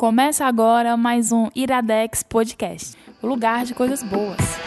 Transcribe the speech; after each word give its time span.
Começa 0.00 0.46
agora 0.46 0.96
mais 0.96 1.30
um 1.30 1.50
Iradex 1.54 2.22
Podcast, 2.22 2.96
o 3.20 3.26
lugar 3.26 3.66
de 3.66 3.74
coisas 3.74 4.02
boas. 4.02 4.59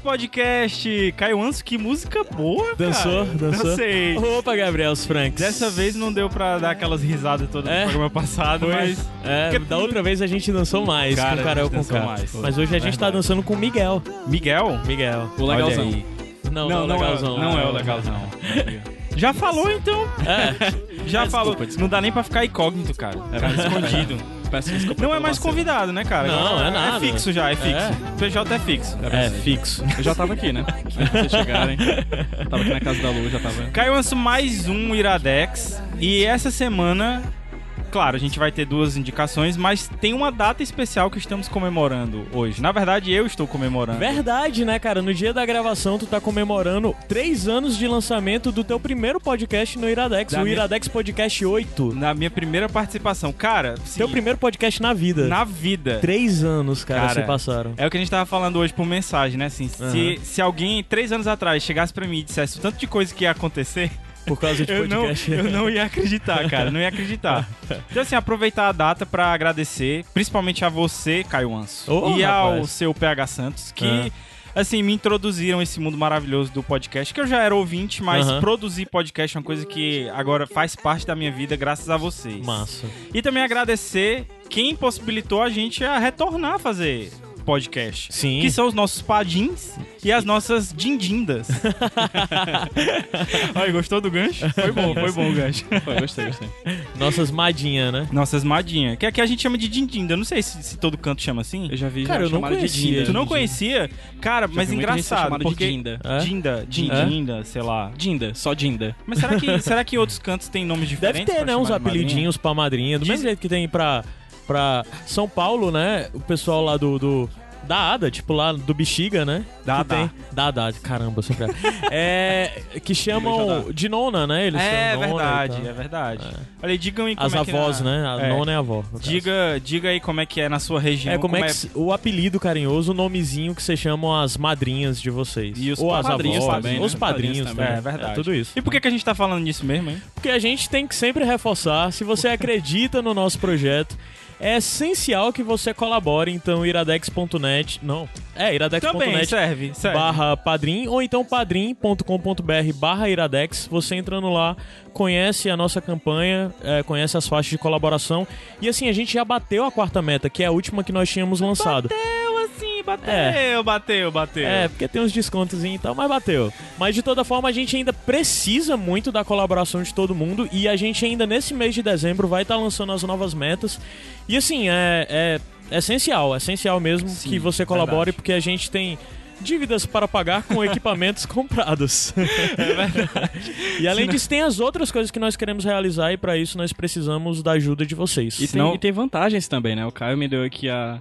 Podcast. 0.00 1.14
Caio 1.16 1.42
Anso, 1.42 1.64
que 1.64 1.76
música 1.78 2.22
boa, 2.24 2.64
cara. 2.64 2.76
Dançou? 2.76 3.24
Dançou? 3.24 3.64
Dancei. 3.64 4.16
Opa, 4.16 4.56
Gabriel 4.56 4.92
os 4.92 5.04
Franks. 5.04 5.40
Dessa 5.40 5.70
vez 5.70 5.94
não 5.94 6.12
deu 6.12 6.28
pra 6.28 6.58
dar 6.58 6.70
aquelas 6.72 7.02
risadas 7.02 7.48
todas 7.50 7.70
É? 7.70 7.80
no 7.84 7.90
programa 7.90 8.10
passado, 8.10 8.66
Foi. 8.66 8.74
mas... 8.74 9.08
É, 9.24 9.50
Porque 9.50 9.64
da 9.66 9.78
outra 9.78 10.02
vez 10.02 10.22
a 10.22 10.26
gente 10.26 10.50
dançou 10.52 10.84
mais 10.86 11.14
Cara, 11.14 11.36
com 11.36 11.42
o 11.42 11.44
Carol 11.44 11.70
com 11.70 11.76
dançou 11.76 11.96
K. 11.98 12.06
mais. 12.06 12.34
Mas 12.34 12.58
hoje 12.58 12.74
a 12.74 12.78
gente 12.78 12.98
tá 12.98 13.06
Verdade. 13.06 13.12
dançando 13.16 13.42
com 13.42 13.54
o 13.54 13.56
Miguel. 13.56 14.02
Miguel? 14.26 14.78
Miguel. 14.86 15.30
O 15.38 15.44
legalzão. 15.46 15.84
Não, 16.50 16.68
Não, 16.68 16.68
não, 16.68 16.86
não, 16.86 16.94
é, 16.96 16.98
legalzão. 16.98 17.38
não 17.38 17.58
é 17.58 17.64
o 17.66 17.72
legalzão. 17.72 18.22
Já 19.16 19.34
falou, 19.34 19.68
então. 19.70 20.06
É. 20.24 21.08
Já 21.08 21.26
falou. 21.28 21.54
desculpa. 21.56 21.80
Não 21.80 21.88
dá 21.88 22.00
nem 22.00 22.12
pra 22.12 22.22
ficar 22.22 22.44
incógnito, 22.44 22.94
cara. 22.94 23.18
É 23.32 23.40
Tá 23.40 23.48
escondido. 23.66 24.16
Peço 24.50 24.70
desculpa 24.70 25.02
Não 25.02 25.14
é 25.14 25.20
mais 25.20 25.36
vacilo. 25.36 25.50
convidado, 25.52 25.92
né, 25.92 26.04
cara? 26.04 26.28
Não, 26.28 26.46
Agora 26.46 26.68
é 26.68 26.70
nada. 26.70 26.96
É 26.96 27.00
fixo 27.00 27.32
já, 27.32 27.50
é 27.50 27.56
fixo. 27.56 27.76
É. 27.76 27.90
O 28.14 28.18
PJ 28.18 28.54
é 28.54 28.58
fixo. 28.58 28.98
É, 29.12 29.30
fixo. 29.30 29.84
Eu 29.96 30.02
já 30.02 30.14
tava 30.14 30.32
aqui, 30.34 30.52
né? 30.52 30.64
Antes 30.84 30.96
de 30.96 31.04
vocês 31.10 31.30
chegarem. 31.32 31.76
Tava 32.48 32.62
aqui 32.62 32.70
na 32.72 32.80
casa 32.80 33.02
da 33.02 33.10
Lu, 33.10 33.28
já 33.28 33.38
tava. 33.40 33.62
Caio 33.72 33.94
Anso, 33.94 34.16
mais 34.16 34.68
um 34.68 34.94
Iradex. 34.94 35.82
E 35.98 36.24
essa 36.24 36.50
semana, 36.50 37.22
claro, 37.88 38.16
a 38.16 38.20
gente 38.20 38.38
vai 38.38 38.52
ter 38.52 38.64
duas 38.66 38.96
indicações, 38.96 39.56
mas 39.56 39.88
tem 40.00 40.12
uma 40.14 40.30
data 40.30 40.62
especial 40.62 41.10
que 41.10 41.18
estamos 41.18 41.48
comemorando 41.48 42.26
hoje. 42.32 42.60
Na 42.62 42.70
verdade, 42.72 43.12
eu 43.12 43.26
estou 43.26 43.46
comemorando. 43.46 43.98
Verdade, 43.98 44.64
né, 44.64 44.78
cara? 44.78 45.02
No 45.02 45.12
dia 45.12 45.32
da 45.32 45.44
gravação, 45.44 45.98
tu 45.98 46.06
tá 46.06 46.20
comemorando 46.20 46.94
três 47.08 47.48
anos 47.48 47.76
de 47.76 47.86
lançamento 47.88 48.52
do 48.52 48.62
teu 48.62 48.78
primeiro 48.78 49.20
podcast 49.20 49.78
no 49.78 49.88
Iradex, 49.88 50.32
Da 50.32 50.40
o 50.40 50.44
minha- 50.44 50.56
Iradex 50.56 50.88
Podcast 50.88 51.44
8. 51.44 51.94
Na 51.94 52.14
minha 52.14 52.30
primeira 52.30 52.68
participação. 52.68 53.32
Cara, 53.32 53.74
Teu 53.96 54.06
sim, 54.06 54.12
primeiro 54.12 54.38
podcast 54.38 54.80
na 54.82 54.92
vida. 54.92 55.26
na 55.26 55.44
vida. 55.44 55.98
Três 56.00 56.44
anos, 56.44 56.84
cara, 56.84 57.08
Cara, 57.08 57.20
se 57.22 57.26
passaram. 57.26 57.74
É 57.76 57.86
o 57.86 57.90
que 57.90 57.96
a 57.96 58.00
gente 58.00 58.10
tava 58.10 58.26
falando 58.26 58.56
hoje 58.58 58.72
por 58.72 58.86
mensagem, 58.86 59.38
né? 59.38 59.46
Assim, 59.46 59.68
se, 59.68 59.82
Aham. 59.82 60.16
se 60.22 60.40
alguém 60.42 60.82
três 60.84 61.10
anos 61.12 61.26
atrás 61.26 61.62
chegasse 61.62 61.92
pra 61.92 62.06
mim 62.06 62.18
e 62.18 62.22
dissesse 62.22 62.58
o 62.58 62.60
tanto 62.60 62.78
de 62.78 62.86
coisa 62.86 63.14
que 63.14 63.24
ia 63.24 63.30
acontecer, 63.30 63.90
Por 64.28 64.38
causa 64.38 64.64
de 64.64 64.72
eu 64.72 64.86
não, 64.86 65.00
podcast. 65.00 65.30
eu 65.32 65.44
não 65.44 65.70
ia 65.70 65.84
acreditar, 65.84 66.48
cara. 66.48 66.70
Não 66.70 66.80
ia 66.80 66.88
acreditar. 66.88 67.48
Então, 67.90 68.02
assim, 68.02 68.14
aproveitar 68.14 68.68
a 68.68 68.72
data 68.72 69.04
pra 69.04 69.32
agradecer, 69.32 70.04
principalmente 70.14 70.64
a 70.64 70.68
você, 70.68 71.24
Caio 71.24 71.54
Anso, 71.54 71.92
Ô, 71.92 72.16
e 72.16 72.24
ao 72.24 72.50
rapaz. 72.52 72.70
seu 72.70 72.94
PH 72.94 73.26
Santos, 73.26 73.72
que. 73.72 73.84
Ah. 73.84 74.28
Assim, 74.54 74.82
me 74.82 74.92
introduziram 74.92 75.62
esse 75.62 75.78
mundo 75.78 75.96
maravilhoso 75.96 76.50
do 76.50 76.64
podcast, 76.64 77.14
que 77.14 77.20
eu 77.20 77.26
já 77.28 77.40
era 77.42 77.54
ouvinte, 77.54 78.02
mas 78.02 78.26
Aham. 78.26 78.40
produzir 78.40 78.86
podcast 78.86 79.36
é 79.36 79.38
uma 79.38 79.44
coisa 79.44 79.64
que 79.64 80.08
agora 80.08 80.48
faz 80.48 80.74
parte 80.74 81.06
da 81.06 81.14
minha 81.14 81.30
vida 81.30 81.54
graças 81.54 81.88
a 81.88 81.96
vocês. 81.96 82.44
Massa. 82.44 82.86
E 83.14 83.22
também 83.22 83.42
agradecer 83.42 84.26
quem 84.50 84.74
possibilitou 84.74 85.42
a 85.42 85.48
gente 85.48 85.84
a 85.84 85.98
retornar 85.98 86.54
a 86.54 86.58
fazer 86.58 87.12
podcast. 87.48 88.12
Sim. 88.12 88.40
Que 88.42 88.50
são 88.50 88.66
os 88.66 88.74
nossos 88.74 89.00
padins 89.00 89.72
e 90.04 90.12
as 90.12 90.22
nossas 90.22 90.70
dindindas. 90.76 91.48
Olha, 93.56 93.72
gostou 93.72 94.02
do 94.02 94.10
gancho? 94.10 94.48
Foi 94.50 94.70
bom, 94.70 94.92
foi 94.92 95.12
bom 95.12 95.30
o 95.30 95.34
gancho. 95.34 95.64
Foi, 95.82 95.98
gostei, 95.98 96.26
gostei. 96.26 96.48
Nossas 96.98 97.30
madinha, 97.30 97.90
né? 97.90 98.06
Nossas 98.12 98.44
madinhas. 98.44 98.98
Que 98.98 99.06
aqui 99.06 99.20
a 99.20 99.26
gente 99.26 99.40
chama 99.40 99.56
de 99.56 99.66
dindinda. 99.66 100.12
Eu 100.12 100.18
não 100.18 100.24
sei 100.24 100.42
se, 100.42 100.62
se 100.62 100.76
todo 100.76 100.98
canto 100.98 101.22
chama 101.22 101.40
assim. 101.40 101.68
Eu 101.70 101.76
já 101.76 101.88
vi 101.88 102.04
Cara, 102.04 102.20
já 102.20 102.26
eu 102.26 102.30
não 102.30 102.40
conhecia. 102.40 102.92
Dinda. 102.92 103.04
Tu 103.06 103.12
não 103.12 103.22
Já 103.22 103.28
conhecia? 103.28 103.90
Cara, 104.20 104.46
vi 104.46 104.56
mas 104.56 104.72
engraçado. 104.72 105.24
chamada 105.24 105.44
de 105.44 105.50
Porque... 105.50 105.68
Dinda. 105.68 106.00
É? 106.04 106.18
Dinda, 106.18 106.66
dindinda, 106.68 107.44
sei 107.44 107.62
lá. 107.62 107.90
Dinda, 107.96 108.34
só 108.34 108.52
Dinda. 108.52 108.94
Mas 109.06 109.20
será 109.20 109.40
que, 109.40 109.58
será 109.62 109.84
que 109.84 109.96
outros 109.96 110.18
cantos 110.18 110.48
têm 110.48 110.66
nomes 110.66 110.88
Deve 110.90 110.96
diferentes? 110.96 111.34
ter, 111.34 111.36
pra 111.36 111.46
né? 111.46 111.56
Uns 111.56 111.66
de 111.66 111.72
madrinha? 111.72 111.90
apelidinhos 111.90 112.36
pra 112.36 112.52
madrinha. 112.52 112.98
Do 112.98 113.04
Diz- 113.04 113.10
mesmo 113.10 113.24
jeito 113.24 113.38
que 113.38 113.48
tem 113.48 113.68
pra, 113.68 114.04
pra 114.48 114.84
São 115.06 115.28
Paulo, 115.28 115.70
né? 115.70 116.08
O 116.12 116.18
pessoal 116.20 116.64
lá 116.64 116.76
do. 116.76 116.98
do- 116.98 117.30
da 117.64 117.92
Ada, 117.92 118.10
tipo 118.10 118.32
lá 118.32 118.50
do 118.50 118.72
Bexiga, 118.72 119.26
né? 119.26 119.44
Da 119.62 119.84
que 119.84 119.90
tem, 119.90 120.10
da 120.32 120.46
Ada, 120.46 120.72
caramba, 120.82 121.20
sempre. 121.20 121.48
é. 121.92 122.62
Que 122.82 122.94
chamam 122.94 123.70
de 123.74 123.90
nona, 123.90 124.26
né? 124.26 124.46
Eles 124.46 124.58
É 124.58 124.92
chamam 124.92 125.08
verdade, 125.18 125.68
é 125.68 125.72
verdade. 125.74 126.26
Olha 126.62 126.72
aí, 126.72 126.78
digam 126.78 127.04
aí 127.04 127.14
como 127.14 127.26
As 127.26 127.34
é 127.34 127.38
avós, 127.38 127.80
na- 127.82 127.90
né? 128.16 128.22
A 128.24 128.26
É. 128.26 128.28
nona 128.30 128.52
é 128.52 128.54
a 128.54 128.58
avó. 128.60 128.82
caso. 128.90 129.02
Diga, 129.02 129.60
diga 129.62 129.90
aí 129.90 130.00
como 130.00 130.18
é 130.18 130.24
que 130.24 130.40
é 130.40 130.48
na 130.48 130.58
sua 130.58 130.80
região. 130.80 131.12
É, 131.14 131.18
como 131.18 131.36
é 131.36 131.42
que 131.42 131.52
se- 131.52 131.70
o 131.74 131.92
apelido 131.92 132.40
carinhoso, 132.40 132.92
o 132.92 132.94
nomezinho 132.94 133.54
que 133.54 133.62
vocês 133.62 133.78
chamam 133.78 134.18
as 134.18 134.38
madrinhas 134.38 134.98
de 134.98 135.10
vocês. 135.10 135.54
E 135.60 135.70
os 135.70 135.78
Ou 135.78 135.94
as 135.94 136.06
padrinhos 136.06 136.44
avós, 136.44 136.56
também, 136.56 136.78
né? 136.80 136.86
Os 136.86 136.94
padrinhos 136.94 137.38
Padrinhos 137.38 137.50
também. 137.50 137.66
É 137.76 137.80
verdade. 137.82 138.14
tudo 138.14 138.34
isso. 138.34 138.52
E 138.56 138.62
por 138.62 138.70
que, 138.70 138.80
que 138.80 138.88
a 138.88 138.90
gente 138.90 139.04
tá 139.04 139.14
falando 139.14 139.44
disso 139.44 139.66
mesmo, 139.66 139.90
hein? 139.90 140.00
Porque 140.14 140.30
a 140.30 140.38
gente 140.38 140.70
tem 140.70 140.86
que 140.86 140.94
sempre 140.94 141.22
reforçar, 141.22 141.92
se 141.92 142.02
você 142.02 142.28
acredita 142.28 143.02
no 143.02 143.12
nosso 143.12 143.38
projeto, 143.38 143.94
é 144.40 144.56
essencial 144.58 145.32
que 145.32 145.42
você 145.42 145.74
colabore, 145.74 146.32
então 146.32 146.64
iradex.net, 146.64 147.80
não, 147.82 148.08
é 148.36 148.54
iradex.net 148.54 149.26
serve, 149.26 149.72
serve. 149.74 149.96
barra 149.98 150.36
padrim, 150.36 150.86
ou 150.88 151.02
então 151.02 151.24
padrim.com.br 151.24 152.72
barra 152.74 153.08
iradex, 153.08 153.66
você 153.70 153.96
entrando 153.96 154.28
lá, 154.30 154.56
conhece 154.92 155.50
a 155.50 155.56
nossa 155.56 155.80
campanha, 155.80 156.52
é, 156.62 156.82
conhece 156.82 157.16
as 157.16 157.26
faixas 157.26 157.50
de 157.50 157.58
colaboração, 157.58 158.26
e 158.60 158.68
assim, 158.68 158.88
a 158.88 158.92
gente 158.92 159.12
já 159.12 159.24
bateu 159.24 159.64
a 159.64 159.70
quarta 159.70 160.00
meta, 160.02 160.28
que 160.30 160.42
é 160.42 160.46
a 160.46 160.50
última 160.50 160.82
que 160.84 160.92
nós 160.92 161.08
tínhamos 161.08 161.40
lançado. 161.40 161.88
Bateu 161.88 162.38
assim, 162.44 162.82
bateu, 162.82 163.12
É. 163.12 163.62
bateu, 163.62 164.10
bateu. 164.10 164.46
É, 164.46 164.68
porque 164.68 164.88
tem 164.88 165.02
uns 165.02 165.12
descontos 165.12 165.64
e 165.64 165.78
tal, 165.78 165.94
mas 165.94 166.08
bateu. 166.08 166.52
Mas 166.78 166.94
de 166.94 167.02
toda 167.02 167.24
forma, 167.24 167.48
a 167.48 167.52
gente 167.52 167.76
ainda 167.76 167.92
precisa 167.92 168.76
muito 168.76 169.12
da 169.12 169.24
colaboração 169.24 169.82
de 169.82 169.92
todo 169.92 170.14
mundo 170.14 170.48
e 170.50 170.66
a 170.66 170.76
gente 170.76 171.04
ainda 171.04 171.26
nesse 171.26 171.52
mês 171.54 171.74
de 171.74 171.82
dezembro 171.82 172.26
vai 172.26 172.42
estar 172.42 172.56
lançando 172.56 172.92
as 172.92 173.02
novas 173.02 173.34
metas. 173.34 173.80
E 174.28 174.36
assim, 174.36 174.68
é, 174.68 175.40
é 175.70 175.76
essencial, 175.78 176.34
é 176.34 176.36
essencial 176.38 176.78
mesmo 176.80 177.08
Sim, 177.08 177.30
que 177.30 177.38
você 177.38 177.64
colabore, 177.64 177.96
verdade. 178.06 178.12
porque 178.16 178.32
a 178.32 178.40
gente 178.40 178.70
tem 178.70 178.98
dívidas 179.40 179.86
para 179.86 180.06
pagar 180.08 180.42
com 180.42 180.62
equipamentos 180.64 181.24
comprados. 181.24 182.12
E 183.80 183.86
além 183.86 184.02
Senão- 184.04 184.12
disso, 184.14 184.28
tem 184.28 184.42
as 184.42 184.60
outras 184.60 184.90
coisas 184.90 185.10
que 185.10 185.18
nós 185.18 185.36
queremos 185.36 185.64
realizar 185.64 186.12
e 186.12 186.16
para 186.16 186.36
isso 186.36 186.58
nós 186.58 186.72
precisamos 186.72 187.42
da 187.42 187.52
ajuda 187.52 187.86
de 187.86 187.94
vocês. 187.94 188.38
E, 188.40 188.46
Senão- 188.46 188.66
tem, 188.68 188.74
e 188.74 188.78
tem 188.78 188.92
vantagens 188.92 189.46
também, 189.48 189.74
né? 189.76 189.86
O 189.86 189.92
Caio 189.92 190.16
me 190.18 190.28
deu 190.28 190.42
aqui 190.44 190.68
a, 190.68 191.00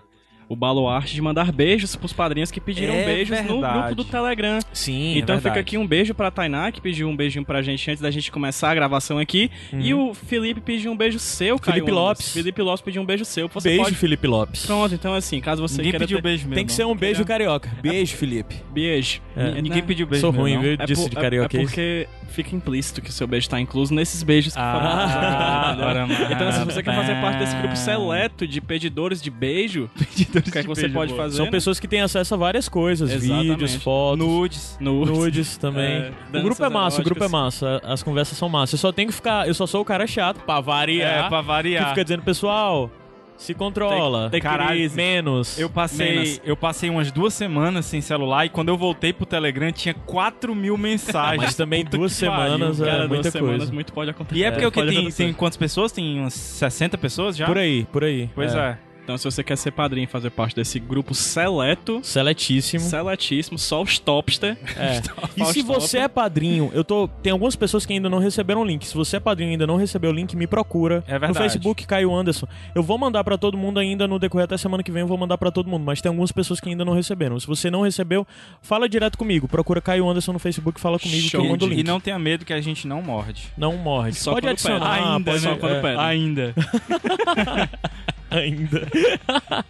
o 0.49 0.55
baluarte 0.55 1.13
de 1.13 1.21
mandar 1.21 1.51
beijos 1.51 1.95
pros 1.95 2.13
padrinhos 2.13 2.49
que 2.51 2.61
pediram 2.61 2.93
É 2.93 3.03
beijos 3.05 3.37
no 3.43 3.53
verdade. 3.59 3.77
grupo 3.79 3.95
do 3.95 4.03
Telegram. 4.05 4.59
Sim, 4.71 5.17
então 5.17 5.35
é 5.35 5.41
fica 5.41 5.59
aqui 5.59 5.77
um 5.77 5.85
beijo 5.85 6.13
pra 6.13 6.31
Tainá, 6.31 6.71
que 6.71 6.79
pediu 6.79 7.07
um 7.09 7.15
beijinho 7.15 7.43
pra 7.45 7.61
gente 7.61 7.89
antes 7.91 8.01
da 8.01 8.09
gente 8.09 8.31
começar 8.31 8.71
a 8.71 8.75
gravação 8.75 9.19
aqui. 9.19 9.51
E 9.73 9.93
o 9.93 10.13
Felipe 10.13 10.61
pediu 10.61 10.91
um 10.91 10.97
beijo 10.97 11.19
seu, 11.19 11.59
Caio. 11.59 11.77
Uhum. 11.81 11.85
Felipe. 11.85 11.91
Lopes. 11.91 12.33
Felipe 12.33 12.61
Lopes 12.61 12.81
pediu 12.81 13.01
um 13.01 13.05
beijo 13.05 13.25
seu. 13.25 13.47
Você 13.49 13.69
Beijo, 13.69 13.83
pode... 13.83 13.95
Felipe 13.95 14.27
Lopes. 14.27 14.65
Pronto, 14.65 14.93
então 14.93 15.13
assim, 15.13 15.41
caso 15.41 15.61
você 15.61 15.77
Ninguém 15.77 15.91
queira 15.91 16.05
pediu 16.05 16.17
ter... 16.17 16.21
beijo 16.23 16.43
mesmo. 16.43 16.55
Tem 16.55 16.65
que 16.65 16.71
ser 16.73 16.85
um 16.85 16.95
beijo 16.95 17.25
carioca. 17.25 17.69
Beijo, 17.81 18.15
Felipe. 18.15 18.55
Beijo. 18.71 19.21
É. 19.35 19.61
Ninguém 19.61 19.81
né? 19.81 19.87
pediu 19.87 20.07
beijo 20.07 20.21
Sou 20.21 20.31
ruim, 20.31 20.55
não. 20.55 20.61
viu? 20.61 20.73
É, 20.79 20.85
Disse 20.85 21.01
por- 21.03 21.09
de 21.09 21.17
é- 21.17 21.21
carioca. 21.21 21.57
é 21.57 21.59
porque 21.61 22.07
fica 22.29 22.55
implícito 22.55 23.01
que 23.01 23.09
o 23.09 23.13
seu 23.13 23.25
beijo 23.27 23.49
tá 23.49 23.59
incluso 23.59 23.93
nesses 23.93 24.21
beijos 24.23 24.53
que 24.53 24.59
foram 24.59 24.79
Ah, 24.85 25.75
ora, 25.81 26.03
entendeu? 26.05 26.27
Então, 26.31 26.51
se 26.51 26.63
você 26.65 26.83
quer 26.83 26.95
fazer 26.95 27.15
parte 27.19 27.39
desse 27.39 27.55
grupo 27.57 27.75
seleto 27.75 28.47
de 28.47 28.61
pedidores 28.61 29.21
de 29.21 29.29
beijo, 29.31 29.89
o 30.39 30.51
que 30.51 30.57
é 30.57 30.61
que 30.61 30.67
você 30.67 30.89
pode 30.89 31.13
boa. 31.13 31.23
fazer? 31.23 31.37
São 31.37 31.45
né? 31.45 31.51
pessoas 31.51 31.79
que 31.79 31.87
têm 31.87 32.01
acesso 32.01 32.33
a 32.33 32.37
várias 32.37 32.67
coisas, 32.69 33.11
Exatamente. 33.11 33.49
vídeos, 33.49 33.75
fotos, 33.75 34.25
Nudes. 34.27 34.77
Nudes. 34.79 35.17
nudes 35.17 35.57
também. 35.57 35.85
É, 36.33 36.37
o 36.37 36.41
grupo 36.41 36.63
é 36.63 36.69
massa, 36.69 37.01
o 37.01 37.03
grupo 37.03 37.23
é 37.23 37.27
massa, 37.27 37.81
as 37.83 38.01
conversas 38.03 38.37
são 38.37 38.49
massas. 38.49 38.73
Eu 38.73 38.79
só 38.79 38.91
tenho 38.91 39.09
que 39.09 39.13
ficar, 39.15 39.47
eu 39.47 39.53
só 39.53 39.65
sou 39.67 39.81
o 39.81 39.85
cara 39.85 40.05
chato 40.07 40.39
pra 40.45 40.59
variar, 40.59 41.25
É, 41.25 41.29
pra 41.29 41.41
que 41.41 41.47
variar. 41.47 41.89
fica 41.89 42.03
dizendo, 42.03 42.23
pessoal, 42.23 42.89
se 43.37 43.53
controla, 43.53 44.21
Tem- 44.23 44.31
tem 44.31 44.41
Caralho, 44.41 44.71
crise. 44.79 44.95
menos. 44.95 45.59
Eu 45.59 45.69
passei, 45.69 46.13
Menos. 46.15 46.41
eu 46.43 46.57
passei 46.57 46.89
umas 46.89 47.11
duas 47.11 47.35
semanas 47.35 47.85
sem 47.85 48.01
celular 48.01 48.45
e 48.47 48.49
quando 48.49 48.69
eu 48.69 48.77
voltei 48.77 49.13
pro 49.13 49.27
Telegram 49.27 49.71
tinha 49.71 49.93
4 49.93 50.55
mil 50.55 50.75
mensagens. 50.77 51.43
Mas 51.43 51.55
também 51.55 51.85
duas 51.85 52.17
que 52.19 52.25
pariu. 52.25 52.43
semanas 52.57 52.79
Cara, 52.79 52.91
é 52.91 52.97
duas 52.97 53.09
muita 53.09 53.29
semanas, 53.31 53.57
coisa. 53.57 53.73
muito 53.73 53.93
pode 53.93 54.09
acontecer. 54.09 54.39
E 54.39 54.43
é 54.43 54.49
porque 54.49 54.65
o 54.65 54.71
que 54.71 54.79
pode 54.79 54.89
tem, 54.89 54.97
acontecer. 54.97 55.23
tem 55.25 55.33
quantas 55.33 55.57
pessoas? 55.57 55.91
Tem 55.91 56.19
umas 56.19 56.33
60 56.33 56.97
pessoas 56.97 57.37
já? 57.37 57.45
Por 57.45 57.59
aí, 57.59 57.85
por 57.91 58.03
aí. 58.03 58.27
Pois 58.33 58.55
é. 58.55 58.75
Então, 59.07 59.17
se 59.17 59.23
você 59.23 59.41
quer 59.41 59.55
ser 59.55 59.71
padrinho 59.71 60.03
e 60.03 60.07
fazer 60.07 60.29
parte 60.29 60.53
desse 60.53 60.81
grupo 60.81 61.15
seleto, 61.15 62.01
Seletíssimo. 62.03 62.81
seletíssimo, 62.83 63.57
só 63.57 63.81
os 63.81 63.97
topster. 63.97 64.57
É. 64.75 65.01
E 65.37 65.45
se 65.45 65.61
você 65.61 65.99
é 65.99 66.07
padrinho, 66.09 66.71
eu 66.73 66.83
tô. 66.83 67.07
Tem 67.07 67.31
algumas 67.31 67.55
pessoas 67.55 67.85
que 67.85 67.93
ainda 67.93 68.09
não 68.09 68.17
receberam 68.17 68.61
o 68.61 68.65
link. 68.65 68.85
Se 68.85 68.93
você 68.95 69.15
é 69.17 69.19
padrinho 69.19 69.49
e 69.49 69.51
ainda 69.51 69.67
não 69.67 69.77
recebeu 69.77 70.09
o 70.09 70.13
link, 70.13 70.35
me 70.35 70.47
procura. 70.47 71.03
É 71.07 71.11
verdade. 71.11 71.33
No 71.33 71.35
Facebook, 71.35 71.85
Caio 71.85 72.13
Anderson. 72.13 72.47
Eu 72.75 72.83
vou 72.83 72.97
mandar 72.97 73.23
pra 73.23 73.37
todo 73.37 73.55
mundo 73.57 73.79
ainda 73.79 74.07
no 74.07 74.17
decorrer 74.19 74.43
até 74.45 74.57
semana 74.57 74.83
que 74.83 74.91
vem, 74.91 75.01
eu 75.01 75.07
vou 75.07 75.17
mandar 75.17 75.37
pra 75.37 75.51
todo 75.51 75.69
mundo. 75.69 75.85
Mas 75.85 76.01
tem 76.01 76.09
algumas 76.09 76.31
pessoas 76.31 76.59
que 76.59 76.67
ainda 76.67 76.83
não 76.83 76.93
receberam. 76.93 77.39
Se 77.39 77.47
você 77.47 77.69
não 77.69 77.83
recebeu, 77.83 78.27
fala 78.61 78.89
direto 78.89 79.17
comigo. 79.17 79.47
Procura 79.47 79.79
Caio 79.79 80.09
Anderson 80.09 80.33
no 80.33 80.39
Facebook, 80.39 80.81
fala 80.81 80.99
comigo 80.99 81.29
Show 81.29 81.39
que 81.41 81.47
eu 81.47 81.51
mando 81.51 81.65
o 81.65 81.71
E 81.71 81.75
link. 81.75 81.87
não 81.87 81.99
tenha 81.99 82.19
medo 82.19 82.43
que 82.43 82.51
a 82.53 82.59
gente 82.59 82.87
não 82.87 83.01
morde. 83.01 83.43
Não 83.57 83.77
morre. 83.77 84.11
Só 84.13 84.33
pode 84.33 84.47
adicionar. 84.47 84.95
pede. 84.97 85.07
Ainda, 85.07 85.31
pode, 85.31 85.43
só 85.43 85.55
quando 85.55 85.75
é, 85.75 85.81
pede. 85.81 85.99
Ainda. 85.99 86.55
Ainda. 88.29 88.87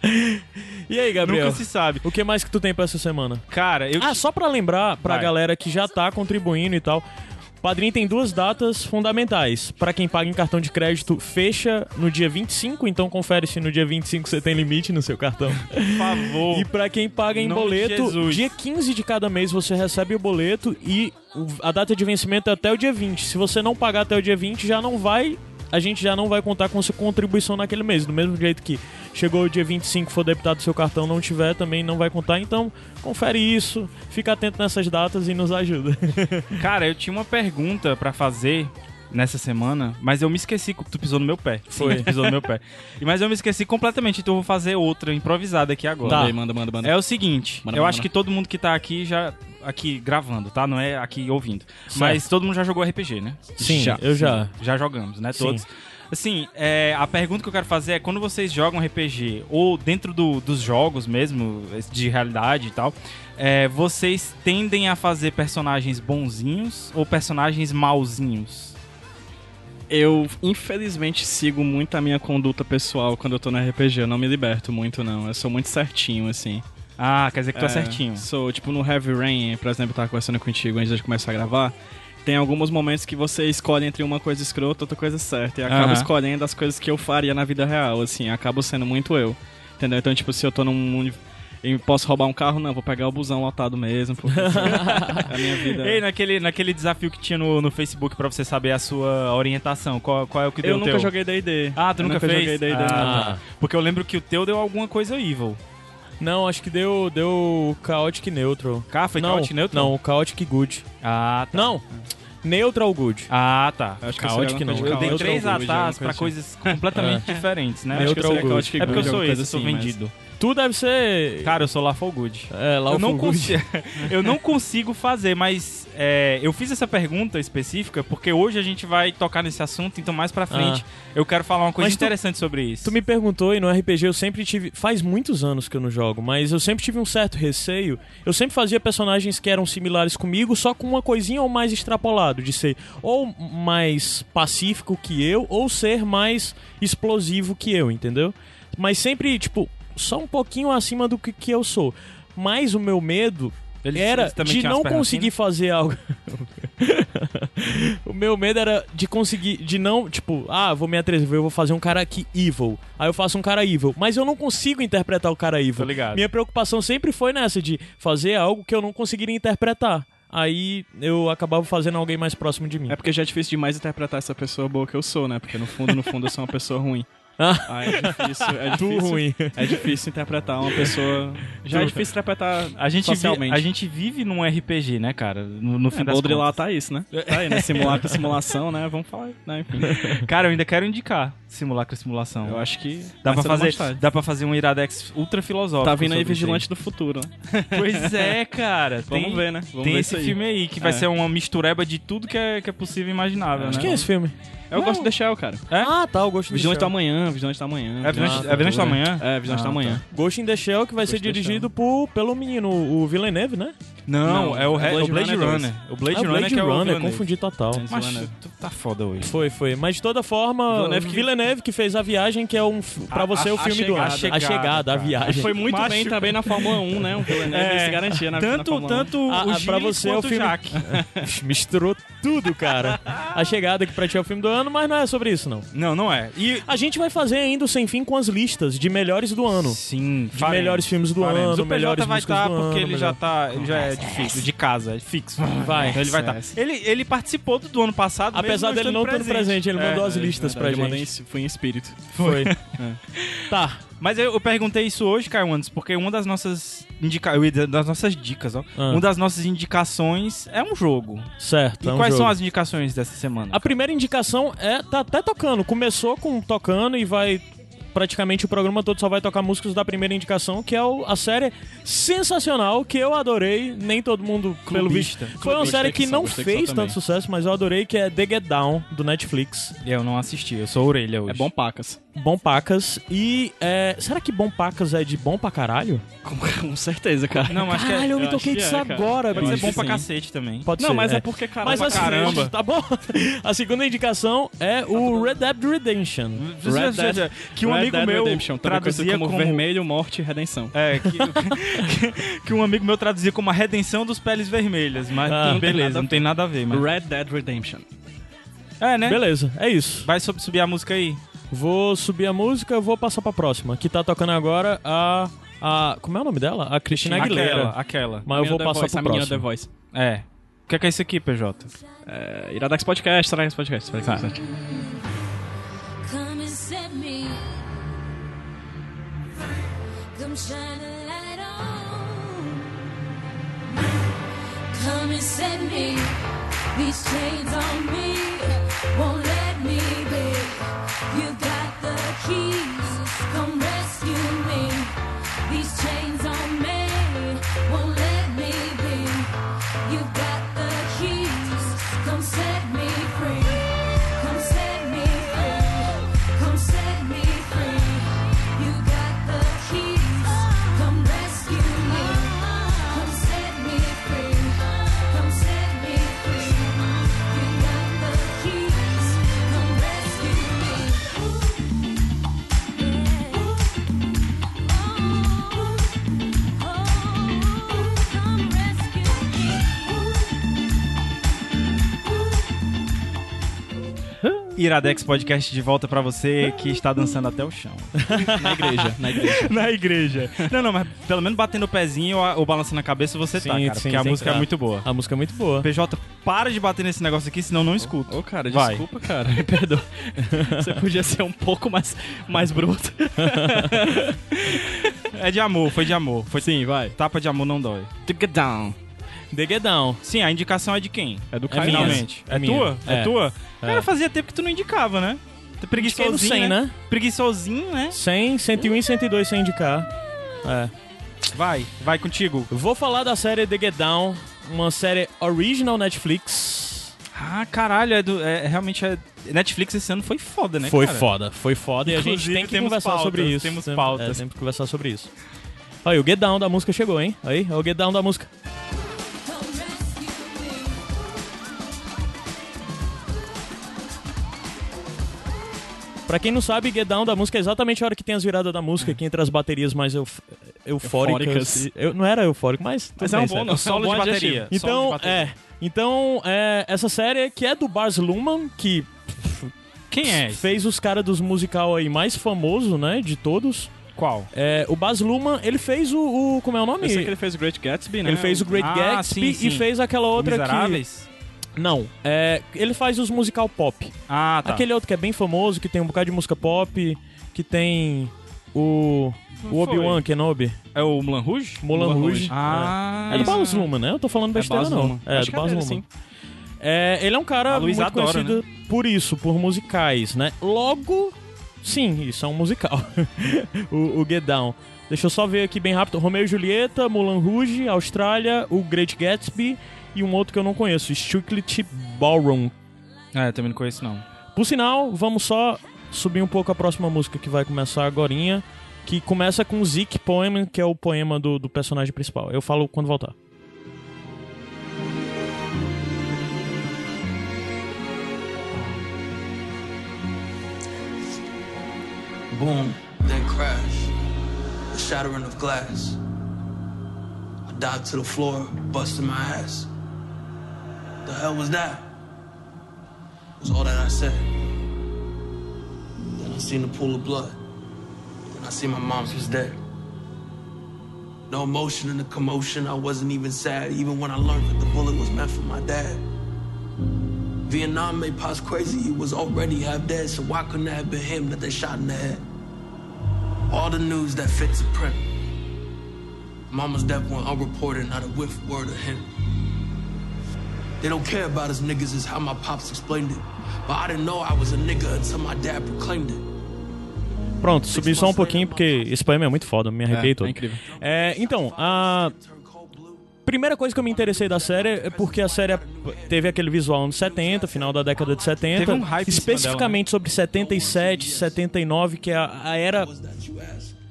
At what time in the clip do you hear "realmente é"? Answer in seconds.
428.46-428.96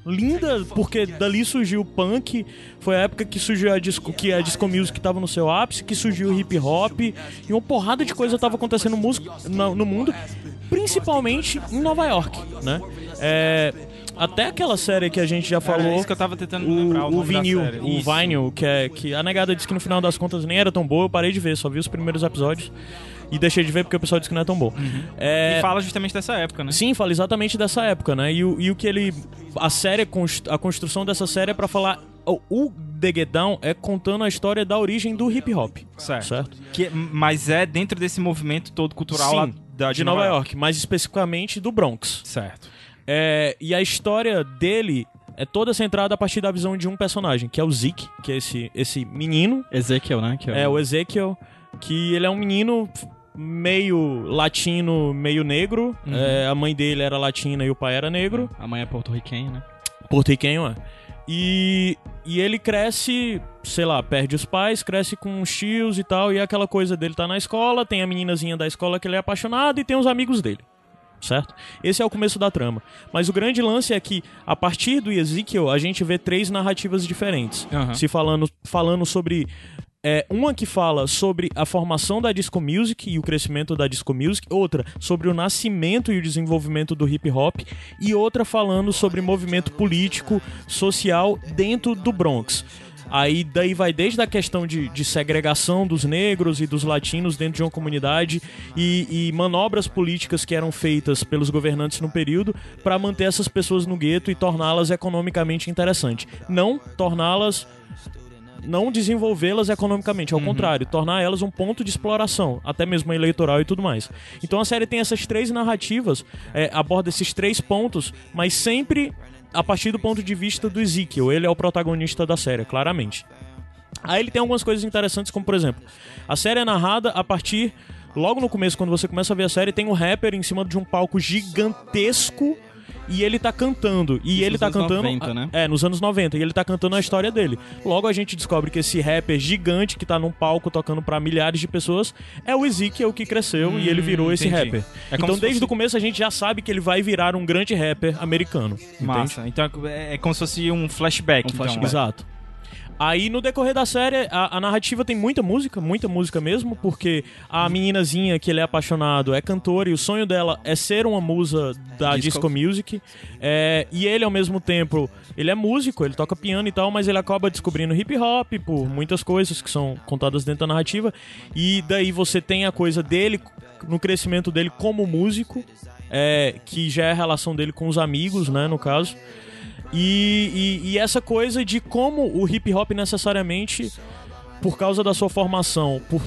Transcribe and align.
linda, 0.08 0.66
porque 0.74 1.06
dali 1.06 1.44
surgiu 1.44 1.82
o 1.82 1.86
punk, 1.86 2.46
foi 2.80 2.96
a 2.96 3.00
época 3.00 3.26
que 3.26 3.40
surgiu 3.40 3.74
a 3.74 3.80
disco, 3.80 4.14
que 4.14 4.32
a 4.32 4.42
disco 4.42 4.68
music 4.68 5.00
tava 5.00 5.20
no 5.20 5.28
seu 5.28 5.50
ápice, 5.50 5.84
que 5.84 5.94
surgiu 5.94 6.30
o 6.30 6.40
hip 6.40 6.58
hop, 6.58 7.00
e 7.02 7.14
uma 7.50 7.62
porrada 7.62 8.06
de 8.06 8.16
coisa 8.16 8.40
tava 8.40 8.56
acontecendo 8.56 8.96
no, 8.96 9.76
no, 9.76 9.86
mundo, 9.86 10.14
principalmente 10.70 11.62
em 11.72 11.80
Nova 11.80 12.06
York, 12.06 12.40
né? 12.64 12.82
É, 13.20 13.74
até 14.16 14.48
aquela 14.48 14.78
série 14.78 15.10
que 15.10 15.20
a 15.20 15.26
gente 15.26 15.50
já 15.50 15.62
Cara, 15.62 15.78
falou, 15.78 15.94
é 15.94 15.96
isso 15.98 16.06
que 16.06 16.12
eu 16.12 16.18
tava 16.18 16.36
tentando 16.36 16.68
me 16.68 16.76
lembrar 16.76 17.06
o, 17.06 17.16
o, 17.16 17.20
o 17.20 17.24
vinil, 17.24 17.62
o 17.82 18.02
vinyl, 18.02 18.52
que 18.52 18.66
é 18.66 18.90
que 18.90 19.14
a 19.14 19.22
negada 19.22 19.56
disse 19.56 19.68
que 19.68 19.74
no 19.74 19.80
final 19.80 20.02
das 20.02 20.18
contas 20.18 20.46
nem 20.46 20.58
era 20.58 20.72
tão 20.72 20.88
boa, 20.88 21.06
eu 21.06 21.10
parei 21.10 21.32
de 21.32 21.40
ver, 21.40 21.56
só 21.58 21.70
vi 21.70 21.80
os 21.80 21.88
primeiros 21.88 22.24
episódios 22.24 22.72
e 23.32 23.38
deixei 23.40 23.64
de 23.64 23.72
ver 23.72 23.84
porque 23.84 23.96
o 23.96 24.00
pessoal 24.00 24.20
disse 24.20 24.30
que 24.30 24.36
não 24.36 24.42
é 24.42 24.46
tão 24.46 24.58
boa. 24.58 24.74
É, 25.18 25.58
E 25.58 25.62
fala 25.62 25.82
justamente 25.82 26.14
dessa 26.14 26.36
época, 26.36 26.64
né? 26.64 26.72
Sim, 26.72 26.94
fala 26.94 27.12
exatamente 27.12 27.58
dessa 27.58 27.84
época, 27.84 28.16
né? 28.16 28.32
E, 28.34 28.44
o- 28.44 28.60
e 28.60 28.72
o 28.72 28.76
que 28.76 28.88
ele. 28.88 29.14
A 29.56 29.70
série, 29.70 30.08
a 30.50 30.58
construção 30.58 31.06
dessa 31.06 31.28
série 31.28 31.52
é 31.52 31.54
pra 31.54 31.68
falar. 31.68 32.00
O, 32.26 32.42
o 32.50 32.72
The 33.00 33.14
Get 33.16 33.30
Down 33.30 33.58
é 33.62 33.74
contando 33.74 34.24
a 34.24 34.28
história 34.28 34.66
da 34.66 34.78
origem 34.78 35.16
do 35.16 35.32
hip 35.32 35.54
hop. 35.54 35.78
Certo. 35.98 36.26
Certo? 36.26 36.58
Que, 36.74 36.90
mas 36.90 37.48
é 37.50 37.66
dentro 37.66 37.98
desse 37.98 38.20
movimento 38.20 38.72
todo 38.74 38.94
cultural 38.94 39.30
Sim, 39.30 39.36
lá 39.38 39.50
da, 39.78 39.94
de 39.94 40.04
Nova 40.04 40.26
York, 40.26 40.56
mais 40.58 40.76
especificamente 40.76 41.62
do 41.62 41.72
Bronx. 41.72 42.22
Certo. 42.26 42.70
É, 43.06 43.56
e 43.62 43.74
a 43.74 43.82
história 43.82 44.44
dele 44.44 45.06
é 45.38 45.46
toda 45.46 45.74
centrada 45.74 46.16
a 46.16 46.18
partir 46.18 46.42
da 46.42 46.52
visão 46.52 46.76
de 46.76 46.86
um 46.88 46.98
personagem, 46.98 47.48
que 47.48 47.62
é 47.62 47.64
o 47.64 47.72
Zeke, 47.72 48.10
que 48.22 48.34
é 48.34 48.38
esse, 48.38 48.70
esse 48.76 49.06
menino. 49.06 49.64
Ezequiel, 49.72 50.20
né? 50.20 50.36
Que 50.38 50.52
É, 50.52 50.68
o 50.68 50.78
Ezekiel, 50.78 51.38
que 51.80 52.14
ele 52.14 52.26
é 52.26 52.30
um 52.30 52.36
menino 52.36 52.90
meio 53.38 54.24
latino, 54.24 55.13
meio 55.13 55.44
negro. 55.44 55.96
É, 56.08 56.48
a 56.48 56.56
mãe 56.56 56.75
dele 56.75 57.03
era 57.03 57.17
latina 57.17 57.63
e 57.63 57.70
o 57.70 57.75
pai 57.75 57.96
era 57.96 58.10
negro. 58.10 58.50
A 58.58 58.67
mãe 58.67 58.82
é 58.82 58.86
porto-riquenha, 58.86 59.51
né? 59.51 59.63
Porto-riquenho, 60.10 60.65
é. 60.67 60.75
E, 61.27 61.98
e 62.25 62.39
ele 62.39 62.58
cresce, 62.58 63.41
sei 63.62 63.86
lá, 63.86 64.01
perde 64.01 64.36
os 64.36 64.46
pais, 64.46 64.82
cresce 64.82 65.15
com 65.17 65.41
os 65.41 65.56
tios 65.56 66.00
e 66.00 66.03
tal, 66.03 66.32
e 66.32 66.38
é 66.38 66.41
aquela 66.41 66.67
coisa 66.67 66.96
dele 66.96 67.13
tá 67.13 67.27
na 67.27 67.38
escola, 67.38 67.86
tem 67.86 68.01
a 68.01 68.08
meninazinha 68.08 68.56
da 68.56 68.65
escola 68.65 69.00
que 69.00 69.08
ele 69.08 69.15
é 69.17 69.20
apaixonado 69.20 69.79
e 69.79 69.84
tem 69.84 69.98
os 69.98 70.08
amigos 70.08 70.41
dele. 70.41 70.60
Certo? 71.20 71.53
Esse 71.84 72.01
é 72.01 72.06
o 72.06 72.10
começo 72.10 72.38
da 72.38 72.51
trama. 72.51 72.82
Mas 73.12 73.27
o 73.27 73.34
grande 73.34 73.62
lance 73.62 73.94
é 73.94 74.00
que, 74.00 74.24
a 74.46 74.56
partir 74.56 75.01
do 75.01 75.12
Ezekiel, 75.12 75.70
a 75.70 75.77
gente 75.77 76.03
vê 76.03 76.17
três 76.17 76.50
narrativas 76.50 77.06
diferentes. 77.06 77.67
Aham. 77.74 77.94
Se 77.94 78.08
falando, 78.08 78.48
falando 78.63 79.06
sobre. 79.06 79.48
É, 80.10 80.26
uma 80.30 80.54
que 80.54 80.66
fala 80.66 81.06
sobre 81.06 81.50
a 81.54 81.66
formação 81.66 82.22
da 82.22 82.32
disco 82.32 82.62
music 82.62 83.12
e 83.12 83.20
o 83.20 83.22
crescimento 83.22 83.76
da 83.76 83.90
disco 83.90 84.14
music, 84.14 84.48
outra 84.50 84.86
sobre 85.02 85.28
o 85.28 85.34
nascimento 85.34 86.14
e 86.14 86.18
o 86.18 86.22
desenvolvimento 86.22 86.96
do 86.96 87.06
hip 87.10 87.30
hop, 87.30 87.56
e 88.00 88.16
outra 88.16 88.46
falando 88.46 88.94
sobre 88.94 89.20
movimento 89.20 89.70
político, 89.74 90.42
social 90.66 91.38
dentro 91.54 91.94
do 91.94 92.14
Bronx. 92.14 92.64
Aí 93.10 93.44
daí 93.44 93.74
vai 93.74 93.92
desde 93.92 94.22
a 94.22 94.28
questão 94.28 94.66
de, 94.66 94.88
de 94.88 95.04
segregação 95.04 95.86
dos 95.86 96.06
negros 96.06 96.62
e 96.62 96.68
dos 96.68 96.86
latinos 96.86 97.36
dentro 97.36 97.58
de 97.58 97.64
uma 97.64 97.72
comunidade 97.72 98.42
e, 98.78 99.28
e 99.28 99.32
manobras 99.34 99.90
políticas 99.90 100.46
que 100.46 100.56
eram 100.56 100.72
feitas 100.72 101.22
pelos 101.22 101.50
governantes 101.50 102.00
no 102.00 102.10
período 102.10 102.56
para 102.82 102.98
manter 102.98 103.26
essas 103.26 103.50
pessoas 103.50 103.86
no 103.86 103.98
gueto 103.98 104.32
e 104.32 104.36
torná-las 104.36 104.90
economicamente 104.90 105.70
interessantes. 105.70 106.28
Não 106.48 106.80
torná-las 106.96 107.68
não 108.68 108.92
desenvolvê-las 108.92 109.70
economicamente, 109.70 110.34
ao 110.34 110.42
contrário, 110.42 110.86
tornar 110.86 111.22
elas 111.22 111.42
um 111.42 111.50
ponto 111.50 111.84
de 111.84 111.90
exploração, 111.90 112.62
até 112.64 112.86
mesmo 112.86 113.14
eleitoral 113.14 113.62
e 113.62 113.66
tudo 113.66 113.82
mais. 113.82 114.12
Então 114.44 114.60
a 114.60 114.66
série 114.66 114.86
tem 114.86 115.00
essas 115.00 115.26
três 115.26 115.50
narrativas, 115.50 116.26
é, 116.54 116.70
aborda 116.74 117.10
esses 117.10 117.34
três 117.34 117.62
pontos, 117.62 118.14
mas 118.34 118.54
sempre 118.54 119.14
a 119.54 119.64
partir 119.64 119.92
do 119.92 120.00
ponto 120.00 120.22
de 120.22 120.36
vista 120.36 120.70
do 120.70 120.82
Ezekiel. 120.82 121.32
Ele 121.32 121.46
é 121.46 121.50
o 121.50 121.56
protagonista 121.56 122.26
da 122.26 122.36
série, 122.36 122.66
claramente. 122.66 123.26
Aí 124.04 124.20
ele 124.20 124.30
tem 124.30 124.39
algumas 124.39 124.63
coisas 124.63 124.84
interessantes, 124.84 125.32
como 125.32 125.46
por 125.46 125.56
exemplo, 125.56 125.84
a 126.28 126.36
série 126.36 126.60
é 126.60 126.65
narrada 126.65 127.10
a 127.12 127.24
partir. 127.24 127.74
Logo 128.15 128.41
no 128.41 128.50
começo, 128.50 128.78
quando 128.78 128.89
você 128.89 129.08
começa 129.08 129.34
a 129.34 129.36
ver 129.36 129.44
a 129.44 129.50
série, 129.50 129.72
tem 129.72 129.88
um 129.88 129.94
rapper 129.94 130.34
em 130.36 130.44
cima 130.44 130.65
de 130.65 130.78
um 130.78 130.84
palco 130.84 131.20
gigantesco 131.20 132.58
e 133.08 133.24
ele 133.24 133.39
tá 133.39 133.52
cantando. 133.52 134.20
E 134.24 134.41
ele 134.43 134.52
nos 134.52 134.60
tá 134.60 134.65
anos 134.67 134.78
cantando. 134.78 135.04
90, 135.04 135.34
né? 135.34 135.50
É, 135.54 135.67
nos 135.67 135.84
anos 135.84 136.02
90. 136.02 136.38
E 136.38 136.41
ele 136.41 136.54
tá 136.54 136.63
cantando 136.63 136.96
a 136.96 137.00
história 137.00 137.32
dele. 137.32 137.58
Logo 137.86 138.08
a 138.08 138.13
gente 138.13 138.36
descobre 138.36 138.70
que 138.72 138.80
esse 138.80 139.00
rapper 139.02 139.39
gigante 139.39 139.98
que 139.98 140.06
tá 140.06 140.17
num 140.20 140.32
palco 140.32 140.70
tocando 140.70 141.02
pra 141.02 141.20
milhares 141.20 141.60
de 141.60 141.67
pessoas 141.67 142.13
é 142.46 142.56
o 142.56 142.65
Ezekiel 142.65 143.12
que 143.13 143.26
cresceu 143.26 143.80
e 143.80 143.88
ele 143.89 144.02
virou 144.02 144.32
esse 144.32 144.48
entendi. 144.48 144.63
rapper. 144.65 144.84
É 145.12 145.15
então 145.15 145.38
desde 145.38 145.54
fosse- 145.60 145.63
o 145.63 145.67
começo 145.67 145.98
a 145.98 146.00
gente 146.00 146.17
já 146.17 146.30
sabe 146.32 146.62
que 146.62 146.72
ele 146.72 146.80
vai 146.80 147.02
virar 147.02 147.36
um 147.36 147.46
grande 147.46 147.74
rapper 147.74 148.22
americano. 148.22 148.76
Entende? 148.76 149.04
Massa. 149.06 149.48
Então 149.48 149.70
é, 149.86 150.15
é 150.15 150.17
como 150.17 150.34
se 150.34 150.39
fosse 150.39 150.72
um 150.72 150.88
flashback. 150.89 151.46
Um 151.46 151.54
então, 151.54 151.58
flashback. 151.58 151.82
né? 151.84 151.88
Exato. 151.89 152.26
Aí 153.00 153.30
no 153.30 153.42
decorrer 153.42 153.74
da 153.74 153.86
série, 153.86 154.28
a, 154.32 154.58
a 154.58 154.60
narrativa 154.60 155.06
tem 155.06 155.16
muita 155.16 155.44
música, 155.44 155.80
muita 155.80 156.08
música 156.08 156.42
mesmo, 156.42 156.76
porque 156.76 157.24
a 157.48 157.70
meninazinha 157.70 158.40
que 158.40 158.50
ele 158.50 158.60
é 158.60 158.64
apaixonado 158.64 159.36
é 159.36 159.42
cantora 159.42 159.90
e 159.90 159.94
o 159.94 159.98
sonho 159.98 160.26
dela 160.26 160.60
é 160.64 160.76
ser 160.76 161.06
uma 161.06 161.22
musa 161.22 161.74
da 161.98 162.16
disco, 162.16 162.48
Disco. 162.48 162.50
music. 162.50 163.02
É, 163.40 163.86
e 163.92 164.08
ele, 164.08 164.24
ao 164.24 164.32
mesmo 164.32 164.60
tempo, 164.60 165.10
ele 165.38 165.52
é 165.52 165.56
músico, 165.56 166.04
ele 166.04 166.16
toca 166.16 166.36
piano 166.36 166.68
e 166.68 166.72
tal, 166.72 166.90
mas 166.90 167.08
ele 167.08 167.20
acaba 167.20 167.52
descobrindo 167.52 167.94
hip 167.94 168.18
hop 168.18 168.54
por 168.66 168.88
muitas 168.88 169.22
coisas 169.22 169.62
que 169.62 169.70
são 169.70 169.96
contadas 170.06 170.44
dentro 170.44 170.62
da 170.62 170.68
narrativa. 170.68 171.14
E 171.56 171.84
daí 171.88 172.12
você 172.12 172.42
tem 172.42 172.66
a 172.66 172.72
coisa 172.72 173.04
dele, 173.04 173.40
no 173.88 174.00
crescimento 174.00 174.52
dele 174.52 174.72
como 174.72 175.06
músico, 175.06 175.64
é, 176.10 176.56
que 176.66 176.90
já 176.90 177.06
é 177.06 177.12
a 177.12 177.16
relação 177.16 177.56
dele 177.56 177.72
com 177.72 177.88
os 177.88 177.98
amigos, 177.98 178.50
né, 178.50 178.68
no 178.68 178.80
caso. 178.80 179.16
E, 179.93 180.82
e- 180.84 180.89
e 180.91 180.97
essa 180.97 181.21
coisa 181.21 181.63
de 181.63 181.80
como 181.80 182.23
o 182.36 182.47
hip 182.47 182.73
hop 182.73 182.91
necessariamente, 182.91 183.91
por 184.62 184.78
causa 184.78 185.04
da 185.04 185.13
sua 185.13 185.30
formação, 185.30 186.02
por, 186.10 186.21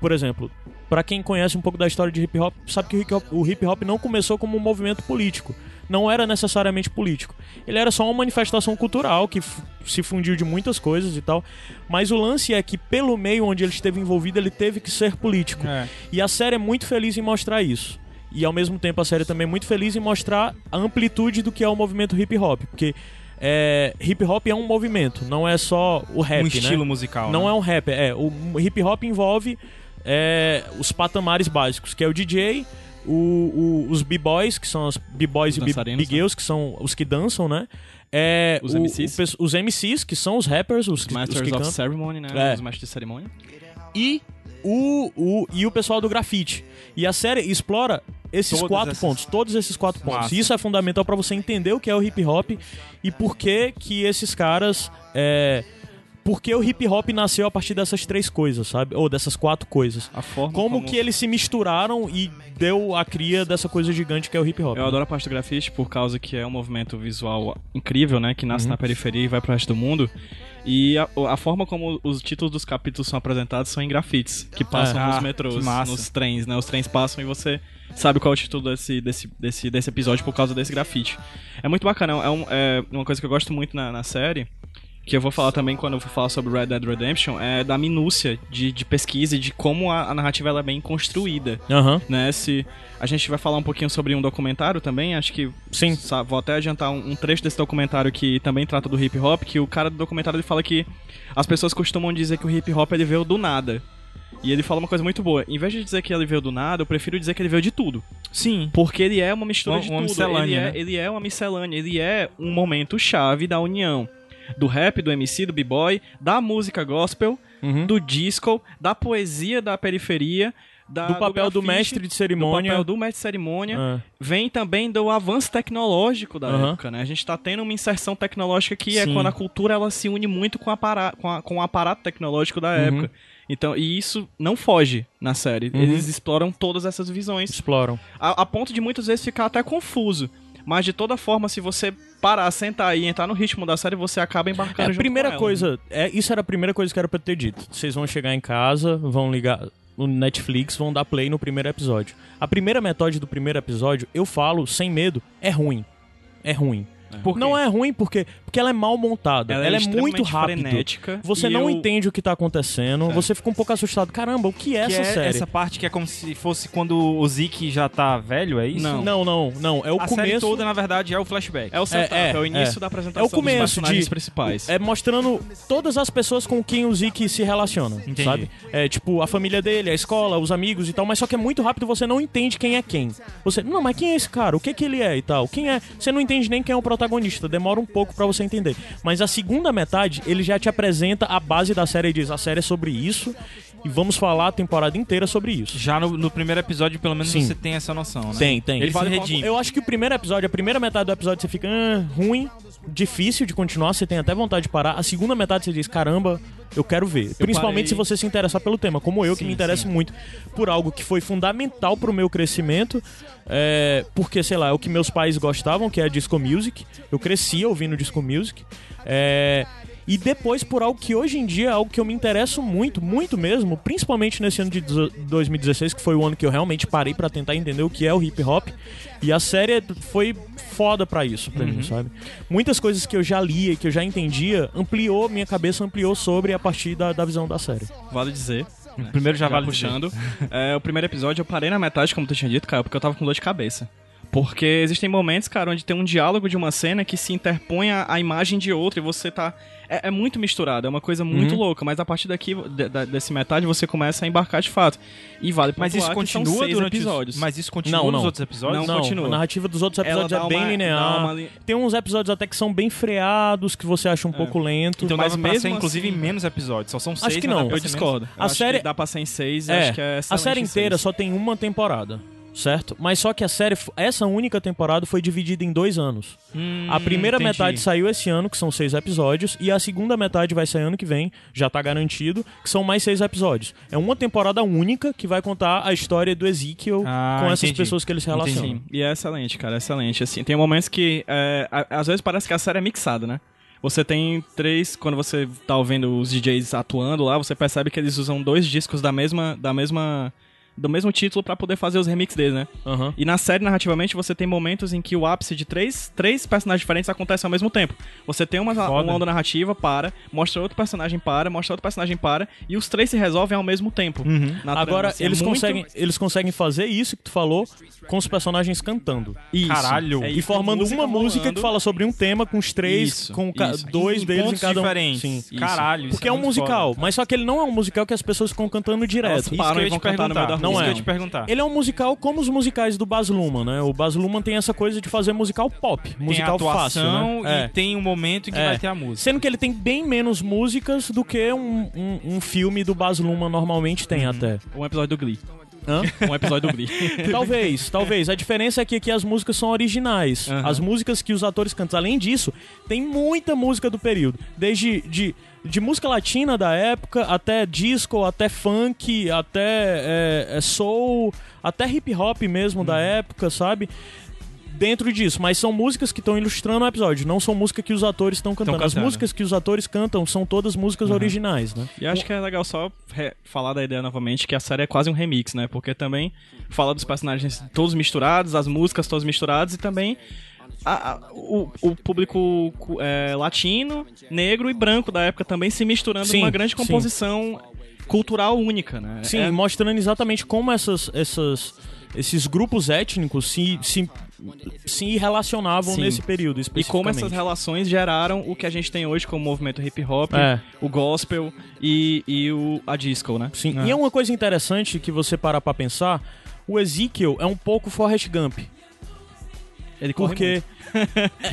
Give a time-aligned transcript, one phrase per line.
[0.00, 0.50] por exemplo,
[0.88, 3.24] pra quem conhece um pouco da história de hip hop, sabe que o hip hop,
[3.32, 5.54] o hip hop não começou como um movimento político.
[5.88, 7.32] Não era necessariamente político.
[7.64, 9.40] Ele era só uma manifestação cultural que
[9.84, 11.44] se fundiu de muitas coisas e tal.
[11.88, 15.14] Mas o lance é que, pelo meio onde ele esteve envolvido, ele teve que ser
[15.14, 15.64] político.
[15.64, 15.86] É.
[16.10, 18.00] E a série é muito feliz em mostrar isso.
[18.32, 21.50] E ao mesmo tempo a série também é muito feliz em mostrar a amplitude do
[21.52, 22.60] que é o movimento hip hop.
[22.70, 22.94] Porque
[23.40, 26.44] é, hip hop é um movimento, não é só o rap.
[26.44, 26.88] Um estilo né?
[26.88, 27.30] musical.
[27.30, 27.50] Não né?
[27.50, 28.14] é um rap, é.
[28.14, 29.58] O hip hop envolve
[30.04, 32.66] é, os patamares básicos, que é o DJ,
[33.06, 36.76] o- o- os b-boys, que são os b-boys e b- dançarinos, big girls, que são
[36.80, 37.66] os que dançam, né?
[38.12, 39.36] É, Os o- MCs.
[39.38, 41.70] os MCs, que são os rappers, os, Os que- os Masters que of cantam.
[41.72, 42.28] Ceremony, né?
[42.34, 42.54] É.
[42.54, 43.28] Os mestres de cerimônia.
[43.94, 44.22] E
[44.64, 46.64] o, o, e o pessoal do grafite.
[46.96, 50.22] E a série explora esses Todas quatro essas- pontos, todos esses quatro pontos.
[50.22, 50.34] Massa.
[50.34, 52.50] E isso é fundamental pra você entender o que é o hip hop
[53.02, 55.64] e por que que esses caras é,
[56.26, 58.94] por que o hip hop nasceu a partir dessas três coisas, sabe?
[58.96, 60.10] Ou dessas quatro coisas.
[60.12, 64.36] A forma Como, que eles se misturaram e deu a cria dessa coisa gigante que
[64.36, 64.76] é o hip hop.
[64.76, 68.34] Eu adoro a parte do grafite por causa que é um movimento visual incrível, né?
[68.34, 68.70] Que nasce Uhum.
[68.70, 70.10] na periferia e vai pro resto do mundo.
[70.64, 74.64] E a, a forma como os títulos dos capítulos são apresentados são em grafites, que
[74.64, 76.56] passam Ah, nos metrôs, nos trens, né?
[76.56, 77.60] Os trens passam e você
[77.94, 81.16] sabe qual é o título desse, desse, desse, desse episódio por causa desse grafite.
[81.62, 84.48] É muito bacana, é, um- é uma coisa que eu gosto muito na, na série.
[85.06, 87.78] Que eu vou falar também quando eu for falar sobre Red Dead Redemption, é da
[87.78, 91.60] minúcia de, de pesquisa e de como a, a narrativa ela é bem construída.
[91.70, 92.02] Aham.
[92.08, 92.66] Né, se
[92.98, 95.94] a gente vai falar um pouquinho sobre um documentário também, acho que Sim.
[95.94, 99.42] sa- vou até adiantar um, um trecho desse documentário que também trata do hip hop,
[99.44, 100.84] que o cara do documentário ele fala que
[101.36, 103.80] as pessoas costumam dizer que o hip hop ele veio do nada.
[104.42, 105.44] E ele fala uma coisa muito boa.
[105.48, 107.62] Em vez de dizer que ele veio do nada, eu prefiro dizer que ele veio
[107.62, 108.02] de tudo.
[108.30, 108.70] Sim.
[108.72, 110.08] Porque ele é uma mistura Uma- de uma tudo.
[110.08, 110.72] miscelânea, ele, é, né?
[110.74, 111.78] ele é uma miscelânea.
[111.78, 114.06] Ele é um momento chave da união
[114.56, 117.86] do rap, do MC, do b-boy, da música gospel, Uhum.
[117.86, 120.52] do disco, da poesia da periferia,
[120.88, 122.70] da, Do papel do grafite, mestre de cerimônia.
[122.70, 123.76] Do papel do mestre de cerimônia.
[123.78, 124.00] Ah.
[124.20, 126.68] Vem também do avanço tecnológico da Aham.
[126.72, 127.00] época, né?
[127.00, 129.14] A gente tá tendo uma inserção tecnológica que é Sim.
[129.14, 132.02] quando a cultura ela se une muito com, a para- com, a- com o aparato
[132.02, 132.74] tecnológico da Uhum.
[132.82, 133.10] época.
[133.48, 135.70] Então, e isso não foge na série.
[135.74, 135.80] Uhum.
[135.82, 137.50] Eles exploram todas essas visões.
[137.50, 137.98] Exploram.
[138.20, 140.30] A, a ponto de muitas vezes ficar até confuso.
[140.64, 144.20] Mas de toda forma, se você parar, sentar e entrar no ritmo da série, você
[144.20, 146.98] acaba embarcando É, a junto primeira ela, coisa, é, isso era a primeira coisa que
[146.98, 147.66] era pra eu ter dito.
[147.70, 152.14] Vocês vão chegar em casa, vão ligar no Netflix, vão dar play no primeiro episódio.
[152.38, 155.84] A primeira metade do primeiro episódio, eu falo sem medo, é ruim.
[156.44, 156.86] É ruim.
[157.22, 157.40] Por quê?
[157.40, 159.54] Não é ruim porque, porque ela é mal montada.
[159.54, 160.60] Ela Ela, é é, muito rápida.
[160.60, 163.08] frenética, Você não eu- entende o que tá acontecendo.
[163.10, 164.12] Você fica um pouco assustado.
[164.12, 165.28] Caramba, o que é Que essa é série?
[165.28, 168.82] essa parte que é como se fosse quando o Zeke já tá velho, é isso?
[168.82, 169.02] Não.
[169.02, 169.82] Não, não, não.
[169.84, 170.28] É o A começo.
[170.28, 171.70] série toda, na verdade, é o flashback.
[171.74, 172.80] É o setup, é, É, o é, início é.
[172.80, 174.68] da É apresentação o começo dos personagens de principais.
[174.68, 178.24] É mostrando todas as pessoas com quem o Zeke se relaciona, Entendi.
[178.24, 178.50] sabe?
[178.72, 181.38] É tipo a família dele, a escola, os amigos e tal, mas só que é
[181.38, 183.10] muito rápido, você não entende quem é quem.
[183.44, 184.56] Você, não, mas quem é esse cara?
[184.56, 185.46] O que que ele é e tal?
[185.48, 185.80] Quem é?
[185.98, 187.05] Você não entende nem quem é o protagonista,
[187.48, 188.76] demora um pouco pra você entender.
[189.02, 192.38] Mas a segunda metade, ele já te apresenta a base da série e diz: "A
[192.38, 193.34] série é sobre isso
[193.84, 195.78] e vamos falar a temporada inteira sobre isso".
[195.78, 197.42] Já no, no primeiro episódio, pelo menos, Sim.
[197.42, 198.34] você tem essa noção, né?
[198.38, 198.76] Tem, tem.
[198.80, 199.42] Ele se Vale- redime.
[199.42, 202.48] Eu acho que o primeiro episódio, a primeira metade do episódio você fica "Ah, ruim,
[202.88, 204.92] difícil de continuar, você tem até vontade de parar.
[204.92, 206.40] A segunda metade você diz, caramba,
[206.74, 207.34] eu quero ver.
[207.36, 210.12] Principalmente parei- se você se interessar pelo tema, como eu, que me interesso muito
[210.54, 213.02] por algo que foi fundamental pro meu crescimento.
[213.48, 216.84] é, porque, sei lá, é o que meus pais gostavam, que é disco music.
[217.12, 218.64] Eu cresci ouvindo disco music.
[219.04, 219.64] É,
[220.06, 223.02] e depois por algo que hoje em dia é algo que eu me interesso muito,
[223.02, 227.14] muito mesmo, principalmente nesse ano de 2016, que foi o ano que eu realmente parei
[227.14, 228.68] pra tentar entender o que é o hip hop.
[229.22, 230.36] E a série foi
[230.72, 232.10] foda pra isso, pra mim, sabe?
[232.48, 236.14] Muitas coisas que eu já lia e que eu já entendia, ampliou, minha cabeça ampliou
[236.14, 237.86] sobre a partir da, da visão da série.
[238.12, 238.66] Vale dizer.
[239.12, 240.12] Primeiro já Já vale puxando.
[240.50, 243.00] É, o primeiro episódio eu parei na metade, como tu tinha dito, cara, porque eu
[243.00, 243.88] tava com dor de cabeça.
[244.42, 248.20] Porque existem momentos, cara, onde tem um diálogo de uma cena que se interpõe à,
[248.20, 249.54] imagem de outra e você tá.
[249.88, 251.60] É, é muito misturado, é uma coisa muito Uhum.
[251.60, 254.98] louca, mas a partir daqui, de- da- desse metade, você começa a embarcar de fato.
[255.40, 257.36] E vale Mas isso que continua durante os- episódios.
[257.36, 258.24] Mas isso continua Não, nos não.
[258.24, 258.80] outros episódios?
[258.84, 259.26] Não, Não, continua.
[259.26, 261.20] a narrativa dos outros episódios é bem uma- linear.
[261.24, 264.58] uma li- Tem uns episódios até que são bem freados, que você acha um pouco
[264.58, 265.04] lento.
[265.04, 266.90] Então Mas pra mesmo ser, inclusive, assim- menos episódios.
[266.90, 267.68] Só são seis, que mas não.
[267.68, 268.28] pra Eu discordo.
[268.36, 270.60] A A série dá pra ser em seis, eu É, acho que é a série
[270.60, 271.00] inteira seis.
[271.02, 272.20] só tem uma temporada,
[272.56, 272.96] certo?
[272.98, 276.38] Mas só que a série, essa única temporada foi dividida em dois anos.
[276.54, 277.50] Hum, a primeira entendi.
[277.50, 280.96] metade saiu esse ano, que são seis episódios, e a segunda metade vai sair ano
[280.96, 283.74] que vem, já tá garantido, que são mais seis episódios.
[283.90, 287.78] É uma temporada única que vai contar a história do Ezekiel Ah, com essas entendi.
[287.82, 288.66] pessoas que ele se relaciona.
[288.66, 290.22] Sim, e é excelente, cara, é excelente.
[290.22, 293.40] Assim, tem momentos que, é, às vezes parece que a série é mixada, né?
[293.82, 298.16] Você tem três, quando você tá ouvindo os DJs atuando lá, você percebe que eles
[298.16, 300.32] usam dois discos da mesma, da mesma,
[300.76, 302.68] do mesmo título pra poder fazer os remixes deles, né?
[302.84, 303.14] Aham.
[303.16, 306.80] E na série, narrativamente, você tem momentos em que o ápice de três, três personagens
[306.80, 307.94] diferentes acontece ao mesmo tempo.
[308.26, 308.90] Você tem uma, Foda.
[309.02, 313.08] uma onda narrativa, para, mostra outro personagem, para, mostra outro personagem, para, e os três
[313.10, 314.22] se resolvem ao mesmo tempo.
[314.26, 314.54] Uhum.
[314.66, 317.66] Agora, assim, é eles, muito- conseguem, eles conseguem fazer isso que tu falou
[318.06, 319.36] com os personagens cantando.
[319.52, 319.68] Isso.
[319.68, 320.22] Caralho.
[320.24, 323.08] É E isso, formando música uma música que fala sobre um tema com os três,
[323.08, 323.86] Isso, com isso.
[323.86, 324.82] dois Em deles em cada um.
[324.82, 325.20] diferentes.
[325.20, 325.38] Sim.
[325.38, 325.54] Isso.
[325.56, 327.00] Caralho, isso Porque é, um muito musical, foda.
[327.00, 329.32] mas só que ele não é um musical que as pessoas ficam cantando direto.
[329.32, 330.84] Elas Isso param que eu e vão cantar no meio da Não Isso é.
[330.84, 331.44] que eu ia te perguntar.
[331.48, 333.80] Ele é um musical como os musicais do Baz Luhrmann, né?
[333.82, 337.40] O Baz Luhrmann tem essa coisa de fazer musical pop, Tem a musical fácil, né?
[337.42, 337.68] e É.
[337.68, 338.66] tem um momento em que É.
[338.66, 339.16] vai ter a música.
[339.18, 343.18] Sendo que ele tem bem menos músicas do que um, um, um filme do Baz
[343.18, 344.58] Luhrmann normalmente tem até.
[344.74, 345.38] Um episódio do Glee.
[345.86, 346.02] Hã?
[346.28, 346.88] Um episódio do Glee.
[347.30, 348.28] talvez, talvez.
[348.28, 350.48] A diferença é que aqui as músicas são originais.
[350.64, 351.98] As músicas que os atores cantam.
[351.98, 352.52] Além disso,
[352.88, 354.38] tem muita música do período.
[354.56, 361.32] Desde de, de música latina da época, até disco, até funk, até é, é, soul,
[361.62, 363.88] até hip hop mesmo da época, sabe?
[364.78, 368.04] Dentro disso, mas são músicas que estão ilustrando o episódio, não são músicas que os
[368.04, 368.76] atores estão cantando.
[368.84, 369.04] As cantando.
[369.06, 371.88] músicas que os atores cantam são todas músicas originais, né?
[372.00, 372.90] E acho que é legal só
[373.44, 375.66] falar da ideia novamente que a série é quase um remix, né?
[375.66, 376.32] Porque também
[376.68, 380.16] fala dos personagens todos misturados, as músicas todas misturadas e também
[380.84, 386.26] a- a- o, o público é, latino, negro e branco da época também se misturando
[386.26, 386.76] Sim, numa grande sim.
[386.76, 387.60] composição
[388.06, 389.20] cultural única, né?
[389.24, 391.74] Sim, É- mostrando exatamente como essas, essas,
[392.14, 394.08] esses grupos étnicos se, se,
[394.86, 396.00] se relacionavam Sim.
[396.02, 399.82] nesse período E como essas relações geraram o que a gente tem hoje como movimento
[399.82, 400.60] hip hop, É.
[400.80, 403.50] o gospel e, e o, a disco, né?
[403.52, 406.22] Sim, e é uma coisa interessante que você parar pra pensar,
[406.66, 408.58] o Ezekiel é um pouco Forrest Gump.
[410.00, 410.62] Ele Porque.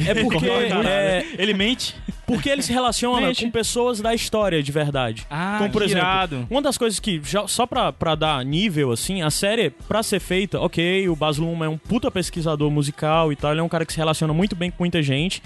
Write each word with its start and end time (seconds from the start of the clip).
é 0.08 0.14
porque. 0.22 0.46
é, 0.48 1.26
Ele 1.38 1.54
mente? 1.54 1.96
porque 2.26 2.50
ele 2.50 2.62
se 2.62 2.72
relaciona 2.72 3.28
Mente. 3.28 3.44
com 3.44 3.52
pessoas 3.52 4.00
da 4.00 4.14
história 4.14 4.64
de 4.64 4.72
verdade. 4.72 5.26
Ah, 5.30 5.56
Como, 5.60 5.72
por 5.72 5.82
exemplo, 5.82 6.02
irado. 6.04 6.48
uma 6.50 6.62
das 6.62 6.78
coisas 6.78 6.98
que, 7.00 7.22
já- 7.24 7.48
só 7.48 7.66
pra, 7.66 7.92
pra 7.92 8.16
dar 8.16 8.44
nível, 8.46 8.92
assim, 8.94 9.22
a 9.22 9.30
série, 9.30 9.70
pra 9.70 10.02
ser 10.02 10.20
feita, 10.22 10.60
ok, 10.60 11.10
o 11.10 11.16
Baz 11.18 11.38
Luhrmann 11.38 11.66
é 11.68 11.70
um 11.70 11.78
puta 11.78 12.10
pesquisador 12.10 12.72
musical 12.72 13.32
e 13.34 13.36
tal, 13.36 13.52
ele 13.52 13.60
é 13.60 13.64
um 13.64 13.68
cara 13.70 13.86
que 13.86 13.92
se 13.92 13.98
relaciona 14.00 14.34
muito 14.34 14.56
bem 14.56 14.72
com 14.72 14.78
muita 14.84 15.04
gente. 15.04 15.44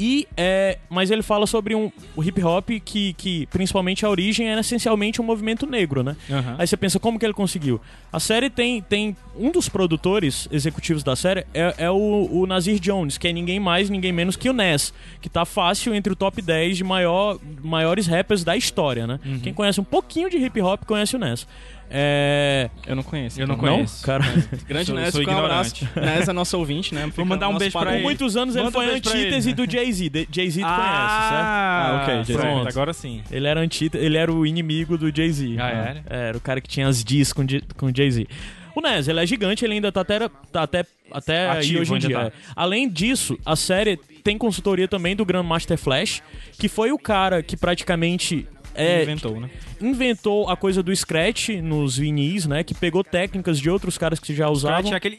E, 0.00 0.26
é, 0.34 0.78
mas 0.88 1.10
ele 1.10 1.22
fala 1.22 1.46
sobre 1.46 1.74
um, 1.74 1.92
o 2.16 2.24
hip 2.24 2.42
hop 2.42 2.70
que, 2.82 3.12
que, 3.12 3.46
principalmente, 3.48 4.06
a 4.06 4.08
origem 4.08 4.48
é 4.48 4.58
essencialmente 4.58 5.20
um 5.20 5.24
movimento 5.24 5.66
negro, 5.66 6.02
né? 6.02 6.16
Aham. 6.30 6.56
Aí 6.58 6.66
você 6.66 6.74
pensa, 6.74 6.98
como 6.98 7.18
que 7.18 7.26
ele 7.26 7.34
conseguiu? 7.34 7.78
A 8.10 8.18
série 8.18 8.48
tem, 8.48 8.80
tem 8.80 9.14
um 9.36 9.50
dos 9.50 9.68
produtores 9.68 10.48
executivos 10.50 11.02
da 11.02 11.14
série 11.14 11.44
é, 11.52 11.74
é 11.76 11.90
o, 11.90 12.28
o 12.32 12.46
Nazir 12.46 12.80
Jones, 12.80 13.18
que 13.18 13.28
é 13.28 13.32
ninguém 13.32 13.60
mais, 13.60 13.90
ninguém 13.90 14.10
menos 14.10 14.36
que 14.36 14.48
o 14.48 14.54
Ness, 14.54 14.94
que 15.20 15.28
tá 15.28 15.44
fácil 15.44 15.94
entre 15.94 16.10
o 16.10 16.16
top 16.16 16.40
10 16.40 16.78
de 16.78 16.84
maior, 16.84 17.38
maiores 17.62 18.06
rappers 18.06 18.42
da 18.42 18.56
história, 18.56 19.06
né? 19.06 19.20
Uhum. 19.22 19.40
Quem 19.40 19.52
conhece 19.52 19.82
um 19.82 19.84
pouquinho 19.84 20.30
de 20.30 20.38
hip 20.38 20.58
hop 20.62 20.84
conhece 20.86 21.14
o 21.14 21.18
Ness. 21.18 21.46
É... 21.92 22.70
Eu 22.86 22.94
não 22.94 23.02
conheço. 23.02 23.40
Eu 23.40 23.46
não 23.48 23.56
conheço. 23.56 24.04
Cara, 24.04 24.24
Grande 24.68 24.86
Sou- 24.86 24.94
Ness, 24.94 25.12
sou 25.12 25.22
um 25.26 25.38
abraço. 25.38 25.74
ignorante. 25.84 25.88
Ness 26.18 26.28
é 26.28 26.32
nosso 26.32 26.56
ouvinte, 26.56 26.94
né? 26.94 27.06
Fica 27.10 27.24
mandar 27.24 27.48
um 27.48 27.58
beijo 27.58 27.76
pra 27.76 27.90
ele. 27.90 27.98
por 27.98 28.04
muitos 28.04 28.36
anos 28.36 28.54
ele 28.54 28.64
Manda 28.64 28.78
um 28.78 28.80
foi 28.80 28.88
ele. 28.90 28.98
antítese 28.98 29.52
do 29.52 29.68
Jay-Z. 29.68 30.10
Jay-Z 30.30 30.60
tu 30.60 30.66
conhece, 30.66 30.84
certo? 31.28 31.44
Ah, 31.44 32.06
Ah, 32.08 32.20
ok, 32.22 32.34
pronto, 32.36 32.68
agora 32.68 32.92
sim. 32.92 33.22
Ele 33.30 33.46
era 33.48 33.60
antita, 33.60 33.98
ele 33.98 34.16
era 34.16 34.32
o 34.32 34.46
inimigo 34.46 34.96
do 34.96 35.14
Jay-Z. 35.14 35.56
Ah, 35.58 35.68
era? 35.68 36.04
Era 36.08 36.38
o 36.38 36.40
cara 36.40 36.60
que 36.60 36.68
tinha 36.68 36.86
as 36.86 37.02
dis 37.02 37.32
com, 37.32 37.44
com 37.76 37.90
Jay-Z. 37.94 38.26
O 38.74 38.80
Ness, 38.80 39.08
ele 39.08 39.18
é 39.20 39.26
gigante, 39.26 39.64
ele 39.64 39.74
ainda 39.74 39.90
tá 39.90 40.02
até, 40.02 40.28
tá 40.52 40.62
até, 40.62 40.84
até 41.10 41.50
Ativo, 41.50 41.80
hoje 41.82 41.92
em 41.94 41.98
dia. 41.98 42.16
tá. 42.20 42.26
é. 42.26 42.32
Além 42.54 42.88
disso, 42.88 43.36
a 43.44 43.56
série 43.56 43.96
tem 44.22 44.38
consultoria 44.38 44.86
também 44.86 45.16
do 45.16 45.24
Grandmaster 45.24 45.76
Flash, 45.76 46.22
que 46.56 46.68
foi 46.68 46.92
o 46.92 46.98
cara 46.98 47.42
que 47.42 47.56
praticamente 47.56 48.46
é, 48.74 49.02
Inventou, 49.02 49.40
né? 49.40 49.50
inventou 49.80 50.48
a 50.48 50.56
coisa 50.56 50.82
do 50.82 50.94
scratch 50.94 51.48
nos 51.62 51.96
vinis, 51.96 52.46
né? 52.46 52.62
Que 52.62 52.74
pegou 52.74 53.02
técnicas 53.04 53.58
de 53.58 53.68
outros 53.70 53.98
caras 53.98 54.18
que 54.18 54.34
já 54.34 54.48
usavam. 54.48 54.78
Scratch 54.86 54.92
é 54.92 54.96
aquele... 54.96 55.18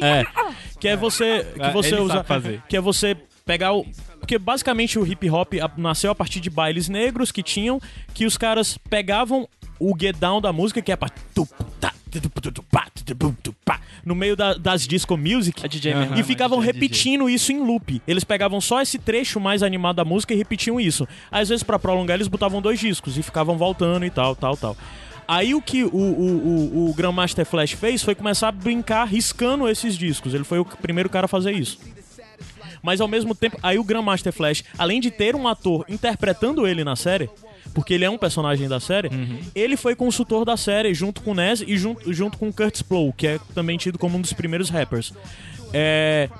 É. 0.00 0.24
Que 0.78 0.88
é 0.88 0.96
você. 0.96 1.44
Que 1.54 1.62
É, 1.62 1.72
você 1.72 1.94
ele 1.94 2.00
usa. 2.02 2.24
fazer. 2.24 2.62
Que 2.68 2.76
é 2.76 2.80
você 2.80 3.16
pegar 3.44 3.72
o. 3.72 3.84
Porque 4.20 4.38
basicamente 4.38 4.98
o 4.98 5.06
hip 5.06 5.28
hop 5.30 5.54
nasceu 5.76 6.10
a 6.10 6.14
partir 6.14 6.40
de 6.40 6.50
bailes 6.50 6.88
negros 6.88 7.30
que 7.32 7.42
tinham, 7.42 7.80
que 8.12 8.26
os 8.26 8.36
caras 8.36 8.76
pegavam 8.90 9.48
o 9.78 9.94
get 9.98 10.16
down 10.16 10.40
da 10.40 10.52
música, 10.52 10.82
que 10.82 10.90
é 10.92 10.96
pra. 10.96 11.08
No 14.04 14.14
meio 14.14 14.36
da- 14.36 14.54
das 14.54 14.86
disco 14.86 15.16
music. 15.16 15.64
Mesmo. 16.00 16.18
E 16.18 16.22
ficavam 16.22 16.58
é 16.58 16.62
DJ. 16.66 16.72
repetindo 16.72 17.28
isso 17.28 17.52
em 17.52 17.58
loop. 17.60 18.00
Eles 18.06 18.24
pegavam 18.24 18.60
só 18.60 18.80
esse 18.80 18.98
trecho 18.98 19.40
mais 19.40 19.62
animado 19.62 19.96
da 19.96 20.04
música 20.04 20.32
e 20.34 20.36
repetiam 20.36 20.80
isso. 20.80 21.06
Às 21.30 21.48
vezes, 21.48 21.62
pra 21.62 21.78
prolongar, 21.78 22.16
eles 22.16 22.28
botavam 22.28 22.60
dois 22.62 22.78
discos 22.78 23.16
e 23.18 23.22
ficavam 23.22 23.56
voltando 23.56 24.04
e 24.04 24.10
tal, 24.10 24.34
tal, 24.36 24.56
tal. 24.56 24.76
Aí 25.28 25.54
o 25.54 25.60
que 25.60 25.82
o, 25.82 25.88
o, 25.88 26.86
o, 26.86 26.90
o 26.90 26.94
Grandmaster 26.94 27.44
Flash 27.44 27.72
fez 27.72 28.02
foi 28.02 28.14
começar 28.14 28.48
a 28.48 28.52
brincar 28.52 29.04
riscando 29.06 29.68
esses 29.68 29.96
discos. 29.98 30.34
Ele 30.34 30.44
foi 30.44 30.60
o 30.60 30.64
primeiro 30.64 31.08
cara 31.10 31.24
a 31.24 31.28
fazer 31.28 31.50
isso. 31.52 31.78
Mas 32.82 33.00
ao 33.00 33.08
mesmo 33.08 33.34
tempo, 33.34 33.58
aí 33.62 33.78
o 33.78 33.82
Grandmaster 33.82 34.32
Flash, 34.32 34.62
além 34.78 35.00
de 35.00 35.10
ter 35.10 35.34
um 35.34 35.48
ator 35.48 35.84
interpretando 35.88 36.66
ele 36.66 36.84
na 36.84 36.94
série, 36.94 37.28
porque 37.76 37.92
ele 37.92 38.06
é 38.06 38.10
um 38.10 38.16
personagem 38.16 38.66
da 38.66 38.80
série, 38.80 39.10
ele 39.54 39.76
foi 39.76 39.94
consultor 39.94 40.46
da 40.46 40.56
série 40.56 40.94
junto 40.94 41.20
com 41.20 41.32
o 41.32 41.34
Ness 41.34 41.62
e 41.64 41.76
junto, 41.76 42.10
junto 42.10 42.38
com 42.38 42.48
o 42.48 42.52
Curtis 42.52 42.80
Blow, 42.80 43.12
que 43.12 43.26
é 43.26 43.38
também 43.54 43.76
tido 43.76 43.98
como 43.98 44.16
um 44.16 44.20
dos 44.22 44.32
primeiros 44.32 44.70
rappers. 44.70 45.12
É. 45.74 46.30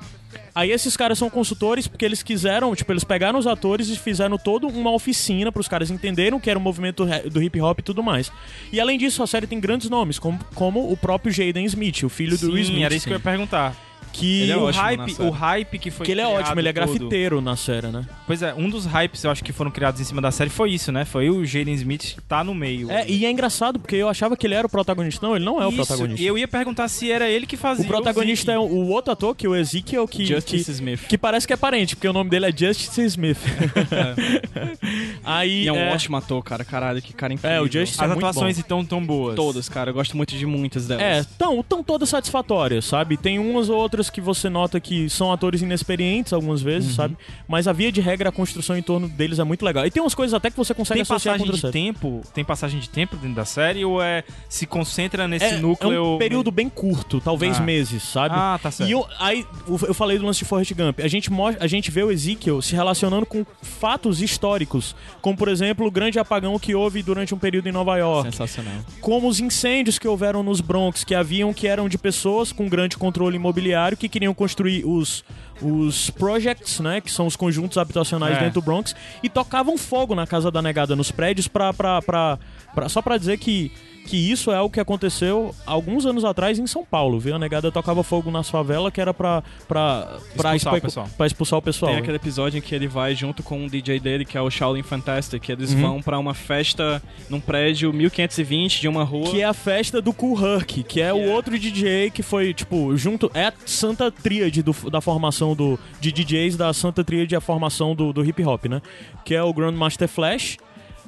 Aí 0.55 0.71
esses 0.71 0.97
caras 0.97 1.19
são 1.19 1.29
consultores 1.29 1.87
porque 1.87 2.07
eles 2.07 2.23
quiseram, 2.23 2.75
tipo, 2.75 2.91
eles 2.91 3.05
pegaram 3.05 3.39
os 3.39 3.47
atores 3.47 3.91
e 3.91 3.99
fizeram 3.99 4.39
toda 4.39 4.67
uma 4.67 4.91
oficina 4.91 5.53
para 5.53 5.61
os 5.61 5.69
caras 5.69 5.91
entenderem 5.91 6.33
o 6.33 6.41
que 6.41 6.49
era 6.49 6.59
o 6.59 6.63
movimento 6.63 7.05
do 7.31 7.43
hip 7.43 7.61
hop 7.61 7.81
e 7.81 7.83
tudo 7.83 8.03
mais. 8.03 8.33
E 8.73 8.81
além 8.81 8.97
disso, 8.97 9.23
a 9.23 9.27
série 9.27 9.47
tem 9.47 9.61
grandes 9.61 9.91
nomes, 9.91 10.19
como, 10.19 10.39
como 10.55 10.91
o 10.91 10.97
próprio 10.97 11.31
Jaden 11.31 11.67
Smith, 11.67 12.03
o 12.05 12.09
filho 12.09 12.39
do 12.39 12.53
Will 12.53 12.63
Smith. 12.63 12.83
era 12.83 12.95
isso 12.95 13.07
que 13.07 13.13
eu 13.13 13.19
ia 13.19 13.23
perguntar. 13.23 13.77
Que 14.19 14.43
Ele 14.43 14.53
é 14.53 14.57
o, 14.57 14.63
ótimo 14.63 14.83
na 14.83 14.89
hype, 14.89 15.15
série. 15.15 15.29
o 15.29 15.33
hype 15.33 15.79
que 15.79 15.91
foi 15.91 16.07
que 16.07 16.13
ele 16.13 16.21
é 16.21 16.27
ótimo, 16.27 16.61
ele 16.61 16.69
é 16.69 16.73
todo- 16.73 16.87
grafiteiro 16.87 17.41
na 17.41 17.57
série, 17.57 17.89
né? 17.89 18.05
Pois 18.27 18.43
é, 18.43 18.55
um 18.55 18.69
dos 18.69 18.87
hypes 18.87 19.23
eu 19.25 19.31
acho 19.31 19.43
que 19.45 19.53
foram 19.53 19.71
criados 19.71 20.01
em 20.01 20.05
cima 20.05 20.21
da 20.23 20.31
série 20.31 20.51
foi 20.51 20.71
isso, 20.71 20.91
né? 20.93 21.05
Foi 21.05 21.29
o 21.31 21.45
Jaden 21.45 21.75
Smith 21.75 22.17
tá 22.29 22.43
no 22.43 22.55
meio. 22.55 22.91
É, 22.91 23.09
e 23.09 23.25
é 23.27 23.31
engraçado 23.31 23.79
porque 23.79 23.97
eu 23.97 24.09
achava 24.09 24.37
que 24.37 24.47
ele 24.47 24.55
era 24.55 24.67
o 24.67 24.71
protagonista. 24.71 25.27
Não, 25.27 25.37
ele 25.37 25.45
não 25.45 25.61
é 25.63 25.67
o 25.67 25.69
Isso, 25.69 25.77
protagonista. 25.77 26.23
E 26.23 26.27
eu 26.27 26.37
ia 26.39 26.49
perguntar 26.49 26.89
se 26.89 27.11
era 27.11 27.29
ele 27.29 27.47
que 27.47 27.57
fazia 27.57 27.85
O 27.85 27.89
protagonista 27.89 28.53
é 28.53 28.59
o 28.59 28.63
o 28.63 28.87
o 28.87 28.91
outro 28.91 29.13
ator, 29.13 29.35
que 29.35 29.47
é 29.47 29.49
o 29.49 29.57
Ezekiel, 29.57 30.07
que, 30.07 30.25
Justice 30.25 30.65
que, 30.65 30.71
Smith. 30.71 31.01
que 31.09 31.19
parece 31.19 31.47
que 31.47 31.53
é 31.53 31.57
parente, 31.57 31.97
porque 31.97 32.07
o 32.09 32.13
nome 32.13 32.31
dele 32.31 32.47
é 32.47 32.53
Justice 32.57 33.03
Smith. 33.05 33.39
Aí, 35.25 35.65
E 35.65 35.69
é 35.69 35.73
um 35.73 35.77
é, 35.77 35.93
ótimo 35.93 36.17
ator, 36.17 36.43
cara. 36.43 36.65
Caralho, 36.65 37.03
que 37.03 37.13
cara 37.13 37.33
incrível. 37.33 37.57
É, 37.57 37.61
o 37.61 37.65
Justice 37.71 38.03
As 38.03 38.11
é 38.11 38.13
atuações 38.13 38.59
então 38.59 38.85
tão 38.85 39.05
boas. 39.05 39.35
Todas, 39.35 39.69
cara. 39.69 39.91
Eu 39.91 39.95
gosto 39.95 40.17
muito 40.17 40.37
de 40.37 40.47
muitas 40.47 40.87
delas. 40.87 41.03
É, 41.03 41.25
tão, 41.39 41.63
tão 41.63 41.83
todas 41.83 42.09
satisfatórias, 42.09 42.85
sabe? 42.85 43.17
Tem 43.17 43.39
umas 43.39 43.69
ou 43.69 43.77
outras 43.77 44.06
que 44.11 44.21
você 44.21 44.49
nota 44.49 44.79
que 44.81 45.09
são 45.11 45.33
atores 45.33 45.63
inexperientes 45.63 46.33
algumas 46.33 46.61
vezes, 46.63 46.91
Uhum. 46.91 46.95
sabe? 46.97 47.17
Mas 47.49 47.67
a 47.69 47.73
via 47.73 47.91
de 47.93 48.01
regra, 48.01 48.29
a 48.29 48.33
construção 48.33 48.77
em 48.77 48.83
torno 48.83 49.09
deles 49.09 49.39
é 49.39 49.45
muito 49.45 49.65
legal. 49.65 49.87
E 49.87 49.91
tem 49.91 50.03
umas 50.03 50.15
coisas 50.15 50.35
até 50.35 50.51
que 50.51 50.57
você 50.57 50.75
consegue 50.75 50.99
Tem 50.99 51.03
associar 51.03 51.35
passagem 51.35 51.53
de 51.55 51.61
série. 51.61 51.73
tempo? 51.73 52.23
Tem 52.35 52.45
passagem 52.45 52.81
de 52.81 52.89
tempo 52.89 53.17
dentro 53.17 53.37
da 53.37 53.45
série 53.45 53.85
ou 53.85 54.03
é 54.03 54.25
se 54.49 54.67
concentra 54.67 55.27
nesse 55.29 55.45
É, 55.47 55.59
núcleo? 55.59 55.93
é 55.93 56.01
um 56.01 56.19
período 56.19 56.51
bem 56.51 56.69
curto, 56.69 57.21
talvez 57.21 57.59
Ah. 57.59 57.63
meses, 57.63 58.03
sabe? 58.03 58.35
Ah, 58.37 58.59
tá 58.63 58.71
certo. 58.71 58.89
E 58.89 58.93
eu, 58.93 59.07
aí, 59.19 59.45
eu 59.67 59.95
falei 59.95 60.19
do 60.19 60.27
lance 60.27 60.39
de 60.41 60.45
Forrest 60.45 60.73
Gump. 60.75 61.01
A 61.01 61.09
gente, 61.09 61.31
a 61.61 61.67
gente 61.67 61.91
vê 61.91 62.03
o 62.03 62.11
Ezekiel 62.11 62.61
se 62.63 62.75
relacionando 62.75 63.27
com 63.27 63.45
fatos 63.63 64.23
históricos, 64.23 64.95
como, 65.21 65.37
por 65.37 65.49
exemplo, 65.49 65.87
o 65.87 65.91
grande 65.91 66.19
apagão 66.19 66.59
que 66.59 66.75
houve 66.75 67.03
durante 67.03 67.35
um 67.35 67.39
período 67.39 67.69
em 67.69 67.73
Nova 67.73 67.97
York. 67.97 68.31
Sensacional. 68.31 68.75
Como 69.01 69.29
os 69.29 69.41
incêndios 69.41 69.99
que 69.99 70.07
houveram 70.09 70.43
nos 70.43 70.61
Bronx, 70.61 71.05
que 71.05 71.15
haviam 71.15 71.53
que 71.53 71.67
eram 71.67 71.89
de 71.89 71.99
pessoas 71.99 72.53
com 72.53 72.69
grande 72.69 72.97
controle 72.97 73.37
imobiliário 73.37 73.96
que 73.97 74.09
queriam 74.09 74.33
construir 74.35 74.85
os, 74.85 75.25
os 75.61 76.11
projects, 76.11 76.81
né? 76.81 77.01
Que 77.01 77.11
são 77.11 77.27
os 77.27 77.35
conjuntos 77.37 77.79
habitacionais 77.79 78.37
É. 78.37 78.41
dentro 78.41 78.61
do 78.61 78.65
Bronx, 78.65 78.95
e 79.23 79.29
tocavam 79.29 79.77
fogo 79.79 80.15
na 80.15 80.27
casa 80.27 80.51
da 80.51 80.61
negada, 80.63 80.95
nos 80.95 81.11
prédios, 81.11 81.49
pra, 81.49 81.73
pra, 81.73 82.01
pra, 82.03 82.39
pra- 82.75 82.89
só 82.89 83.01
pra 83.03 83.17
dizer 83.19 83.39
que, 83.39 83.73
que 84.07 84.17
isso 84.31 84.51
é 84.53 84.61
o 84.61 84.71
que 84.71 84.81
aconteceu 84.81 85.55
alguns 85.67 86.07
anos 86.07 86.25
atrás 86.25 86.59
em 86.59 86.67
São 86.67 86.85
Paulo, 86.85 87.19
viu? 87.19 87.35
A 87.35 87.39
negada 87.39 87.71
tocava 87.73 88.03
fogo 88.03 88.31
nas 88.31 88.49
favelas 88.49 88.93
que 88.93 89.01
era 89.01 89.13
pra, 89.13 89.43
pra, 89.69 90.19
pra, 90.37 90.55
Expulsar 90.57 90.73
o 90.73 90.77
espe- 90.77 90.81
pessoal. 90.87 91.09
pra 91.17 91.27
expulsar 91.27 91.59
o 91.59 91.63
pessoal. 91.63 91.93
Tem 91.93 92.01
aquele 92.01 92.17
episódio 92.17 92.59
em 92.59 92.61
que 92.61 92.75
ele 92.75 92.87
vai 92.89 93.15
junto 93.15 93.43
com 93.43 93.59
um 93.59 93.67
DJ 93.67 94.01
dele, 94.01 94.25
que 94.25 94.39
é 94.39 94.41
o 94.41 94.51
Shaolin 94.51 94.83
Fantastic, 94.83 95.43
que 95.43 95.53
eles 95.53 95.73
Uhum. 95.75 95.81
vão 95.81 96.03
pra 96.03 96.19
uma 96.19 96.33
festa 96.35 97.03
num 97.29 97.41
prédio 97.41 97.93
1520 97.93 98.81
de 98.81 98.89
uma 98.89 99.05
rua. 99.05 99.31
Que 99.31 99.41
é 99.41 99.45
a 99.45 99.53
festa 99.55 100.01
do 100.01 100.13
Cool 100.13 100.39
Herc, 100.45 100.83
que 100.85 101.01
é 101.01 101.13
o 101.13 101.31
outro 101.31 101.59
DJ 101.59 102.11
que 102.11 102.23
foi, 102.23 102.55
tipo, 102.55 102.97
junto. 102.97 103.31
É 103.35 103.47
a 103.47 103.53
Santa 103.67 104.11
Tríade 104.11 104.63
do- 104.63 104.91
da 104.91 105.01
formação 105.01 105.55
do, 105.55 105.79
de 106.01 106.13
DJs 106.13 106.57
da 106.57 106.73
Santa 106.73 107.03
Tríade, 107.05 107.35
a 107.35 107.41
formação 107.41 107.95
do, 107.95 108.13
do 108.13 108.25
hip 108.25 108.43
hop, 108.45 108.67
né? 108.67 108.81
Que 109.25 109.35
é 109.35 109.43
o 109.43 109.53
Grandmaster 109.53 110.09
Flash, 110.09 110.57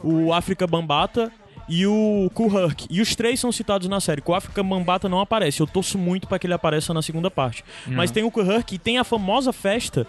o 0.02 0.32
África 0.32 0.66
Bambata 0.66 1.30
e 1.68 1.86
o 1.86 2.30
Herc. 2.36 2.86
E 2.88 3.00
os 3.00 3.14
três 3.14 3.38
são 3.38 3.52
citados 3.52 3.88
na 3.88 4.00
série. 4.00 4.22
O 4.24 4.34
África 4.34 4.62
Bambata 4.62 5.08
não 5.08 5.20
aparece. 5.20 5.60
Eu 5.60 5.66
torço 5.66 5.98
muito 5.98 6.26
pra 6.26 6.38
que 6.38 6.46
ele 6.46 6.54
apareça 6.54 6.94
na 6.94 7.02
segunda 7.02 7.30
parte. 7.30 7.64
Mas 7.86 8.10
tem 8.10 8.24
o 8.24 8.32
Herc 8.40 8.72
e 8.72 8.78
tem 8.78 8.98
a 8.98 9.04
famosa 9.04 9.52
festa 9.52 10.06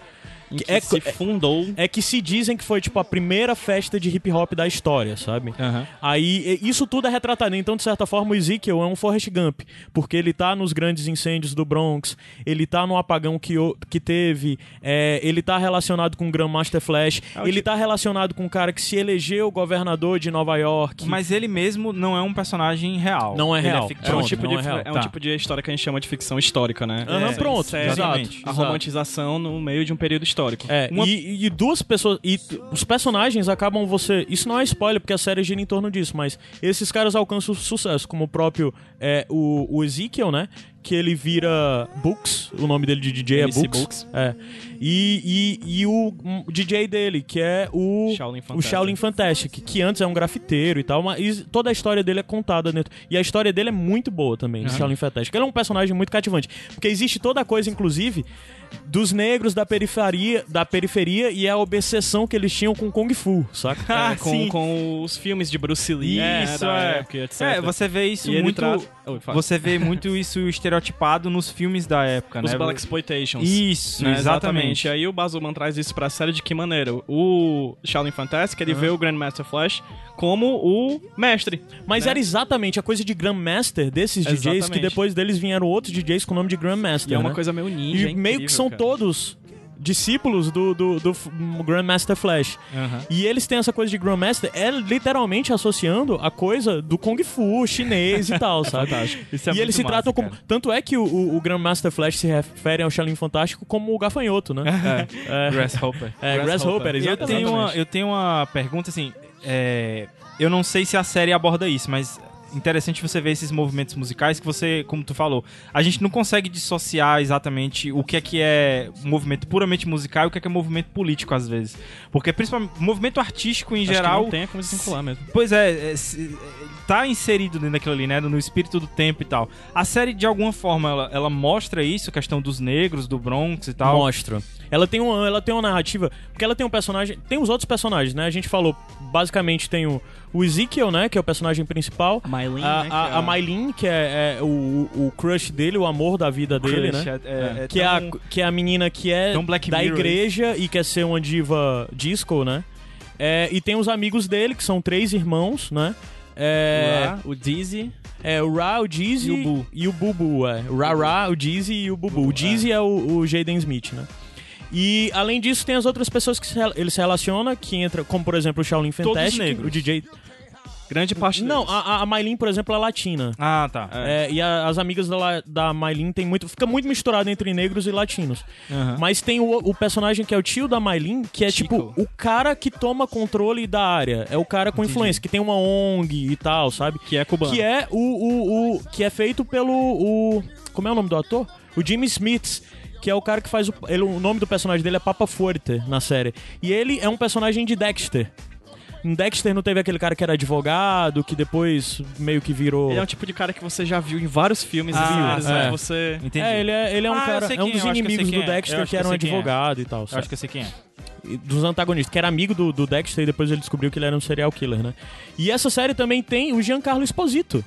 é, 0.68 0.80
se 0.80 0.96
é- 0.98 1.00
fundou. 1.12 1.66
é 1.76 1.86
que 1.88 2.00
se 2.02 2.20
dizem 2.20 2.56
que 2.56 2.64
foi 2.64 2.80
tipo 2.80 2.98
a 2.98 3.04
primeira 3.04 3.54
festa 3.54 3.98
de 4.00 4.08
hip 4.14 4.30
hop 4.32 4.52
da 4.54 4.66
história, 4.66 5.16
sabe? 5.16 5.52
Aham. 5.58 5.86
Aí 6.00 6.58
isso 6.62 6.86
tudo 6.86 7.06
é 7.08 7.10
retratado. 7.10 7.54
Então, 7.56 7.76
de 7.76 7.82
certa 7.82 8.06
forma, 8.06 8.32
o 8.32 8.34
Ezekiel 8.34 8.82
é 8.82 8.86
um 8.86 8.96
Forrest 8.96 9.28
Gump, 9.30 9.60
porque 9.92 10.16
ele 10.16 10.32
tá 10.32 10.54
nos 10.56 10.72
grandes 10.72 11.06
incêndios 11.06 11.54
do 11.54 11.64
Bronx, 11.64 12.16
ele 12.44 12.66
tá 12.66 12.86
no 12.86 12.96
apagão 12.96 13.38
que, 13.38 13.54
que 13.88 14.00
teve, 14.00 14.58
é, 14.82 15.20
ele 15.22 15.42
tá 15.42 15.58
relacionado 15.58 16.16
com 16.16 16.28
o 16.28 16.30
Grandmaster 16.30 16.80
Flash, 16.80 17.20
É 17.34 17.42
o 17.42 17.48
ele 17.48 17.62
tá 17.62 17.74
relacionado 17.74 18.34
com 18.34 18.46
o 18.46 18.50
cara 18.50 18.72
que 18.72 18.80
se 18.82 18.96
elegeu 18.96 19.50
governador 19.50 20.18
de 20.18 20.30
Nova 20.30 20.56
York. 20.56 21.06
Mas 21.06 21.30
ele 21.30 21.48
mesmo 21.48 21.92
não 21.92 22.16
é 22.16 22.22
um 22.22 22.32
personagem 22.34 22.96
real. 22.98 23.36
Não 23.36 23.54
é 23.54 23.60
real. 23.60 23.88
É 24.02 24.14
um, 24.14 24.22
tipo 24.22 24.46
de, 24.48 24.54
é 24.54 24.60
real. 24.60 24.78
é 24.84 24.90
um 24.90 24.94
Tá. 24.94 25.00
tipo 25.00 25.20
de 25.20 25.34
história 25.34 25.62
que 25.62 25.70
a 25.70 25.72
gente 25.72 25.82
chama 25.84 26.00
de 26.00 26.08
ficção 26.08 26.38
histórica, 26.38 26.86
né? 26.86 27.04
Aham, 27.08 27.26
É, 27.30 27.32
pronto, 27.34 27.76
exato, 27.76 28.30
A 28.44 28.50
romantização 28.52 29.38
no 29.38 29.60
meio 29.60 29.84
de 29.84 29.92
um 29.92 29.96
período 29.96 30.22
histórico. 30.24 30.39
É, 30.68 30.88
Uma- 30.92 31.06
e, 31.06 31.44
e 31.46 31.50
duas 31.50 31.82
pessoas. 31.82 32.18
E 32.24 32.38
os 32.72 32.84
personagens 32.84 33.48
acabam 33.48 33.86
você. 33.86 34.26
Isso 34.28 34.48
não 34.48 34.58
é 34.58 34.64
spoiler, 34.64 35.00
porque 35.00 35.12
a 35.12 35.18
série 35.18 35.42
gira 35.42 35.60
em 35.60 35.66
torno 35.66 35.90
disso, 35.90 36.16
mas 36.16 36.38
esses 36.62 36.90
caras 36.90 37.14
alcançam 37.14 37.54
sucesso, 37.54 38.06
como 38.08 38.24
o 38.24 38.28
próprio 38.28 38.72
é, 39.00 39.26
o, 39.28 39.66
o 39.70 39.84
Ezekiel, 39.84 40.30
né? 40.30 40.48
Que 40.82 40.94
ele 40.94 41.14
vira 41.14 41.86
Books, 42.02 42.50
o 42.58 42.66
nome 42.66 42.86
dele 42.86 43.02
de 43.02 43.12
DJ 43.12 43.42
MC 43.42 43.58
é 43.58 43.62
Books. 43.62 43.80
Books. 43.80 44.06
É. 44.14 44.34
E, 44.80 45.58
e, 45.62 45.80
e 45.82 45.86
o 45.86 46.14
DJ 46.50 46.88
dele, 46.88 47.20
que 47.22 47.38
é 47.38 47.68
o 47.70 48.14
Shaolin 48.16 48.38
o 48.38 48.42
Fantastic. 48.42 48.70
Shaolin 48.70 48.96
Fantastic, 48.96 49.52
que 49.62 49.82
antes 49.82 50.00
é 50.00 50.06
um 50.06 50.14
grafiteiro 50.14 50.80
e 50.80 50.82
tal, 50.82 51.02
mas 51.02 51.44
toda 51.52 51.68
a 51.68 51.72
história 51.72 52.02
dele 52.02 52.20
é 52.20 52.22
contada 52.22 52.72
dentro. 52.72 52.90
E 53.10 53.16
a 53.16 53.20
história 53.20 53.52
dele 53.52 53.68
é 53.68 53.72
muito 53.72 54.10
boa 54.10 54.38
também, 54.38 54.64
o 54.64 54.70
Shaolin 54.70 54.96
Fantastic. 54.96 55.34
Ele 55.34 55.44
é 55.44 55.46
um 55.46 55.52
personagem 55.52 55.94
muito 55.94 56.10
cativante, 56.10 56.48
porque 56.74 56.88
existe 56.88 57.18
toda 57.18 57.42
a 57.42 57.44
coisa, 57.44 57.68
inclusive, 57.68 58.24
dos 58.86 59.12
negros 59.12 59.54
da 59.54 59.64
periferia, 59.66 60.44
da 60.48 60.64
periferia 60.64 61.30
e 61.30 61.48
a 61.48 61.56
obsessão 61.56 62.26
que 62.26 62.34
eles 62.36 62.52
tinham 62.52 62.74
com 62.74 62.90
Kung 62.90 63.12
Fu, 63.14 63.46
saca? 63.52 63.80
Ah, 63.88 64.12
É, 64.12 64.16
com, 64.16 64.48
com 64.48 65.02
os 65.02 65.16
filmes 65.16 65.50
de 65.50 65.58
Bruce 65.58 65.92
Lee, 65.94 66.16
né, 66.18 66.44
Isso, 66.44 66.60
da 66.60 66.80
é. 66.80 66.98
época, 66.98 67.18
etc. 67.18 67.40
É, 67.42 67.60
você 67.60 67.86
vê 67.88 68.06
isso 68.06 68.30
E 68.30 68.42
muito. 68.42 68.60
fala. 68.60 69.34
Você 69.34 69.58
vê 69.58 69.78
muito 69.78 70.16
isso 70.16 70.48
estereotipado 70.48 71.28
nos 71.28 71.50
filmes 71.50 71.86
da 71.86 72.04
época, 72.04 72.40
Os 72.44 72.52
né? 72.52 72.58
Black 72.58 72.78
Exploitations. 72.78 73.48
Isso, 73.48 74.04
né, 74.04 74.12
exatamente. 74.16 74.86
E 74.86 74.90
aí 74.90 75.06
o 75.06 75.12
Bazuman 75.12 75.52
traz 75.52 75.76
isso 75.76 75.94
pra 75.94 76.08
série 76.08 76.32
de 76.32 76.42
que 76.42 76.54
maneira? 76.54 76.92
O 77.08 77.76
Shaolin 77.84 78.10
Fantastic, 78.10 78.60
ele 78.60 78.74
vê 78.74 78.88
o 78.88 78.96
Grandmaster 78.98 79.44
Flash 79.44 79.82
como 80.16 80.56
o 80.62 81.00
mestre. 81.16 81.62
Mas 81.86 82.04
né? 82.04 82.10
era 82.10 82.18
exatamente 82.18 82.78
a 82.78 82.82
coisa 82.82 83.02
de 83.04 83.14
Grandmaster 83.14 83.90
desses 83.90 84.24
DJs, 84.24 84.68
que 84.68 84.78
depois 84.78 85.14
deles 85.14 85.38
vieram 85.38 85.66
outros 85.66 85.92
DJs 85.94 86.24
com 86.24 86.32
o 86.32 86.36
nome 86.36 86.48
de 86.48 86.56
Grandmaster. 86.56 87.10
E 87.10 87.14
é 87.14 87.18
uma 87.18 87.30
né? 87.30 87.34
coisa 87.34 87.52
meio 87.52 87.68
ninja, 87.68 88.10
E 88.10 88.14
meio 88.14 88.40
que 88.40 88.52
são 88.60 88.70
cara. 88.70 88.78
todos 88.78 89.38
discípulos 89.80 90.50
do, 90.50 90.74
do, 90.74 91.00
do 91.00 91.14
Grandmaster 91.64 92.14
Flash. 92.14 92.58
Aham. 92.74 93.00
E 93.08 93.26
eles 93.26 93.46
têm 93.46 93.58
essa 93.58 93.72
coisa 93.72 93.90
de 93.90 93.96
Grandmaster, 93.96 94.50
é 94.52 94.70
literalmente 94.70 95.52
associando 95.52 96.16
a 96.20 96.30
coisa 96.30 96.82
do 96.82 96.98
Kung 96.98 97.16
Fu 97.24 97.66
chinês 97.66 98.28
e 98.28 98.38
tal, 98.38 98.62
sabe? 98.68 98.90
Isso 99.32 99.48
é 99.48 99.54
e 99.54 99.60
eles 99.60 99.74
se 99.74 99.82
massa, 99.82 99.94
tratam 99.94 100.12
como. 100.12 100.30
cara. 100.30 100.42
Tanto 100.46 100.70
é 100.70 100.82
que 100.82 100.96
o, 100.96 101.34
o, 101.34 101.40
Grandmaster 101.40 101.90
Flash 101.90 102.18
se 102.18 102.26
refere 102.26 102.82
ao 102.82 102.90
Shaolin 102.90 103.14
Fantástico 103.14 103.64
como 103.64 103.94
o 103.94 103.98
gafanhoto, 103.98 104.52
né? 104.52 104.64
é, 105.26 105.50
Grasshopper. 105.50 106.12
é, 106.20 106.36
Grasshopper. 106.36 106.44
Grasshopper, 106.44 106.94
Eu 106.94 106.96
exatamente. 106.96 107.36
tenho, 107.36 107.48
uma, 107.50 107.70
eu 107.74 107.86
tenho 107.86 108.06
uma 108.08 108.46
pergunta 108.52 108.90
assim. 108.90 109.12
é, 109.44 110.08
eu 110.38 110.50
não 110.50 110.62
sei 110.62 110.84
se 110.84 110.96
a 110.96 111.04
série 111.04 111.32
aborda 111.32 111.68
isso, 111.68 111.90
mas 111.90 112.20
interessante 112.54 113.02
você 113.02 113.20
ver 113.20 113.30
esses 113.30 113.50
movimentos 113.50 113.94
musicais 113.94 114.40
que 114.40 114.46
você, 114.46 114.84
como 114.86 115.04
tu 115.04 115.14
falou, 115.14 115.44
a 115.72 115.82
gente 115.82 116.02
não 116.02 116.10
consegue 116.10 116.48
dissociar 116.48 117.20
exatamente 117.20 117.92
o 117.92 118.02
que 118.02 118.16
é 118.16 118.20
que 118.20 118.40
é 118.40 118.90
movimento 119.02 119.46
puramente 119.46 119.88
musical 119.88 120.24
e 120.24 120.28
o 120.28 120.30
que 120.30 120.38
é 120.38 120.40
que 120.40 120.48
é 120.48 120.50
movimento 120.50 120.88
político 120.90 121.34
às 121.34 121.48
vezes. 121.48 121.76
Porque 122.10 122.32
principalmente 122.32 122.72
movimento 122.78 123.20
artístico 123.20 123.76
em 123.76 123.80
Acho 123.80 123.88
que 123.88 123.94
geral, 123.94 124.22
não 124.24 124.30
tem 124.30 124.46
como 124.46 124.62
se 124.62 124.76
vincular 124.76 125.02
mesmo. 125.02 125.24
Pois 125.32 125.52
é, 125.52 125.70
é, 125.70 125.92
é, 125.92 125.94
tá 126.90 127.06
inserido 127.06 127.52
dentro 127.60 127.70
daquilo 127.74 127.94
ali, 127.94 128.04
né? 128.04 128.18
No 128.18 128.36
espírito 128.36 128.80
do 128.80 128.86
tempo 128.88 129.22
e 129.22 129.24
tal. 129.24 129.48
A 129.72 129.84
série, 129.84 130.12
de 130.12 130.26
alguma 130.26 130.52
forma, 130.52 130.90
ela, 130.90 131.10
ela 131.12 131.30
mostra 131.30 131.84
isso, 131.84 132.10
a 132.10 132.12
questão 132.12 132.42
dos 132.42 132.58
negros, 132.58 133.06
do 133.06 133.16
Bronx 133.16 133.68
e 133.68 133.74
tal. 133.74 133.96
Mostra. 133.96 134.42
Ela 134.72 134.88
tem, 134.88 135.00
uma, 135.00 135.24
ela 135.24 135.40
tem 135.40 135.54
uma 135.54 135.62
narrativa. 135.62 136.10
Porque 136.32 136.44
ela 136.44 136.56
tem 136.56 136.66
um 136.66 136.70
personagem. 136.70 137.16
Tem 137.28 137.38
os 137.40 137.48
outros 137.48 137.64
personagens, 137.64 138.12
né? 138.12 138.24
A 138.24 138.30
gente 138.30 138.48
falou. 138.48 138.74
Basicamente 139.12 139.70
tem 139.70 139.86
o, 139.86 140.02
o 140.32 140.42
Ezekiel, 140.42 140.90
né? 140.90 141.08
Que 141.08 141.16
é 141.16 141.20
o 141.20 141.24
personagem 141.24 141.64
principal. 141.64 142.20
Mylene, 142.26 142.64
a, 142.64 142.82
né, 142.82 142.88
que 142.88 142.94
a, 142.96 143.08
é 143.08 143.14
a 143.14 143.22
Mylene, 143.22 143.72
que 143.72 143.86
é, 143.86 144.36
é 144.38 144.42
o, 144.42 144.90
o 144.96 145.12
crush 145.16 145.52
dele, 145.52 145.78
o 145.78 145.86
amor 145.86 146.18
da 146.18 146.28
vida 146.28 146.58
dele, 146.58 146.90
Crush, 146.90 147.04
né? 147.04 147.20
é- 147.24 147.28
é- 147.60 147.64
é 147.64 147.68
que, 147.68 147.80
é 147.80 147.84
a, 147.86 148.00
tão- 148.00 148.20
que 148.28 148.40
é 148.40 148.44
a 148.44 148.50
menina 148.50 148.90
que 148.90 149.12
é 149.12 149.32
tão 149.32 149.44
Black 149.44 149.70
da 149.70 149.84
igreja 149.84 150.56
e 150.56 150.66
quer 150.66 150.84
ser 150.84 151.04
uma 151.04 151.20
diva 151.20 151.88
disco, 151.92 152.42
né? 152.44 152.64
É, 153.16 153.48
e 153.52 153.60
tem 153.60 153.76
os 153.76 153.86
amigos 153.86 154.26
dele, 154.26 154.54
que 154.56 154.64
são 154.64 154.80
três 154.82 155.12
irmãos, 155.12 155.70
né? 155.70 155.94
É, 156.42 157.04
Ra, 157.06 157.18
o 157.24 157.34
Dizzy. 157.34 157.92
é 158.24 158.42
o 158.42 158.50
Ra, 158.54 158.80
o 158.80 158.88
Dizzy 158.88 159.30
E 159.30 159.32
o 159.32 159.42
Bu. 159.44 159.66
e 159.72 159.88
o 159.88 159.92
Bubu, 159.92 160.48
é. 160.48 160.62
O 160.70 160.76
Ra 160.78 160.94
Ra, 160.94 161.28
o 161.28 161.36
Dizzy 161.36 161.74
e 161.74 161.90
o 161.90 161.96
Bubu. 161.98 162.26
O 162.26 162.32
Dizzy 162.32 162.72
é, 162.72 162.80
o, 162.80 163.18
o 163.18 163.26
Jaden 163.26 163.56
Smith, 163.58 163.92
né? 163.92 164.06
E 164.72 165.10
além 165.12 165.40
disso, 165.40 165.66
tem 165.66 165.74
as 165.74 165.84
outras 165.84 166.08
pessoas 166.08 166.38
que 166.40 166.46
se 166.46 166.58
ele 166.76 166.90
se 166.90 166.98
relaciona, 167.00 167.54
que 167.56 167.76
entra, 167.76 168.04
como 168.04 168.24
por 168.24 168.34
exemplo 168.34 168.60
o 168.62 168.64
Shaolin 168.64 168.92
Fantastic, 168.92 169.58
o 169.62 169.68
DJ. 169.70 170.02
Grande 170.90 171.14
parte 171.14 171.42
Não, 171.44 171.64
deles. 171.64 171.82
a, 171.86 172.02
a- 172.02 172.06
Mylene, 172.06 172.36
por 172.36 172.48
exemplo, 172.48 172.74
é 172.74 172.78
latina. 172.78 173.32
Ah, 173.38 173.68
tá. 173.72 173.88
É, 173.92 174.28
e 174.30 174.40
a- 174.42 174.66
as 174.66 174.76
amigas 174.76 175.06
da, 175.08 175.40
da 175.46 175.72
Mylene 175.72 176.12
tem 176.12 176.26
muito. 176.26 176.48
Fica 176.48 176.66
muito 176.66 176.88
misturado 176.88 177.30
entre 177.30 177.54
negros 177.54 177.86
e 177.86 177.92
latinos. 177.92 178.44
Aham. 178.70 178.96
Mas 178.98 179.20
tem 179.20 179.38
o, 179.40 179.58
o 179.58 179.74
personagem 179.74 180.24
que 180.24 180.34
é 180.34 180.36
o 180.38 180.42
tio 180.42 180.66
da 180.66 180.80
Mylene, 180.80 181.26
que 181.32 181.44
é 181.44 181.50
Chico. 181.50 181.92
tipo 181.92 182.00
o 182.00 182.08
cara 182.16 182.54
que 182.56 182.70
toma 182.70 183.06
controle 183.06 183.66
da 183.66 183.82
área. 183.82 184.26
É 184.30 184.36
o 184.36 184.44
cara 184.44 184.72
com 184.72 184.84
influência, 184.84 185.22
que 185.22 185.28
tem 185.28 185.40
uma 185.40 185.54
ONG 185.54 186.32
e 186.32 186.36
tal, 186.36 186.70
sabe? 186.70 186.98
Que 186.98 187.16
é 187.16 187.24
cubano. 187.24 187.52
Que 187.52 187.62
é 187.62 187.86
o, 187.90 187.96
o, 187.98 188.76
o- 188.76 188.84
que 188.90 189.04
é 189.04 189.10
feito 189.10 189.44
pelo 189.44 189.72
o 189.72 190.42
como 190.72 190.88
é 190.88 190.92
o 190.92 190.94
nome 190.94 191.08
do 191.08 191.16
ator? 191.16 191.46
O 191.76 191.86
Jimmy 191.86 192.06
Smith, 192.06 192.62
que 193.00 193.08
é 193.10 193.14
o 193.14 193.22
cara 193.22 193.40
que 193.40 193.48
faz 193.48 193.68
o 193.68 193.74
ele, 193.88 194.02
o 194.02 194.18
nome 194.20 194.40
do 194.40 194.46
personagem 194.46 194.82
dele 194.82 194.96
é 194.96 195.00
Papa 195.00 195.26
Forte 195.26 195.82
na 195.86 196.00
série. 196.00 196.34
E 196.62 196.72
ele 196.72 196.98
é 197.00 197.08
um 197.08 197.16
personagem 197.16 197.64
de 197.64 197.76
Dexter. 197.76 198.30
Em 199.04 199.14
Dexter 199.14 199.54
não 199.54 199.62
teve 199.62 199.80
aquele 199.80 199.98
cara 199.98 200.14
que 200.14 200.22
era 200.22 200.34
advogado, 200.34 201.24
que 201.24 201.34
depois 201.34 202.02
meio 202.18 202.40
que 202.40 202.52
virou 202.52 202.90
Ele 202.90 202.98
é 202.98 203.02
um 203.02 203.06
tipo 203.06 203.24
de 203.24 203.32
cara 203.32 203.52
que 203.52 203.62
você 203.62 203.86
já 203.86 203.98
viu 203.98 204.18
em 204.18 204.26
vários 204.26 204.62
filmes 204.62 204.94
Ah, 204.96 205.38
e 205.40 205.44
né? 205.44 205.66
é. 205.66 205.70
Você... 205.70 206.20
Entendi. 206.22 206.44
É, 206.44 206.60
ele 206.60 206.70
é, 206.70 206.96
ele 206.96 207.06
é 207.06 207.10
um 207.10 207.14
Ah, 207.14 207.20
cara, 207.26 207.54
é 207.54 207.62
um 207.62 207.70
dos 207.70 207.76
é, 207.76 207.80
sei 207.80 207.90
inimigos 207.90 208.30
do 208.30 208.42
é. 208.42 208.46
Dexter 208.46 208.86
que 208.86 208.96
era 208.96 209.08
um 209.08 209.12
é. 209.12 209.14
advogado 209.14 209.80
e 209.80 209.84
tal. 209.84 210.06
Acho 210.10 210.28
que 210.28 210.34
eu 210.34 210.38
sei 210.38 210.48
quem 210.48 210.62
é. 210.62 210.68
Dos 211.44 211.64
antagonistas, 211.64 212.10
que 212.10 212.18
era 212.18 212.28
amigo 212.28 212.54
do, 212.54 212.72
do 212.72 212.86
Dexter 212.86 213.22
e 213.22 213.26
depois 213.26 213.50
ele 213.50 213.60
descobriu 213.60 213.90
que 213.90 213.98
ele 213.98 214.06
era 214.06 214.16
um 214.16 214.20
serial 214.20 214.50
killer, 214.50 214.82
né? 214.82 214.94
E 215.38 215.50
essa 215.50 215.70
série 215.70 215.94
também 215.94 216.22
tem 216.22 216.52
o 216.52 216.62
Giancarlo 216.62 217.02
Esposito. 217.02 217.64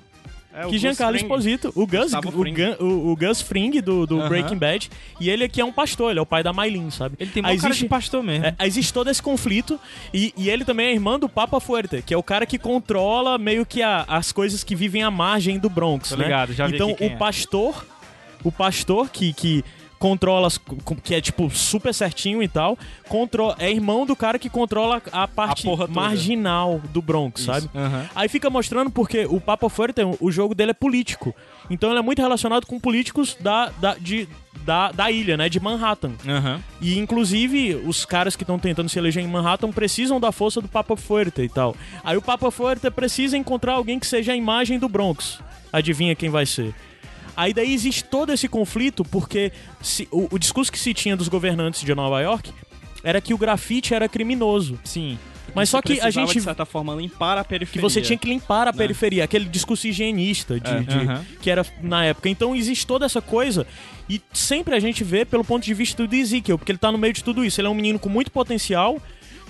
É, 0.55 0.67
o 0.67 0.69
que 0.69 0.77
Giancarlo 0.77 1.13
Fring. 1.17 1.25
Esposito, 1.25 1.71
o 1.75 1.87
Gus, 1.87 2.13
o. 2.13 2.21
Gun- 2.21 2.75
o, 2.79 3.11
o 3.11 3.15
Gus 3.15 3.41
Fring 3.41 3.71
do, 3.81 4.05
do 4.05 4.19
Aham. 4.19 4.29
Breaking 4.29 4.57
Bad. 4.57 4.89
E 5.19 5.29
ele 5.29 5.43
aqui 5.43 5.59
é 5.59 5.65
um 5.65 5.71
pastor, 5.71 6.11
ele 6.11 6.19
é 6.19 6.21
o 6.21 6.25
pai 6.25 6.43
da 6.43 6.53
Mylene, 6.53 6.91
sabe? 6.91 7.15
Ele 7.19 7.31
tem 7.31 7.41
uma 7.41 7.49
cara 7.55 7.67
existe- 7.69 7.83
de 7.83 7.89
pastor 7.89 8.21
mesmo. 8.23 8.45
é, 8.45 8.55
existe 8.63 8.93
todo 8.93 9.09
esse 9.09 9.21
conflito 9.21 9.79
e, 10.13 10.31
e 10.37 10.49
ele 10.49 10.63
também 10.63 10.87
é 10.87 10.93
irmão 10.93 11.17
do 11.17 11.27
Papa 11.27 11.59
Fuerte, 11.59 12.03
que 12.03 12.13
é 12.13 12.17
o 12.17 12.21
cara 12.23 12.45
que 12.45 12.59
controla 12.59 13.37
meio 13.37 13.65
que 13.65 13.81
a- 13.81 14.05
as 14.07 14.31
coisas 14.31 14.63
que 14.63 14.75
vivem 14.75 15.01
à 15.01 15.09
margem 15.09 15.57
do 15.57 15.69
Bronx, 15.69 16.09
Tô 16.09 16.17
né? 16.17 16.25
ligado, 16.25 16.53
já 16.53 16.67
vi 16.67 16.75
então 16.75 16.89
aqui 16.89 16.97
quem 16.99 17.07
o 17.09 17.13
é. 17.13 17.15
pastor, 17.15 17.85
o 18.43 18.51
pastor 18.51 19.09
que, 19.09 19.33
que 19.33 19.63
controla, 20.03 20.49
que 21.01 21.15
é 21.15 21.21
tipo 21.21 21.49
super 21.49 21.93
certinho 21.93 22.43
e 22.43 22.47
tal, 22.49 22.77
controla, 23.07 23.55
é 23.57 23.71
irmão 23.71 24.05
do 24.05 24.17
cara 24.17 24.37
que 24.37 24.49
controla 24.49 25.01
a 25.13 25.25
parte 25.29 25.63
toda. 25.63 25.87
marginal 25.87 26.81
do 26.91 27.01
Bronx, 27.01 27.43
sabe? 27.43 27.69
Aham. 27.73 28.09
Aí 28.13 28.27
fica 28.27 28.49
mostrando 28.49 28.91
porque 28.91 29.25
o 29.25 29.39
Papa 29.39 29.69
Fuerte, 29.69 30.01
o 30.19 30.29
jogo 30.29 30.53
dele 30.53 30.71
é 30.71 30.73
político. 30.73 31.33
Então 31.69 31.89
ele 31.89 31.99
é 31.99 32.01
muito 32.01 32.21
relacionado 32.21 32.67
com 32.67 32.77
políticos 32.81 33.37
da, 33.39 33.69
da, 33.79 33.95
de, 33.95 34.27
da, 34.65 34.91
da 34.91 35.09
ilha, 35.09 35.37
né? 35.37 35.47
De 35.47 35.61
Manhattan. 35.61 36.11
Aham. 36.27 36.61
E 36.81 36.99
inclusive 36.99 37.75
os 37.85 38.03
caras 38.03 38.35
que 38.35 38.43
estão 38.43 38.59
tentando 38.59 38.89
se 38.89 38.99
eleger 38.99 39.23
em 39.23 39.27
Manhattan 39.27 39.71
precisam 39.71 40.19
da 40.19 40.33
força 40.33 40.59
do 40.59 40.67
Papa 40.67 40.97
Fuerte 40.97 41.43
e 41.43 41.47
tal. 41.47 41.77
Aí 42.03 42.17
o 42.17 42.21
Papa 42.21 42.51
Fuerte 42.51 42.91
precisa 42.91 43.37
encontrar 43.37 43.75
alguém 43.75 43.97
que 43.99 44.05
seja 44.05 44.33
a 44.33 44.35
imagem 44.35 44.77
do 44.77 44.89
Bronx. 44.89 45.39
Adivinha 45.71 46.13
quem 46.13 46.29
vai 46.29 46.45
ser? 46.45 46.75
Aí 47.35 47.53
daí 47.53 47.73
existe 47.73 48.03
todo 48.03 48.31
esse 48.31 48.47
conflito 48.47 49.03
porque 49.03 49.51
se- 49.81 50.07
o, 50.11 50.27
o 50.31 50.37
discurso 50.39 50.71
que 50.71 50.79
se 50.79 50.93
tinha 50.93 51.15
dos 51.17 51.27
governantes 51.27 51.81
de 51.81 51.93
Nova 51.95 52.21
York 52.21 52.51
era 53.03 53.19
que 53.19 53.33
o 53.33 53.37
grafite 53.37 53.93
era 53.93 54.07
criminoso. 54.07 54.79
Sim. 54.83 55.17
Mas 55.55 55.69
só 55.69 55.81
que 55.81 55.99
a 55.99 56.09
gente 56.09 56.33
de 56.33 56.41
certa 56.41 56.65
forma, 56.65 56.95
limpar 56.95 57.37
a 57.37 57.43
que 57.43 57.49
periferia. 57.49 57.81
você 57.87 58.01
tinha 58.01 58.17
que 58.17 58.27
limpar 58.27 58.67
a 58.67 58.73
periferia, 58.73 59.23
aquele 59.23 59.45
discurso 59.45 59.87
higienista 59.87 60.59
de, 60.59 60.69
É. 60.71 60.79
de- 60.79 60.95
Aham. 60.95 61.25
que 61.41 61.49
era 61.49 61.65
na 61.81 62.05
época. 62.05 62.29
Então 62.29 62.55
existe 62.55 62.87
toda 62.87 63.05
essa 63.05 63.21
coisa 63.21 63.67
e 64.09 64.21
sempre 64.33 64.73
a 64.75 64.79
gente 64.79 65.03
vê 65.03 65.25
pelo 65.25 65.43
ponto 65.43 65.63
de 65.63 65.73
vista 65.73 66.07
do 66.07 66.15
Ezekiel, 66.15 66.57
porque 66.57 66.71
ele 66.71 66.79
tá 66.79 66.91
no 66.91 66.97
meio 66.97 67.13
de 67.13 67.23
tudo 67.23 67.43
isso. 67.45 67.59
Ele 67.59 67.67
é 67.67 67.69
um 67.69 67.75
menino 67.75 67.99
com 67.99 68.09
muito 68.09 68.31
potencial 68.31 68.99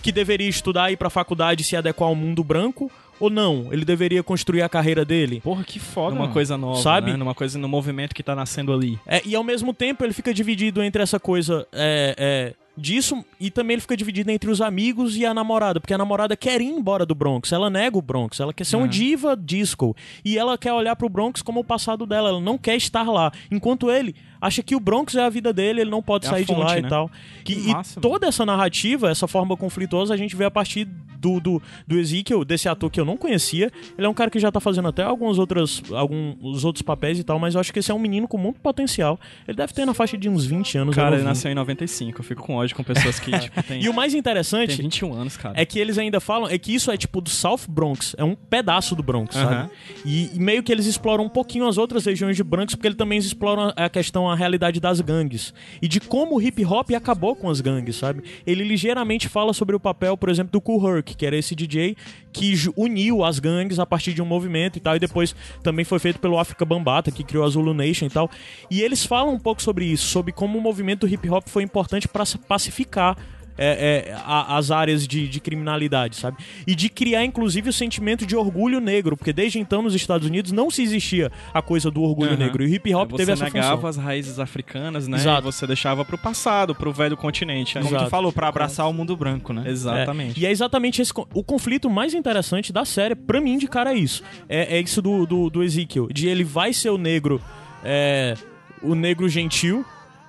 que 0.01 0.11
deveria 0.11 0.49
estudar 0.49 0.89
e 0.89 0.93
ir 0.93 0.97
pra 0.97 1.09
faculdade 1.09 1.61
e 1.61 1.65
se 1.65 1.75
adequar 1.77 2.09
ao 2.09 2.15
mundo 2.15 2.43
branco 2.43 2.91
ou 3.19 3.29
não? 3.29 3.69
Ele 3.71 3.85
deveria 3.85 4.23
construir 4.23 4.61
a 4.61 4.69
carreira 4.69 5.03
dele? 5.05 5.41
Porra, 5.41 5.63
que 5.63 5.79
foda, 5.79 6.11
Numa 6.11 6.21
mano. 6.21 6.33
coisa 6.33 6.57
nova, 6.57 6.81
Sabe? 6.81 7.11
né? 7.11 7.17
Numa 7.17 7.33
coisa, 7.33 7.57
no 7.57 7.67
movimento 7.67 8.13
que 8.13 8.23
tá 8.23 8.35
nascendo 8.35 8.73
ali. 8.73 8.99
É, 9.05 9.21
e 9.25 9.35
ao 9.35 9.43
mesmo 9.43 9.73
tempo 9.73 10.03
ele 10.03 10.13
fica 10.13 10.33
dividido 10.33 10.81
entre 10.83 11.01
essa 11.01 11.19
coisa 11.19 11.67
é, 11.71 12.15
é, 12.17 12.53
disso 12.75 13.23
e 13.39 13.51
também 13.51 13.75
ele 13.75 13.81
fica 13.81 13.95
dividido 13.95 14.31
entre 14.31 14.49
os 14.49 14.61
amigos 14.61 15.15
e 15.15 15.25
a 15.25 15.33
namorada, 15.33 15.79
porque 15.79 15.93
a 15.93 15.97
namorada 15.97 16.35
quer 16.35 16.59
ir 16.61 16.65
embora 16.65 17.05
do 17.05 17.13
Bronx, 17.13 17.51
ela 17.51 17.69
nega 17.69 17.97
o 17.97 18.01
Bronx, 18.01 18.39
ela 18.39 18.53
quer 18.53 18.63
ser 18.63 18.77
uma 18.77 18.87
diva 18.87 19.37
disco 19.37 19.95
e 20.25 20.37
ela 20.37 20.57
quer 20.57 20.73
olhar 20.73 20.95
pro 20.95 21.09
Bronx 21.09 21.41
como 21.41 21.59
o 21.59 21.63
passado 21.63 22.05
dela, 22.05 22.29
ela 22.29 22.41
não 22.41 22.57
quer 22.57 22.75
estar 22.75 23.03
lá, 23.03 23.31
enquanto 23.51 23.91
ele 23.91 24.15
acha 24.45 24.61
que 24.63 24.75
o 24.75 24.79
Bronx 24.79 25.15
é 25.15 25.21
a 25.23 25.29
vida 25.29 25.51
dele, 25.53 25.81
ele 25.81 25.89
não 25.89 26.01
pode 26.01 26.25
É 26.25 26.29
sair 26.29 26.45
de 26.45 26.51
lá 26.51 26.67
fonte, 26.67 26.79
e 26.79 26.81
né? 26.81 26.89
tal. 26.89 27.09
Que 27.43 27.53
e, 27.53 27.71
e 27.71 28.01
toda 28.01 28.27
essa 28.27 28.45
narrativa, 28.45 29.09
essa 29.09 29.27
forma 29.27 29.55
conflituosa, 29.57 30.13
a 30.13 30.17
gente 30.17 30.35
vê 30.35 30.45
a 30.45 30.51
partir 30.51 30.85
do, 31.17 31.39
do, 31.39 31.61
do 31.87 31.97
Ezekiel, 31.97 32.43
desse 32.43 32.67
ator 32.67 32.89
que 32.91 32.99
eu 32.99 33.05
não 33.05 33.15
conhecia. 33.15 33.71
Ele 33.97 34.05
é 34.05 34.09
um 34.09 34.13
cara 34.13 34.29
que 34.29 34.39
já 34.39 34.51
tá 34.51 34.59
fazendo 34.59 34.89
até 34.89 35.03
alguns 35.03 35.39
outros, 35.39 35.81
alguns 35.93 36.63
outros 36.65 36.81
papéis 36.81 37.17
e 37.17 37.23
tal, 37.23 37.39
mas 37.39 37.55
eu 37.55 37.61
acho 37.61 37.71
que 37.71 37.79
esse 37.79 37.89
é 37.91 37.93
um 37.93 37.99
menino 37.99 38.27
com 38.27 38.37
muito 38.37 38.59
potencial. 38.59 39.17
Ele 39.47 39.55
deve 39.55 39.73
ter 39.73 39.85
na 39.85 39.93
faixa 39.93 40.17
de 40.17 40.27
uns 40.27 40.45
20 40.45 40.77
anos. 40.79 40.95
Cara, 40.95 41.15
ele 41.15 41.23
nasceu 41.23 41.49
em 41.49 41.55
95. 41.55 42.19
Eu 42.19 42.23
fico 42.23 42.43
com 42.43 42.55
ódio 42.55 42.75
com 42.75 42.83
pessoas 42.83 43.19
que, 43.19 43.31
tipo, 43.39 43.63
tem, 43.63 43.81
E 43.81 43.87
o 43.87 43.93
mais 43.93 44.11
tem 44.11 44.19
interessante 44.19 44.75
21 44.81 45.13
anos, 45.13 45.37
cara. 45.37 45.53
é 45.57 45.65
que 45.65 45.79
eles 45.79 45.97
ainda 45.97 46.19
falam 46.19 46.49
é 46.49 46.57
que 46.57 46.75
isso 46.75 46.91
é 46.91 46.97
tipo 46.97 47.21
do 47.21 47.29
South 47.29 47.61
Bronx, 47.69 48.13
é 48.17 48.23
um 48.23 48.35
pedaço 48.35 48.93
do 48.95 49.01
Bronx, 49.03 49.33
sabe? 49.35 49.69
E, 50.05 50.29
e 50.35 50.39
meio 50.39 50.61
que 50.61 50.71
eles 50.71 50.85
exploram 50.85 51.23
um 51.23 51.29
pouquinho 51.29 51.67
as 51.67 51.77
outras 51.77 52.05
regiões 52.05 52.35
de 52.35 52.43
Bronx, 52.43 52.75
porque 52.75 52.87
eles 52.87 52.97
também 52.97 53.17
exploram 53.17 53.71
a 53.75 53.89
questão, 53.89 54.29
a 54.33 54.35
realidade 54.35 54.79
das 54.79 54.99
gangues 54.99 55.53
e 55.81 55.87
de 55.87 55.99
como 55.99 56.35
o 56.35 56.41
hip 56.41 56.65
hop 56.65 56.91
acabou 56.91 57.35
com 57.35 57.49
as 57.49 57.61
gangues, 57.61 57.95
sabe? 57.95 58.23
Ele 58.45 58.63
ligeiramente 58.63 59.29
fala 59.29 59.53
sobre 59.53 59.75
o 59.75 59.79
papel, 59.79 60.17
por 60.17 60.29
exemplo, 60.29 60.51
do 60.51 60.61
Kool 60.61 60.97
Herc, 60.97 61.15
que 61.15 61.25
era 61.25 61.37
esse 61.37 61.55
DJ 61.55 61.95
que 62.31 62.53
uniu 62.75 63.23
as 63.23 63.39
gangues 63.39 63.79
a 63.79 63.85
partir 63.85 64.13
de 64.13 64.21
um 64.21 64.25
movimento 64.25 64.77
e 64.77 64.79
tal, 64.79 64.95
e 64.95 64.99
depois 64.99 65.35
também 65.61 65.85
foi 65.85 65.99
feito 65.99 66.19
pelo 66.19 66.39
África 66.39 66.65
Bambata, 66.65 67.11
que 67.11 67.23
criou 67.23 67.45
a 67.45 67.49
Zulu 67.49 67.73
Nation 67.73 68.05
e 68.05 68.09
tal. 68.09 68.29
E 68.69 68.81
eles 68.81 69.05
falam 69.05 69.33
um 69.33 69.39
pouco 69.39 69.61
sobre 69.61 69.85
isso, 69.85 70.07
sobre 70.07 70.31
como 70.31 70.57
o 70.57 70.61
movimento 70.61 71.07
hip 71.07 71.29
hop 71.29 71.47
foi 71.47 71.63
importante 71.63 72.07
para 72.07 72.23
pacificar 72.47 73.15
é, 73.57 74.05
é, 74.09 74.13
a- 74.25 74.57
as 74.57 74.71
áreas 74.71 75.07
de, 75.07 75.27
de 75.27 75.39
criminalidade, 75.39 76.15
sabe? 76.15 76.37
E 76.65 76.75
de 76.75 76.89
criar, 76.89 77.23
inclusive, 77.23 77.69
o 77.69 77.73
sentimento 77.73 78.25
de 78.25 78.35
orgulho 78.35 78.79
negro, 78.79 79.15
porque 79.15 79.31
desde 79.33 79.59
então 79.59 79.81
nos 79.81 79.93
Estados 79.95 80.27
Unidos 80.27 80.51
não 80.51 80.69
se 80.71 80.81
existia 80.81 81.31
a 81.53 81.61
coisa 81.61 81.89
do 81.91 82.01
orgulho 82.01 82.31
Aham. 82.31 82.37
negro. 82.39 82.63
E 82.63 82.67
o 82.67 82.75
hip 82.75 82.93
hop 82.95 83.11
você 83.11 83.17
teve 83.17 83.31
essa 83.33 83.43
negava 83.45 83.75
função. 83.75 83.89
as 83.89 83.97
raízes 83.97 84.39
africanas, 84.39 85.07
né? 85.07 85.17
Exato. 85.17 85.41
E 85.47 85.51
você 85.51 85.67
deixava 85.67 86.03
pro 86.03 86.17
passado, 86.17 86.73
pro 86.75 86.91
velho 86.91 87.15
continente. 87.17 87.77
Aí- 87.77 87.83
Como 87.83 87.95
tu 87.95 87.99
Exato. 87.99 88.09
falou, 88.09 88.31
pra 88.33 88.47
abraçar 88.47 88.89
o 88.89 88.93
mundo 88.93 89.15
branco, 89.15 89.53
né? 89.53 89.63
Exatamente. 89.67 90.39
É, 90.39 90.43
e 90.43 90.45
é 90.47 90.51
exatamente 90.51 91.01
esse. 91.01 91.11
O 91.33 91.43
conflito 91.43 91.89
mais 91.89 92.13
interessante 92.13 92.73
da 92.73 92.85
série, 92.85 93.15
pra 93.15 93.39
mim, 93.39 93.57
de 93.57 93.67
cara, 93.67 93.93
é 93.93 93.97
isso. 93.97 94.23
É, 94.49 94.77
é 94.77 94.81
isso 94.81 95.01
do, 95.01 95.25
do, 95.25 95.49
do 95.49 95.63
Ezekiel. 95.63 96.07
De 96.11 96.27
ele 96.27 96.43
vai 96.43 96.73
ser 96.73 96.89
o 96.89 96.97
negro. 96.97 97.41
é, 97.83 98.35
o 98.81 98.95
negro 98.95 99.27
gentil. 99.29 99.85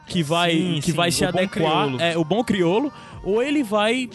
Que 0.07 0.23
vai, 0.23 0.51
Sim, 0.51 0.75
que 0.83 0.91
sim, 0.91 0.93
vai 0.93 1.11
se 1.11 1.25
o 1.25 1.33
bom 1.33 1.39
adequar. 1.39 1.49
crioulo. 1.87 2.01
É, 2.03 2.19
o 2.19 2.23
bom 2.25 2.45
crioulo. 2.45 2.93
Ou 3.25 3.43
ele 3.43 3.63
vai 3.63 4.09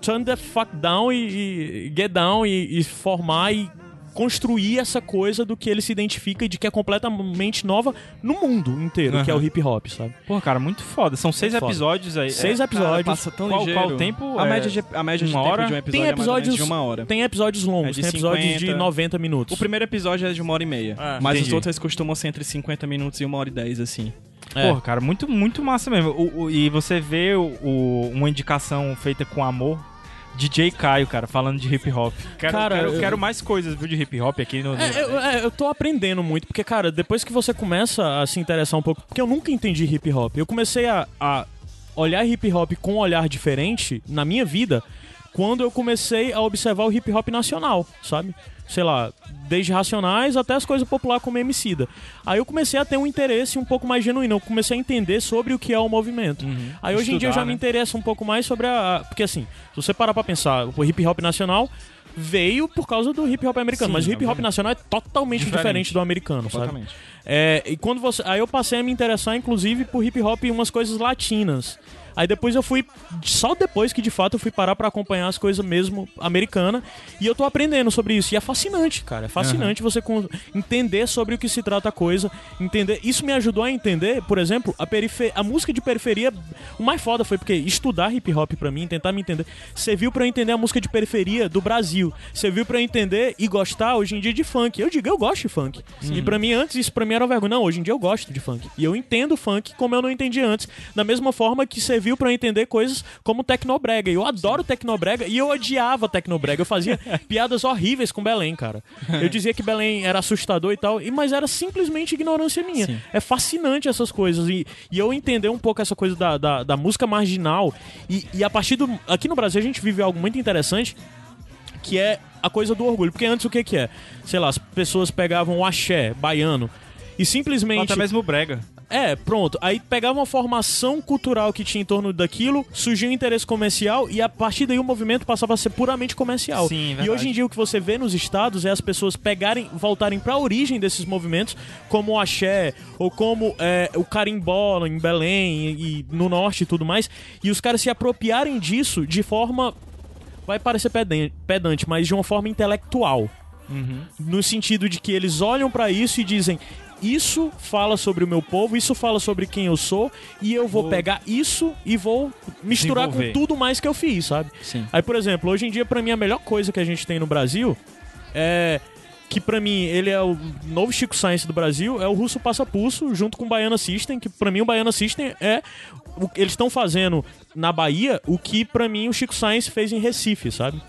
turn 0.00 0.24
the 0.24 0.36
fuck 0.36 0.74
down 0.76 1.12
e, 1.12 1.86
e 1.88 1.92
get 1.96 2.10
down 2.10 2.46
e, 2.46 2.78
e 2.78 2.84
formar 2.84 3.52
e 3.52 3.70
construir 4.12 4.78
essa 4.78 5.00
coisa 5.00 5.44
do 5.44 5.56
que 5.56 5.70
ele 5.70 5.80
se 5.80 5.92
identifica 5.92 6.44
e 6.44 6.48
de 6.48 6.58
que 6.58 6.66
é 6.66 6.70
completamente 6.70 7.64
nova 7.64 7.94
no 8.22 8.34
mundo 8.40 8.70
inteiro, 8.82 9.22
que 9.24 9.30
é 9.30 9.34
o 9.34 9.40
hip 9.40 9.62
hop, 9.62 9.86
sabe? 9.86 10.12
Pô, 10.26 10.40
cara, 10.40 10.58
muito 10.58 10.82
foda. 10.82 11.16
São 11.16 11.30
seis 11.30 11.54
foda. 11.54 11.66
episódios 11.66 12.16
aí. 12.18 12.30
Seis 12.30 12.58
É, 12.60 12.64
episódios. 12.64 12.90
Cara, 12.92 13.04
passa 13.04 13.30
tão 13.30 13.48
Qual- 13.48 13.60
ligeiro. 13.60 13.80
qual 13.80 13.92
o 13.92 13.96
tempo? 13.96 14.38
A 14.38 14.46
É 14.46 14.50
média 14.50 14.68
de, 14.70 14.84
a 14.92 15.02
média 15.02 15.26
de 15.26 15.32
uma 15.32 15.42
tempo 15.42 15.52
hora? 15.52 15.66
de 15.66 15.72
um 15.72 15.76
episódio 15.76 15.92
Tem 15.92 16.00
é 16.00 16.04
mais 16.16 16.18
ou 16.28 16.34
menos 16.34 16.48
episódios 16.48 16.56
de 16.56 16.62
uma 16.62 16.82
hora. 16.82 17.06
Tem 17.06 17.22
episódios 17.22 17.64
longos, 17.64 17.98
É 17.98 18.00
tem 18.00 18.08
episódios 18.10 18.44
50. 18.44 18.66
de 18.66 18.74
90 18.74 19.18
minutos. 19.18 19.54
O 19.54 19.58
primeiro 19.58 19.84
episódio 19.84 20.26
é 20.26 20.32
de 20.32 20.42
uma 20.42 20.52
hora 20.54 20.62
e 20.64 20.66
meia. 20.66 20.96
É, 20.98 21.20
mas 21.20 21.34
os 21.36 21.40
entendi. 21.42 21.54
outros 21.54 21.78
costumam 21.78 22.14
ser 22.16 22.28
entre 22.28 22.42
50 22.42 22.86
minutos 22.88 23.20
e 23.20 23.24
uma 23.24 23.38
hora 23.38 23.48
e 23.48 23.52
10, 23.52 23.78
assim. 23.80 24.12
É. 24.54 24.68
Porra, 24.68 24.80
cara, 24.80 25.00
muito, 25.00 25.28
muito 25.28 25.62
massa 25.62 25.90
mesmo. 25.90 26.10
O- 26.10 26.42
o- 26.42 26.50
e 26.50 26.68
você 26.68 26.98
vê 27.00 27.34
o- 27.34 27.56
o- 27.62 28.10
uma 28.12 28.28
indicação 28.28 28.96
feita 28.96 29.24
com 29.24 29.44
amor. 29.44 29.78
DJ 30.36 30.70
Caio, 30.70 31.06
cara, 31.06 31.26
falando 31.26 31.58
de 31.58 31.72
hip 31.74 31.90
hop. 31.92 32.14
Quero, 32.38 32.52
Cara, 32.52 32.76
quero, 32.76 32.92
eu- 32.94 33.00
quero 33.00 33.18
mais 33.18 33.40
coisas, 33.40 33.74
viu, 33.74 33.86
de 33.88 33.96
hip 34.00 34.20
hop 34.20 34.38
aqui 34.40 34.62
no. 34.62 34.74
no- 34.76 34.80
É, 34.82 35.02
eu, 35.02 35.18
é, 35.20 35.44
eu 35.44 35.50
tô 35.50 35.66
aprendendo 35.68 36.22
muito, 36.22 36.46
porque, 36.46 36.62
cara, 36.64 36.90
depois 36.90 37.24
que 37.24 37.32
você 37.32 37.52
começa 37.52 38.20
a 38.22 38.26
se 38.26 38.38
interessar 38.40 38.78
um 38.78 38.82
pouco, 38.82 39.02
porque 39.02 39.20
eu 39.20 39.26
nunca 39.26 39.50
entendi 39.50 39.84
hip 39.84 40.10
hop, 40.12 40.36
eu 40.38 40.46
comecei 40.46 40.86
a, 40.86 41.06
a 41.20 41.44
olhar 41.96 42.24
hip 42.24 42.50
hop 42.52 42.72
com 42.80 42.94
um 42.94 42.98
olhar 42.98 43.28
diferente 43.28 44.02
na 44.08 44.24
minha 44.24 44.44
vida 44.44 44.82
quando 45.32 45.62
eu 45.62 45.70
comecei 45.70 46.32
a 46.32 46.40
observar 46.40 46.84
o 46.86 46.92
hip 46.92 47.10
hop 47.12 47.28
nacional, 47.28 47.86
sabe? 48.02 48.34
Sei 48.70 48.84
lá, 48.84 49.12
desde 49.48 49.72
Racionais 49.72 50.36
até 50.36 50.54
as 50.54 50.64
coisas 50.64 50.88
populares 50.88 51.24
como 51.24 51.36
Emicida. 51.36 51.88
Aí 52.24 52.38
eu 52.38 52.44
comecei 52.44 52.78
a 52.78 52.84
ter 52.84 52.96
um 52.96 53.04
interesse 53.04 53.58
um 53.58 53.64
pouco 53.64 53.84
mais 53.84 54.04
genuíno, 54.04 54.36
eu 54.36 54.40
comecei 54.40 54.76
a 54.76 54.80
entender 54.80 55.20
sobre 55.20 55.52
o 55.52 55.58
que 55.58 55.72
é 55.74 55.78
o 55.78 55.88
movimento. 55.88 56.46
Aí 56.80 56.94
hoje 56.94 57.12
em 57.12 57.18
dia 57.18 57.28
eu 57.28 57.32
já 57.32 57.40
Estudar, 57.40 57.46
me 57.46 57.52
né? 57.52 57.54
interesso 57.56 57.98
um 57.98 58.02
pouco 58.02 58.24
mais 58.24 58.46
sobre 58.46 58.68
a... 58.68 59.04
Porque 59.08 59.24
assim, 59.24 59.42
se 59.74 59.76
você 59.76 59.92
parar 59.92 60.14
pra 60.14 60.22
pensar, 60.22 60.68
o 60.68 60.84
hip 60.84 61.04
hop 61.04 61.20
nacional 61.20 61.68
veio 62.16 62.68
por 62.68 62.86
causa 62.86 63.12
do 63.12 63.26
hip 63.28 63.44
hop 63.46 63.56
americano, 63.58 63.88
Sim, 63.88 63.92
mas 63.92 64.06
o 64.06 64.10
hip 64.10 64.16
hop 64.24 64.30
obviamente. 64.30 64.42
nacional 64.42 64.72
é 64.72 64.76
totalmente 64.88 65.40
diferente, 65.40 65.58
Diferente. 65.64 65.92
do 65.92 66.00
americano, 66.00 66.50
sabe? 66.50 66.84
É, 67.26 67.62
e 67.66 67.76
quando 67.76 68.00
você, 68.00 68.22
aí 68.24 68.38
eu 68.38 68.46
passei 68.48 68.78
a 68.78 68.82
me 68.82 68.90
interessar 68.92 69.36
inclusive 69.36 69.84
por 69.84 70.04
hip 70.04 70.20
hop 70.22 70.44
e 70.44 70.50
umas 70.50 70.70
coisas 70.70 70.98
latinas. 70.98 71.78
Aí 72.20 72.26
depois 72.26 72.54
eu 72.54 72.62
fui 72.62 72.84
só 73.22 73.54
depois 73.54 73.94
que 73.94 74.02
de 74.02 74.10
fato 74.10 74.34
eu 74.34 74.38
fui 74.38 74.50
parar 74.50 74.76
pra 74.76 74.88
acompanhar 74.88 75.26
as 75.26 75.38
coisas 75.38 75.64
mesmo 75.64 76.06
americana 76.18 76.82
e 77.18 77.24
eu 77.26 77.34
tô 77.34 77.44
aprendendo 77.44 77.90
sobre 77.90 78.12
isso 78.14 78.34
e 78.34 78.36
é 78.36 78.40
fascinante, 78.40 79.02
cara. 79.04 79.24
É 79.24 79.28
fascinante 79.28 79.82
você 79.82 80.02
con- 80.02 80.28
entender 80.54 81.08
sobre 81.08 81.34
o 81.34 81.38
que 81.38 81.48
se 81.48 81.62
trata 81.62 81.88
a 81.88 81.92
coisa, 81.92 82.30
entender. 82.60 83.00
Isso 83.02 83.24
me 83.24 83.32
ajudou 83.32 83.64
a 83.64 83.70
entender, 83.70 84.20
por 84.24 84.36
exemplo, 84.36 84.74
a 84.78 84.86
a 85.34 85.42
música 85.42 85.72
de 85.72 85.80
periferia. 85.80 86.30
O 86.78 86.82
mais 86.82 87.00
foda 87.00 87.24
foi 87.24 87.38
porque 87.38 87.54
estudar 87.54 88.12
hip 88.12 88.30
hop 88.34 88.52
pra 88.52 88.70
mim, 88.70 88.86
tentar 88.86 89.12
me 89.12 89.22
entender, 89.22 89.46
serviu 89.74 90.12
pra 90.12 90.24
eu 90.24 90.28
entender 90.28 90.52
a 90.52 90.58
música 90.58 90.78
de 90.78 90.90
periferia 90.90 91.48
do 91.48 91.62
Brasil. 91.62 92.12
Serviu 92.34 92.66
pra 92.66 92.78
eu 92.78 92.82
entender 92.84 93.34
e 93.38 93.48
gostar 93.48 93.96
hoje 93.96 94.14
em 94.14 94.20
dia 94.20 94.34
de 94.34 94.44
funk. 94.44 94.78
Eu 94.78 94.90
digo, 94.90 95.08
eu 95.08 95.16
gosto 95.16 95.42
de 95.42 95.48
funk. 95.48 95.80
E 96.02 96.20
pra 96.20 96.38
mim 96.38 96.52
antes 96.52 96.76
isso 96.76 96.92
pra 96.92 97.06
mim 97.06 97.14
era 97.14 97.24
uma 97.24 97.28
vergonha. 97.28 97.50
Não, 97.50 97.62
hoje 97.62 97.80
em 97.80 97.82
dia 97.82 97.92
eu 97.94 97.98
gosto 97.98 98.30
de 98.30 98.40
funk. 98.40 98.68
E 98.76 98.84
eu 98.84 98.94
entendo 98.94 99.38
funk 99.38 99.72
como 99.76 99.94
eu 99.94 100.02
não 100.02 100.10
entendi 100.10 100.40
antes. 100.40 100.68
Da 100.94 101.02
mesma 101.02 101.32
forma 101.32 101.64
que 101.66 101.80
serviu 101.80 102.09
pra 102.16 102.28
eu 102.28 102.32
entender 102.34 102.66
coisas 102.66 103.04
como 103.22 103.42
tecnobrega. 103.44 104.10
Eu 104.10 104.24
adoro 104.26 104.62
tecnobrega 104.64 105.26
e 105.26 105.36
eu 105.38 105.48
odiava 105.48 106.08
tecnobrega. 106.08 106.62
Eu 106.62 106.66
fazia 106.66 106.98
piadas 107.28 107.64
horríveis 107.64 108.10
com 108.12 108.22
Belém, 108.22 108.54
cara. 108.56 108.82
Eu 109.20 109.28
dizia 109.28 109.52
que 109.54 109.62
Belém 109.62 110.04
era 110.06 110.18
assustador 110.18 110.72
e 110.72 110.76
tal, 110.76 111.00
e- 111.00 111.10
mas 111.10 111.32
era 111.32 111.46
simplesmente 111.46 112.14
ignorância 112.14 112.62
minha. 112.62 113.02
É 113.12 113.20
fascinante 113.20 113.88
essas 113.88 114.10
coisas. 114.12 114.48
E, 114.48 114.66
e 114.90 114.98
eu 114.98 115.12
entender 115.12 115.48
um 115.48 115.58
pouco 115.58 115.80
essa 115.82 115.94
coisa 115.96 116.14
da, 116.16 116.38
da, 116.38 116.62
da 116.62 116.76
música 116.76 117.06
marginal. 117.06 117.74
E, 118.08 118.26
e 118.34 118.44
a 118.44 118.50
partir 118.50 118.76
do. 118.76 118.88
Aqui 119.06 119.28
no 119.28 119.34
Brasil 119.34 119.60
a 119.60 119.64
gente 119.64 119.80
vive 119.80 120.02
algo 120.02 120.18
muito 120.18 120.38
interessante 120.38 120.96
que 121.82 121.98
é 121.98 122.18
a 122.42 122.50
coisa 122.50 122.74
do 122.74 122.84
orgulho. 122.84 123.10
Porque 123.12 123.24
antes 123.26 123.44
o 123.46 123.50
que 123.50 123.64
que 123.64 123.76
é? 123.76 123.88
Sei 124.24 124.38
lá, 124.38 124.48
as 124.48 124.58
pessoas 124.58 125.10
pegavam 125.10 125.58
o 125.58 125.64
axé 125.64 126.12
baiano 126.14 126.68
e 127.18 127.24
simplesmente... 127.24 127.84
Até 127.92 127.96
mesmo 127.96 128.22
Brega. 128.22 128.60
É, 128.90 129.14
pronto. 129.14 129.56
Aí 129.60 129.78
pegava 129.78 130.18
uma 130.18 130.26
formação 130.26 131.00
cultural 131.00 131.52
que 131.52 131.62
tinha 131.62 131.80
em 131.80 131.84
torno 131.84 132.12
daquilo, 132.12 132.66
surgia 132.72 133.08
um 133.08 133.12
interesse 133.12 133.46
comercial 133.46 134.10
e 134.10 134.20
a 134.20 134.28
partir 134.28 134.66
daí 134.66 134.80
o 134.80 134.84
movimento 134.84 135.24
passava 135.24 135.54
a 135.54 135.56
ser 135.56 135.70
puramente 135.70 136.16
comercial. 136.16 136.66
Sim, 136.68 136.74
e 136.74 136.86
verdade. 136.88 137.10
hoje 137.10 137.28
em 137.28 137.32
dia 137.32 137.46
o 137.46 137.48
que 137.48 137.56
você 137.56 137.78
vê 137.78 137.96
nos 137.96 138.12
estados 138.14 138.64
é 138.64 138.70
as 138.70 138.80
pessoas 138.80 139.14
pegarem, 139.14 139.70
voltarem 139.72 140.18
pra 140.18 140.36
origem 140.36 140.80
desses 140.80 141.04
movimentos, 141.04 141.56
como 141.88 142.12
o 142.12 142.18
axé, 142.18 142.74
ou 142.98 143.10
como 143.10 143.54
é, 143.60 143.88
o 143.94 144.04
carimbó 144.04 144.84
em 144.84 144.98
Belém 144.98 145.70
e, 145.70 146.00
e 146.00 146.06
no 146.10 146.28
norte 146.28 146.64
e 146.64 146.66
tudo 146.66 146.84
mais, 146.84 147.08
e 147.44 147.50
os 147.50 147.60
caras 147.60 147.80
se 147.80 147.88
apropriarem 147.88 148.58
disso 148.58 149.06
de 149.06 149.22
forma 149.22 149.72
vai 150.44 150.58
parecer 150.58 150.90
pedante, 151.46 151.88
mas 151.88 152.08
de 152.08 152.14
uma 152.14 152.24
forma 152.24 152.48
intelectual. 152.48 153.30
No 154.18 154.42
sentido 154.42 154.88
de 154.88 155.00
que 155.00 155.12
eles 155.12 155.40
olham 155.40 155.70
pra 155.70 155.92
isso 155.92 156.20
e 156.20 156.24
dizem: 156.24 156.58
Isso 157.02 157.50
fala 157.58 157.96
sobre 157.96 158.24
o 158.24 158.26
meu 158.28 158.42
povo, 158.42 158.76
isso 158.76 158.94
fala 158.94 159.18
sobre 159.18 159.46
quem 159.46 159.66
eu 159.66 159.76
sou, 159.76 160.10
e 160.42 160.52
eu 160.54 160.68
vou, 160.68 160.82
Vou 160.82 160.90
pegar 160.90 161.20
isso 161.26 161.72
e 161.84 161.96
vou 161.96 162.30
misturar 162.62 163.08
com 163.08 163.32
tudo 163.32 163.56
mais 163.56 163.80
que 163.80 163.88
eu 163.88 163.94
fiz, 163.94 164.26
sabe? 164.26 164.50
Sim. 164.62 164.86
Aí, 164.92 165.02
por 165.02 165.16
exemplo, 165.16 165.50
hoje 165.50 165.66
em 165.66 165.70
dia, 165.70 165.84
pra 165.84 166.02
mim, 166.02 166.10
a 166.10 166.16
melhor 166.16 166.38
coisa 166.40 166.70
que 166.72 166.80
a 166.80 166.84
gente 166.84 167.06
tem 167.06 167.18
no 167.18 167.26
Brasil 167.26 167.76
é. 168.34 168.80
Que 169.28 169.40
pra 169.40 169.60
mim 169.60 169.84
ele 169.84 170.10
é 170.10 170.20
o 170.20 170.36
novo 170.66 170.90
Chico 170.92 171.14
Science 171.14 171.46
do 171.46 171.52
Brasil, 171.52 172.02
é 172.02 172.08
o 172.08 172.12
Russo 172.12 172.40
Passa 172.40 172.66
Pulso, 172.66 173.14
junto 173.14 173.38
com 173.38 173.44
o 173.44 173.48
Baiana 173.48 173.78
System, 173.78 174.18
que 174.18 174.28
pra 174.28 174.50
mim 174.50 174.60
o 174.60 174.64
Baiana 174.64 174.90
System 174.90 175.32
é. 175.40 175.62
o- 176.20 176.28
eles 176.34 176.50
estão 176.52 176.68
fazendo 176.68 177.24
na 177.54 177.70
Bahia 177.70 178.20
o 178.26 178.36
que 178.36 178.64
pra 178.64 178.88
mim 178.88 179.08
o 179.08 179.12
Chico 179.12 179.32
Science 179.32 179.70
fez 179.70 179.92
em 179.92 180.00
Recife, 180.00 180.50
sabe? 180.50 180.82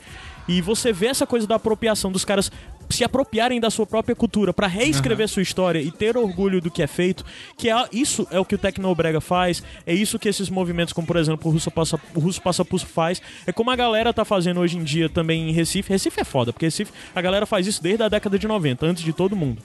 E 0.47 0.59
você 0.59 0.91
vê 0.91 1.05
essa 1.05 1.27
coisa 1.27 1.45
da 1.45 1.53
apropriação 1.55 2.11
dos 2.11 2.25
caras 2.25 2.51
se 2.91 3.03
apropriarem 3.03 3.59
da 3.59 3.69
sua 3.69 3.85
própria 3.85 4.15
cultura 4.15 4.53
pra 4.53 4.67
reescrever 4.67 5.27
sua 5.27 5.41
história 5.41 5.79
e 5.79 5.91
ter 5.91 6.17
orgulho 6.17 6.61
do 6.61 6.69
que 6.69 6.81
é 6.81 6.87
feito, 6.87 7.25
que 7.57 7.69
é 7.69 7.87
isso 7.91 8.27
é 8.31 8.39
o 8.39 8.45
que 8.45 8.55
o 8.55 8.57
Tecnobrega 8.57 9.21
faz, 9.21 9.63
é 9.85 9.93
isso 9.93 10.19
que 10.19 10.29
esses 10.29 10.49
movimentos, 10.49 10.93
como 10.93 11.07
por 11.07 11.15
exemplo 11.15 11.49
o 11.49 11.53
Russo 11.53 11.71
Passa, 11.71 11.99
o 12.15 12.19
Russo 12.19 12.41
Passa 12.41 12.65
Pulso 12.65 12.85
faz, 12.85 13.21
é 13.45 13.51
como 13.51 13.71
a 13.71 13.75
galera 13.75 14.13
tá 14.13 14.25
fazendo 14.25 14.59
hoje 14.59 14.77
em 14.77 14.83
dia 14.83 15.09
também 15.09 15.49
em 15.49 15.51
Recife. 15.51 15.91
Recife 15.91 16.19
é 16.19 16.23
foda, 16.23 16.51
porque 16.51 16.65
Recife 16.65 16.91
a 17.15 17.21
galera 17.21 17.45
faz 17.45 17.67
isso 17.67 17.81
desde 17.81 18.03
a 18.03 18.09
década 18.09 18.37
de 18.37 18.47
90, 18.47 18.85
antes 18.85 19.03
de 19.03 19.13
todo 19.13 19.35
mundo. 19.35 19.61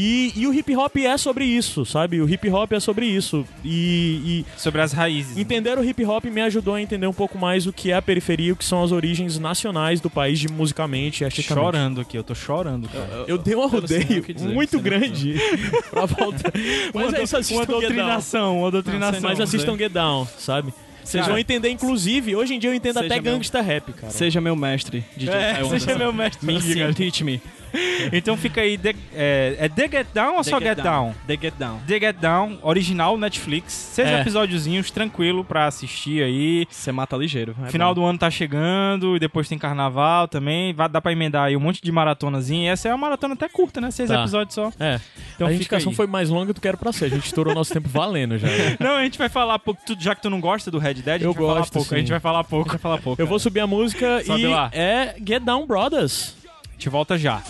E, 0.00 0.32
e 0.36 0.46
o 0.46 0.54
hip 0.54 0.76
hop 0.76 0.96
é 0.98 1.16
sobre 1.18 1.44
isso, 1.44 1.84
sabe? 1.84 2.20
O 2.20 2.28
hip 2.32 2.48
hop 2.48 2.72
é 2.72 2.78
sobre 2.78 3.04
isso. 3.04 3.44
E, 3.64 4.44
Sobre 4.56 4.80
as 4.80 4.92
raízes. 4.92 5.36
e 5.36 5.40
entender 5.40 5.76
o 5.76 5.82
hip 5.84 6.04
hop 6.04 6.24
me 6.26 6.40
ajudou 6.42 6.74
a 6.74 6.80
entender 6.80 7.08
um 7.08 7.12
pouco 7.12 7.36
mais 7.36 7.66
o 7.66 7.72
que 7.72 7.90
é 7.90 7.96
a 7.96 8.00
periferia, 8.02 8.52
o 8.52 8.56
que 8.56 8.64
são 8.64 8.84
as 8.84 8.92
origens 8.92 9.40
nacionais 9.40 10.00
do 10.00 10.08
país 10.08 10.38
de 10.38 10.46
musicamente 10.46 11.22
e 11.22 11.24
artisticamente. 11.24 11.64
Chorando 11.66 12.00
aqui, 12.00 12.16
eu 12.16 12.22
tô 12.22 12.32
chorando, 12.32 12.88
cara. 12.88 13.24
Eu 13.26 13.36
dei 13.38 13.56
um 13.56 13.62
não 13.62 13.68
sei 13.86 13.98
rodeio 14.02 14.22
dizer, 14.34 14.48
muito 14.54 14.78
grande 14.78 15.34
pra 15.90 16.06
voltar. 16.06 16.52
Mas 16.94 17.12
é 17.14 17.22
isso, 17.24 17.34
uma 17.34 17.40
assistam 17.40 17.66
Down. 17.66 17.80
doutrinação, 17.80 18.58
uma 18.60 18.70
doutrinação. 18.70 19.20
Mas 19.20 19.40
assistam 19.40 19.76
Get 19.76 19.90
Down, 19.90 20.28
sabe? 20.38 20.72
Vocês 21.02 21.26
vão 21.26 21.38
entender, 21.38 21.70
inclusive, 21.70 22.36
hoje 22.36 22.54
em 22.54 22.58
dia 22.58 22.68
eu 22.70 22.74
entendo 22.74 22.98
até 22.98 23.20
meu- 23.20 23.32
gangsta 23.32 23.60
rap, 23.62 23.92
cara. 23.94 24.12
Seja 24.12 24.40
meu 24.40 24.54
mestre, 24.54 25.02
DJ 25.16 25.34
É, 25.34 25.64
seja 25.64 25.96
meu 25.98 26.12
mestre. 26.12 26.46
Me 26.46 26.54
ensina, 26.54 26.92
teach 26.92 27.24
me. 27.24 27.40
Então 28.12 28.36
fica 28.36 28.60
aí, 28.60 28.78
The- 28.78 28.94
é, 29.14 29.56
é 29.60 29.68
The 29.68 29.88
Get 29.88 30.06
Down 30.14 30.36
ou 30.36 30.44
só 30.44 30.58
Get, 30.60 30.78
Down? 30.78 31.14
The 31.26 31.36
Get 31.40 31.54
Down. 31.58 31.78
The 31.86 32.00
Get 32.00 32.16
Down, 32.16 32.58
original 32.62 33.18
Netflix. 33.18 33.72
Seis 33.72 34.08
É. 34.08 34.20
episódiozinhos, 34.20 34.90
tranquilo 34.90 35.44
pra 35.44 35.66
assistir 35.66 36.22
aí. 36.22 36.66
Você 36.70 36.92
mata 36.92 37.16
ligeiro. 37.16 37.54
é 37.64 37.70
Final 37.70 37.94
bom. 37.94 38.00
do 38.02 38.06
ano 38.06 38.18
tá 38.18 38.30
chegando 38.30 39.16
e 39.16 39.18
depois 39.18 39.48
tem 39.48 39.58
carnaval 39.58 40.28
também. 40.28 40.72
Vai 40.72 40.88
dar 40.88 41.00
pra 41.00 41.12
emendar 41.12 41.44
aí 41.46 41.56
um 41.56 41.60
monte 41.60 41.82
de 41.82 41.90
maratonazinha. 41.92 42.72
Essa 42.72 42.88
é 42.88 42.92
uma 42.92 42.98
maratona 42.98 43.34
até 43.34 43.48
curta, 43.48 43.80
né? 43.80 43.90
Seis 43.90 44.08
Tá. 44.08 44.20
episódios 44.20 44.54
só. 44.54 44.72
É. 44.78 45.00
Então 45.34 45.46
a 45.46 45.52
indicação 45.52 45.90
aí. 45.90 45.96
foi 45.96 46.06
mais 46.06 46.30
longa 46.30 46.52
do 46.52 46.60
que 46.60 46.68
era 46.68 46.76
pra 46.76 46.92
ser. 46.92 47.06
A 47.06 47.08
gente 47.08 47.26
estourou 47.26 47.54
nosso 47.54 47.72
tempo 47.72 47.88
valendo 47.88 48.38
já. 48.38 48.48
Não, 48.80 48.96
a 48.96 49.02
gente 49.02 49.18
vai 49.18 49.28
falar 49.28 49.58
pouco. 49.58 49.80
tu- 49.84 49.96
já 49.98 50.14
que 50.14 50.22
tu 50.22 50.30
não 50.30 50.40
gosta 50.40 50.70
do 50.70 50.78
Red 50.78 50.94
Dead, 50.94 51.22
Eu 51.22 51.34
gosto, 51.34 51.72
pouco. 51.72 51.88
sim. 51.88 51.94
A 51.96 51.98
gente 51.98 52.10
vai 52.10 52.20
falar 52.20 52.44
pouco. 52.44 52.68
Vai 52.70 52.78
falar 52.78 52.98
pouco. 52.98 53.20
Eu 53.20 53.26
vou 53.26 53.38
subir 53.38 53.60
a 53.60 53.66
música 53.66 54.22
e 54.24 54.46
lá. 54.46 54.70
é 54.72 55.16
Get 55.26 55.42
Down 55.42 55.66
Brothers. 55.66 56.36
Gente 56.78 56.90
volta 56.90 57.18
já. 57.18 57.42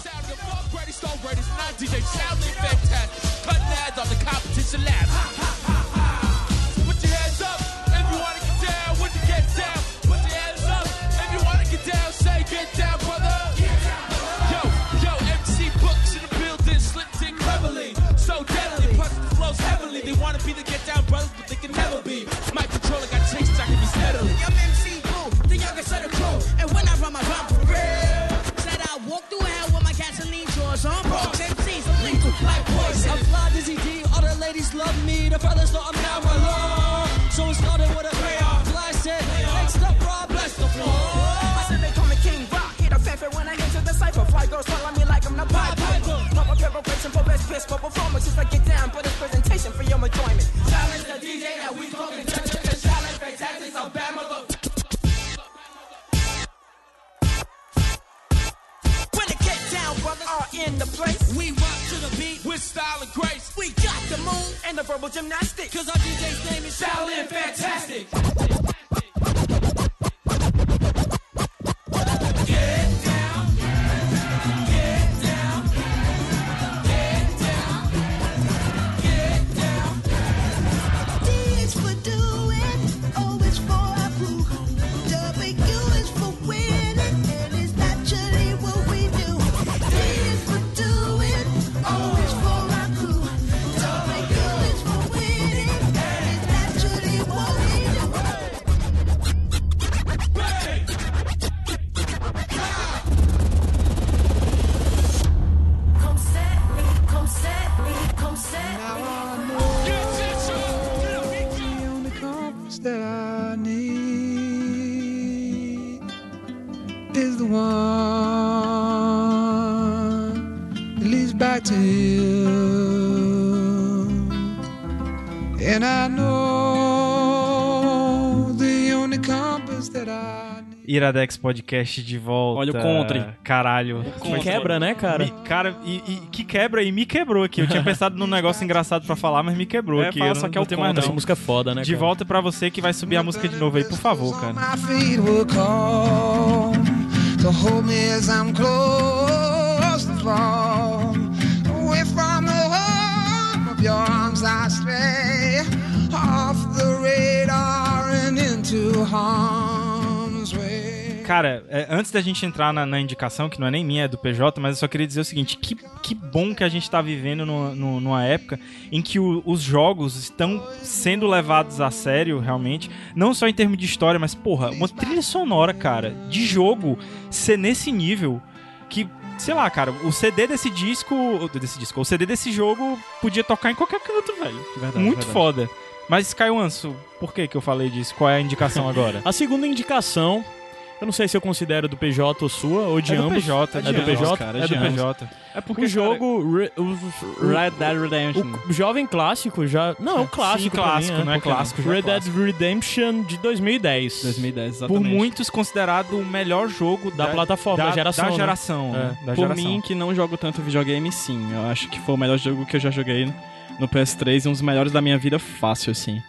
Iradex 130.99 131.37
Podcast 131.37 132.03
de 132.03 132.19
volta. 132.19 132.61
Olha 132.61 132.73
o 132.73 132.83
contre. 132.83 133.25
Caralho. 133.43 134.05
Que 134.23 134.39
quebra, 134.41 134.79
né, 134.79 134.95
cara? 134.95 135.25
Me- 135.25 135.31
cara, 135.45 135.75
e, 135.85 135.97
e- 136.07 136.23
que 136.31 136.45
quebra 136.45 136.83
e 136.83 136.93
me 136.93 137.07
quebrou 137.07 137.43
aqui. 137.43 137.61
Eu 137.63 137.67
tinha 137.67 137.83
pensado 137.83 138.17
num 138.17 138.27
negócio 138.27 138.63
engraçado 138.65 139.07
pra 139.07 139.17
falar, 139.17 139.43
mas 139.43 139.57
me 139.57 139.65
quebrou 139.67 140.03
É, 140.03 140.09
aqui. 140.09 140.19
fala 140.19 140.31
Eu 140.31 140.35
só 140.37 140.43
não 140.43 140.51
que 140.51 140.59
é 140.59 140.61
o 140.61 140.65
mais 140.65 140.77
contra. 140.91 141.01
Essa 141.01 141.09
não. 141.09 141.15
música 141.15 141.33
é 141.33 141.37
foda, 141.37 141.75
né, 141.75 141.83
De 141.83 141.93
cara? 141.93 142.01
volta 142.05 142.25
pra 142.25 142.41
você 142.41 142.71
que 142.71 142.81
vai 142.81 142.93
subir 142.93 143.17
a 143.17 143.23
música 143.23 143.49
de 143.49 143.57
novo 143.57 143.77
aí, 143.79 143.85
por 143.85 143.99
favor, 143.99 144.39
cara. 144.41 144.53
My 144.53 144.77
feet 144.77 145.19
will 145.21 145.47
call 145.47 146.73
to 147.43 147.51
hold 147.51 147.87
me 147.87 148.11
as 148.11 148.29
I'm 148.29 148.53
close 148.53 150.07
to 150.07 150.15
fall. 150.23 151.15
Away 151.81 152.05
from 152.05 152.45
the 152.45 152.69
home 152.69 153.71
of 153.73 153.83
your 153.83 153.95
arms 153.95 154.43
I 154.43 154.69
stray, 154.69 155.61
off 156.13 156.57
the 156.77 156.85
radar 157.01 158.11
and 158.27 158.39
into 158.39 159.05
harm's 159.05 159.63
way. 159.63 159.68
Cara, 161.29 161.63
é, 161.69 161.87
antes 161.91 162.11
da 162.11 162.23
gente 162.23 162.47
entrar 162.47 162.73
na, 162.73 162.87
na 162.87 162.99
indicação, 162.99 163.51
que 163.51 163.61
não 163.61 163.67
é 163.67 163.71
nem 163.71 163.85
minha, 163.85 164.05
é 164.05 164.09
do 164.09 164.17
PJ, 164.17 164.59
mas 164.63 164.77
eu 164.77 164.81
só 164.81 164.89
queria 164.89 165.07
dizer 165.07 165.21
o 165.21 165.25
seguinte: 165.25 165.59
que, 165.59 165.75
que 166.03 166.15
bom 166.15 166.55
que 166.55 166.65
a 166.65 166.69
gente 166.71 166.91
tá 166.91 167.03
vivendo 167.03 167.45
numa, 167.45 167.75
numa- 167.75 168.01
numa 168.01 168.25
época 168.25 168.59
em 168.91 169.03
que 169.03 169.19
o- 169.21 169.43
os 169.45 169.61
jogos 169.61 170.17
estão 170.17 170.67
sendo 170.83 171.27
levados 171.27 171.83
a 171.83 171.91
sério, 171.91 172.39
realmente. 172.41 172.91
Não 173.15 173.35
só 173.35 173.47
em 173.47 173.53
termos 173.53 173.77
de 173.77 173.85
história, 173.85 174.19
mas, 174.19 174.35
porra, 174.35 174.71
uma 174.71 174.89
trilha 174.89 175.21
sonora, 175.21 175.75
cara, 175.75 176.15
de 176.31 176.47
jogo 176.47 176.99
ser 177.31 177.59
nesse 177.59 177.93
nível 177.93 178.41
que. 178.89 179.07
Sei 179.37 179.53
lá, 179.55 179.69
cara, 179.71 179.93
o 179.93 180.11
CD 180.11 180.47
desse 180.47 180.71
disco. 180.71 181.15
Desse 181.61 181.79
disco, 181.79 182.01
o 182.01 182.05
CD 182.07 182.25
desse 182.25 182.51
jogo 182.51 182.99
podia 183.21 183.45
tocar 183.45 183.71
em 183.71 183.75
qualquer 183.75 184.01
canto, 184.01 184.35
velho. 184.43 184.59
Verdade, 184.79 184.99
Muito 185.05 185.19
verdade. 185.27 185.33
foda. 185.33 185.71
Mas, 186.09 186.33
Caio 186.33 186.59
Anso, 186.59 186.97
por 187.21 187.35
que 187.35 187.47
que 187.47 187.55
eu 187.55 187.61
falei 187.61 187.91
disso? 187.91 188.15
Qual 188.15 188.31
é 188.31 188.37
a 188.37 188.41
indicação 188.41 188.89
agora? 188.89 189.21
A 189.27 189.31
segunda 189.31 189.67
indicação, 189.67 190.43
eu 191.01 191.05
não 191.07 191.13
sei 191.13 191.29
se 191.29 191.37
eu 191.37 191.41
considero 191.41 191.87
do 191.89 191.97
PJ 191.97 192.43
ou 192.45 192.49
sua, 192.49 192.83
ou 192.89 193.01
de 193.01 193.13
é 193.13 193.17
do 193.17 193.23
ambos. 193.25 193.35
PJ, 193.45 193.79
É 193.79 193.83
do 193.83 193.93
de 193.93 194.01
ambos, 194.01 194.05
PJ? 194.21 194.37
cara, 194.37 194.59
é 194.59 194.63
é 194.65 194.67
do 194.69 194.75
ambos. 194.75 194.89
PJ. 194.91 195.29
É 195.55 195.61
porque 195.61 195.85
O 195.85 195.89
jogo... 195.89 196.57
re- 196.57 196.73
o- 196.77 196.83
o- 196.83 197.47
Red 197.49 197.71
Dead 197.79 198.01
Redemption. 198.01 198.53
O 198.69 198.73
jovem 198.73 199.07
clássico 199.07 199.67
já. 199.67 199.95
Não, 199.99 200.19
é 200.19 200.21
o 200.23 200.27
clássico. 200.29 200.77
Sim, 200.77 200.83
clássico, 200.83 201.19
mim, 201.19 201.25
não 201.25 201.33
é 201.33 201.41
clássico, 201.41 201.83
já 201.83 201.91
é 201.91 201.95
Red 201.95 202.03
Dead 202.03 202.25
Redemption 202.35 203.23
de 203.23 203.37
2010. 203.39 204.23
2010, 204.23 204.69
Por 204.79 204.85
exatamente. 204.87 205.15
muitos 205.15 205.51
considerado 205.51 206.19
o 206.19 206.25
melhor 206.25 206.69
jogo 206.69 207.11
Da 207.11 207.27
plataforma, 207.29 207.85
da 207.85 207.91
geração, 207.93 208.25
Da 208.27 208.31
né? 208.31 208.37
geração, 208.37 208.93
né? 208.93 209.19
Da 209.25 209.35
Por 209.35 209.43
geração. 209.43 209.65
mim, 209.65 209.81
que 209.81 209.95
não 209.95 210.15
jogo 210.15 210.37
tanto 210.37 210.61
videogame, 210.63 211.11
sim. 211.13 211.53
Eu 211.53 211.67
acho 211.71 211.89
que 211.89 211.99
foi 212.01 212.15
o 212.15 212.19
melhor 212.19 212.39
jogo 212.39 212.65
que 212.67 212.77
eu 212.77 212.81
já 212.81 212.91
joguei 212.91 213.33
no 213.79 213.89
PS3 213.89 214.45
e 214.45 214.49
um 214.49 214.53
dos 214.53 214.61
melhores 214.63 214.93
da 214.93 215.01
minha 215.01 215.17
vida, 215.19 215.39
fácil, 215.39 215.93
assim. 215.93 216.21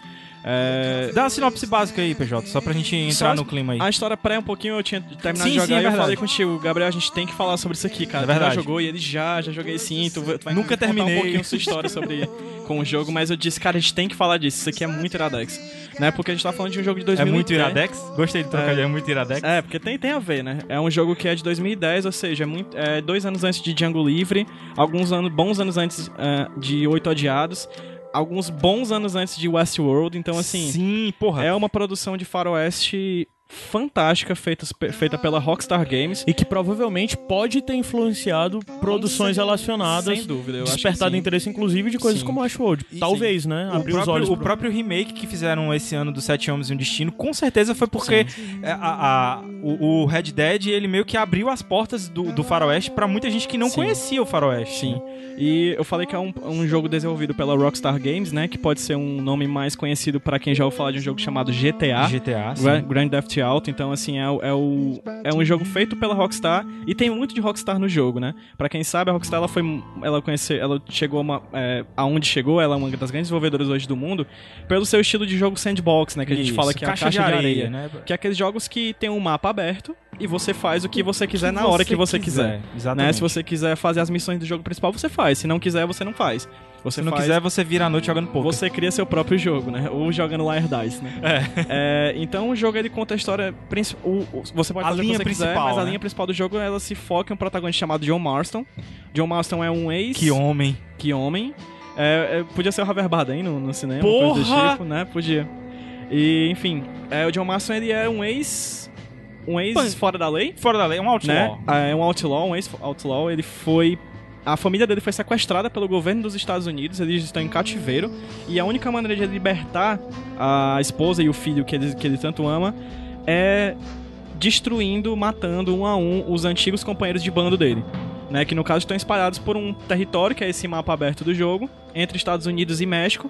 É, 0.44 1.12
Dá 1.14 1.24
uma 1.24 1.30
sinopse 1.30 1.66
básica 1.66 2.02
aí, 2.02 2.16
PJ, 2.16 2.48
só 2.48 2.62
pra 2.62 2.72
gente 2.74 2.96
entrar 2.96 3.14
Só 3.14 3.36
no 3.36 3.44
clima 3.46 3.74
aí. 3.74 3.82
A 3.82 3.90
história 3.90 4.16
pré 4.16 4.40
um 4.40 4.44
pouquinho, 4.44 4.76
eu 4.78 4.84
tinha 4.84 5.02
terminado 5.02 5.44
Sim, 5.50 5.50
de 5.50 5.56
jogar 5.56 5.68
sim, 5.68 5.74
é 5.74 5.82
e 5.82 5.86
eu 5.86 5.92
falei 5.92 6.16
contigo, 6.16 6.60
Gabriel, 6.60 6.88
a 6.88 6.92
gente 6.92 7.12
tem 7.12 7.28
que 7.28 7.34
falar 7.34 7.58
sobre 7.58 7.76
isso 7.78 7.86
aqui, 7.86 8.06
cara. 8.06 8.24
É 8.24 8.26
Tu 8.26 8.28
verdade. 8.28 8.56
já 8.56 8.62
jogou 8.62 8.80
e 8.80 8.86
ele 8.88 8.98
já, 8.98 9.42
já 9.42 9.52
joguei 9.52 9.78
sim, 9.78 10.10
tu, 10.14 10.22
tu 10.22 10.46
vai 10.46 10.54
Nunca 10.54 10.78
terminei. 10.78 11.18
um 11.18 11.22
pouquinho 11.22 11.44
sua 11.44 11.58
história 11.58 11.90
sobre 11.90 12.28
com 12.66 12.80
o 12.80 12.86
jogo, 12.86 13.12
mas 13.12 13.30
eu 13.30 13.36
disse, 13.36 13.60
cara, 13.60 13.78
a 13.78 13.80
gente 13.80 13.94
tem 13.94 14.08
que 14.08 14.16
falar 14.16 14.38
disso. 14.38 14.60
Isso 14.60 14.70
aqui 14.70 14.84
é 14.84 14.88
muito 14.88 15.14
iradex. 15.14 15.60
Né? 16.00 16.12
Porque 16.12 16.32
a 16.32 16.34
gente 16.34 16.44
tá 16.44 16.54
falando 16.54 16.72
de 16.72 16.80
um 16.80 16.84
jogo 16.84 17.00
de 17.00 17.04
É 17.04 17.06
2010. 17.08 17.34
muito 17.36 17.52
iradex? 17.54 18.00
Gostei 18.16 18.44
de 18.44 18.50
trocar, 18.50 18.78
é, 18.78 18.82
é 18.82 18.88
muito 18.88 19.10
iradex. 19.12 19.44
É, 19.44 19.62
porque 19.62 19.78
tem, 19.80 19.98
tem 19.98 20.12
a 20.12 20.20
ver, 20.20 20.44
né? 20.44 20.60
É 20.70 20.80
um 20.80 20.90
jogo 20.90 21.16
que 21.16 21.28
é 21.28 21.36
de 21.36 21.44
2010, 21.44 22.06
ou 22.06 22.12
seja, 22.12 22.44
é, 22.44 22.48
muito, 22.48 22.78
é 22.78 23.02
dois 23.02 23.26
anos 23.26 23.44
antes 23.44 23.62
de 23.62 23.74
Django 23.74 24.02
Livre, 24.08 24.48
alguns 24.78 25.12
anos, 25.12 25.30
bons 25.32 25.60
anos 25.60 25.78
antes 25.78 26.10
é, 26.18 26.48
de 26.58 26.88
Oito 26.88 27.10
Odiados, 27.10 27.68
alguns 28.14 28.50
bons 28.50 28.92
anos 28.92 29.16
antes 29.16 29.38
de 29.38 29.48
Westworld, 29.48 30.18
então 30.18 30.38
assim... 30.38 30.72
Sim, 30.72 31.14
porra. 31.20 31.44
É 31.44 31.54
uma 31.54 31.70
produção 31.70 32.18
de 32.18 32.26
faroeste 32.26 33.28
fantástica 33.50 34.36
feita, 34.36 34.66
feita 34.94 35.18
pela 35.18 35.40
Rockstar 35.40 35.84
Games. 35.90 36.24
E 36.28 36.34
que 36.34 36.46
provavelmente 36.46 37.18
pode 37.18 37.62
ter 37.62 37.74
influenciado 37.74 38.60
produções 38.80 39.38
relacionadas. 39.38 40.18
Sem 40.20 40.28
dúvida, 40.28 40.60
eu 40.60 40.64
Despertado 40.66 41.12
sim. 41.12 41.18
interesse, 41.18 41.50
inclusive, 41.50 41.90
de 41.90 41.98
coisas 41.98 42.20
Sim. 42.22 42.26
como 42.26 42.42
Ashworld. 42.44 42.86
Talvez, 43.00 43.46
né? 43.46 43.70
O 43.74 43.78
Abrir 43.78 43.90
os 43.92 43.96
próprio, 43.96 44.14
olhos. 44.14 44.30
o 44.30 44.36
pro- 44.36 44.44
próprio 44.44 44.72
remake 44.72 45.14
que 45.14 45.26
fizeram 45.28 45.74
esse 45.74 45.96
ano 45.96 46.12
do 46.12 46.22
Sete 46.22 46.50
Homens 46.52 46.70
e 46.70 46.74
um 46.74 46.78
Destino, 46.78 47.12
com 47.12 47.34
certeza 47.34 47.74
foi 47.74 47.88
porque 47.88 48.26
é, 48.62 48.72
a, 48.72 48.78
a- 49.38 49.42
o, 49.64 50.02
o 50.04 50.06
Red 50.06 50.24
Dead, 50.24 50.68
ele 50.68 50.88
meio 50.88 51.04
que 51.04 51.18
abriu 51.18 51.50
as 51.50 51.62
portas 51.62 52.08
do, 52.08 52.32
do 52.32 52.44
Faroeste 52.44 52.92
pra 52.92 53.08
muita 53.08 53.30
gente 53.32 53.48
que 53.48 53.58
não 53.58 53.68
Sim. 53.70 53.76
conhecia 53.76 54.22
o 54.22 54.26
Faroeste. 54.26 54.80
Sim. 54.80 55.02
E 55.38 55.74
eu 55.78 55.84
falei 55.84 56.06
que 56.06 56.14
é 56.16 56.20
um, 56.20 56.34
um 56.46 56.68
jogo 56.68 56.88
desenvolvido 56.90 57.34
pela 57.34 57.56
Rockstar 57.56 57.98
Games, 58.00 58.32
né? 58.32 58.48
Que 58.48 58.58
pode 58.58 58.82
ser 58.82 58.96
um 58.96 59.22
nome 59.22 59.48
mais 59.48 59.76
conhecido 59.76 60.20
pra 60.20 60.38
quem 60.38 60.54
já 60.54 60.66
ouviu 60.66 60.78
falar 60.78 60.92
de 60.92 61.00
um 61.00 61.02
jogo 61.02 61.20
chamado 61.20 61.52
GTA. 61.52 62.08
GTA, 62.10 62.56
sim. 62.56 62.64
Gra- 62.64 62.82
Grand 62.82 63.08
Theft 63.10 63.39
Auto, 63.42 63.70
então 63.70 63.92
assim, 63.92 64.18
é, 64.18 64.24
é, 64.24 64.54
o, 64.54 65.02
é 65.24 65.34
um 65.34 65.44
jogo 65.44 65.66
feito 65.66 65.96
pela 65.96 66.14
Rockstar 66.14 66.66
e 66.86 66.94
tem 66.94 67.10
muito 67.10 67.34
de 67.34 67.42
Rockstar 67.42 67.80
no 67.80 67.88
jogo, 67.88 68.20
né? 68.20 68.34
Pra 68.58 68.70
quem 68.70 68.84
sabe, 68.84 69.10
a 69.10 69.14
Rockstar 69.14 69.38
ela 69.38 69.48
foi 69.48 69.64
ela 70.04 70.22
conheceu, 70.22 70.58
ela 70.58 70.82
chegou 70.90 71.22
uma, 71.22 71.42
é, 71.54 71.86
aonde 71.96 72.28
chegou, 72.28 72.62
ela 72.62 72.76
é 72.76 72.78
uma 72.78 72.90
das 72.90 73.12
grandes 73.12 73.28
desenvolvedoras 73.28 73.70
hoje 73.70 73.88
do 73.88 73.96
mundo, 73.96 74.26
pelo 74.68 74.86
seu 74.86 75.00
estilo 75.00 75.26
de 75.26 75.38
jogo 75.38 75.58
sandbox, 75.58 76.16
né, 76.16 76.26
que 76.26 76.34
a 76.34 76.36
gente 76.36 76.48
Isso, 76.48 76.56
fala 76.56 76.74
que 76.74 76.84
é 76.84 76.88
a 76.88 76.92
caixa 76.92 77.10
de 77.10 77.20
areia, 77.20 77.70
né? 77.70 77.90
que 78.06 78.14
é 78.14 78.16
aqueles 78.16 78.38
jogos 78.38 78.68
que 78.68 78.94
tem 78.94 79.10
um 79.10 79.20
mapa 79.20 79.50
aberto 79.50 79.96
e 80.20 80.28
você 80.28 80.54
faz 80.54 80.84
o 80.84 80.90
que 80.90 81.02
você 81.02 81.26
quiser 81.26 81.52
na 81.52 81.66
hora 81.66 81.86
que 81.86 81.96
você 81.96 82.20
quiser. 82.20 82.62
Exatamente. 82.76 83.08
Né? 83.08 83.14
Se 83.14 83.22
você 83.22 83.42
quiser 83.44 83.76
fazer 83.76 84.02
as 84.02 84.10
missões 84.10 84.40
do 84.40 84.46
jogo 84.46 84.64
principal, 84.64 84.92
você 84.92 85.08
faz. 85.08 85.38
Se 85.38 85.48
não 85.48 85.60
quiser, 85.60 85.86
você 85.86 86.04
não 86.04 86.14
faz. 86.14 86.48
Você 86.84 87.02
Se 87.02 87.06
não 87.06 87.12
faz- 87.12 87.24
quiser, 87.24 87.40
você 87.42 87.64
vira 87.64 87.86
a 87.86 87.90
noite 87.90 88.08
jogando 88.08 88.28
pouco. 88.28 88.52
você 88.52 88.70
cria 88.70 88.90
seu 88.92 89.06
próprio 89.06 89.38
jogo, 89.38 89.70
né? 89.70 89.90
Ou 89.92 90.12
jogando 90.12 90.44
Liar 90.50 90.64
Dice, 90.68 91.04
né? 91.04 91.12
É, 91.68 92.14
então 92.16 92.50
o 92.50 92.56
jogo 92.56 92.78
ele 92.78 92.90
conta 92.90 93.14
a 93.14 93.18
história 93.18 93.54
principal. 93.70 94.02
Você 94.56 94.74
pode 94.74 94.86
A 94.88 94.90
fazer 94.92 95.02
linha 95.02 95.16
o 95.16 95.20
que 95.20 95.24
você 95.26 95.30
quiser, 95.30 95.56
mas 95.56 95.78
a 95.78 95.82
né? 95.82 95.88
linha 95.88 96.00
principal 96.00 96.26
do 96.26 96.34
jogo 96.34 96.58
ela 96.58 96.80
se 96.80 96.96
foca 96.96 97.34
em 97.34 97.36
um 97.36 97.38
protagonista 97.38 97.80
chamado 97.80 98.06
John 98.06 98.20
Marston. 98.20 98.66
John 99.14 99.28
Marston 99.28 99.64
é 99.64 99.70
um 99.70 99.92
ex. 99.92 100.18
Que 100.18 100.32
homem. 100.32 100.78
Que 100.98 101.14
homem. 101.14 101.54
É, 101.98 102.40
é, 102.40 102.44
podia 102.56 102.72
ser 102.72 102.82
o 102.82 102.86
Javier 102.86 103.10
Bardem 103.10 103.44
no, 103.44 103.60
no 103.60 103.74
cinema, 103.74 104.02
coisa 104.02 104.40
do 104.40 104.46
Porra! 104.46 104.72
tipo, 104.72 104.84
né? 104.86 105.06
Podia. 105.06 105.50
E, 106.10 106.48
enfim, 106.50 106.84
é, 107.12 107.26
o 107.28 107.32
John 107.32 107.44
Marston 107.44 107.74
ele 107.74 107.92
é 107.92 108.08
um 108.08 108.24
ex. 108.24 108.90
Um 109.48 109.60
ex 109.60 109.94
fora 109.96 110.18
da 110.18 110.30
lei 110.30 110.54
Fora 110.58 110.78
da 110.78 110.86
lei, 110.86 111.00
é 111.00 111.02
um 111.02 111.10
outlaw. 111.10 111.60
né? 111.68 111.92
É 111.92 111.96
um 111.96 112.04
outlaw, 112.04 112.48
um 112.50 112.56
ex-outlaw. 112.56 113.30
Ele 113.32 113.44
foi. 113.44 113.98
A 114.46 114.56
família 114.56 114.88
dele 114.88 115.02
foi 115.02 115.12
sequestrada 115.12 115.70
pelo 115.70 115.88
governo 115.88 116.24
dos 116.24 116.34
Estados 116.34 116.66
Unidos, 116.66 117.00
eles 117.00 117.24
estão 117.24 117.42
em 117.42 117.48
cativeiro, 117.48 118.12
e 118.48 118.60
a 118.60 118.66
única 118.66 118.92
maneira 118.92 119.16
de 119.16 119.32
libertar 119.32 120.00
a 120.38 120.78
esposa 120.80 121.22
e 121.22 121.30
o 121.30 121.34
filho 121.34 121.66
que 121.66 121.76
ele, 121.76 121.94
que 121.94 122.08
ele 122.08 122.18
tanto 122.18 122.48
ama 122.48 122.74
é 123.28 123.76
destruindo, 124.40 125.16
matando 125.16 125.76
um 125.76 125.86
a 125.86 125.96
um 125.98 126.32
os 126.32 126.46
antigos 126.46 126.84
companheiros 126.84 127.22
de 127.22 127.30
bando 127.30 127.58
dele. 127.58 127.84
Né, 128.30 128.46
que 128.46 128.54
no 128.54 128.64
caso 128.64 128.80
estão 128.80 128.96
espalhados 128.96 129.40
por 129.40 129.58
um 129.58 129.74
território, 129.74 130.36
que 130.36 130.44
é 130.44 130.50
esse 130.50 130.68
mapa 130.68 130.94
aberto 130.94 131.24
do 131.24 131.34
jogo, 131.34 131.68
entre 131.96 132.16
Estados 132.16 132.46
Unidos 132.46 132.80
e 132.80 132.86
México. 132.86 133.30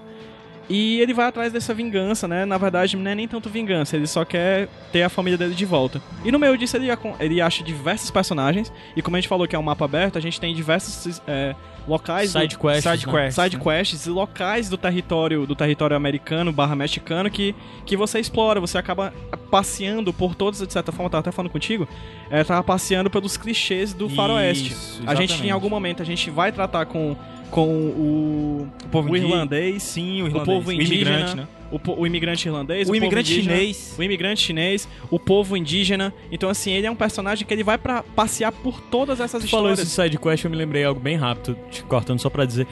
E 0.69 0.99
ele 1.01 1.15
vai 1.15 1.25
atrás 1.25 1.51
dessa 1.51 1.73
vingança, 1.73 2.27
né? 2.27 2.45
Na 2.45 2.57
verdade, 2.57 2.95
não 2.95 3.09
é 3.09 3.15
nem 3.15 3.27
tanto 3.27 3.49
vingança, 3.49 3.95
ele 3.95 4.05
só 4.05 4.23
quer 4.23 4.67
ter 4.91 5.01
a 5.01 5.09
família 5.09 5.35
dele 5.37 5.55
de 5.55 5.65
volta. 5.65 5.99
E 6.23 6.31
no 6.31 6.37
meio 6.37 6.55
disso, 6.55 6.77
ele, 6.77 6.87
ele 7.19 7.41
acha 7.41 7.63
diversos 7.63 8.11
personagens. 8.11 8.71
E 8.95 9.01
como 9.01 9.15
a 9.15 9.19
gente 9.19 9.27
falou 9.27 9.47
que 9.47 9.55
é 9.55 9.59
um 9.59 9.63
mapa 9.63 9.85
aberto, 9.85 10.17
a 10.17 10.21
gente 10.21 10.39
tem 10.39 10.53
diversos 10.53 11.19
é, 11.27 11.55
locais. 11.87 12.33
do- 12.33 12.39
Side 12.39 12.57
quests. 12.59 12.83
Side 12.91 13.07
né? 13.07 13.13
quest. 13.13 13.35
side 13.41 13.57
quests 13.57 14.05
e 14.05 14.09
locais 14.11 14.69
do 14.69 14.77
território 14.77 15.47
do 15.47 15.55
território 15.55 15.97
americano 15.97 16.51
barra 16.51 16.75
mexicano 16.75 17.31
que, 17.31 17.55
que 17.83 17.97
você 17.97 18.19
explora, 18.19 18.59
você 18.59 18.77
acaba 18.77 19.11
passeando 19.49 20.13
por 20.13 20.35
todos, 20.35 20.59
de 20.65 20.71
certa 20.71 20.91
forma, 20.91 21.07
eu 21.07 21.09
tava 21.09 21.21
até 21.21 21.31
falando 21.31 21.51
contigo, 21.51 21.87
é, 22.29 22.43
tava 22.43 22.63
passeando 22.63 23.09
pelos 23.09 23.37
clichês 23.37 23.91
do 23.93 24.07
faroeste. 24.07 24.73
Isso, 24.73 25.01
A 25.07 25.15
gente, 25.15 25.43
em 25.45 25.49
algum 25.49 25.69
momento, 25.69 26.03
a 26.03 26.05
gente 26.05 26.29
vai 26.29 26.51
tratar 26.51 26.85
com, 26.85 27.15
com 27.51 27.67
o, 27.67 28.67
O 28.85 28.89
povo 28.89 29.11
o 29.11 29.17
irlandês, 29.17 29.83
Sim, 29.83 30.21
o 30.21 30.25
o 30.25 30.27
irlandês. 30.27 30.45
povo 30.45 30.71
indígena, 30.71 31.11
imigrante, 31.11 31.35
né? 31.37 31.47
o, 31.71 31.79
po- 31.79 31.95
o 31.99 32.05
imigrante 32.07 32.47
irlandês, 32.47 32.81
O 32.87 32.91
povo 32.91 32.97
imigrante 32.97 33.33
indígena, 33.33 33.55
chinês. 33.57 33.95
o 33.97 34.03
imigrante 34.03 34.41
chinês, 34.41 34.89
o 35.09 35.19
povo 35.19 35.57
indígena. 35.57 36.13
Então, 36.31 36.49
assim, 36.49 36.71
ele 36.71 36.85
é 36.87 36.91
um 36.91 36.95
personagem 36.95 37.45
que 37.47 37.53
ele 37.53 37.63
vai 37.63 37.77
pra 37.77 38.03
passear 38.03 38.51
por 38.51 38.79
todas 38.81 39.19
essas 39.19 39.43
Tu 39.43 39.49
falou 39.49 39.67
histórias. 39.71 39.87
isso 39.89 40.01
de 40.01 40.09
side 40.09 40.17
quest, 40.19 40.43
eu 40.43 40.49
me 40.51 40.55
lembrei 40.57 40.83
algo 40.83 40.99
bem 40.99 41.15
rápido, 41.15 41.57
te 41.71 41.83
cortando 41.83 42.19
só 42.19 42.29
pra 42.29 42.45
dizer 42.45 42.67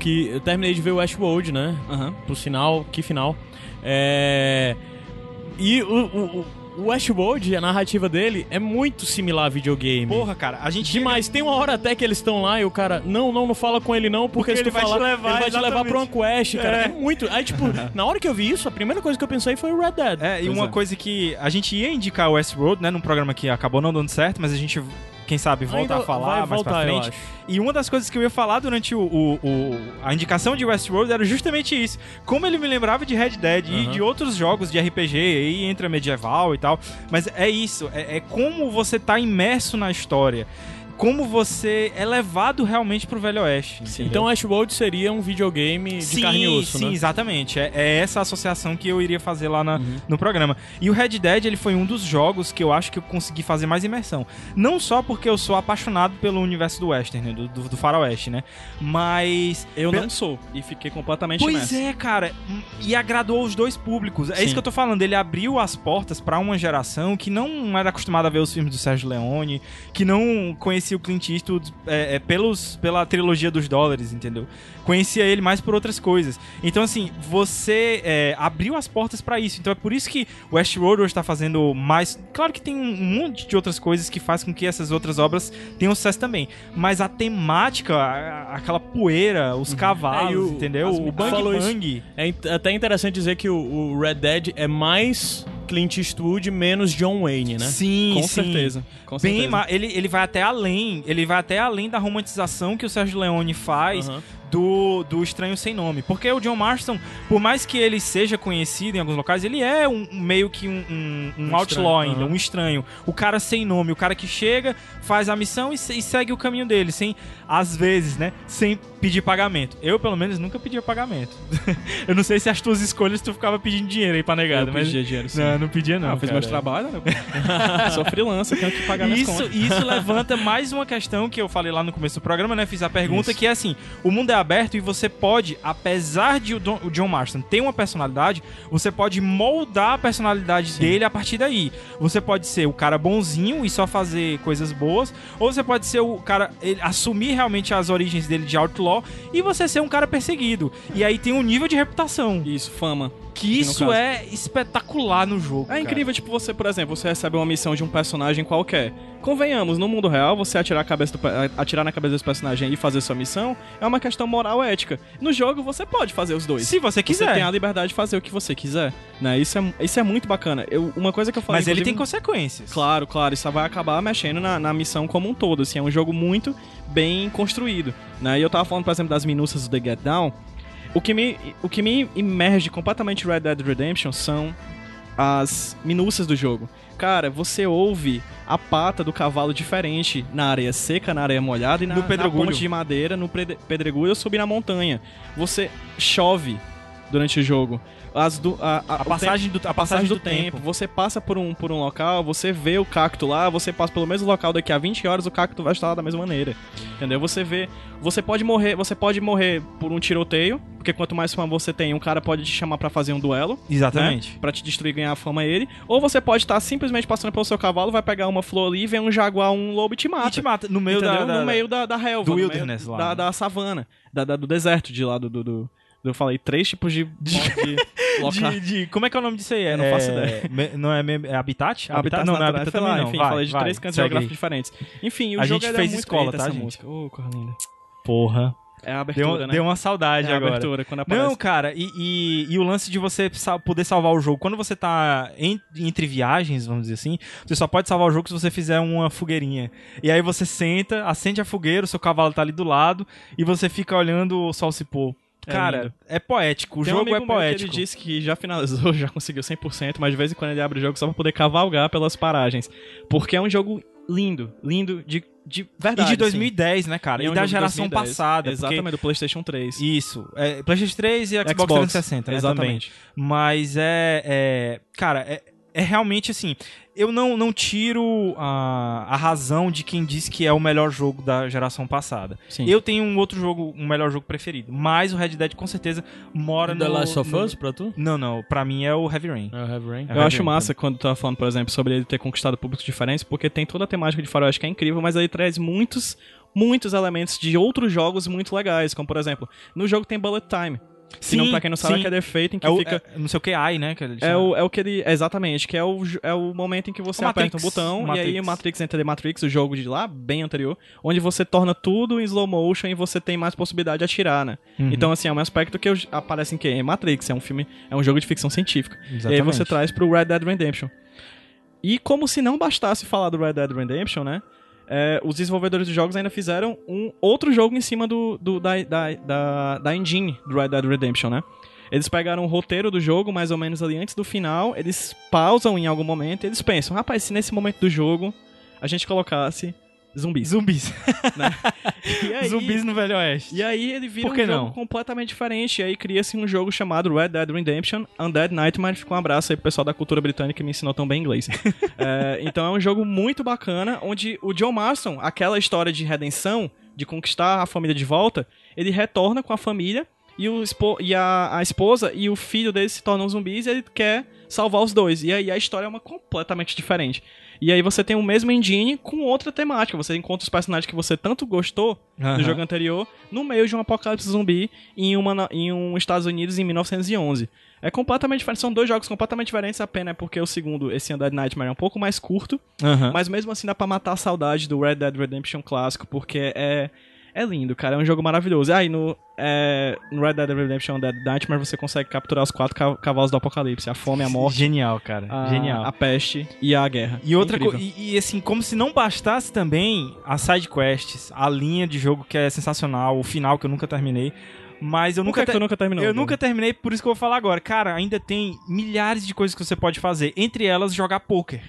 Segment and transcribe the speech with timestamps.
[0.00, 1.76] que eu terminei de ver o Westworld, né?
[1.88, 2.14] Aham.
[2.26, 3.36] Pro final, que final.
[3.82, 4.74] É...
[5.58, 6.44] E o,
[6.76, 10.06] o, Westworld, a narrativa dele, é muito similar a videogame.
[10.06, 10.92] Porra, cara, a gente...
[10.92, 11.28] Demais.
[11.28, 13.80] Tem uma hora até que eles estão lá e o cara, não, não, não fala
[13.80, 15.56] com ele não, porque, Porque se tu ele vai te falar, levar, ele vai te
[15.56, 16.38] levar pra uma exatamente.
[16.38, 16.76] quest, cara.
[16.82, 16.84] É.
[16.84, 16.88] É.
[16.88, 17.28] muito.
[17.30, 17.64] Aí, tipo,
[17.94, 19.92] na hora que eu vi isso, a primeira coisa que eu pensei foi o Red
[19.92, 20.20] Dead.
[20.20, 20.70] É, e Pois uma é.
[20.70, 24.08] coisa que a gente ia indicar o Westworld, né, num programa que acabou não dando
[24.08, 24.82] certo, mas a gente,
[25.26, 27.12] quem sabe, volta Ainda a falar mais voltar, pra frente.
[27.48, 30.64] E uma das coisas que eu ia falar durante o, o- o- a indicação de
[30.64, 31.98] Westworld era justamente isso.
[32.24, 33.90] Como ele me lembrava de Red Dead e Aham.
[33.92, 36.78] de outros jogos de RPG, aí entra medieval e tal.
[37.10, 40.46] Mas é isso, é, é como você tá imerso na história.
[40.96, 43.88] Como você é levado realmente pro Velho Oeste.
[43.88, 44.04] Sim.
[44.04, 46.92] Então Westworld seria um videogame de sim, carne e osso, sim, né?
[46.92, 47.58] exatamente.
[47.58, 49.96] É, é essa associação que eu iria fazer lá na- Uhum.
[50.08, 50.56] no programa.
[50.80, 53.42] E o Red Dead, ele foi um dos jogos que eu acho que eu consegui
[53.42, 54.26] fazer mais imersão.
[54.54, 58.30] Não só porque eu sou apaixonado pelo universo do western, né, do, do, do faroeste,
[58.30, 58.44] né?
[58.80, 59.66] Mas...
[59.76, 60.38] Eu não sou.
[60.54, 62.32] E fiquei completamente Pois é, cara.
[62.80, 64.30] E agradou os dois públicos.
[64.30, 64.44] É Sim.
[64.44, 65.02] isso que eu tô falando.
[65.02, 68.70] Ele abriu as portas pra uma geração que não era acostumada a ver os filmes
[68.72, 69.60] do Sérgio Leone,
[69.92, 74.46] que não conhecia o Clint Eastwood é, é, pelos, pela trilogia dos dólares, entendeu?
[74.84, 76.38] Conhecia ele mais por outras coisas.
[76.62, 79.60] Então, assim, você é, abriu as portas pra isso.
[79.60, 82.18] Então é por isso que Westworld hoje tá fazendo mais.
[82.32, 85.52] Claro que tem um monte de outras coisas que faz com que essas outras obras
[85.78, 86.48] tenham sucesso também.
[86.74, 90.88] Mas a temática, a- aquela poeira, os cavalos, É, o- entendeu?
[90.90, 91.66] O Bang isso.
[91.68, 92.02] Bang.
[92.16, 97.22] É até interessante dizer que o, o Red Dead é mais Clint Eastwood, menos John
[97.22, 97.66] Wayne, né?
[97.66, 98.28] Sim, Com sim.
[98.28, 98.84] certeza.
[99.06, 99.66] Com Bem, certeza.
[99.68, 103.54] ele, ele vai até além, ele vai até além da romantização que o Sérgio Leone
[103.54, 104.22] faz Aham.
[104.50, 106.02] do, do Estranho Sem Nome.
[106.02, 106.98] Porque o John Marston,
[107.28, 110.84] por mais que ele seja conhecido em alguns locais, ele é um, meio que um,
[110.90, 112.32] um, um Um outlaw estranho, ainda, aham.
[112.32, 112.84] um estranho.
[113.06, 116.36] O cara sem nome, o cara que chega, faz a missão e, e segue o
[116.36, 117.14] caminho dele, sem,
[117.48, 119.76] às vezes, né, sem pedir pagamento.
[119.82, 121.36] Eu, pelo menos, nunca pedia pagamento.
[122.06, 124.72] eu não sei se as tuas escolhas tu ficava pedindo dinheiro aí pra negada, Eu
[124.72, 124.86] mas...
[124.86, 125.40] pedia dinheiro, sim.
[125.40, 126.32] Não, não pedia não, Ah, fiz cara.
[126.34, 127.00] meus trabalhos, né?
[127.92, 129.54] Sou freelancer, tenho que pagar minhas Isso, contas.
[129.54, 132.64] isso levanta mais uma questão que eu falei lá no começo do programa, né?
[132.64, 133.38] Fiz a pergunta Isso.
[133.40, 133.74] que é assim:
[134.04, 137.60] o mundo é aberto e você pode, apesar de o, Don- o John Marston ter
[137.60, 138.40] uma personalidade,
[138.70, 141.72] você pode moldar a personalidade dele a partir daí.
[141.98, 145.98] Você pode ser o cara bonzinho e só fazer coisas boas, ou você pode ser
[146.00, 148.91] o cara ele, assumir realmente as origens dele de outlaw
[149.32, 150.72] e você ser um cara perseguido.
[150.94, 152.42] E aí tem um nível de reputação.
[152.44, 153.12] Isso, fama.
[153.34, 153.92] Que isso caso.
[153.92, 155.64] é espetacular no jogo.
[155.64, 155.80] É cara.
[155.80, 158.92] incrível, tipo, você, por exemplo, você recebe uma missão de um personagem qualquer.
[159.22, 162.72] Convenhamos, no mundo real, você atirar, a cabeça do pe- atirar na cabeça desse personagem
[162.72, 164.98] e fazer sua missão é uma questão moral ética.
[165.20, 166.66] No jogo, você pode fazer os dois.
[166.66, 167.26] Se você quiser.
[167.28, 169.38] Você tem a liberdade de fazer o que você quiser, né?
[169.38, 170.66] Isso é, isso é muito bacana.
[170.70, 171.60] Eu, uma coisa que eu falei...
[171.60, 172.72] Mas ele tem consequências.
[172.72, 175.90] Claro, claro, isso vai acabar mexendo na, na missão como um todo, assim, é um
[175.90, 176.54] jogo muito
[176.88, 178.38] bem construído, né?
[178.38, 180.32] E eu tava falando, por exemplo, das minúcias do The Get Down,
[180.94, 184.54] o que me, o que me imerge completamente Red Dead Redemption são
[185.16, 186.68] as minúcias do jogo.
[186.96, 191.86] Cara, você ouve a pata do cavalo diferente na areia seca, na areia molhada e
[191.86, 192.46] na, No na pedregulho.
[192.46, 195.00] ponte de madeira, no pedregulho ou subir na montanha.
[195.36, 196.58] Você chove
[197.10, 197.80] durante o jogo.
[198.14, 200.58] As do, a, a- A passagem do, a passagem do tempo.
[200.58, 204.06] Você passa por um, por um local, você vê o cacto lá, você passa pelo
[204.06, 206.54] mesmo local daqui a 20 horas, o cacto vai estar lá da mesma maneira.
[206.96, 207.18] Entendeu?
[207.20, 207.68] Você vê.
[208.00, 211.94] Você pode morrer, você pode morrer por um tiroteio, porque quanto mais fama você tem,
[211.94, 213.58] um cara pode te chamar pra fazer um duelo.
[213.70, 214.32] Exatamente.
[214.32, 214.38] Né?
[214.40, 215.68] Pra te destruir e ganhar a fama ele.
[215.86, 219.00] Ou você pode estar simplesmente passando pelo seu cavalo, vai pegar uma flor ali, vem
[219.00, 220.26] um jaguar, um lobo e te mata.
[220.28, 221.26] E te mata no meio da, Entendeu?
[221.28, 222.24] da- no meio da, da relva.
[222.24, 223.14] do no meio wilderness lá, Da, né?
[223.14, 223.86] da savana.
[224.12, 225.30] Da, da- do deserto de lá, do...
[225.30, 225.70] do, do-
[226.04, 229.54] eu falei três tipos de, de, de, de- como é que é o nome disso
[229.54, 229.64] aí?
[229.64, 230.42] Eu não É- faço ideia.
[230.50, 231.90] me- não é, me- é habitat?
[231.92, 233.08] Habitat não, não é habitat sei lá, também não.
[233.08, 234.72] Enfim, Vai, falei de vai, três cantos geográficos diferentes.
[235.02, 236.62] Enfim, o A jogo gente fez é muito escola, tá, gente?
[236.62, 236.86] música.
[236.88, 237.52] Ô, coisa linda.
[238.04, 238.54] Porra.
[238.84, 239.52] É a Deu, abertura, né?
[239.52, 240.56] deu uma saudade é a agora.
[240.56, 241.24] abertura, quando aparece.
[241.24, 244.38] Não, cara, e, e- e o lance de você sal- poder salvar o jogo.
[244.38, 248.26] Quando você tá em- entre viagens, vamos dizer assim, você só pode salvar o jogo
[248.26, 249.70] se você fizer uma fogueirinha.
[250.02, 253.06] E aí você senta, acende a fogueira, o seu cavalo tá ali do lado,
[253.38, 255.14] e você fica olhando o sol se pôr.
[255.46, 255.94] É Cara, lindo.
[256.08, 256.80] é poético.
[256.80, 257.70] O Tem um jogo é meu que poético.
[257.70, 260.78] Ele disse que já finalizou, já conseguiu 100%, mas de vez em quando ele abre
[260.78, 262.70] o jogo só pra poder cavalgar pelas paragens.
[263.10, 266.08] Porque é um jogo lindo, lindo de, de E verdade.
[266.08, 266.16] de assim.
[266.16, 267.22] 2010, né, cara?
[267.22, 268.08] E E, é um da de geração 2010.
[268.16, 268.42] passada.
[268.50, 269.80] porque- Exatamente, do PlayStation 3.
[269.80, 270.28] Isso.
[270.36, 272.36] É, PlayStation 3 e Xbox, Xbox, 360, né?
[272.36, 272.92] exatamente.
[273.16, 275.42] Mas é, é- Cara, é,
[275.74, 276.54] é realmente assim.
[276.94, 281.22] Eu não, não tiro a, a razão de quem diz que é o melhor jogo
[281.22, 282.38] da geração passada.
[282.50, 282.66] Sim.
[282.68, 284.70] Eu tenho um outro jogo, um melhor jogo preferido.
[284.70, 286.04] Mas o Red Dead com certeza
[286.34, 286.92] mora The no.
[286.92, 287.94] Last of no- Us pra tu?
[287.96, 288.42] Não, não.
[288.42, 289.50] Pra mim é o Heavy Rain.
[289.54, 290.06] É o Heavy Rain.
[290.10, 290.16] É.
[290.18, 292.84] Eu acho Heavy massa quando tu tá falando, por exemplo, sobre ele ter conquistado públicos
[292.84, 296.18] diferentes, porque tem toda a temática de faroeste que é incrível, mas ele traz muitos,
[296.54, 300.78] muitos elementos de outros jogos muito legais, como por exemplo, no jogo tem Bullet Time.
[301.20, 301.98] Sim, pra quem não sabe, sim.
[302.00, 302.96] é aquele efeito em que É o, fica...
[302.96, 303.94] é, não sei o que, AI, né?
[303.94, 304.38] Que É chama.
[304.38, 305.02] o, é o que ele.
[305.06, 307.62] Exatamente, que é o, é o momento em que você O aperta um Matrix.
[307.64, 308.40] botão O e aí Matrix.
[308.40, 312.20] o Matrix entra The Matrix, o jogo de lá, bem anterior, onde você torna tudo
[312.20, 314.58] em slow motion e você tem mais possibilidade de atirar, né?
[314.78, 314.90] Uhum.
[314.92, 316.78] Então, assim, é um aspecto que eu- aparece em quem?
[316.78, 318.96] Em Matrix, é um filme, é um jogo de ficção científica.
[319.04, 319.44] E aí Exatamente.
[319.44, 320.88] você traz pro Red Dead Redemption.
[321.82, 324.40] E como se não bastasse falar do Red Dead Redemption, né?
[324.94, 328.82] É, os desenvolvedores de jogos ainda fizeram um outro jogo em cima do, do- da,
[328.82, 331.42] da, da, da engine do Red Dead Redemption, né?
[331.90, 335.78] Eles pegaram o roteiro do jogo, mais ou menos ali antes do final, eles pausam
[335.78, 338.34] em algum momento e eles pensam, rapaz, se nesse momento do jogo
[338.80, 339.74] a gente colocasse
[340.18, 340.48] zumbis.
[340.48, 340.92] Zumbis.
[342.24, 343.54] E aí- Zumbis no Velho Oeste.
[343.54, 344.70] E aí ele vira um jogo não?
[344.72, 345.80] completamente diferente.
[345.80, 348.96] E aí cria-se um jogo chamado Red Dead Redemption Undead Nightmare.
[348.96, 351.48] Fica um abraço aí pro pessoal da cultura britânica que me ensinou tão bem inglês.
[351.98, 356.68] É, então é um jogo muito bacana, onde o John Marston, aquela história de redenção,
[356.96, 358.46] de conquistar a família de volta,
[358.76, 360.06] ele retorna com a família
[360.36, 360.64] e, o
[360.98, 364.82] e a, a esposa e o filho dele se tornam zumbis e ele quer salvar
[364.82, 365.22] os dois.
[365.22, 367.22] E aí a história é uma completamente diferente.
[367.62, 369.96] E aí você tem o mesmo engine com outra temática.
[369.96, 372.38] Você encontra os personagens que você tanto gostou Aham.
[372.38, 376.58] do jogo anterior no meio de um apocalipse zumbi em, uma, em um Estados Unidos
[376.58, 377.48] em 1911.
[377.80, 378.58] É completamente diferente.
[378.58, 379.80] São dois jogos completamente diferentes.
[379.80, 382.58] A pena é porque o segundo, esse Undead Nightmare, é um pouco mais curto.
[382.82, 383.12] Aham.
[383.12, 386.90] Mas mesmo assim dá pra matar a saudade do Red Dead Redemption clássico, porque é,
[387.34, 387.96] é lindo, cara.
[387.96, 388.72] É um jogo maravilhoso.
[388.72, 392.74] Ah, e no, é, no Red Dead Redemption Dead Nightmare você consegue capturar os quatro
[392.76, 395.26] ca- cavalos do apocalipse: a fome, a morte, Genial, cara.
[395.30, 395.84] a, Genial.
[395.84, 397.20] a peste e a guerra.
[397.24, 401.48] E outra coisa, e, e, assim, como se não bastasse também as side quests, a
[401.48, 404.32] linha de jogo que é sensacional, o final que eu nunca terminei.
[404.84, 406.04] Mas eu Por nunca que, que nunca terminou?
[406.04, 407.60] Eu nunca terminei, por isso que eu vou falar agora.
[407.60, 410.32] Cara, ainda tem milhares de coisas que você pode fazer.
[410.36, 411.62] Entre elas, jogar poker.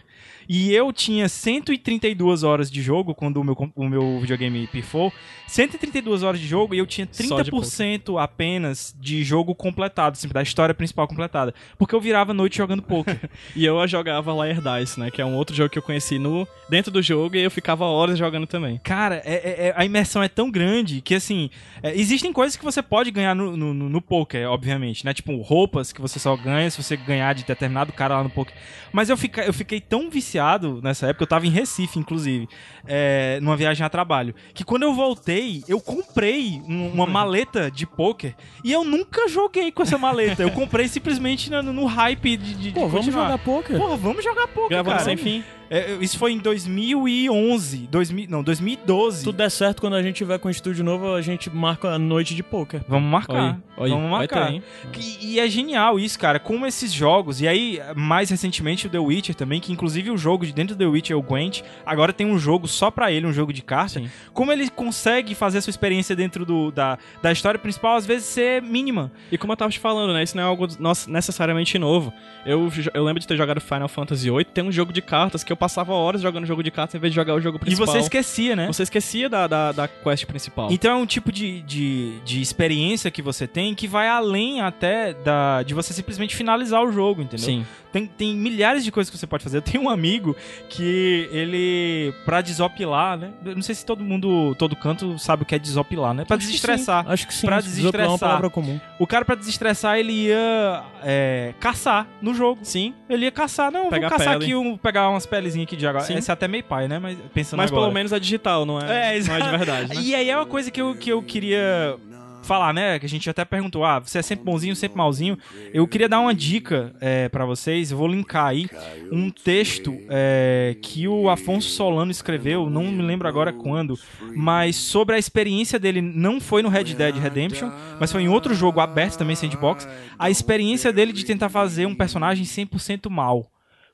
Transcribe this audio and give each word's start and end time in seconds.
E 0.47 0.73
eu 0.73 0.91
tinha 0.93 1.27
132 1.29 2.43
horas 2.43 2.69
de 2.71 2.81
jogo 2.81 3.13
quando 3.15 3.37
o 3.37 3.43
meu, 3.43 3.71
o 3.75 3.87
meu 3.87 4.19
videogame 4.19 4.67
pifou. 4.67 5.11
132 5.47 6.23
horas 6.23 6.39
de 6.39 6.47
jogo 6.47 6.73
e 6.73 6.79
eu 6.79 6.85
tinha 6.87 7.07
Só 7.11 7.41
de 7.41 7.51
30% 7.51 8.19
apenas 8.21 8.95
de 8.99 9.23
jogo 9.23 9.53
completado, 9.53 10.13
assim, 10.13 10.27
da 10.27 10.41
história 10.41 10.73
principal 10.73 11.07
completada. 11.07 11.53
Porque 11.77 11.93
eu 11.93 12.01
virava 12.01 12.33
noite 12.33 12.57
jogando 12.57 12.81
poker. 12.81 13.19
E 13.55 13.65
eu 13.65 13.85
jogava 13.87 14.33
Layer 14.33 14.59
Dice, 14.61 14.99
né? 14.99 15.11
Que 15.11 15.21
é 15.21 15.25
um 15.25 15.35
outro 15.35 15.55
jogo 15.55 15.69
que 15.69 15.77
eu 15.77 15.81
conheci 15.81 16.17
no, 16.17 16.47
dentro 16.69 16.91
do 16.91 17.01
jogo 17.01 17.35
e 17.35 17.39
eu 17.43 17.51
ficava 17.51 17.85
horas 17.85 18.17
jogando 18.17 18.47
também. 18.47 18.79
Cara, 18.83 19.21
é- 19.25 19.33
é- 19.33 19.67
é- 19.67 19.73
a 19.75 19.85
imersão 19.85 20.23
é 20.23 20.27
tão 20.27 20.49
grande 20.49 21.01
que, 21.01 21.13
assim, 21.13 21.49
é, 21.83 21.93
existem 21.95 22.33
coisas 22.33 22.55
que 22.57 22.63
você 22.63 22.81
pode 22.81 23.11
ganhar 23.11 23.35
no, 23.35 23.55
no, 23.55 23.73
no- 23.73 23.89
no 23.89 24.01
poker, 24.01 24.49
obviamente, 24.49 25.05
né? 25.05 25.13
Tipo, 25.13 25.39
roupas 25.41 25.91
que 25.93 26.01
você 26.01 26.17
só 26.17 26.35
ganha 26.35 26.69
se 26.71 26.81
você 26.81 26.95
ganhar 26.97 27.33
de 27.33 27.43
determinado 27.43 27.91
cara 27.93 28.15
lá 28.17 28.23
no 28.23 28.29
poker. 28.29 28.55
Mas 28.91 29.09
eu, 29.09 29.17
fica, 29.17 29.43
eu 29.43 29.53
fiquei 29.53 29.79
tão 29.79 30.09
viciado 30.09 30.32
nessa 30.81 31.07
época, 31.07 31.23
eu 31.23 31.27
tava 31.27 31.45
em 31.45 31.49
Recife, 31.49 31.99
inclusive, 31.99 32.47
é, 32.85 33.39
numa 33.41 33.55
viagem 33.57 33.85
a 33.85 33.89
trabalho, 33.89 34.33
que 34.53 34.63
quando 34.63 34.83
eu 34.83 34.93
voltei, 34.93 35.63
eu 35.67 35.79
comprei 35.79 36.61
um- 36.67 36.91
uma 36.93 37.05
maleta 37.05 37.69
de 37.71 37.85
poker 37.85 38.35
e 38.63 38.71
eu 38.71 38.83
nunca 38.83 39.27
joguei 39.27 39.71
com 39.71 39.83
essa 39.83 39.97
maleta. 39.97 40.41
Eu 40.43 40.51
comprei 40.51 40.87
simplesmente 40.87 41.49
no, 41.51 41.61
no 41.63 41.85
hype 41.85 42.37
de, 42.37 42.53
de, 42.53 42.55
de 42.55 42.71
Pô, 42.71 42.81
vamos 42.87 43.05
continuar. 43.05 43.23
jogar 43.31 43.37
poker? 43.39 43.77
Porra, 43.77 43.97
vamos 43.97 44.23
jogar 44.23 44.47
poker, 44.47 44.69
Gravando 44.69 44.91
cara. 44.97 45.03
sem 45.05 45.17
fim. 45.17 45.43
É, 45.73 45.97
isso 45.99 46.19
foi 46.19 46.33
em 46.33 46.37
2011, 46.37 47.87
2000, 47.89 48.27
não, 48.29 48.43
2012. 48.43 49.17
Se 49.17 49.23
tudo 49.23 49.37
der 49.37 49.49
certo, 49.49 49.81
quando 49.81 49.95
a 49.95 50.03
gente 50.03 50.17
tiver 50.17 50.37
com 50.37 50.47
o 50.47 50.51
estúdio 50.51 50.83
novo, 50.83 51.15
a 51.15 51.21
gente 51.21 51.49
marca 51.49 51.89
a 51.89 51.97
noite 51.97 52.35
de 52.35 52.43
poker. 52.43 52.83
Vamos 52.87 53.09
marcar. 53.09 53.59
Oi, 53.75 53.85
oi, 53.85 53.89
Vamos 53.89 54.11
marcar. 54.11 54.51
ter? 54.51 54.61
E, 54.99 55.33
e 55.33 55.39
é 55.39 55.47
genial 55.47 55.99
isso, 55.99 56.19
cara. 56.19 56.39
Como 56.39 56.67
esses 56.67 56.93
jogos. 56.93 57.41
E 57.41 57.47
aí, 57.47 57.81
mais 57.95 58.29
recentemente, 58.29 58.85
o 58.85 58.89
The 58.91 58.99
Witcher 58.99 59.33
também, 59.33 59.59
que 59.59 59.73
inclusive 59.73 60.11
o 60.11 60.17
jogo 60.17 60.45
de 60.45 60.53
dentro 60.53 60.75
do 60.75 60.77
The 60.77 60.85
Witcher, 60.85 61.17
o 61.17 61.23
Gwent, 61.23 61.61
agora 61.83 62.13
tem 62.13 62.27
um 62.27 62.37
jogo 62.37 62.67
só 62.67 62.91
pra 62.91 63.11
ele, 63.11 63.25
um 63.25 63.33
jogo 63.33 63.51
de 63.51 63.63
carta. 63.63 63.99
Sim. 63.99 64.11
Como 64.31 64.51
ele 64.51 64.69
consegue 64.69 65.33
fazer 65.33 65.57
a 65.57 65.61
sua 65.61 65.71
experiência 65.71 66.15
dentro 66.15 66.45
do, 66.45 66.69
da, 66.69 66.99
da 67.19 67.31
história 67.31 67.59
principal, 67.59 67.95
às 67.95 68.05
vezes 68.05 68.27
ser 68.27 68.61
mínima. 68.61 69.11
E 69.31 69.39
como 69.39 69.53
eu 69.53 69.57
tava 69.57 69.71
te 69.71 69.79
falando, 69.79 70.13
né? 70.13 70.21
Isso 70.21 70.37
não 70.37 70.43
é 70.43 70.45
algo 70.45 70.67
nossa, 70.77 71.09
necessariamente 71.09 71.79
novo. 71.79 72.13
Eu, 72.45 72.71
eu 72.93 73.03
lembro 73.03 73.19
de 73.19 73.25
ter 73.25 73.35
jogado 73.35 73.59
Final 73.59 73.87
Fantasy 73.87 74.29
VIII, 74.29 74.45
tem 74.45 74.63
um 74.63 74.71
jogo 74.71 74.93
de 74.93 75.01
cartas 75.01 75.43
que 75.43 75.51
eu 75.51 75.57
passava 75.63 75.93
horas 75.93 76.21
jogando 76.21 76.45
jogo 76.45 76.61
de 76.61 76.69
cartas 76.69 76.93
em 76.95 76.99
vez 76.99 77.13
de 77.13 77.15
jogar 77.15 77.33
o 77.35 77.39
jogo 77.39 77.55
E 77.57 77.59
principal. 77.61 77.87
você 77.87 77.99
esquecia, 77.99 78.53
né? 78.53 78.67
Você 78.67 78.83
esquecia 78.83 79.29
da, 79.29 79.47
da, 79.47 79.71
da 79.71 79.87
quest 79.87 80.25
principal. 80.25 80.69
Então 80.69 80.91
é 80.91 80.95
um 80.95 81.05
tipo 81.05 81.31
de, 81.31 81.61
de, 81.61 82.19
de 82.25 82.41
experiência 82.41 83.09
que 83.09 83.21
você 83.21 83.47
tem 83.47 83.73
que 83.73 83.87
vai 83.87 84.09
além 84.09 84.59
até 84.59 85.13
da, 85.13 85.63
de 85.63 85.73
você 85.73 85.93
simplesmente 85.93 86.35
finalizar 86.35 86.83
o 86.83 86.91
jogo, 86.91 87.21
entendeu? 87.21 87.45
Sim. 87.45 87.65
Tem, 87.93 88.07
tem 88.07 88.35
milhares 88.35 88.83
de 88.83 88.91
coisas 88.91 89.09
que 89.11 89.17
você 89.17 89.27
pode 89.27 89.43
fazer. 89.43 89.57
Eu 89.57 89.61
tenho 89.61 89.83
um 89.83 89.89
amigo 89.89 90.35
que 90.67 91.29
ele, 91.31 92.13
pra 92.25 92.41
desopilar, 92.41 93.17
né? 93.17 93.29
Eu 93.45 93.55
não 93.55 93.61
sei 93.61 93.75
se 93.75 93.85
todo 93.85 94.03
mundo, 94.03 94.55
todo 94.55 94.75
canto 94.75 95.17
sabe 95.19 95.43
o 95.43 95.45
que 95.45 95.53
é 95.55 95.59
desopilar, 95.59 96.13
né? 96.13 96.25
Pra 96.25 96.35
Acho 96.35 96.47
que 96.47 96.51
desestressar. 96.53 97.05
sim. 97.05 97.11
Acho 97.11 97.27
que 97.27 97.33
sim. 97.33 97.45
Pra 97.47 97.59
Desopilar 97.61 98.05
É 98.05 98.09
uma 98.09 98.17
desestressar. 98.17 98.19
palavra 98.19 98.49
comum. 98.49 98.79
O 98.99 99.05
cara, 99.05 99.23
pra 99.23 99.35
desestressar, 99.35 99.97
ele 99.99 100.11
ia 100.27 100.83
é, 101.03 101.53
caçar 101.59 102.07
no 102.21 102.33
jogo. 102.33 102.61
Sim. 102.63 102.95
Ele 103.07 103.25
ia 103.25 103.31
caçar. 103.31 103.71
Não, 103.71 103.89
Pegar 103.89 104.09
vou 104.09 104.17
caçar 104.17 104.35
aqui, 104.37 104.55
um, 104.55 104.75
pegar 104.75 105.09
umas 105.09 105.27
pelezinhas 105.53 105.67
aqui 105.67 105.75
de 105.75 105.87
água. 105.87 106.01
Sim. 106.01 106.15
Esse 106.15 106.29
é 106.29 106.33
até 106.33 106.47
meio 106.47 106.63
pai, 106.63 106.87
né? 106.87 106.99
Mas 106.99 107.17
pensando 107.33 107.59
Mas 107.59 107.71
agora. 107.71 107.83
pelo 107.83 107.93
menos 107.93 108.11
é 108.11 108.19
digital, 108.19 108.65
não 108.65 108.79
é, 108.79 109.17
É, 109.17 109.19
não 109.21 109.35
é 109.35 109.41
de 109.41 109.57
verdade. 109.57 109.95
Né? 109.95 110.01
E 110.03 110.15
aí 110.15 110.29
é 110.29 110.35
uma 110.35 110.45
coisa 110.45 110.69
que 110.69 110.81
eu, 110.81 110.95
que 110.95 111.09
eu 111.11 111.21
queria 111.21 111.97
falar, 112.43 112.73
né? 112.73 112.99
Que 112.99 113.05
a 113.05 113.09
gente 113.09 113.29
até 113.29 113.45
perguntou, 113.45 113.85
ah, 113.85 113.99
você 113.99 114.19
é 114.19 114.21
sempre 114.21 114.43
bonzinho, 114.43 114.75
sempre 114.75 114.97
malzinho. 114.97 115.37
Eu 115.73 115.87
queria 115.87 116.09
dar 116.09 116.19
uma 116.19 116.33
dica 116.33 116.93
é, 116.99 117.29
para 117.29 117.45
vocês, 117.45 117.91
eu 117.91 117.97
vou 117.97 118.07
linkar 118.07 118.47
aí 118.47 118.69
um 119.11 119.29
texto 119.29 119.97
é, 120.09 120.75
que 120.81 121.07
o 121.07 121.29
Afonso 121.29 121.69
Solano 121.69 122.11
escreveu, 122.11 122.69
não 122.69 122.83
me 122.83 123.01
lembro 123.01 123.27
agora 123.27 123.53
quando, 123.53 123.97
mas 124.35 124.75
sobre 124.75 125.15
a 125.15 125.19
experiência 125.19 125.79
dele, 125.79 126.01
não 126.01 126.41
foi 126.41 126.61
no 126.61 126.69
Red 126.69 126.95
Dead 126.95 127.15
Redemption, 127.15 127.71
mas 127.99 128.11
foi 128.11 128.23
em 128.23 128.27
outro 128.27 128.53
jogo 128.53 128.81
aberto 128.81 129.17
também, 129.17 129.35
sandbox, 129.35 129.87
a 130.19 130.29
experiência 130.29 130.91
dele 130.91 131.13
de 131.13 131.23
tentar 131.23 131.47
fazer 131.47 131.85
um 131.85 131.95
personagem 131.95 132.43
100% 132.43 133.09
mal. 133.09 133.52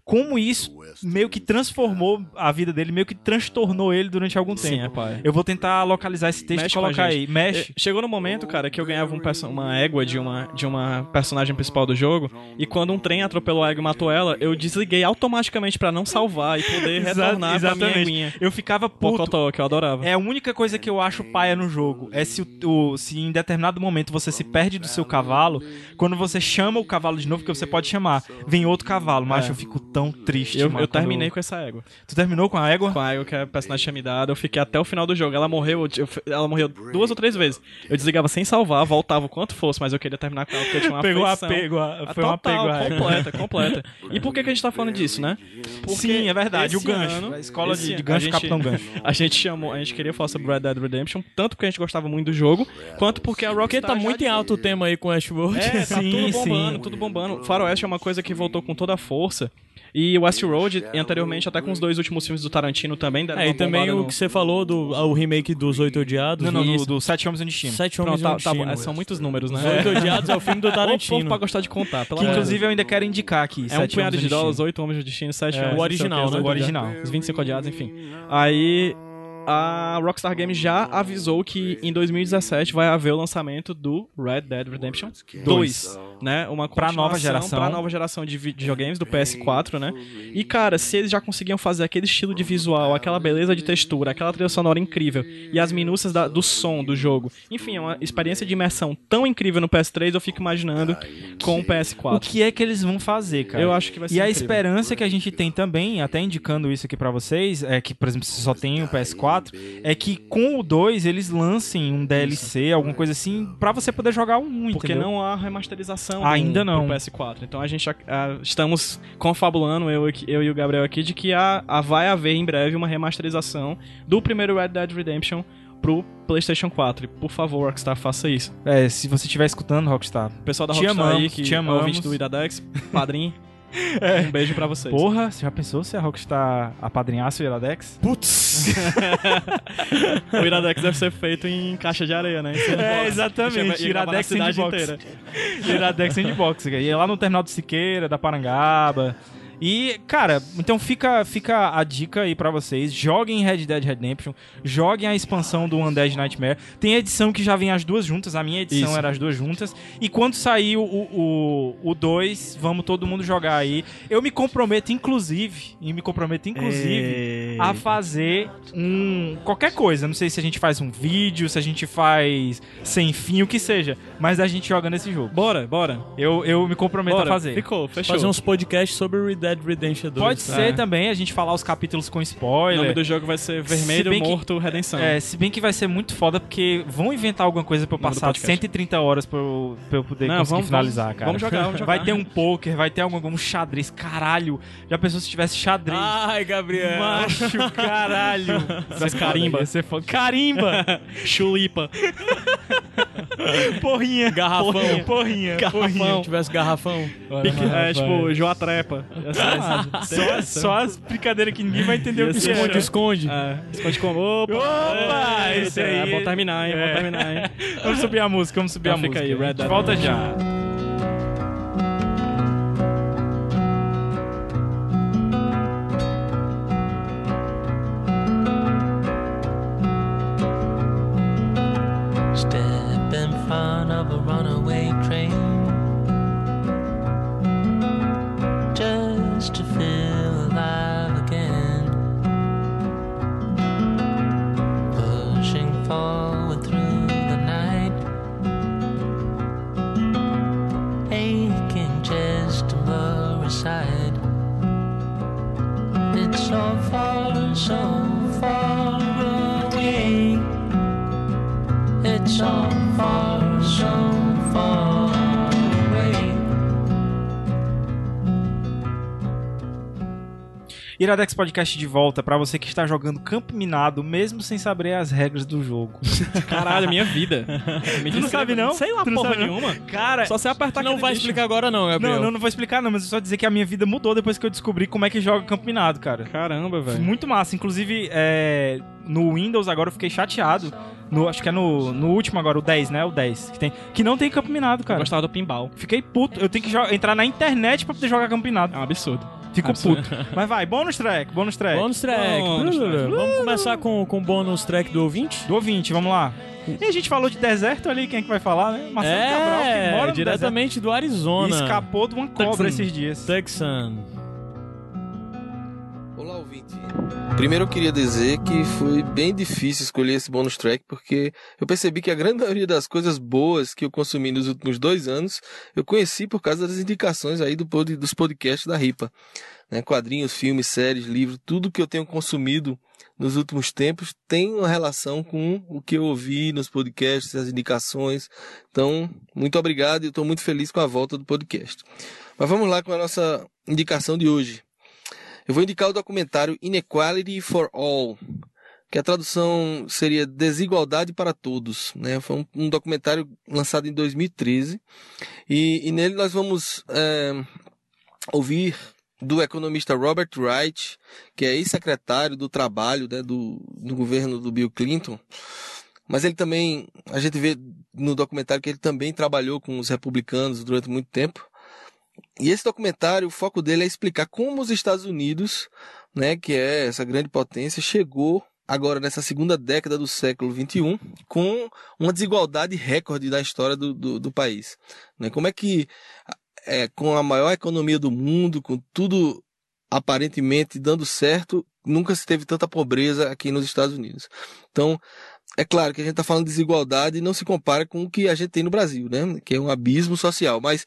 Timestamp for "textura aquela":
93.63-94.31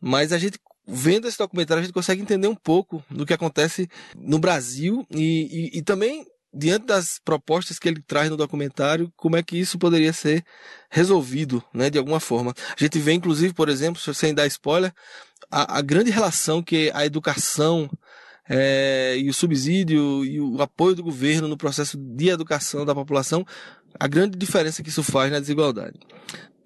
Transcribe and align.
mas 0.00 0.32
a 0.32 0.38
gente, 0.38 0.58
vendo 0.86 1.26
esse 1.26 1.38
documentário, 1.38 1.80
a 1.80 1.84
gente 1.84 1.94
consegue 1.94 2.22
entender 2.22 2.48
um 2.48 2.54
pouco 2.54 3.02
do 3.10 3.24
que 3.24 3.32
acontece 3.32 3.88
no 4.16 4.38
Brasil 4.38 5.06
e, 5.10 5.70
e, 5.74 5.78
e 5.78 5.82
também, 5.82 6.26
diante 6.52 6.86
das 6.86 7.18
propostas 7.24 7.78
que 7.78 7.88
ele 7.88 8.02
traz 8.02 8.30
no 8.30 8.36
documentário, 8.36 9.12
como 9.16 9.36
é 9.36 9.42
que 9.42 9.56
isso 9.58 9.78
poderia 9.78 10.12
ser 10.12 10.44
resolvido, 10.90 11.62
né? 11.72 11.90
De 11.90 11.98
alguma 11.98 12.20
forma. 12.20 12.54
A 12.68 12.82
gente 12.82 12.98
vê, 12.98 13.12
inclusive, 13.12 13.54
por 13.54 13.68
exemplo, 13.68 14.00
sem 14.14 14.34
dar 14.34 14.46
spoiler, 14.46 14.92
a, 15.50 15.78
a 15.78 15.82
grande 15.82 16.10
relação 16.10 16.62
que 16.62 16.90
a 16.94 17.06
educação 17.06 17.90
é, 18.48 19.16
e 19.16 19.28
o 19.28 19.34
subsídio 19.34 20.24
e 20.24 20.40
o 20.40 20.60
apoio 20.60 20.94
do 20.94 21.02
governo 21.02 21.48
no 21.48 21.56
processo 21.56 21.96
de 21.96 22.28
educação 22.28 22.84
da 22.84 22.94
população, 22.94 23.44
a 23.98 24.06
grande 24.06 24.36
diferença 24.36 24.82
que 24.82 24.88
isso 24.88 25.02
faz 25.02 25.30
na 25.32 25.40
desigualdade. 25.40 25.98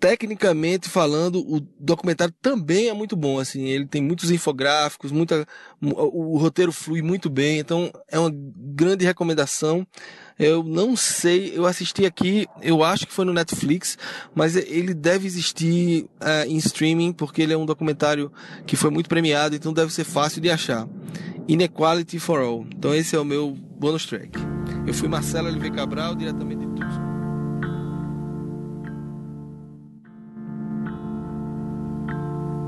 Tecnicamente 0.01 0.88
falando, 0.88 1.40
o 1.40 1.61
documentário 1.78 2.32
também 2.40 2.88
é 2.88 2.92
muito 2.92 3.16
bom, 3.16 3.38
assim, 3.38 3.64
ele 3.64 3.86
tem 3.86 4.03
muitos 4.03 4.30
infográficos, 4.30 5.11
muita, 5.11 5.46
o, 5.82 6.34
o 6.34 6.38
roteiro 6.38 6.72
flui 6.72 7.03
muito 7.03 7.28
bem, 7.28 7.59
então 7.59 7.90
é 8.11 8.18
uma 8.18 8.32
grande 8.32 9.05
recomendação. 9.05 9.86
Eu 10.38 10.62
não 10.62 10.94
sei, 10.94 11.53
eu 11.53 11.66
assisti 11.66 12.07
aqui, 12.07 12.46
eu 12.62 12.84
acho 12.84 13.09
que 13.09 13.12
foi 13.12 13.24
no 13.24 13.32
Netflix, 13.32 13.99
mas 14.32 14.55
ele 14.55 14.94
deve 14.94 15.26
existir 15.26 16.09
eh, 16.20 16.46
em 16.46 16.57
streaming, 16.59 17.12
porque 17.12 17.42
ele 17.42 17.53
é 17.53 17.59
um 17.59 17.66
documentário 17.66 18.30
que 18.64 18.76
foi 18.76 18.88
muito 18.88 19.09
premiado, 19.09 19.57
então 19.57 19.72
deve 19.72 19.92
ser 19.92 20.05
fácil 20.05 20.40
de 20.40 20.49
achar. 20.49 20.86
Inequality 21.49 22.20
for 22.20 22.38
All. 22.38 22.64
Então 22.72 22.94
esse 22.94 23.16
é 23.16 23.18
o 23.18 23.24
meu 23.24 23.51
bonus 23.51 24.07
track. 24.07 24.30
Eu 24.86 24.94
fui 24.94 25.09
Marcelo 25.09 25.49
LV 25.49 25.72
Cabral, 25.72 26.14
diretamente 26.14 26.64
de 26.64 26.72
Tucson. 26.74 27.07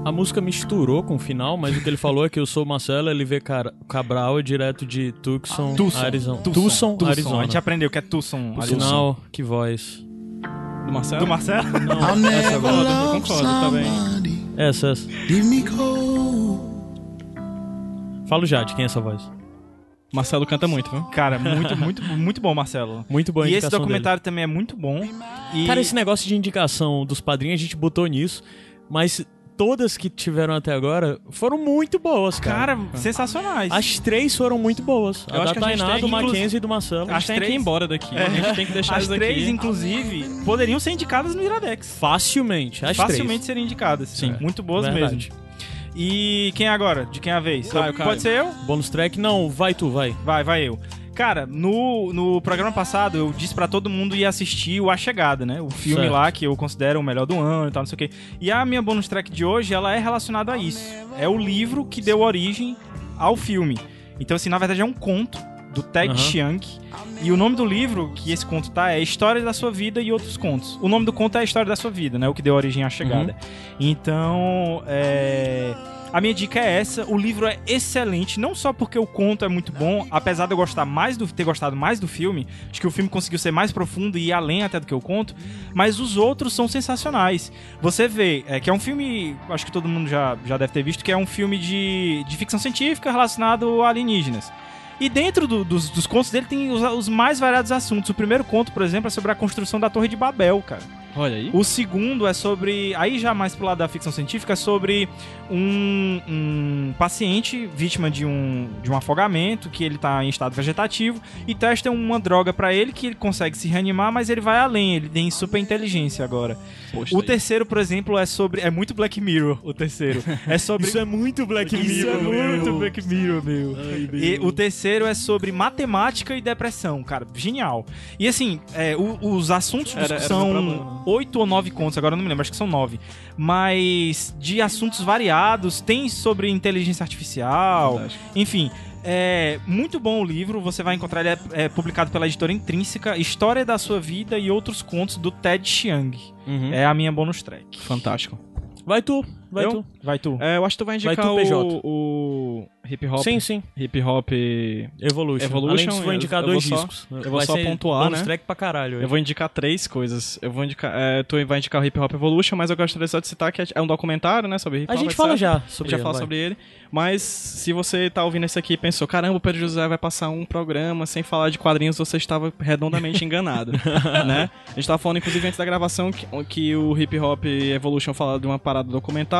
A 0.03 0.11
música 0.11 0.41
misturou 0.41 1.03
com 1.03 1.17
o 1.17 1.19
final, 1.19 1.57
mas 1.59 1.77
o 1.77 1.83
que 1.83 1.89
ele 1.89 1.97
falou 1.97 2.25
é 2.25 2.31
que 2.31 2.41
eu 2.41 2.47
sou 2.47 2.65
Marcelo 2.65 3.11
LV 3.11 3.41
Car- 3.43 3.73
Cabral, 3.87 4.41
direto 4.41 4.87
de 4.87 5.13
Tucson, 5.13 5.75
Tucson. 5.75 5.99
Arizona. 5.99 6.39
Tucson, 6.43 6.63
Tucson, 6.63 6.97
Tucson. 6.97 7.11
Arizona. 7.11 7.39
A 7.39 7.43
gente 7.43 7.59
aprendeu 7.59 7.91
que 7.91 7.99
é 7.99 8.01
Tucson, 8.01 8.53
Por 8.55 8.63
Arizona. 8.63 8.85
sinal, 8.85 9.21
que 9.31 9.43
voz. 9.43 10.05
Do 10.87 10.93
Marcelo? 10.93 11.21
Do 11.21 11.27
Marcelo? 11.29 11.69
Não, 11.81 12.31
essa 12.31 12.59
voz. 12.59 12.75
Eu 12.77 13.21
concordo, 13.21 13.43
tá 13.43 13.71
bem. 13.71 14.51
Essa, 14.57 14.89
essa. 14.89 15.09
Fala 18.27 18.43
o 18.45 18.47
Jade, 18.47 18.75
quem 18.75 18.85
é 18.85 18.87
essa 18.87 19.01
voz? 19.03 19.31
Marcelo 20.13 20.47
canta 20.47 20.67
muito, 20.67 20.91
viu? 20.91 21.03
Cara, 21.05 21.39
muito, 21.39 21.77
muito, 21.77 22.03
muito 22.03 22.41
bom, 22.41 22.55
Marcelo. 22.55 23.05
Muito 23.09 23.33
boa 23.33 23.45
a 23.47 23.51
E 23.51 23.55
esse 23.55 23.69
documentário 23.69 24.23
também 24.23 24.45
é 24.45 24.47
muito 24.47 24.75
bom. 24.77 25.03
E... 25.55 25.67
Cara, 25.67 25.81
esse 25.81 25.95
negócio 25.95 26.27
de 26.27 26.35
indicação 26.35 27.05
dos 27.05 27.21
padrinhos, 27.21 27.61
a 27.61 27.63
gente 27.63 27.77
botou 27.77 28.07
nisso, 28.07 28.43
mas 28.89 29.25
todas 29.61 29.99
que 29.99 30.09
tiveram 30.09 30.55
até 30.55 30.73
agora 30.73 31.19
foram 31.29 31.59
muito 31.59 31.99
boas, 31.99 32.41
cara. 32.41 32.75
Cara, 32.77 32.79
sensacionais. 32.95 33.71
As 33.71 33.99
três 33.99 34.35
foram 34.35 34.57
muito 34.59 34.81
boas. 34.83 35.27
Eu 35.31 35.39
a 35.39 35.45
acho 35.45 35.53
da 35.55 35.61
que 35.61 35.65
a 35.67 35.69
gente 35.69 35.79
Tainá, 35.81 35.93
tem 35.93 36.01
do 36.01 36.07
que, 36.09 36.15
inclusive- 36.15 36.33
Mackenzie 36.39 36.57
e 36.57 36.61
do 36.61 36.69
Marcelo. 36.69 37.11
A 37.11 37.19
gente 37.19 37.27
tem 37.27 37.41
que 37.43 37.47
ir 37.53 37.55
embora 37.57 37.87
daqui. 37.87 38.17
A 38.17 38.31
gente 38.31 38.55
tem 38.57 38.65
que 38.65 38.73
deixar 38.73 38.97
As 38.97 39.03
isso 39.03 39.13
aqui. 39.13 39.21
três, 39.23 39.47
inclusive, 39.49 40.25
poderiam 40.47 40.81
ser 40.81 40.93
indicadas 40.93 41.35
no 41.35 41.43
Iradex. 41.43 41.95
Facilmente, 42.01 42.87
as 42.87 42.97
Facilmente 42.97 43.27
três. 43.27 43.45
seriam 43.45 43.65
indicadas. 43.67 44.09
Sim. 44.09 44.35
Muito 44.41 44.63
boas 44.63 44.87
Verdade. 44.87 45.15
mesmo. 45.31 45.41
E 45.95 46.53
quem 46.55 46.67
é 46.67 46.71
agora? 46.71 47.05
De 47.05 47.21
quem 47.21 47.31
é 47.31 47.37
a 47.37 47.41
vez? 47.41 47.71
Caio, 47.71 47.93
Caio. 47.93 48.09
Pode 48.09 48.23
ser 48.23 48.39
eu? 48.39 48.47
Bônus 48.67 48.89
track? 48.89 49.21
Não, 49.21 49.51
vai 49.51 49.75
tu, 49.75 49.91
vai. 49.91 50.17
Vai, 50.25 50.43
vai 50.43 50.67
eu. 50.67 50.79
Cara, 51.21 51.47
no, 51.47 52.15
no 52.15 52.41
programa 52.41 52.73
passado 52.73 53.19
eu 53.19 53.31
disse 53.31 53.55
pra 53.55 53.69
todo 53.69 53.91
mundo 53.91 54.17
ir 54.17 54.25
assistir 54.25 54.81
o 54.81 54.89
A 54.89 54.97
Chegada, 54.97 55.45
né? 55.45 55.61
O 55.61 55.69
filme 55.69 56.01
Certo. 56.01 56.13
lá 56.15 56.33
que 56.33 56.47
eu 56.47 56.57
considero 56.57 56.99
o 56.99 57.03
melhor 57.03 57.27
do 57.27 57.39
ano 57.39 57.69
e 57.69 57.71
tal, 57.71 57.83
não 57.83 57.87
sei 57.87 57.95
o 57.95 57.99
quê. 57.99 58.11
E 58.41 58.51
a 58.51 58.65
minha 58.65 58.81
bonus 58.81 59.07
track 59.07 59.31
de 59.31 59.45
hoje, 59.45 59.75
ela 59.75 59.95
é 59.95 59.99
relacionada 59.99 60.51
a 60.51 60.57
isso. 60.57 60.83
É 61.19 61.29
o 61.29 61.37
livro 61.37 61.85
que 61.85 62.01
deu 62.01 62.21
origem 62.21 62.75
ao 63.19 63.37
filme. 63.37 63.77
Então, 64.19 64.35
assim, 64.35 64.49
na 64.49 64.57
verdade 64.57 64.81
é 64.81 64.85
um 64.85 64.95
conto 64.95 65.39
do 65.75 65.83
Ted 65.83 66.09
Aham. 66.09 66.17
Chiang. 66.17 66.67
E 67.21 67.31
o 67.31 67.37
nome 67.37 67.55
do 67.55 67.67
livro 67.67 68.15
que 68.15 68.33
esse 68.33 68.47
conto 68.47 68.71
tá 68.71 68.93
é 68.93 68.99
História 68.99 69.43
da 69.43 69.53
Sua 69.53 69.71
Vida 69.71 70.01
e 70.01 70.11
Outros 70.11 70.39
Contos. 70.39 70.79
O 70.81 70.89
nome 70.89 71.05
do 71.05 71.13
conto 71.13 71.37
é 71.37 71.43
a 71.43 71.45
História 71.45 71.69
da 71.69 71.77
Sua 71.77 71.91
Vida, 71.91 72.19
né? 72.19 72.31
O 72.31 72.33
que 72.33 72.41
deu 72.41 72.55
origem 72.55 72.83
à 72.83 72.89
chegada. 72.89 73.37
Então, 73.79 74.83
é... 74.87 75.75
A 76.13 76.21
minha 76.21 76.35
dica 76.35 76.59
é 76.59 76.81
essa, 76.81 77.05
o 77.07 77.17
livro 77.17 77.47
é 77.47 77.57
excelente, 77.69 78.41
não 78.41 78.53
só 78.53 78.73
porque 78.73 78.99
o 78.99 79.07
conto 79.07 79.45
é 79.45 79.49
muito 79.49 79.71
bom, 79.71 80.09
apesar 80.11 80.47
de 80.47 80.53
eu 80.53 80.57
gostar 80.57 80.85
mais 80.85 81.17
do 81.17 81.25
ter 81.29 81.45
gostado 81.45 81.77
mais 81.77 82.01
do 82.01 82.09
filme, 82.09 82.49
acho 82.69 82.81
que 82.81 82.87
o 82.87 82.91
filme 82.91 83.09
conseguiu 83.09 83.39
ser 83.39 83.53
mais 83.53 83.71
profundo 83.71 84.19
e 84.19 84.27
ir 84.27 84.33
além 84.33 84.65
até 84.65 84.81
do 84.81 84.87
que 84.87 84.95
o 84.95 85.01
conto, 85.01 85.37
mas 85.73 86.01
os 86.01 86.17
outros 86.17 86.53
são 86.53 86.67
sensacionais. 86.67 87.53
Você 87.81 88.09
vê, 88.09 88.45
é, 88.49 88.59
que 88.59 88.69
é 88.69 88.73
um 88.73 88.81
filme, 88.81 89.37
acho 89.49 89.65
que 89.65 89.71
todo 89.71 89.89
mundo 89.89 90.09
já, 90.09 90.37
já 90.45 90.57
deve 90.57 90.73
ter 90.73 90.83
visto, 90.83 91.05
que 91.05 91.13
é 91.13 91.17
um 91.17 91.27
filme 91.27 91.57
de, 91.57 92.25
de 92.29 92.37
ficção 92.37 92.59
científica 92.59 93.13
relacionado 93.13 93.81
a 93.83 93.91
alienígenas. 93.91 94.53
E 94.99 95.09
dentro 95.09 95.47
do- 95.47 95.65
dos, 95.65 95.89
dos 95.91 96.09
contos 96.09 96.31
dele 96.33 96.47
tem 96.47 96.73
os, 96.73 96.83
os 96.83 97.09
mais 97.09 97.39
variados 97.39 97.71
assuntos. 97.71 98.11
O 98.11 98.15
primeiro 98.15 98.43
conto, 98.43 98.73
por 98.73 98.83
exemplo, 98.83 99.07
é 99.07 99.11
sobre 99.11 99.31
a 99.31 99.35
construção 99.37 99.79
da 99.79 99.89
Torre 99.89 100.09
de 100.09 100.17
Babel, 100.17 100.61
cara. 100.61 100.83
Olha 101.17 101.37
aí. 101.37 101.51
O 101.53 101.65
segundo 101.65 102.27
é 102.27 102.33
sobre. 102.33 102.95
Aí 102.95 103.19
já 103.19 103.35
mais 103.35 103.55
pro 103.55 103.67
lado 103.67 103.79
da 103.79 103.89
ficção 103.89 104.13
científica, 104.13 104.53
é 104.53 104.57
sobre 104.57 105.09
um, 105.51 106.21
um 106.29 106.95
paciente 106.99 107.69
vítima 107.77 108.11
de 108.11 108.25
um, 108.25 108.69
de 108.83 108.91
um 108.91 108.97
afogamento, 108.97 109.69
que 109.69 109.83
ele 109.85 109.99
tá 109.99 110.23
em 110.25 110.29
estado 110.29 110.55
vegetativo, 110.55 111.21
e 111.47 111.55
testam 111.55 111.95
uma 111.95 112.19
droga 112.21 112.53
pra 112.53 112.73
ele 112.73 112.93
que 112.93 113.07
ele 113.07 113.15
consegue 113.15 113.57
se 113.59 113.69
reanimar, 113.69 114.13
mas 114.13 114.31
ele 114.31 114.41
vai 114.41 114.59
além, 114.59 114.97
ele 114.97 115.09
tem 115.09 115.31
super 115.31 115.59
inteligência 115.59 116.25
agora. 116.25 116.57
Poxa, 116.93 117.15
O 117.17 117.21
aí. 117.21 117.27
terceiro, 117.27 117.67
por 117.67 117.79
exemplo, 117.79 118.17
é 118.19 118.27
sobre. 118.27 118.61
É 118.61 118.71
muito 118.71 118.95
Black 118.95 119.21
Mirror, 119.21 119.59
o 119.63 119.75
terceiro. 119.75 120.23
É 120.47 120.57
sobre. 120.59 120.87
Isso 120.87 120.99
é 120.99 121.05
muito 121.05 121.45
Black 121.47 121.75
Isso 121.75 122.07
Mirror. 122.07 122.35
é 122.35 122.49
muito 122.49 122.73
Black 122.79 123.07
Mirror, 123.07 123.45
meu. 123.45 123.77
E 124.13 124.39
o 124.41 124.53
terceiro 124.53 125.07
é 125.07 125.15
sobre 125.15 125.51
matemática 125.53 126.37
e 126.37 126.41
depressão, 126.41 127.03
cara. 127.03 127.27
Genial. 127.35 127.85
E 128.19 128.27
assim, 128.29 128.61
é, 128.75 128.97
o- 128.97 129.19
os 129.21 129.51
assuntos 129.51 129.97
Era- 129.97 130.05
era 130.07 130.19
meu 130.19 130.29
são 130.29 130.51
problema. 130.51 131.00
Oito 131.07 131.39
ou 131.39 131.47
nove 131.47 131.71
contos, 131.71 131.97
agora 131.99 132.15
eu 132.15 132.17
não 132.17 132.23
me 132.25 132.29
lembro, 132.29 132.43
acho 132.43 132.51
que 132.51 132.57
são 132.57 132.67
nove. 132.67 133.01
Mas 133.37 134.35
de 134.39 134.61
assuntos 134.61 135.01
variados, 135.01 135.81
tem 135.81 136.09
sobre 136.09 136.49
inteligência 136.49 137.03
artificial, 137.05 137.95
Fantástico. 137.95 138.25
enfim. 138.35 138.71
É 139.03 139.59
muito 139.67 139.99
bom 139.99 140.21
o 140.21 140.25
livro, 140.25 140.61
você 140.61 140.83
vai 140.83 140.95
encontrar 140.95 141.21
ele 141.21 141.31
é, 141.31 141.39
é 141.65 141.69
publicado 141.71 142.11
pela 142.11 142.27
editora 142.27 142.53
Intrínseca, 142.53 143.17
História 143.17 143.65
da 143.65 143.79
Sua 143.79 143.99
Vida 143.99 144.39
e 144.39 144.51
Outros 144.51 144.83
Contos 144.83 145.17
do 145.17 145.31
Ted 145.31 145.67
Chiang. 145.67 146.19
Uhum. 146.47 146.71
É 146.71 146.85
a 146.85 146.93
minha 146.93 147.11
bonus 147.11 147.43
track. 147.43 147.81
Fantástico. 147.81 148.39
Vai 148.85 149.01
tu, 149.01 149.25
vai 149.51 149.65
Eu? 149.65 149.71
tu. 149.71 149.85
Vai 150.03 150.19
tu. 150.19 150.39
É, 150.41 150.57
eu 150.57 150.65
acho 150.65 150.75
que 150.77 150.79
tu 150.83 150.87
vai 150.87 150.99
Vai 150.99 151.13
indicar 151.15 151.27
tu, 151.29 151.37
PJ. 151.37 151.55
o, 151.55 151.81
o 151.85 152.69
hip 152.89 153.07
hop. 153.07 153.19
Sim, 153.23 153.41
sim. 153.41 153.63
Hip 153.77 154.01
hop. 154.03 154.31
Evolution. 155.01 155.45
Evolution, 155.47 155.73
Além 155.75 155.87
disso, 155.89 156.03
vou 156.03 156.13
eu- 156.13 156.17
indicar 156.17 156.43
eu 156.43 156.47
dois 156.47 156.69
vou 156.69 156.79
só- 156.79 156.85
discos. 156.87 157.07
eu 157.11 157.23
vou 157.31 157.33
Vai 157.39 157.47
só 157.47 157.57
pontuar, 157.63 158.11
né? 158.11 158.23
track 158.23 158.45
pra 158.47 158.55
caralho. 158.57 158.97
hoje. 158.97 159.05
Eu 159.05 159.09
vou 159.09 159.19
indicar 159.19 159.49
três 159.49 159.87
coisas. 159.87 160.39
Eu 160.43 160.51
vou 160.51 160.65
indicar. 160.65 160.93
É, 160.95 161.23
tu 161.23 161.45
vai 161.47 161.59
indicar 161.59 161.81
o 161.81 161.85
Hip 161.85 161.99
Hop 161.99 162.13
Evolution, 162.13 162.57
mas 162.57 162.71
eu 162.71 162.77
gostaria 162.77 163.07
só 163.09 163.21
de 163.21 163.27
citar 163.29 163.53
que 163.53 163.63
é 163.75 163.81
um 163.81 163.87
documentário, 163.87 164.49
né? 164.49 164.59
Sobre 164.59 164.83
hip 164.83 164.91
A 164.91 164.95
hop. 164.95 164.99
gente 165.01 165.09
etc. 165.11 165.17
fala 165.17 165.37
já 165.37 165.57
A 165.57 165.61
sobre 165.69 165.91
gente 165.91 165.91
já 165.93 165.97
ele, 165.97 166.03
fala 166.03 166.13
vai. 166.15 166.21
sobre 166.23 166.37
ele. 166.37 166.57
Mas 166.93 167.23
se 167.23 167.73
você 167.73 168.11
tá 168.11 168.25
ouvindo 168.25 168.45
isso 168.47 168.59
aqui 168.59 168.73
e 168.73 168.77
pensou, 168.77 169.07
caramba, 169.07 169.37
o 169.37 169.41
Pedro 169.41 169.61
José 169.61 169.87
vai 169.87 169.97
passar 169.97 170.29
um 170.29 170.45
programa 170.45 171.07
sem 171.07 171.23
falar 171.23 171.49
de 171.49 171.57
quadrinhos, 171.57 171.97
você 171.97 172.17
estava 172.17 172.53
redondamente 172.59 173.25
enganado. 173.25 173.71
né? 174.27 174.51
A 174.69 174.75
gente 174.75 174.87
tava 174.89 174.99
falando, 174.99 175.19
inclusive, 175.19 175.47
antes 175.47 175.57
da 175.57 175.65
gravação, 175.65 176.11
que, 176.11 176.27
que 176.49 176.75
o 176.75 176.99
Hip 176.99 177.17
Hop 177.21 177.45
Evolution 177.45 178.13
fala 178.13 178.41
de 178.41 178.47
uma 178.47 178.59
parada 178.59 178.91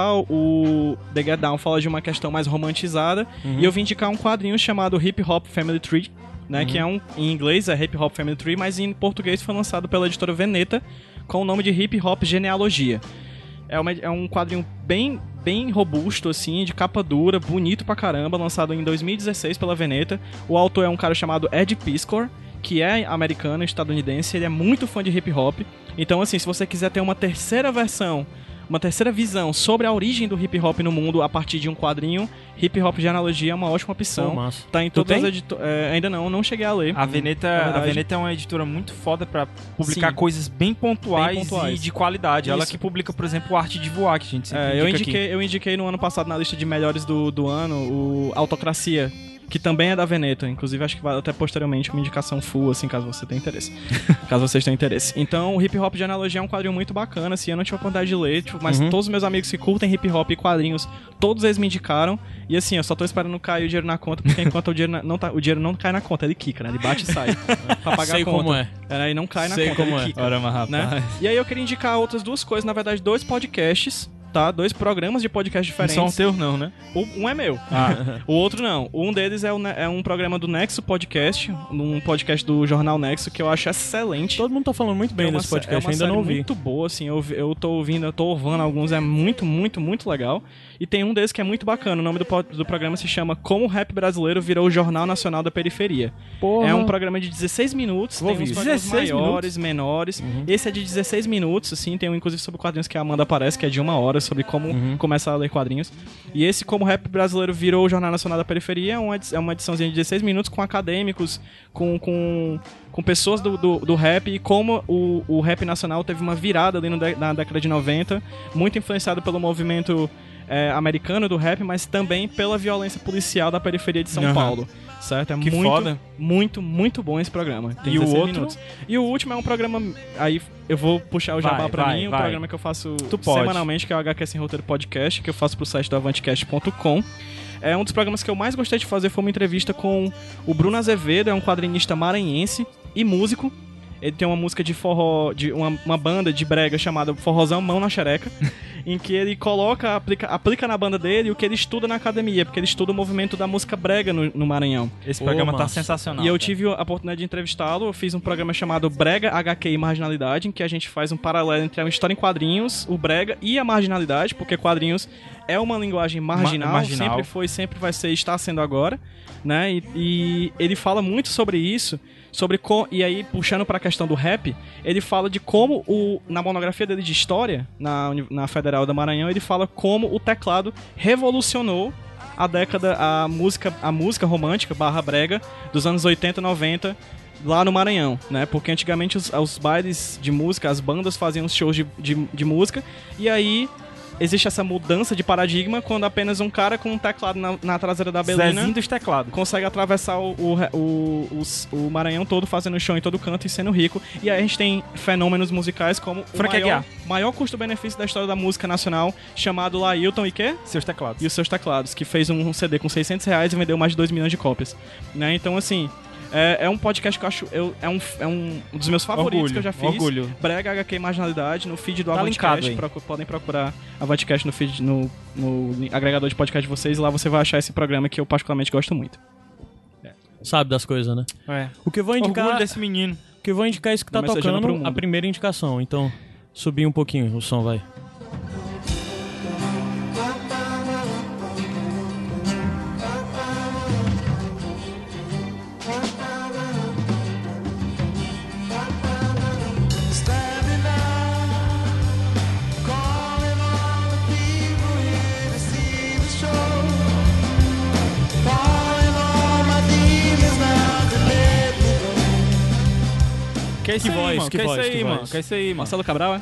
documental, 0.01 0.27
o 0.29 0.97
The 1.15 1.23
Get 1.23 1.41
Down 1.41 1.59
fala 1.59 1.81
de 1.81 1.89
uma 1.89 2.01
questão 2.01 2.31
mais 2.31 2.47
romantizada. 2.47 3.27
E 3.45 3.65
eu 3.65 3.71
vim 3.73 3.83
indicar 3.83 4.09
um 4.11 4.17
quadrinho 4.17 4.59
chamado 4.59 5.01
Hip 5.01 5.23
Hop 5.27 5.47
Family 5.47 5.79
Tree. 5.81 6.11
Né, 6.49 6.65
Que 6.65 6.79
é 6.79 6.85
um, 6.85 7.01
em 7.17 7.31
inglês 7.31 7.69
é 7.69 7.81
Hip 7.81 7.97
Hop 7.97 8.13
Family 8.13 8.35
Tree, 8.35 8.57
mas 8.57 8.81
em 8.81 8.93
português 8.93 9.41
foi 9.41 9.55
lançado 9.55 9.89
pela 9.89 10.07
editora 10.09 10.33
Veneta 10.33 10.83
com 11.29 11.43
o 11.43 11.45
nome 11.45 11.63
de 11.63 11.71
Hip 11.71 12.01
Hop 12.05 12.25
Genealogia. 12.25 13.01
É, 13.69 13.79
uma- 13.79 13.93
é 13.93 14.11
um 14.11 14.27
quadrinho 14.27 14.67
bem, 14.85 15.21
bem 15.45 15.71
robusto, 15.71 16.29
assim, 16.29 16.65
de 16.65 16.75
capa 16.75 17.05
dura, 17.05 17.39
bonito 17.39 17.85
pra 17.85 17.95
caramba, 17.95 18.37
lançado 18.37 18.75
em 18.75 18.83
2016 18.83 19.57
pela 19.57 19.77
Veneta. 19.77 20.21
O 20.49 20.59
autor 20.59 20.85
é 20.85 20.89
um 20.89 20.97
cara 20.97 21.15
chamado 21.15 21.49
Ed 21.53 21.77
Piscor, 21.77 22.29
que 22.61 22.83
é 22.83 23.05
americano, 23.05 23.63
estadunidense, 23.63 24.37
ele 24.37 24.45
é 24.45 24.49
muito 24.49 24.89
fã 24.89 25.05
de 25.05 25.17
hip 25.17 25.31
hop. 25.31 25.61
Então, 25.97 26.21
assim, 26.21 26.37
se 26.37 26.47
você 26.47 26.67
quiser 26.67 26.91
ter 26.91 27.01
uma 27.01 27.15
terceira 27.15 27.71
versão, 27.71 28.27
uma 28.71 28.79
terceira 28.79 29.11
visão 29.11 29.53
sobre 29.53 29.85
a 29.85 29.93
origem 29.93 30.29
do 30.29 30.41
hip 30.41 30.59
hop 30.61 30.79
no 30.79 30.93
mundo 30.93 31.23
a 31.23 31.29
partir 31.29 31.59
de 31.59 31.69
um 31.69 31.75
quadrinho, 31.75 32.29
Hip 32.63 32.81
Hop 32.83 32.99
Genealogia 32.99 33.53
é 33.53 33.55
uma 33.55 33.69
ótima 33.69 33.93
opção. 33.93 34.35
Massa. 34.35 34.65
Tá 34.71 34.85
em 34.85 34.91
todas 34.91 35.17
as 35.17 35.25
editoras. 35.25 35.67
ainda 35.93 36.09
não, 36.09 36.31
não 36.31 36.43
cheguei 36.43 36.65
a 36.67 36.73
ler. 36.73 36.97
A 36.97 37.05
Veneta, 37.07 37.49
a. 37.75 37.81
Veneta 37.81 38.15
é 38.15 38.19
uma 38.19 38.33
editora 38.33 38.65
muito 38.65 38.93
foda 38.93 39.27
pra 39.27 39.47
publicar 39.77 40.11
Sim. 40.11 40.15
coisas 40.15 40.47
bem 40.47 40.73
pontuais, 40.75 41.37
Bem 41.37 41.45
pontuais. 41.47 41.81
e 41.81 41.83
de 41.83 41.91
qualidade. 41.91 42.51
Ela 42.51 42.63
Isso. 42.63 42.73
que 42.73 42.79
publica, 42.79 43.13
por 43.13 43.25
exemplo, 43.25 43.53
o 43.53 43.57
Arte 43.57 43.79
de 43.79 43.89
Voar, 43.91 44.21
que 44.21 44.27
a 44.27 44.31
gente 44.31 44.55
É, 44.55 44.81
eu, 44.81 44.89
indiquei, 44.89 45.35
eu 45.35 45.43
indiquei 45.43 45.77
no 45.77 45.87
ano 45.87 45.99
passado 45.99 46.29
na 46.29 46.37
lista 46.39 46.55
de 46.55 46.65
melhores 46.65 47.05
do, 47.05 47.31
do 47.31 47.49
ano 47.49 47.75
o 47.77 48.33
Autocracia, 48.37 49.11
que 49.51 49.59
também 49.59 49.91
é 49.91 49.97
da 49.97 50.05
Veneta. 50.07 50.49
Inclusive, 50.49 50.83
acho 50.85 50.97
que 50.97 51.03
vai 51.03 51.19
até 51.19 51.33
posteriormente 51.33 51.91
uma 51.91 52.01
indicação 52.01 52.41
full, 52.41 52.71
assim, 52.71 52.89
caso 52.89 53.07
você 53.07 53.27
tenha 53.27 53.39
interesse. 53.39 53.71
caso 54.31 54.47
vocês 54.49 54.65
tenham 54.65 54.75
interesse. 54.75 55.13
Então, 55.17 55.57
o 55.57 55.61
Hip 55.63 55.77
Hop 55.79 55.95
de 55.97 56.05
Analogia 56.05 56.41
é 56.41 56.43
um 56.43 56.49
quadrinho 56.49 56.73
muito 56.73 56.95
bacana, 56.95 57.35
assim, 57.35 57.51
eu 57.51 57.57
não 57.57 57.65
tive 57.65 57.75
a 57.75 57.77
oportunidade 57.77 58.09
de 58.09 58.15
ler, 58.17 58.43
tipo, 58.43 58.59
mas 58.63 58.79
Uhum. 58.81 58.89
todos 58.89 59.07
os 59.07 59.11
meus 59.11 59.25
amigos 59.25 59.51
que 59.51 59.59
curtem 59.59 59.93
hip 59.93 60.09
hop 60.11 60.31
e 60.31 60.37
quadrinhos, 60.37 60.89
todos 61.19 61.45
eles 61.45 61.59
me 61.59 61.67
indicaram. 61.67 62.19
E 62.49 62.57
assim, 62.57 62.77
eu 62.77 62.85
só 62.85 62.95
tô 62.95 63.05
esperando 63.05 63.39
cair 63.39 63.65
o 63.65 63.69
dinheiro 63.69 63.87
na 63.87 63.99
conta, 63.99 64.23
porque 64.23 64.41
enquanto 64.43 64.69
o 64.69 64.75
dinheiro 64.75 64.93
na- 64.93 65.03
não, 65.03 65.19
tá, 65.19 65.31
o 65.33 65.41
dinheiro 65.41 65.61
não 65.61 65.75
cai 65.75 65.93
na 65.93 66.01
conta, 66.01 66.25
ele 66.25 66.35
quica, 66.35 66.63
né? 66.65 66.71
Ele 66.71 66.79
bate 66.79 67.03
e 67.05 67.07
sai. 67.13 67.35
pra 67.83 67.93
pagar 67.97 68.07
Sei 68.15 68.23
a 68.23 68.25
conta. 68.25 68.37
como 68.45 68.55
é. 68.55 68.69
É, 68.89 68.97
aí 69.03 69.15
não 69.15 69.27
cai 69.27 69.49
na 69.49 69.55
Sei 69.57 69.69
conta, 69.71 69.83
como 69.83 69.97
ele 69.97 70.03
é. 70.03 70.07
quica 70.07 70.23
Ora, 70.23 70.39
mas 70.41 70.53
rapaz. 70.53 70.71
né? 70.71 71.03
E 71.21 71.29
aí 71.29 71.37
eu 71.37 71.45
queria 71.45 71.63
indicar 71.63 71.99
outras 71.99 72.23
duas 72.23 72.43
coisas, 72.45 72.65
na 72.65 72.73
verdade, 72.73 73.03
dois 73.03 73.23
podcasts 73.25 74.09
escutar 74.31 74.53
dois 74.53 74.73
programas 74.73 75.21
de 75.23 75.29
podcast 75.29 75.67
diferentes. 75.71 75.97
Não 75.97 76.09
são 76.09 76.17
teus 76.17 76.37
não, 76.39 76.57
né? 76.57 76.73
O- 76.95 77.07
um 77.23 77.29
é 77.29 77.35
meu. 77.35 77.59
Ah. 77.71 78.21
o 78.27 78.33
outro 78.33 78.63
não. 78.63 78.89
Um 78.95 79.13
deles 79.13 79.43
é, 79.45 79.53
o 79.53 79.61
é 79.67 79.89
um 79.89 80.03
programa 80.03 80.39
do 80.39 80.47
Nexo 80.47 80.81
Podcast, 80.81 81.51
um 81.71 82.01
podcast 82.01 82.47
do 82.47 82.65
Jornal 82.67 82.99
Nexo, 82.99 83.31
que 83.31 83.43
eu 83.43 83.49
acho 83.51 83.69
excelente. 83.69 84.37
Todo 84.37 84.53
mundo 84.53 84.65
tá 84.65 84.73
falando 84.73 84.97
muito 84.97 85.13
bem 85.15 85.27
É 85.27 85.31
uma 85.31 85.39
desse 85.39 85.49
sé- 85.49 85.57
podcast, 85.57 85.85
é 85.85 85.89
uma 85.89 85.93
ainda 85.93 86.07
não 86.07 86.19
ouvi. 86.19 86.35
muito 86.35 86.55
boa, 86.55 86.87
assim, 86.87 87.09
eu, 87.09 87.25
eu 87.31 87.55
tô 87.55 87.71
ouvindo, 87.71 88.07
eu 88.07 88.13
tô 88.13 88.25
ouvindo 88.27 88.63
alguns, 88.63 88.93
é 88.93 89.01
muito, 89.01 89.45
muito, 89.45 89.81
muito 89.81 90.09
legal. 90.09 90.43
E 90.79 90.87
tem 90.87 91.05
um 91.05 91.13
deles 91.13 91.33
que 91.33 91.41
é 91.41 91.45
muito 91.45 91.67
bacana, 91.67 92.01
o 92.01 92.05
nome 92.05 92.19
do, 92.19 92.43
do 92.57 92.65
programa 92.65 92.97
se 92.97 93.07
chama 93.09 93.35
Como 93.37 93.65
o 93.65 93.69
Rap 93.69 93.93
Brasileiro 93.93 94.41
Virou 94.41 94.67
o 94.67 94.71
Jornal 94.71 95.07
Nacional 95.07 95.43
da 95.43 95.51
Periferia. 95.51 96.13
Porra. 96.41 96.69
É 96.69 96.75
um 96.75 96.87
programa 96.87 97.21
de 97.21 97.29
16 97.29 97.75
minutos, 97.75 98.21
Vou 98.21 98.29
tem 98.33 98.37
uns 98.37 98.41
ouvir. 98.51 98.55
programas 98.55 98.83
16 98.83 99.11
maiores, 99.11 99.57
menores. 99.57 100.23
Esse 100.47 100.69
é 100.69 100.71
de 100.73 100.81
16 100.83 101.27
minutos, 101.27 101.73
assim, 101.73 101.99
tem 101.99 102.09
um 102.09 102.15
inclusive 102.15 102.41
sobre 102.41 102.59
quadrinhos 102.59 102.87
que 102.89 102.97
a 102.97 103.01
Amanda 103.01 103.23
aparece, 103.25 103.59
que 103.59 103.67
é 103.67 103.69
de 103.69 103.81
uma 103.81 103.99
hora, 103.99 104.20
sobre 104.21 104.45
como 104.45 104.97
começar 104.99 105.33
a 105.33 105.37
ler 105.37 105.49
quadrinhos. 105.49 105.93
E 106.35 106.45
esse 106.45 106.65
Como 106.65 106.85
o 106.85 106.89
Rap 106.89 107.09
Brasileiro 107.09 107.53
Virou 107.53 107.87
o 107.87 107.89
Jornal 107.89 108.11
Nacional 108.11 108.39
da 108.39 108.45
Periferia 108.45 108.95
é 108.95 108.99
uma, 108.99 109.17
é 109.33 109.39
uma 109.39 109.53
ediçãozinha 109.53 109.89
de 109.89 109.97
16 109.97 110.23
minutos 110.23 110.49
com 110.49 110.63
acadêmicos, 110.63 111.41
com... 111.73 111.99
com 111.99 112.59
com 112.91 113.05
pessoas 113.05 113.41
do, 113.41 113.57
do, 113.57 113.79
do 113.79 113.95
rap 113.95 114.29
e 114.29 114.39
como 114.41 114.83
o, 114.89 115.23
o 115.29 115.41
rap 115.41 115.65
nacional 115.65 116.03
teve 116.03 116.21
uma 116.21 116.35
virada 116.35 116.79
ali 116.79 116.89
no 116.89 116.97
na 116.97 117.33
década 117.33 117.61
de 117.61 117.69
90, 117.69 118.21
muito 118.53 118.79
influenciado 118.79 119.23
pelo 119.23 119.39
movimento 119.39 120.11
é, 120.49 120.71
americano 120.73 121.29
do 121.29 121.37
rap, 121.37 121.63
mas 121.63 121.87
também 121.87 122.27
pela 122.27 122.59
violência 122.59 123.01
policial 123.01 123.51
da 123.51 123.61
periferia 123.61 124.03
de 124.03 124.11
São 124.11 124.25
Aham. 124.25 124.35
Paulo. 124.35 124.69
Certo? 125.01 125.33
É 125.33 125.39
Que 125.39 125.51
muito, 125.51 125.63
foda. 125.71 125.99
muito, 126.19 126.61
muito 126.63 127.03
bom 127.03 127.19
esse 127.19 127.31
programa. 127.31 127.75
Tem 127.83 127.95
E 127.95 127.99
o 127.99 128.01
16 128.01 128.19
outro? 128.21 128.35
minutos. 128.35 128.59
E 128.89 128.99
o 128.99 129.03
último 129.03 129.33
é 129.33 129.37
um 129.37 129.43
programa. 129.43 129.83
Aí 130.19 130.41
eu 130.69 130.77
vou 130.77 131.01
puxar 131.01 131.37
o 131.37 131.41
jabá 131.41 131.57
Vai, 131.59 131.69
pra 131.71 131.85
vai, 131.85 131.97
mim, 132.01 132.07
um 132.09 132.11
vai. 132.11 132.21
programa 132.21 132.47
que 132.47 132.55
eu 132.55 132.59
faço 132.59 132.97
semanalmente, 133.23 133.87
que 133.87 133.93
é 133.93 133.97
o 133.97 133.99
HQ 133.99 134.27
Sem 134.27 134.41
Roteiro 134.41 134.63
Podcast, 134.63 135.23
que 135.23 135.31
eu 135.31 135.35
faço 135.35 135.57
pro 135.57 135.65
site 135.67 135.89
do 135.89 135.97
avantcast.com. 135.97 137.03
É 137.63 137.77
um 137.77 137.83
dos 137.85 137.93
programas 137.93 138.23
que 138.23 138.31
eu 138.31 138.35
mais 138.35 138.55
gostei 138.55 138.79
de 138.79 138.87
fazer 138.87 139.09
foi 139.11 139.23
uma 139.23 139.31
entrevista 139.31 139.75
com 139.75 140.11
o 140.47 140.55
Bruno 140.55 140.77
Azevedo, 140.77 141.29
é 141.29 141.35
um 141.35 141.41
quadrinista 141.41 141.95
maranhense 141.97 142.67
e 142.95 143.05
músico. 143.05 143.53
Ele 144.01 144.13
tem 144.13 144.27
uma 144.27 144.37
música 144.37 144.65
de 144.65 144.73
forró, 144.73 145.33
de 145.33 145.53
uma, 145.53 145.79
uma 145.85 145.97
banda 145.97 146.33
de 146.33 146.45
brega 146.45 146.79
chamada 146.79 147.15
Forrozão 147.15 147.61
Mão 147.61 147.79
na 147.79 147.89
Xereca, 147.89 148.31
em 148.87 148.99
que 148.99 149.13
ele 149.13 149.37
coloca, 149.37 149.95
aplica, 149.95 150.27
aplica 150.27 150.67
na 150.67 150.77
banda 150.77 150.99
dele 150.99 151.31
o 151.31 151.35
que 151.35 151.45
ele 151.45 151.55
estuda 151.55 151.87
na 151.87 151.97
academia, 151.97 152.45
porque 152.45 152.59
ele 152.59 152.67
estuda 152.67 152.93
o 152.93 152.95
movimento 152.95 153.37
da 153.37 153.47
música 153.47 153.77
brega 153.77 154.13
no, 154.13 154.31
no 154.35 154.47
Maranhão. 154.47 154.91
Esse 155.07 155.23
Ô, 155.23 155.27
programa 155.27 155.53
tá 155.53 155.65
massa. 155.65 155.75
sensacional. 155.75 156.25
E 156.25 156.29
eu 156.29 156.39
tive 156.39 156.67
a 156.67 156.83
oportunidade 156.83 157.19
de 157.19 157.25
entrevistá-lo. 157.25 157.87
Eu 157.87 157.93
fiz 157.93 158.15
um 158.15 158.21
programa 158.21 158.53
chamado 158.53 158.89
Brega, 158.89 159.31
HQ 159.31 159.71
e 159.71 159.79
Marginalidade, 159.79 160.49
em 160.49 160.53
que 160.53 160.63
a 160.63 160.69
gente 160.69 160.89
faz 160.89 161.13
um 161.13 161.17
paralelo 161.17 161.63
entre 161.63 161.81
a 161.81 161.89
história 161.89 162.13
em 162.13 162.17
quadrinhos, 162.17 162.87
o 162.89 162.97
Brega 162.97 163.37
e 163.43 163.59
a 163.59 163.65
marginalidade, 163.65 164.35
porque 164.35 164.57
quadrinhos 164.57 165.09
é 165.47 165.59
uma 165.59 165.77
linguagem 165.77 166.21
marginal, 166.21 166.73
marginal. 166.73 167.09
sempre 167.09 167.25
foi, 167.25 167.49
sempre 167.49 167.79
vai 167.79 167.93
ser, 167.93 168.11
está 168.11 168.39
sendo 168.39 168.61
agora, 168.61 168.99
né? 169.45 169.73
E, 169.73 169.83
e 169.95 170.53
ele 170.59 170.77
fala 170.77 171.03
muito 171.03 171.29
sobre 171.29 171.59
isso, 171.59 171.99
sobre 172.33 172.59
co 172.59 172.87
e 172.91 173.03
aí 173.03 173.25
puxando 173.25 173.65
para 173.65 173.77
a 173.77 173.81
questão 173.81 174.07
do 174.07 174.15
rap, 174.15 174.55
ele 174.85 175.01
fala 175.01 175.29
de 175.29 175.41
como 175.41 175.85
o 175.87 176.21
na 176.29 176.43
monografia 176.43 176.87
dele 176.87 177.03
de 177.03 177.13
história 177.13 177.67
na, 177.79 178.11
na 178.31 178.47
Federal 178.47 178.87
da 178.87 178.95
Maranhão, 178.95 179.31
ele 179.31 179.41
fala 179.41 179.67
como 179.67 180.15
o 180.15 180.19
teclado 180.21 180.73
revolucionou 180.97 181.93
a 182.37 182.47
década, 182.47 182.97
a 182.99 183.29
música, 183.29 183.75
a 183.83 183.93
música 183.93 184.27
romântica 184.27 184.75
barra 184.75 185.03
brega 185.03 185.41
dos 185.73 185.87
anos 185.87 186.05
80 186.05 186.41
90 186.41 186.97
lá 187.45 187.65
no 187.65 187.73
Maranhão, 187.73 188.19
né? 188.31 188.47
Porque 188.47 188.71
antigamente 188.71 189.17
os, 189.17 189.33
os 189.33 189.59
bailes 189.59 190.19
de 190.21 190.31
música, 190.31 190.69
as 190.69 190.81
bandas 190.81 191.17
faziam 191.17 191.47
os 191.47 191.55
shows 191.55 191.75
de, 191.75 191.87
de, 191.99 192.15
de 192.33 192.45
música 192.45 192.83
e 193.19 193.29
aí 193.29 193.69
existe 194.21 194.47
essa 194.47 194.63
mudança 194.63 195.17
de 195.17 195.23
paradigma 195.23 195.81
quando 195.83 196.05
apenas 196.05 196.39
um 196.41 196.51
cara 196.51 196.77
com 196.79 196.93
um 196.93 196.99
teclado 196.99 197.39
na, 197.39 197.59
na 197.63 197.79
traseira 197.79 198.13
da 198.13 198.23
Belina 198.23 198.53
Zezinho 198.53 198.75
dos 198.75 198.87
teclados. 198.87 199.33
consegue 199.33 199.65
atravessar 199.65 200.19
o, 200.19 200.33
o, 200.33 200.77
o, 200.77 201.29
os- 201.41 201.67
o 201.73 201.89
Maranhão 201.91 202.25
todo 202.27 202.47
fazendo 202.47 202.79
show 202.79 202.97
em 202.97 203.01
todo 203.01 203.19
canto 203.19 203.47
e 203.47 203.51
sendo 203.51 203.71
rico. 203.71 204.01
E 204.23 204.29
aí 204.31 204.39
a 204.39 204.41
gente 204.41 204.57
tem 204.59 204.85
fenômenos 204.95 205.51
musicais 205.51 205.99
como 205.99 206.21
o 206.21 206.25
Frank 206.25 206.53
maior, 206.55 206.79
Aguiar. 206.79 206.85
maior 207.07 207.33
custo-benefício 207.33 207.99
da 207.99 208.05
história 208.05 208.29
da 208.29 208.37
música 208.37 208.69
nacional, 208.69 209.15
chamado 209.35 209.79
Lailton 209.81 210.27
e 210.27 210.31
quê? 210.33 210.55
Seus 210.65 210.85
teclados. 210.85 211.23
e 211.23 211.27
os 211.27 211.33
seus 211.33 211.49
teclados, 211.49 211.95
que 211.95 212.05
fez 212.05 212.29
um 212.31 212.53
CD 212.53 212.79
com 212.79 212.89
600 212.89 213.25
reais 213.27 213.53
e 213.53 213.57
vendeu 213.57 213.79
mais 213.79 213.93
de 213.93 213.97
2 213.97 214.11
milhões 214.11 214.31
de 214.31 214.37
cópias. 214.37 214.77
Né? 215.15 215.35
Então, 215.35 215.57
assim, 215.57 215.89
é, 216.33 216.59
é 216.61 216.69
um 216.69 216.79
podcast 216.79 217.19
que 217.19 217.25
eu 217.25 217.29
acho. 217.29 217.49
Eu, 217.53 217.75
é, 217.81 217.89
um, 217.89 218.01
é 218.19 218.27
um 218.27 218.61
dos 218.73 218.89
meus 218.89 219.05
favoritos 219.05 219.35
Orgulho, 219.35 219.53
que 219.53 219.59
eu 219.59 219.63
já 219.63 219.73
fiz. 219.73 219.89
orgulho. 219.89 220.37
Brega 220.41 220.73
HQ 220.73 220.99
Marginalidade 220.99 221.69
no 221.69 221.77
feed 221.77 222.03
do 222.05 222.13
Tá 222.13 222.21
Avantcast. 222.21 222.77
podem 223.07 223.27
procurar 223.27 223.75
Avantcast 224.01 224.47
no 224.47 224.53
feed, 224.53 224.83
no, 224.83 225.11
no 225.35 225.75
agregador 225.93 226.29
de 226.29 226.35
podcast 226.35 226.63
de 226.63 226.69
vocês. 226.69 226.99
E 226.99 227.01
lá 227.01 227.11
você 227.11 227.29
vai 227.29 227.41
achar 227.41 227.59
esse 227.59 227.73
programa 227.73 228.09
que 228.09 228.21
eu 228.21 228.27
particularmente 228.27 228.71
gosto 228.71 228.95
muito. 228.95 229.19
Sabe 230.43 230.71
das 230.71 230.87
coisas, 230.87 231.15
né? 231.15 231.25
É. 231.49 231.69
O 231.85 231.91
que 231.91 232.01
eu 232.01 232.05
vou 232.05 232.17
indicar, 232.17 232.45
Orgulho 232.47 232.59
desse 232.59 232.79
menino. 232.79 233.17
o 233.39 233.43
que 233.43 233.51
eu 233.51 233.55
vou 233.55 233.67
indicar 233.67 233.93
é 233.93 233.95
isso 233.95 234.07
que 234.07 234.13
tá 234.13 234.23
tocando, 234.23 234.87
a 234.87 234.93
primeira 234.93 235.27
indicação. 235.27 235.81
Então, 235.81 236.11
subir 236.53 236.87
um 236.87 236.93
pouquinho 236.93 237.37
o 237.37 237.43
som, 237.43 237.63
vai. 237.63 237.83
Que 263.91 263.95
é 263.95 263.97
isso 263.97 264.07
Que 264.07 264.11
aí, 264.13 264.17
voz, 264.17 264.37
mano? 264.39 264.51
que 264.51 264.57
Que 264.57 264.63
é 264.63 264.65
isso 264.65 264.75
voz, 264.75 264.87
aí, 264.87 264.91
que 264.99 265.05
mano? 265.05 265.17
voz. 265.19 265.31
Que 265.33 265.39
isso 265.39 265.55
aí? 265.55 265.75
Marcelo 265.75 266.05
Cabral, 266.05 266.35
é? 266.37 266.41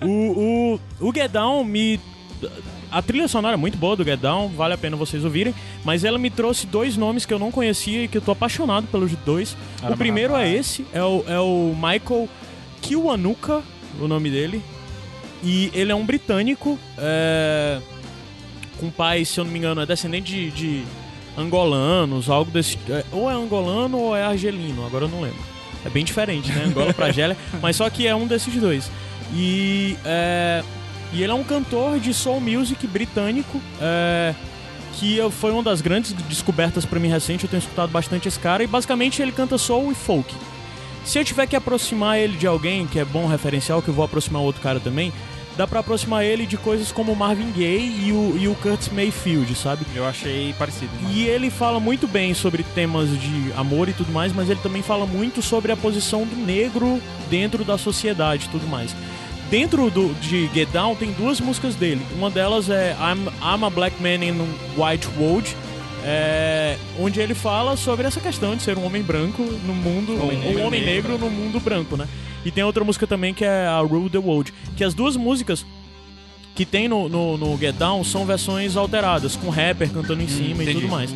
O, 0.06 0.80
o, 1.00 1.08
o 1.08 1.12
Down 1.28 1.64
me. 1.64 2.00
A 2.90 3.02
trilha 3.02 3.28
sonora 3.28 3.54
é 3.54 3.56
muito 3.56 3.76
boa 3.76 3.94
do 3.96 4.16
Down, 4.16 4.48
vale 4.48 4.72
a 4.72 4.78
pena 4.78 4.96
vocês 4.96 5.22
ouvirem, 5.24 5.54
mas 5.84 6.04
ela 6.04 6.18
me 6.18 6.30
trouxe 6.30 6.66
dois 6.66 6.96
nomes 6.96 7.26
que 7.26 7.34
eu 7.34 7.38
não 7.38 7.50
conhecia 7.50 8.04
e 8.04 8.08
que 8.08 8.16
eu 8.16 8.22
tô 8.22 8.30
apaixonado 8.30 8.86
pelos 8.86 9.12
dois. 9.26 9.56
Caramba, 9.76 9.94
o 9.94 9.98
primeiro 9.98 10.34
é 10.36 10.48
esse, 10.50 10.86
é 10.92 11.02
o, 11.02 11.22
é 11.28 11.38
o 11.38 11.74
Michael 11.74 12.28
Kiwanuka, 12.80 13.62
o 14.00 14.08
nome 14.08 14.30
dele. 14.30 14.62
E 15.42 15.70
ele 15.74 15.92
é 15.92 15.94
um 15.94 16.04
britânico, 16.04 16.78
é, 16.96 17.78
com 18.80 18.90
pai, 18.90 19.24
se 19.24 19.38
eu 19.38 19.44
não 19.44 19.50
me 19.52 19.58
engano, 19.58 19.80
é 19.82 19.86
descendente 19.86 20.32
de, 20.32 20.50
de 20.50 20.84
angolanos, 21.36 22.30
algo 22.30 22.50
desse. 22.50 22.78
é, 22.88 23.04
ou 23.12 23.30
é 23.30 23.34
angolano 23.34 23.98
ou 23.98 24.16
é 24.16 24.24
argelino, 24.24 24.84
agora 24.86 25.04
eu 25.04 25.08
não 25.08 25.20
lembro. 25.20 25.57
É 25.84 25.90
bem 25.90 26.04
diferente, 26.04 26.50
né? 26.52 26.64
Angola 26.64 26.92
pra 26.92 27.06
Argélia, 27.06 27.36
mas 27.62 27.76
só 27.76 27.88
que 27.88 28.06
é 28.06 28.14
um 28.14 28.26
desses 28.26 28.54
dois. 28.54 28.90
E, 29.32 29.96
é, 30.04 30.62
e 31.12 31.22
ele 31.22 31.32
é 31.32 31.34
um 31.34 31.44
cantor 31.44 31.98
de 31.98 32.12
soul 32.12 32.40
music 32.40 32.86
britânico, 32.86 33.60
é, 33.80 34.34
que 34.94 35.18
foi 35.32 35.52
uma 35.52 35.62
das 35.62 35.80
grandes 35.80 36.12
descobertas 36.12 36.84
pra 36.84 36.98
mim 36.98 37.08
recente. 37.08 37.44
Eu 37.44 37.50
tenho 37.50 37.60
escutado 37.60 37.90
bastante 37.90 38.28
esse 38.28 38.38
cara 38.38 38.62
e 38.62 38.66
basicamente 38.66 39.22
ele 39.22 39.32
canta 39.32 39.56
soul 39.58 39.92
e 39.92 39.94
folk. 39.94 40.34
Se 41.04 41.18
eu 41.18 41.24
tiver 41.24 41.46
que 41.46 41.56
aproximar 41.56 42.18
ele 42.18 42.36
de 42.36 42.46
alguém 42.46 42.86
que 42.86 42.98
é 42.98 43.04
bom 43.04 43.26
referencial, 43.26 43.80
que 43.80 43.88
eu 43.88 43.94
vou 43.94 44.04
aproximar 44.04 44.42
outro 44.42 44.60
cara 44.60 44.78
também, 44.78 45.12
dá 45.58 45.66
pra 45.66 45.80
aproximar 45.80 46.24
ele 46.24 46.46
de 46.46 46.56
coisas 46.56 46.92
como 46.92 47.10
o 47.10 47.16
Marvin 47.16 47.50
Gaye 47.50 48.06
e 48.06 48.12
o, 48.12 48.38
e 48.38 48.46
o 48.46 48.54
Curtis 48.54 48.90
Mayfield, 48.90 49.52
sabe? 49.56 49.84
Eu 49.92 50.06
achei 50.06 50.54
parecido. 50.56 50.92
mano. 51.02 51.12
E 51.12 51.26
ele 51.26 51.50
fala 51.50 51.80
muito 51.80 52.06
bem 52.06 52.32
sobre 52.32 52.62
temas 52.62 53.10
de 53.10 53.52
amor 53.56 53.88
e 53.88 53.92
tudo 53.92 54.12
mais, 54.12 54.32
mas 54.32 54.48
ele 54.48 54.60
também 54.62 54.82
fala 54.82 55.04
muito 55.04 55.42
sobre 55.42 55.72
a 55.72 55.76
posição 55.76 56.24
do 56.24 56.36
negro 56.36 57.02
dentro 57.28 57.64
da 57.64 57.76
sociedade 57.76 58.46
e 58.46 58.48
tudo 58.50 58.68
mais. 58.68 58.94
Dentro 59.50 59.90
do, 59.90 60.14
de 60.20 60.48
Get 60.54 60.68
Down 60.70 60.94
tem 60.94 61.10
duas 61.10 61.40
músicas 61.40 61.74
dele. 61.74 62.06
Uma 62.14 62.30
delas 62.30 62.70
é 62.70 62.94
I'm, 63.00 63.24
I'm 63.42 63.64
a 63.64 63.70
Black 63.70 64.00
Man 64.00 64.24
in 64.24 64.40
a 64.40 64.90
White 64.90 65.08
World, 65.18 65.56
é, 66.04 66.76
onde 67.00 67.18
ele 67.20 67.34
fala 67.34 67.76
sobre 67.76 68.06
essa 68.06 68.20
questão 68.20 68.54
de 68.54 68.62
ser 68.62 68.78
um 68.78 68.86
homem 68.86 69.02
branco 69.02 69.42
no 69.42 69.74
mundo, 69.74 70.12
um 70.12 70.64
homem 70.64 70.84
negro 70.84 71.18
no 71.18 71.28
mundo 71.28 71.58
branco, 71.58 71.96
né? 71.96 72.06
E 72.44 72.50
tem 72.50 72.64
outra 72.64 72.84
música 72.84 73.06
também 73.06 73.34
que 73.34 73.44
é 73.44 73.66
a 73.66 73.80
Rule 73.80 74.10
the 74.10 74.18
World, 74.18 74.52
que 74.76 74.84
as 74.84 74.94
duas 74.94 75.16
músicas 75.16 75.64
que 76.54 76.66
tem 76.66 76.88
no, 76.88 77.08
no, 77.08 77.36
no 77.36 77.56
Get 77.56 77.76
Down 77.76 78.02
são 78.02 78.26
versões 78.26 78.76
alteradas, 78.76 79.36
com 79.36 79.48
rapper 79.48 79.90
cantando 79.90 80.22
em 80.22 80.28
cima 80.28 80.64
e 80.64 80.72
tudo 80.72 80.88
mais. 80.88 81.14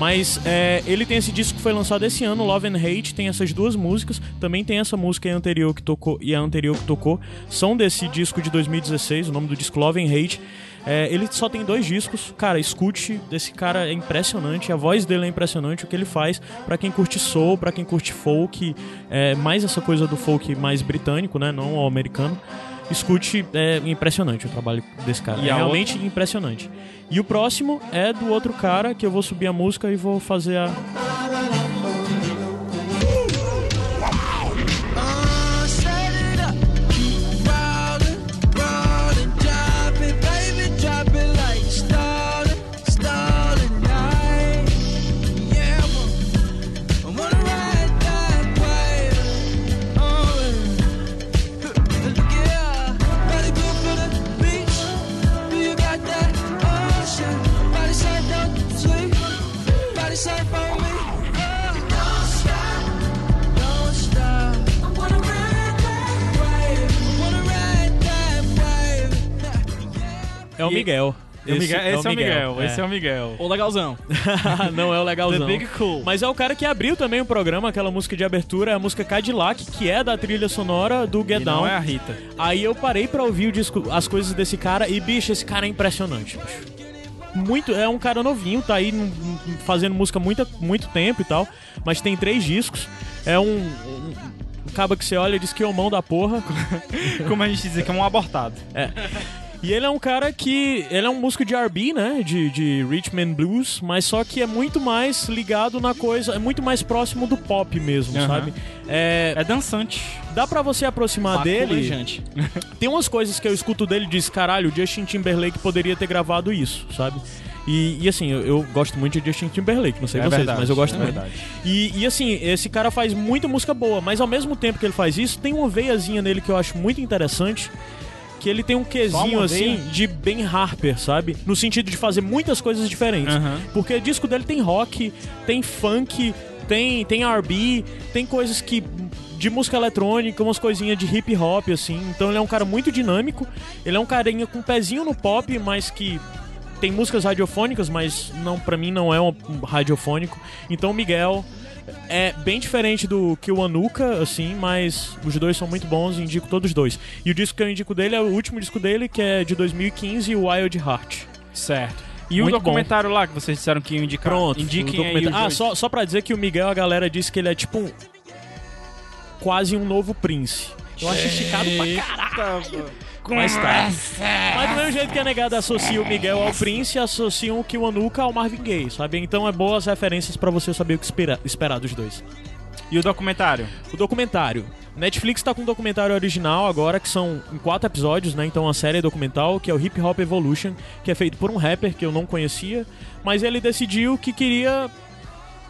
Mas 0.00 0.40
é, 0.46 0.82
ele 0.86 1.04
tem 1.04 1.18
esse 1.18 1.30
disco 1.30 1.56
que 1.56 1.62
foi 1.62 1.74
lançado 1.74 2.02
esse 2.06 2.24
ano, 2.24 2.42
Love 2.42 2.68
and 2.68 2.76
Hate, 2.76 3.14
tem 3.14 3.28
essas 3.28 3.52
duas 3.52 3.76
músicas, 3.76 4.22
também 4.40 4.64
tem 4.64 4.78
essa 4.78 4.96
música 4.96 5.30
anterior 5.30 5.74
que 5.74 5.82
tocou 5.82 6.18
e 6.22 6.34
a 6.34 6.40
anterior 6.40 6.74
que 6.74 6.84
tocou, 6.84 7.20
são 7.50 7.76
desse 7.76 8.08
disco 8.08 8.40
de 8.40 8.48
2016, 8.48 9.28
o 9.28 9.32
nome 9.32 9.48
do 9.48 9.54
disco 9.54 9.78
Love 9.78 10.02
and 10.02 10.06
Hate. 10.06 10.40
É, 10.86 11.08
ele 11.12 11.28
só 11.30 11.48
tem 11.48 11.64
dois 11.64 11.84
discos, 11.84 12.34
cara, 12.36 12.58
escute, 12.58 13.20
desse 13.28 13.52
cara 13.52 13.88
é 13.88 13.92
impressionante, 13.92 14.72
a 14.72 14.76
voz 14.76 15.04
dele 15.04 15.26
é 15.26 15.28
impressionante, 15.28 15.84
o 15.84 15.86
que 15.86 15.94
ele 15.94 16.04
faz 16.04 16.40
pra 16.64 16.78
quem 16.78 16.90
curte 16.90 17.18
soul, 17.18 17.58
pra 17.58 17.70
quem 17.70 17.84
curte 17.84 18.12
folk, 18.12 18.74
é, 19.10 19.34
mais 19.34 19.62
essa 19.62 19.80
coisa 19.80 20.06
do 20.06 20.16
folk 20.16 20.54
mais 20.56 20.82
britânico, 20.82 21.38
né, 21.38 21.52
não 21.52 21.86
americano. 21.86 22.38
escute, 22.90 23.44
é 23.54 23.80
impressionante 23.84 24.46
o 24.46 24.48
trabalho 24.48 24.82
desse 25.06 25.22
cara. 25.22 25.40
E 25.40 25.48
é 25.48 25.54
realmente 25.54 25.96
impressionante. 25.98 26.68
E 27.10 27.20
o 27.20 27.24
próximo 27.24 27.80
é 27.92 28.12
do 28.12 28.28
outro 28.30 28.52
cara, 28.52 28.94
que 28.94 29.04
eu 29.04 29.10
vou 29.10 29.22
subir 29.22 29.46
a 29.46 29.52
música 29.52 29.90
e 29.90 29.96
vou 29.96 30.18
fazer 30.18 30.56
a. 30.56 31.29
É 70.60 70.64
o 70.64 70.70
Miguel. 70.70 71.14
Esse, 71.46 71.58
Miguel, 71.58 71.80
esse 71.80 72.06
é 72.06 72.10
o 72.10 72.14
Miguel, 72.16 72.62
esse 72.62 72.80
é 72.80 72.84
o 72.84 72.88
Miguel. 72.88 73.36
O 73.38 73.48
legalzão. 73.48 73.96
Não 74.74 74.92
é 74.92 75.00
o 75.00 75.02
legalzão. 75.02 75.46
The 75.46 75.46
Big 75.46 75.66
Cool. 75.68 76.02
Mas 76.04 76.22
é 76.22 76.28
o 76.28 76.34
cara 76.34 76.54
que 76.54 76.66
abriu 76.66 76.94
também 76.94 77.20
o 77.22 77.24
programa, 77.24 77.70
aquela 77.70 77.90
música 77.90 78.14
de 78.14 78.22
abertura, 78.22 78.72
é 78.72 78.74
a 78.74 78.78
música 78.78 79.02
Cadillac, 79.04 79.64
que 79.72 79.88
é 79.88 80.04
da 80.04 80.18
trilha 80.18 80.50
sonora 80.50 81.06
do 81.06 81.24
Get 81.26 81.40
E 81.40 81.44
Down. 81.44 81.62
não 81.62 81.66
é 81.66 81.74
a 81.74 81.78
Rita. 81.80 82.14
Aí 82.38 82.62
eu 82.62 82.74
parei 82.74 83.08
pra 83.08 83.22
ouvir 83.22 83.46
o 83.46 83.52
disco, 83.52 83.84
as 83.90 84.06
coisas 84.06 84.34
desse 84.34 84.58
cara 84.58 84.86
e, 84.86 85.00
bicho, 85.00 85.32
esse 85.32 85.44
cara 85.44 85.64
é 85.64 85.68
impressionante, 85.70 86.36
bicho. 86.36 86.80
Muito, 87.34 87.72
é 87.72 87.88
um 87.88 87.98
cara 87.98 88.22
novinho, 88.22 88.60
tá 88.60 88.74
aí 88.74 88.92
fazendo 89.64 89.94
música 89.94 90.18
há 90.18 90.22
muito, 90.22 90.46
muito 90.60 90.88
tempo 90.88 91.22
e 91.22 91.24
tal, 91.24 91.48
mas 91.84 92.02
tem 92.02 92.16
três 92.18 92.44
discos. 92.44 92.86
É 93.24 93.38
um, 93.38 93.44
um, 93.44 94.14
um 94.66 94.72
caba 94.74 94.96
que 94.96 95.04
você 95.04 95.16
olha 95.16 95.36
e 95.36 95.38
diz 95.38 95.52
que 95.52 95.62
é 95.62 95.66
o 95.66 95.72
mão 95.72 95.88
da 95.88 96.02
porra. 96.02 96.42
Como 97.28 97.42
a 97.42 97.48
gente 97.48 97.66
diz 97.68 97.82
que 97.84 97.90
é 97.90 97.94
um 97.94 98.04
abortado. 98.04 98.56
E 99.62 99.72
ele 99.74 99.84
é 99.84 99.90
um 99.90 99.98
cara 99.98 100.32
que. 100.32 100.86
Ele 100.90 101.06
é 101.06 101.10
um 101.10 101.20
músico 101.20 101.44
de 101.44 101.54
RB, 101.54 101.92
né? 101.92 102.22
De, 102.24 102.48
de 102.50 102.82
Richmond 102.88 103.34
Blues, 103.34 103.78
mas 103.82 104.06
só 104.06 104.24
que 104.24 104.40
é 104.40 104.46
muito 104.46 104.80
mais 104.80 105.28
ligado 105.28 105.78
na 105.80 105.94
coisa. 105.94 106.32
É 106.34 106.38
muito 106.38 106.62
mais 106.62 106.82
próximo 106.82 107.26
do 107.26 107.36
pop 107.36 107.78
mesmo, 107.78 108.16
Aham. 108.18 108.26
sabe? 108.26 108.54
É, 108.88 109.34
É 109.36 109.44
dançante. 109.44 110.00
dá 110.34 110.46
pra 110.46 110.62
você 110.62 110.86
aproximar 110.86 111.42
dele. 111.42 111.66
Bacurejante. 111.66 112.22
Tem 112.80 112.88
umas 112.88 113.06
coisas 113.06 113.38
que 113.38 113.46
eu 113.46 113.52
escuto 113.52 113.84
dele 113.86 114.06
e 114.06 114.08
diz: 114.08 114.30
caralho, 114.30 114.70
o 114.70 114.74
Justin 114.74 115.04
Timberlake 115.04 115.58
poderia 115.58 115.94
ter 115.94 116.06
gravado 116.06 116.50
isso, 116.50 116.86
sabe? 116.96 117.20
E, 117.68 117.98
e, 118.00 118.08
assim, 118.08 118.30
eu, 118.32 118.40
eu 118.40 118.66
gosto 118.72 118.98
muito 118.98 119.20
de 119.20 119.26
Justin 119.26 119.48
Timberlake, 119.48 120.00
não 120.00 120.08
sei 120.08 120.20
É 120.20 120.24
vocês, 120.24 120.36
verdade, 120.38 120.58
mas 120.60 120.70
eu 120.70 120.74
gosto 120.74 120.94
é 120.94 120.98
muito. 120.98 121.12
verdade. 121.12 121.34
E, 121.64 121.92
e 122.00 122.06
assim, 122.06 122.32
esse 122.42 122.70
cara 122.70 122.90
faz 122.90 123.12
muita 123.12 123.46
música 123.46 123.74
boa, 123.74 124.00
mas 124.00 124.20
ao 124.22 124.26
mesmo 124.26 124.56
tempo 124.56 124.78
que 124.78 124.86
ele 124.86 124.92
faz 124.94 125.18
isso, 125.18 125.38
tem 125.38 125.52
uma 125.52 125.68
veiazinha 125.68 126.22
nele 126.22 126.40
que 126.40 126.48
eu 126.48 126.56
acho 126.56 126.78
muito 126.78 126.98
interessante. 127.02 127.70
Que 128.40 128.48
ele 128.48 128.62
tem 128.62 128.74
um 128.74 128.82
quesinho 128.82 129.42
assim 129.42 129.76
de 129.92 130.06
Ben 130.06 130.44
Harper, 130.44 130.98
sabe? 130.98 131.36
No 131.46 131.54
sentido 131.54 131.90
de 131.90 131.96
fazer 131.96 132.22
muitas 132.22 132.60
coisas 132.60 132.88
diferentes. 132.88 133.34
Aham. 133.34 133.60
Porque 133.72 133.94
o 133.94 134.00
disco 134.00 134.26
dele 134.26 134.44
tem 134.44 134.60
rock, 134.60 135.12
tem 135.46 135.62
funk, 135.62 136.34
tem, 136.66 137.04
tem 137.04 137.22
RB, 137.22 137.84
tem 138.12 138.24
coisas 138.24 138.60
que. 138.60 138.82
de 139.36 139.50
música 139.50 139.76
eletrônica, 139.76 140.42
umas 140.42 140.58
coisinhas 140.58 140.98
de 140.98 141.04
hip 141.04 141.36
hop, 141.36 141.68
assim. 141.68 142.00
Então 142.10 142.30
ele 142.30 142.38
é 142.38 142.40
um 142.40 142.46
cara 142.46 142.64
muito 142.64 142.90
dinâmico. 142.90 143.46
Ele 143.84 143.96
é 143.96 144.00
um 144.00 144.06
carinha 144.06 144.46
com 144.46 144.60
um 144.60 144.62
pezinho 144.62 145.04
no 145.04 145.14
pop, 145.14 145.58
mas 145.58 145.90
que 145.90 146.18
tem 146.80 146.90
músicas 146.90 147.24
radiofônicas, 147.24 147.90
mas 147.90 148.32
não 148.42 148.58
para 148.58 148.76
mim 148.76 148.90
não 148.90 149.12
é 149.12 149.20
um 149.20 149.34
radiofônico. 149.62 150.40
Então 150.70 150.92
o 150.92 150.94
Miguel 150.94 151.44
é 152.08 152.32
bem 152.32 152.58
diferente 152.60 153.06
do 153.06 153.36
que 153.40 153.50
o 153.52 153.62
Anuka, 153.62 154.22
assim, 154.22 154.54
mas 154.54 155.16
os 155.24 155.36
dois 155.36 155.56
são 155.56 155.66
muito 155.68 155.86
bons 155.86 156.18
e 156.18 156.22
indico 156.22 156.46
todos 156.48 156.70
os 156.70 156.74
dois. 156.74 156.98
E 157.24 157.30
o 157.30 157.34
disco 157.34 157.56
que 157.56 157.62
eu 157.62 157.70
indico 157.70 157.94
dele 157.94 158.14
é 158.16 158.20
o 158.20 158.26
último 158.26 158.58
disco 158.60 158.78
dele, 158.80 159.08
que 159.08 159.20
é 159.22 159.44
de 159.44 159.54
2015, 159.54 160.34
o 160.36 160.46
Wild 160.48 160.78
Heart. 160.78 161.22
Certo. 161.52 162.02
E 162.30 162.40
Muito 162.40 162.54
o 162.54 162.58
documentário 162.58 163.10
lá 163.10 163.26
que 163.26 163.34
vocês 163.34 163.58
disseram 163.58 163.80
que 163.80 163.96
iam 163.96 164.04
indicar? 164.04 164.32
Pronto. 164.32 164.60
Indiquem 164.60 165.04
aí 165.04 165.26
Ah, 165.32 165.40
dois. 165.42 165.54
só, 165.54 165.74
só 165.74 165.88
pra 165.88 166.04
dizer 166.04 166.22
que 166.22 166.32
o 166.32 166.38
Miguel, 166.38 166.68
a 166.68 166.74
galera 166.74 167.10
disse 167.10 167.30
que 167.32 167.38
ele 167.40 167.48
é 167.48 167.54
tipo 167.54 167.78
um. 167.78 167.90
quase 169.40 169.76
um 169.76 169.84
novo 169.84 170.14
príncipe. 170.14 170.72
Eu 171.00 171.08
acho 171.08 171.26
esticado 171.26 171.68
pra 171.76 172.26
caralho. 172.36 172.84
Mas 173.36 173.54
tá. 173.56 173.90
Mas 174.56 174.70
do 174.70 174.76
mesmo 174.76 174.92
jeito 174.92 175.12
que 175.12 175.18
a 175.18 175.24
negada 175.24 175.58
associa 175.58 176.00
o 176.00 176.06
Miguel 176.06 176.42
ao 176.42 176.52
Prince, 176.52 176.98
associam 176.98 177.60
o 177.60 177.64
Kiwanuka 177.64 178.22
ao 178.22 178.32
Marvin 178.32 178.62
Gaye, 178.62 178.90
sabe? 178.90 179.18
Então 179.18 179.46
é 179.46 179.52
boas 179.52 179.86
referências 179.86 180.36
pra 180.36 180.50
você 180.50 180.72
saber 180.74 180.94
o 180.94 180.98
que 180.98 181.04
espera- 181.04 181.38
esperar 181.44 181.78
dos 181.80 181.94
dois. 181.94 182.22
E 182.90 182.98
o 182.98 183.02
documentário? 183.02 183.66
O 183.92 183.96
documentário. 183.96 184.64
Netflix 184.96 185.42
tá 185.42 185.54
com 185.54 185.62
um 185.62 185.64
documentário 185.64 186.14
original 186.14 186.66
agora, 186.66 186.98
que 186.98 187.08
são 187.08 187.40
em 187.52 187.58
quatro 187.58 187.86
episódios, 187.86 188.34
né? 188.34 188.44
Então 188.44 188.64
uma 188.64 188.74
série 188.74 189.00
documental, 189.00 189.60
que 189.60 189.70
é 189.70 189.74
o 189.74 189.80
Hip 189.80 190.00
Hop 190.00 190.18
Evolution, 190.18 190.72
que 191.04 191.10
é 191.10 191.14
feito 191.14 191.36
por 191.38 191.50
um 191.50 191.56
rapper 191.56 191.94
que 191.94 192.04
eu 192.04 192.10
não 192.12 192.26
conhecia, 192.26 192.84
mas 193.24 193.42
ele 193.44 193.60
decidiu 193.60 194.18
que 194.18 194.32
queria 194.32 194.90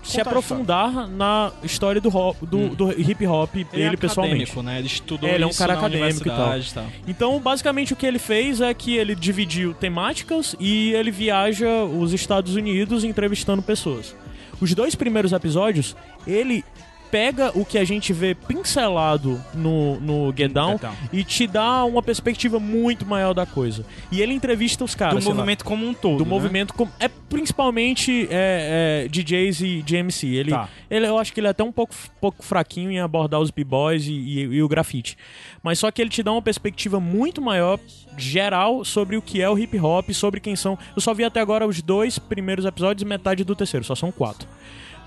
se 0.03 0.21
aprofundar 0.21 1.07
na 1.09 1.53
história 1.63 2.01
do, 2.01 2.09
ro- 2.09 2.35
do, 2.43 2.69
do 2.75 2.91
hip 3.01 3.27
hop, 3.27 3.55
ele, 3.55 3.67
Ele 3.73 3.85
é 3.85 3.97
pessoalmente. 3.97 4.63
né? 4.63 4.79
Ele 4.79 4.87
estudou 4.87 5.29
É, 5.29 5.35
ele 5.35 5.45
é 5.45 5.47
um 5.47 5.53
cara 5.53 5.75
acadêmico 5.75 6.27
e 6.27 6.31
tal. 6.31 6.61
tal. 6.75 6.87
Então, 7.07 7.39
basicamente, 7.39 7.93
o 7.93 7.97
que 7.97 8.07
ele 8.07 8.19
fez 8.19 8.61
é 8.61 8.73
que 8.75 8.97
ele 8.97 9.15
dividiu 9.15 9.75
temáticas 9.75 10.57
e 10.59 10.93
ele 10.93 11.11
viaja 11.11 11.85
os 11.85 12.13
Estados 12.13 12.55
Unidos 12.57 13.05
entrevistando 13.05 13.63
pessoas. 13.63 14.15
Os 14.61 14.75
dois 14.75 14.95
primeiros 14.95 15.33
episódios, 15.33 15.97
ele 16.27 16.65
pega 17.11 17.51
o 17.59 17.65
que 17.65 17.77
a 17.79 17.85
gente 17.85 18.13
vê 18.13 18.35
pincelado 18.35 19.41
no, 19.55 19.99
no 20.01 20.35
Get 20.37 20.53
Down 20.53 20.73
Get 20.73 20.81
Down. 20.83 20.95
e 21.13 21.25
te 21.25 21.47
dá 21.47 21.85
uma 21.85 22.03
perspectiva 22.03 22.59
muito 22.61 23.05
maior 23.05 23.35
da 23.35 23.45
coisa. 23.47 23.85
E 24.13 24.21
ele 24.23 24.33
entrevista 24.33 24.85
os 24.85 24.95
caras. 24.95 25.17
do 25.17 25.21
sei 25.23 25.31
lá, 25.31 25.37
movimento 25.37 25.65
como 25.65 25.87
um 25.87 25.93
todo. 25.95 26.19
do 26.19 26.25
né? 26.25 26.31
movimento 26.31 26.73
com- 26.75 26.89
é 27.01 27.09
principalmente 27.09 28.29
é, 28.31 29.05
é, 29.05 29.09
DJs 29.09 29.61
e 29.61 29.83
GMC. 29.83 30.27
Ele, 30.29 30.51
Tá. 30.51 30.69
ele, 30.91 31.07
eu 31.07 31.19
acho 31.19 31.33
que 31.33 31.41
ele 31.41 31.47
é 31.47 31.51
até 31.51 31.63
um 31.65 31.73
pouco, 31.73 31.95
pouco 32.21 32.45
fraquinho 32.45 32.91
em 32.91 33.01
abordar 33.01 33.41
os 33.41 33.51
b-boys 33.51 34.07
e, 34.07 34.13
e- 34.13 34.41
e 34.57 34.63
o 34.63 34.69
grafite. 34.69 35.17
Mas 35.63 35.79
só 35.79 35.91
que 35.91 36.01
ele 36.01 36.11
te 36.11 36.23
dá 36.23 36.33
uma 36.33 36.43
perspectiva 36.43 37.01
muito 37.01 37.41
maior, 37.43 37.79
geral, 38.17 38.85
sobre 38.85 39.17
o 39.17 39.23
que 39.23 39.41
é 39.43 39.49
o 39.49 39.59
hip 39.59 39.79
hop, 39.79 40.11
sobre 40.13 40.41
quem 40.41 40.55
são. 40.57 40.79
Eu 40.95 41.01
só 41.03 41.13
vi 41.15 41.25
até 41.25 41.41
agora 41.41 41.67
os 41.67 41.81
dois 41.83 42.19
primeiros 42.19 42.65
episódios 42.65 43.03
e 43.03 43.07
metade 43.07 43.45
do 43.45 43.55
terceiro, 43.57 43.85
só 43.85 43.95
são 43.95 44.11
quatro. 44.13 44.47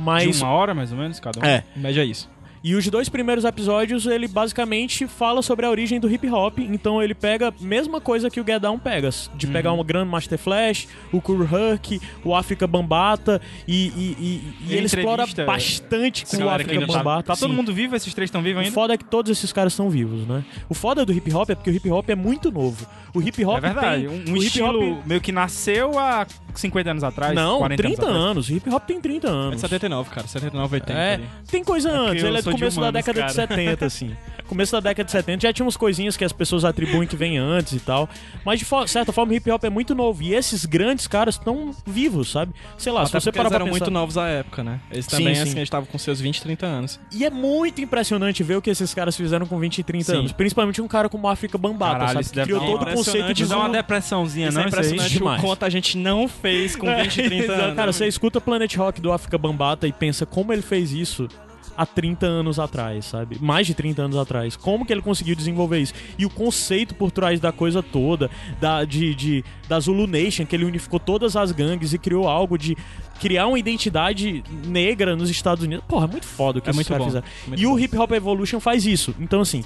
Mas 0.03 0.37
De 0.37 0.43
uma 0.43 0.51
hora, 0.51 0.73
mais 0.73 0.91
ou 0.91 0.97
menos, 0.97 1.19
cada 1.19 1.39
um? 1.39 1.43
é, 1.43 1.63
Média 1.75 2.01
é 2.01 2.05
isso. 2.05 2.31
e 2.65 2.75
os 2.75 2.87
dois 2.87 3.09
primeiros 3.09 3.43
episódios, 3.43 4.05
ele 4.05 4.25
basicamente 4.25 5.05
fala 5.05 5.41
sobre 5.41 5.65
a 5.65 5.69
origem 5.69 5.99
do 5.99 6.09
hip 6.09 6.25
hop. 6.29 6.59
Então 6.59 7.03
ele 7.03 7.13
pega 7.13 7.49
a 7.49 7.53
mesma 7.59 7.99
coisa 7.99 8.29
que 8.29 8.39
o 8.39 8.45
Get 8.45 8.61
Down 8.61 8.79
pega. 8.79 9.09
De 9.35 9.47
pegar 9.47 9.73
Uhum. 9.73 9.81
um 9.81 9.83
Grandmaster 9.83 10.39
Flash, 10.39 10.87
o 11.11 11.19
Kur 11.19 11.41
Herc, 11.53 11.99
o 12.23 12.33
África 12.33 12.65
Bambata. 12.65 13.41
E, 13.67 13.87
e, 13.87 14.15
e- 14.17 14.53
e 14.69 14.75
Ele 14.77 14.85
explora 14.85 15.25
bastante 15.45 16.25
com 16.25 16.37
o 16.37 16.49
África 16.49 16.79
tá, 16.79 16.85
Bambata. 16.87 17.23
tá 17.23 17.35
todo 17.35 17.49
sim. 17.49 17.55
mundo 17.57 17.73
vivo? 17.73 17.97
Esses 17.97 18.13
três 18.13 18.29
estão 18.29 18.41
vivos 18.41 18.61
O 18.61 18.63
ainda? 18.63 18.73
foda 18.73 18.93
é 18.93 18.97
que 18.97 19.03
todos 19.05 19.29
esses 19.29 19.51
caras 19.51 19.73
estão 19.73 19.89
vivos, 19.89 20.25
né? 20.25 20.43
O 20.69 20.73
foda 20.73 21.05
do 21.05 21.11
hip 21.11 21.33
hop 21.33 21.49
é 21.49 21.55
porque 21.55 21.69
o 21.69 21.73
hip 21.75 21.89
hop 21.91 22.09
é 22.09 22.15
muito 22.15 22.49
novo. 22.49 22.87
O 23.13 23.21
hip 23.21 23.43
hop 23.43 23.57
É 23.57 23.59
verdade. 23.59 24.07
tem. 24.07 24.07
Um, 24.07 24.11
o 24.11 24.15
um 24.31 24.37
hip 24.37 24.45
estilo 24.45 24.93
hop- 24.99 25.05
meio 25.05 25.19
que 25.19 25.33
nasceu 25.33 25.99
há 25.99 26.25
50 26.59 26.91
anos 26.91 27.03
atrás. 27.03 27.33
Não, 27.35 27.59
40 27.59 27.81
30 27.83 28.05
anos. 28.05 28.17
anos. 28.23 28.49
Hip 28.49 28.69
hop 28.69 28.83
tem 28.85 28.99
30 29.01 29.27
É 29.27 29.31
anos. 29.31 29.55
de 29.55 29.61
79, 29.61 30.09
cara. 30.09 30.27
79, 30.27 30.75
80 30.75 30.93
É, 30.93 31.13
ali. 31.15 31.29
tem 31.49 31.63
coisa 31.63 31.91
antes, 31.91 32.23
eu 32.23 32.29
ele 32.29 32.37
é 32.37 32.41
do 32.41 32.51
de 32.51 32.57
começo 32.59 32.75
da 32.77 32.81
humanos, 32.87 32.93
década 33.05 33.13
de 33.27 33.33
cara. 33.35 33.47
70, 33.47 33.85
assim. 33.85 34.15
Começo 34.47 34.71
da 34.73 34.79
década 34.81 35.05
de 35.05 35.11
70 35.11 35.41
já 35.41 35.53
tinha 35.53 35.65
umas 35.65 35.77
coisinhas 35.77 36.15
que 36.17 36.23
as 36.23 36.31
pessoas 36.33 36.63
atribuem 36.65 37.07
que 37.07 37.15
vem 37.15 37.37
antes 37.37 37.73
e 37.73 37.79
tal. 37.79 38.07
Mas 38.45 38.59
de 38.59 38.65
fo- 38.65 38.85
certa 38.87 39.11
forma 39.11 39.31
o 39.31 39.35
hip 39.35 39.49
hop 39.49 39.63
é 39.63 39.69
muito 39.69 39.95
novo. 39.95 40.21
E 40.21 40.33
esses 40.35 40.65
grandes 40.65 41.07
caras 41.07 41.35
estão 41.35 41.73
vivos, 41.85 42.29
sabe? 42.31 42.53
Sei 42.77 42.91
lá, 42.91 43.01
Até 43.03 43.19
se 43.19 43.23
você 43.25 43.31
parar 43.31 43.43
eles 43.43 43.49
pra 43.49 43.55
eram 43.57 43.65
pensar... 43.67 43.79
muito 43.79 43.91
novos 43.91 44.17
à 44.17 44.27
época, 44.27 44.63
né? 44.63 44.79
Eles 44.91 45.05
Sim, 45.05 45.17
também, 45.17 45.35
sim. 45.35 45.41
assim, 45.41 45.51
eles 45.53 45.63
estavam 45.63 45.85
com 45.87 45.97
seus 45.97 46.19
20, 46.21 46.41
30 46.41 46.65
anos. 46.65 46.99
E 47.11 47.25
é 47.25 47.29
muito 47.29 47.81
impressionante 47.81 48.43
ver 48.43 48.57
o 48.57 48.61
que 48.61 48.69
esses 48.69 48.93
caras 48.93 49.15
fizeram 49.15 49.45
com 49.45 49.57
20 49.57 49.79
e 49.79 49.83
30 49.83 50.11
Sim. 50.11 50.17
anos. 50.19 50.31
Principalmente 50.33 50.81
um 50.81 50.87
cara 50.87 51.09
como 51.09 51.27
África 51.27 51.57
Bambata, 51.57 51.93
Caralho, 51.93 52.09
sabe? 52.13 52.21
isso 52.25 52.33
Que 52.33 52.41
criou 52.43 52.59
todo 52.59 52.83
o 52.83 52.93
conceito 52.93 53.33
de 53.33 53.45
Dá 53.45 53.57
uma 53.57 53.69
depressãozinha, 53.69 54.49
Isso 54.49 54.57
não? 54.57 54.65
é 54.65 54.67
impressionante 54.67 55.03
aí? 55.07 55.09
Demais. 55.17 55.39
o 55.41 55.45
quanto 55.45 55.63
a 55.63 55.69
gente 55.69 55.97
não 55.97 56.27
fez 56.43 56.75
com 56.75 56.85
20, 56.93 57.23
30 57.23 57.35
Exato. 57.35 57.61
anos. 57.61 57.75
Cara, 57.75 57.93
você 57.93 58.07
escuta 58.07 58.41
Planet 58.41 58.75
Rock 58.75 58.99
do 59.01 59.11
África 59.11 59.37
Bambata 59.37 59.87
e 59.87 59.93
pensa 59.93 60.25
como 60.25 60.51
ele 60.51 60.61
fez 60.61 60.91
isso 60.91 61.27
há 61.75 61.85
30 61.85 62.25
anos 62.27 62.59
atrás, 62.59 63.05
sabe? 63.05 63.37
Mais 63.41 63.65
de 63.65 63.73
30 63.73 64.03
anos 64.03 64.17
atrás. 64.17 64.55
Como 64.55 64.85
que 64.85 64.93
ele 64.93 65.01
conseguiu 65.01 65.35
desenvolver 65.35 65.79
isso? 65.79 65.93
E 66.19 66.25
o 66.25 66.29
conceito 66.29 66.93
por 66.93 67.09
trás 67.11 67.39
da 67.39 67.51
coisa 67.51 67.81
toda, 67.81 68.29
da, 68.59 68.83
de, 68.85 69.15
de, 69.15 69.43
da 69.67 69.79
Zulu 69.79 70.05
Nation, 70.05 70.45
que 70.45 70.55
ele 70.55 70.65
unificou 70.65 70.99
todas 70.99 71.35
as 71.35 71.51
gangues 71.51 71.93
e 71.93 71.97
criou 71.97 72.27
algo 72.27 72.57
de 72.57 72.77
criar 73.19 73.47
uma 73.47 73.57
identidade 73.57 74.43
negra 74.67 75.15
nos 75.15 75.29
Estados 75.29 75.63
Unidos. 75.63 75.83
Porra, 75.87 76.05
é 76.05 76.11
muito 76.11 76.27
foda 76.27 76.59
o 76.59 76.61
que 76.61 76.69
É 76.69 76.73
muito 76.73 76.93
bom, 76.95 77.05
fizeram. 77.05 77.25
muito 77.47 77.59
E 77.61 77.65
o 77.65 77.71
bom. 77.71 77.79
Hip 77.79 77.97
Hop 77.97 78.11
Evolution 78.11 78.59
faz 78.59 78.85
isso. 78.85 79.15
Então, 79.19 79.41
assim, 79.41 79.63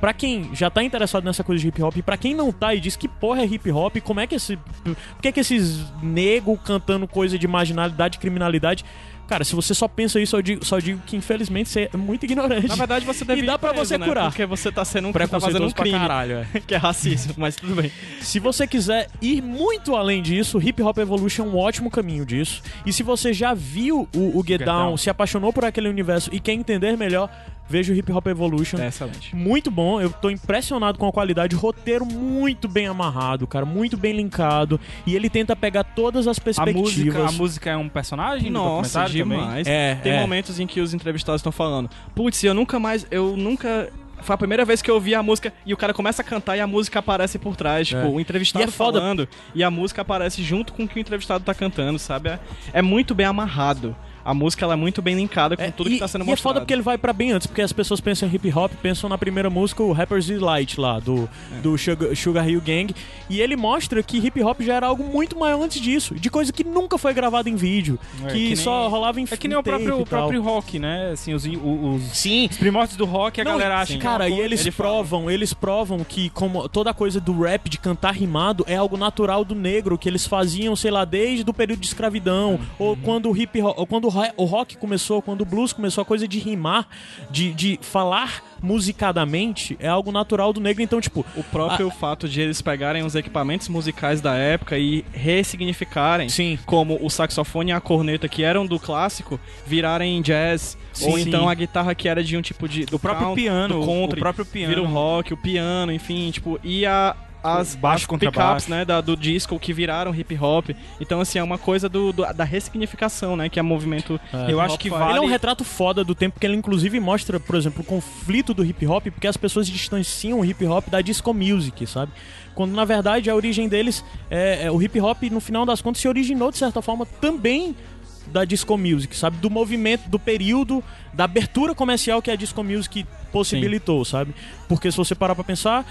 pra 0.00 0.12
quem 0.12 0.50
já 0.54 0.70
tá 0.70 0.82
interessado 0.82 1.24
nessa 1.24 1.44
coisa 1.44 1.60
de 1.60 1.68
hip 1.68 1.82
hop, 1.82 1.96
e 1.96 2.02
pra 2.02 2.16
quem 2.16 2.34
não 2.34 2.50
tá 2.50 2.74
e 2.74 2.80
diz 2.80 2.96
que 2.96 3.06
porra 3.08 3.42
é 3.42 3.44
hip 3.46 3.70
hop, 3.70 3.96
como 4.02 4.20
é 4.20 4.26
que 4.26 4.34
esse. 4.34 4.56
Por 4.56 5.22
que, 5.22 5.28
é 5.28 5.32
que 5.32 5.40
esses 5.40 5.84
nego 6.02 6.56
cantando 6.58 7.06
coisa 7.06 7.38
de 7.38 7.46
marginalidade, 7.46 8.18
criminalidade. 8.18 8.84
Cara, 9.28 9.44
se 9.44 9.54
você 9.54 9.72
só 9.74 9.86
pensa 9.86 10.18
isso, 10.20 10.34
eu 10.34 10.42
digo- 10.42 10.64
só 10.64 10.80
digo 10.80 11.00
que 11.06 11.16
infelizmente 11.16 11.68
você 11.68 11.88
é 11.94 11.96
muito 11.96 12.24
ignorante. 12.24 12.66
Na 12.66 12.74
verdade, 12.74 13.04
você 13.06 13.22
deve 13.24 13.42
E 13.42 13.46
dá 13.46 13.56
pra 13.56 13.68
preso, 13.70 13.84
você 13.86 13.96
né? 13.96 14.04
curar. 14.04 14.24
Porque 14.24 14.44
você 14.44 14.72
tá 14.72 14.84
sendo 14.84 15.06
um 15.06 15.12
tá 15.12 15.28
fazendo 15.38 15.66
um 15.66 15.70
crime. 15.70 15.96
caralho, 15.96 16.38
é. 16.52 16.58
que 16.66 16.74
é 16.74 16.76
racismo, 16.76 17.34
mas 17.36 17.54
tudo 17.54 17.76
bem. 17.80 17.92
Se 18.20 18.40
você 18.40 18.66
quiser 18.66 19.08
ir 19.22 19.40
muito 19.40 19.94
além 19.94 20.20
disso, 20.20 20.58
Hip 20.60 20.82
Hop 20.82 20.98
Evolution 20.98 21.44
é 21.44 21.46
um 21.46 21.56
ótimo 21.56 21.88
caminho 21.92 22.26
disso. 22.26 22.60
E 22.84 22.92
se 22.92 23.04
você 23.04 23.32
já 23.32 23.54
viu 23.54 24.08
o, 24.16 24.36
o 24.36 24.42
Get, 24.44 24.58
Get 24.58 24.64
Down, 24.64 24.86
Down. 24.88 24.96
se 24.96 25.08
apaixonou 25.08 25.52
por 25.52 25.64
aquele 25.64 25.88
universo 25.88 26.28
e 26.32 26.40
quer 26.40 26.54
entender 26.54 26.96
melhor, 26.96 27.30
veja 27.70 27.92
o 27.92 27.96
Hip 27.96 28.10
Hop 28.12 28.26
Evolution. 28.26 28.78
É 28.78 28.88
excelente. 28.88 29.34
Muito 29.34 29.70
bom, 29.70 30.00
eu 30.00 30.10
tô 30.10 30.28
impressionado 30.28 30.98
com 30.98 31.06
a 31.06 31.12
qualidade, 31.12 31.54
roteiro 31.56 32.04
muito 32.04 32.68
bem 32.68 32.86
amarrado, 32.88 33.46
cara, 33.46 33.64
muito 33.64 33.96
bem 33.96 34.12
linkado. 34.14 34.78
E 35.06 35.14
ele 35.14 35.30
tenta 35.30 35.54
pegar 35.54 35.84
todas 35.84 36.26
as 36.26 36.38
A 36.38 36.40
perspectivas. 36.42 36.82
música, 36.82 37.24
a 37.26 37.32
música 37.32 37.70
é 37.70 37.76
um 37.76 37.88
personagem 37.88 38.50
Nossa, 38.50 39.04
demais. 39.06 39.66
É, 39.66 39.94
Tem 39.94 40.12
é. 40.12 40.20
momentos 40.20 40.58
em 40.58 40.66
que 40.66 40.80
os 40.80 40.92
entrevistados 40.92 41.38
estão 41.40 41.52
falando, 41.52 41.88
putz, 42.14 42.42
eu 42.44 42.52
nunca 42.52 42.78
mais, 42.78 43.06
eu 43.10 43.36
nunca... 43.36 43.88
Foi 44.22 44.34
a 44.34 44.36
primeira 44.36 44.66
vez 44.66 44.82
que 44.82 44.90
eu 44.90 44.96
ouvi 44.96 45.14
a 45.14 45.22
música 45.22 45.50
e 45.64 45.72
o 45.72 45.78
cara 45.78 45.94
começa 45.94 46.20
a 46.20 46.24
cantar 46.24 46.54
e 46.54 46.60
a 46.60 46.66
música 46.66 46.98
aparece 46.98 47.38
por 47.38 47.56
trás. 47.56 47.88
Tipo, 47.88 48.02
É. 48.02 48.04
o 48.06 48.20
entrevistado 48.20 48.62
E 48.62 48.68
é 48.68 48.70
foda- 48.70 49.00
falando 49.00 49.26
e 49.54 49.64
a 49.64 49.70
música 49.70 50.02
aparece 50.02 50.42
junto 50.42 50.74
com 50.74 50.84
o 50.84 50.88
que 50.88 50.98
o 50.98 51.00
entrevistado 51.00 51.42
tá 51.42 51.54
cantando, 51.54 51.98
sabe? 51.98 52.28
É, 52.28 52.38
é 52.74 52.82
muito 52.82 53.14
bem 53.14 53.24
amarrado. 53.24 53.96
A 54.24 54.34
música 54.34 54.64
ela 54.64 54.74
é 54.74 54.76
muito 54.76 55.00
bem 55.00 55.14
linkada 55.16 55.56
com 55.56 55.62
É, 55.62 55.70
tudo 55.70 55.88
e, 55.90 55.94
que 55.94 55.98
tá 56.00 56.08
sendo 56.08 56.22
e 56.22 56.28
é 56.28 56.30
mostrado. 56.30 56.54
foda 56.54 56.60
porque 56.60 56.72
ele 56.72 56.82
vai 56.82 56.98
pra 56.98 57.12
bem 57.12 57.32
antes, 57.32 57.46
porque 57.46 57.62
as 57.62 57.72
pessoas 57.72 58.00
pensam 58.00 58.28
em 58.28 58.34
hip 58.34 58.52
hop, 58.54 58.72
pensam 58.82 59.08
na 59.08 59.16
primeira 59.18 59.48
música, 59.50 59.82
o 59.82 59.92
Rapper's 59.92 60.26
Delight 60.26 60.78
lá, 60.80 60.98
do, 61.00 61.28
É. 61.56 61.60
do 61.60 61.76
Sugar, 61.78 62.14
Sugar 62.16 62.48
Hill 62.48 62.60
Gang. 62.60 62.94
E 63.28 63.40
ele 63.40 63.56
mostra 63.56 64.02
que 64.02 64.18
hip 64.18 64.42
hop 64.42 64.60
já 64.60 64.74
era 64.74 64.86
algo 64.86 65.02
muito 65.04 65.38
maior 65.38 65.62
antes 65.62 65.80
disso, 65.80 66.14
de 66.14 66.28
coisa 66.30 66.52
que 66.52 66.64
nunca 66.64 66.98
foi 66.98 67.14
gravada 67.14 67.48
em 67.48 67.54
vídeo, 67.56 67.98
É, 68.24 68.26
que, 68.28 68.32
que 68.34 68.46
nem- 68.48 68.56
só 68.56 68.88
rolava 68.88 69.20
em 69.20 69.24
É 69.30 69.36
que 69.36 69.48
nem 69.48 69.56
o 69.56 69.62
próprio, 69.62 69.98
e 69.98 70.02
o 70.02 70.06
próprio 70.06 70.42
rock, 70.42 70.78
né? 70.78 71.10
Assim, 71.12 71.32
os, 71.34 71.44
os, 71.46 72.02
Sim. 72.12 72.48
os 72.50 72.56
primórdios 72.56 72.96
do 72.96 73.04
rock, 73.04 73.40
a 73.40 73.44
Não, 73.44 73.52
galera 73.52 73.74
e- 73.74 73.82
acha 73.82 73.92
que 73.94 73.98
Cara, 74.00 74.26
é 74.28 74.30
e 74.30 74.40
eles 74.40 74.60
ele 74.60 74.70
fala. 74.70 74.90
provam, 74.90 75.30
eles 75.30 75.52
provam 75.54 76.04
que 76.04 76.28
como 76.30 76.68
toda 76.68 76.92
coisa 76.92 77.20
do 77.20 77.40
rap, 77.42 77.68
de 77.68 77.78
cantar 77.78 78.12
rimado, 78.14 78.64
é 78.66 78.76
algo 78.76 78.96
natural 78.96 79.44
do 79.44 79.54
negro, 79.54 79.96
que 79.96 80.08
eles 80.08 80.26
faziam, 80.26 80.74
sei 80.76 80.90
lá, 80.90 81.04
desde 81.04 81.48
o 81.48 81.54
período 81.54 81.80
de 81.80 81.86
escravidão, 81.86 82.52
Uhum. 82.52 82.58
ou 82.78 82.96
quando 82.96 83.30
o 83.30 83.36
hip 83.36 83.60
hop, 83.62 83.78
ou 83.78 83.86
quando 83.86 84.04
o 84.06 84.08
o 84.36 84.44
rock 84.44 84.76
começou, 84.76 85.20
quando 85.22 85.42
o 85.42 85.44
blues 85.44 85.72
começou, 85.72 86.02
a 86.02 86.04
coisa 86.04 86.26
de 86.28 86.38
rimar, 86.38 86.86
de, 87.30 87.52
de 87.52 87.78
falar 87.82 88.42
musicadamente, 88.62 89.76
é 89.80 89.88
algo 89.88 90.12
natural 90.12 90.52
do 90.52 90.60
negro. 90.60 90.82
Então, 90.82 91.00
tipo, 91.00 91.24
O 91.36 91.42
próprio 91.44 91.90
fato 91.90 92.28
de 92.28 92.40
eles 92.40 92.60
pegarem 92.60 93.02
os 93.04 93.14
equipamentos 93.14 93.68
musicais 93.68 94.20
da 94.20 94.34
época 94.34 94.76
e 94.78 95.04
ressignificarem, 95.12 96.28
Sim. 96.28 96.58
como 96.66 96.98
o 97.04 97.08
saxofone 97.08 97.70
e 97.70 97.72
a 97.72 97.80
corneta 97.80 98.28
que 98.28 98.42
eram 98.42 98.66
do 98.66 98.78
clássico, 98.78 99.40
virarem 99.66 100.20
jazz, 100.22 100.76
ou 101.02 101.16
Sim. 101.18 101.28
então 101.28 101.48
a 101.48 101.54
guitarra 101.54 101.94
que 101.94 102.08
era 102.08 102.22
de 102.22 102.36
um 102.36 102.42
tipo 102.42 102.68
de 102.68 102.84
do 102.84 102.98
próprio 102.98 103.26
country, 103.28 103.42
piano, 103.44 103.74
do 103.74 103.80
o- 103.80 103.86
country, 103.86 104.18
o 104.18 104.22
próprio 104.22 104.44
piano. 104.46 104.68
vira 104.74 104.82
o 104.82 104.86
rock, 104.86 105.32
o 105.32 105.36
piano, 105.36 105.92
enfim, 105.92 106.30
tipo, 106.30 106.58
e 106.62 106.84
a 106.86 107.16
as, 107.42 107.74
baixo 107.74 108.06
as 108.12 108.18
pickups, 108.18 108.68
né, 108.68 108.84
da, 108.84 109.00
do 109.00 109.16
disco 109.16 109.58
que 109.58 109.72
viraram 109.72 110.14
hip 110.14 110.36
hop. 110.38 110.70
Então, 111.00 111.20
assim, 111.20 111.38
é 111.38 111.42
uma 111.42 111.56
coisa 111.58 111.88
do, 111.88 112.12
do- 112.12 112.32
da 112.34 112.44
ressignificação, 112.44 113.36
né, 113.36 113.48
que 113.48 113.58
é 113.58 113.62
movimento 113.62 114.20
É. 114.32 114.52
Eu 114.52 114.60
acho 114.60 114.78
que 114.78 114.90
vale- 114.90 115.10
Ele 115.12 115.18
é 115.18 115.20
um 115.22 115.26
retrato 115.26 115.64
foda 115.64 116.04
do 116.04 116.14
tempo, 116.14 116.34
porque 116.34 116.46
ele 116.46 116.56
inclusive 116.56 116.98
mostra, 117.00 117.40
por 117.40 117.54
exemplo, 117.56 117.80
o 117.82 117.84
conflito 117.84 118.52
do 118.52 118.64
hip 118.64 118.86
hop, 118.86 119.04
porque 119.08 119.26
as 119.26 119.36
pessoas 119.36 119.66
distanciam 119.66 120.40
o 120.40 120.44
hip 120.44 120.64
hop 120.66 120.88
da 120.88 121.00
disco 121.00 121.32
music, 121.32 121.86
sabe? 121.86 122.12
Quando 122.54 122.72
na 122.74 122.84
verdade 122.84 123.30
a 123.30 123.34
origem 123.34 123.68
deles 123.68 124.04
é, 124.30 124.64
é- 124.66 124.70
o 124.70 124.82
hip 124.82 125.00
hop, 125.00 125.22
no 125.30 125.40
final 125.40 125.64
das 125.64 125.80
contas, 125.80 126.00
se 126.02 126.08
originou 126.08 126.50
de 126.50 126.58
certa 126.58 126.82
forma 126.82 127.06
também 127.20 127.74
da 128.26 128.44
disco 128.44 128.76
music, 128.76 129.16
sabe? 129.16 129.38
Do 129.38 129.48
movimento, 129.50 130.08
do 130.08 130.18
período, 130.18 130.84
da 131.12 131.24
abertura 131.24 131.74
comercial 131.74 132.20
que 132.22 132.30
a 132.30 132.36
disco 132.36 132.62
music 132.62 133.04
possibilitou, 133.32 134.04
sabe? 134.04 134.34
Porque 134.68 134.90
se 134.90 134.96
você 134.96 135.14
parar 135.14 135.34
pra 135.34 135.42
pensar, 135.42 135.84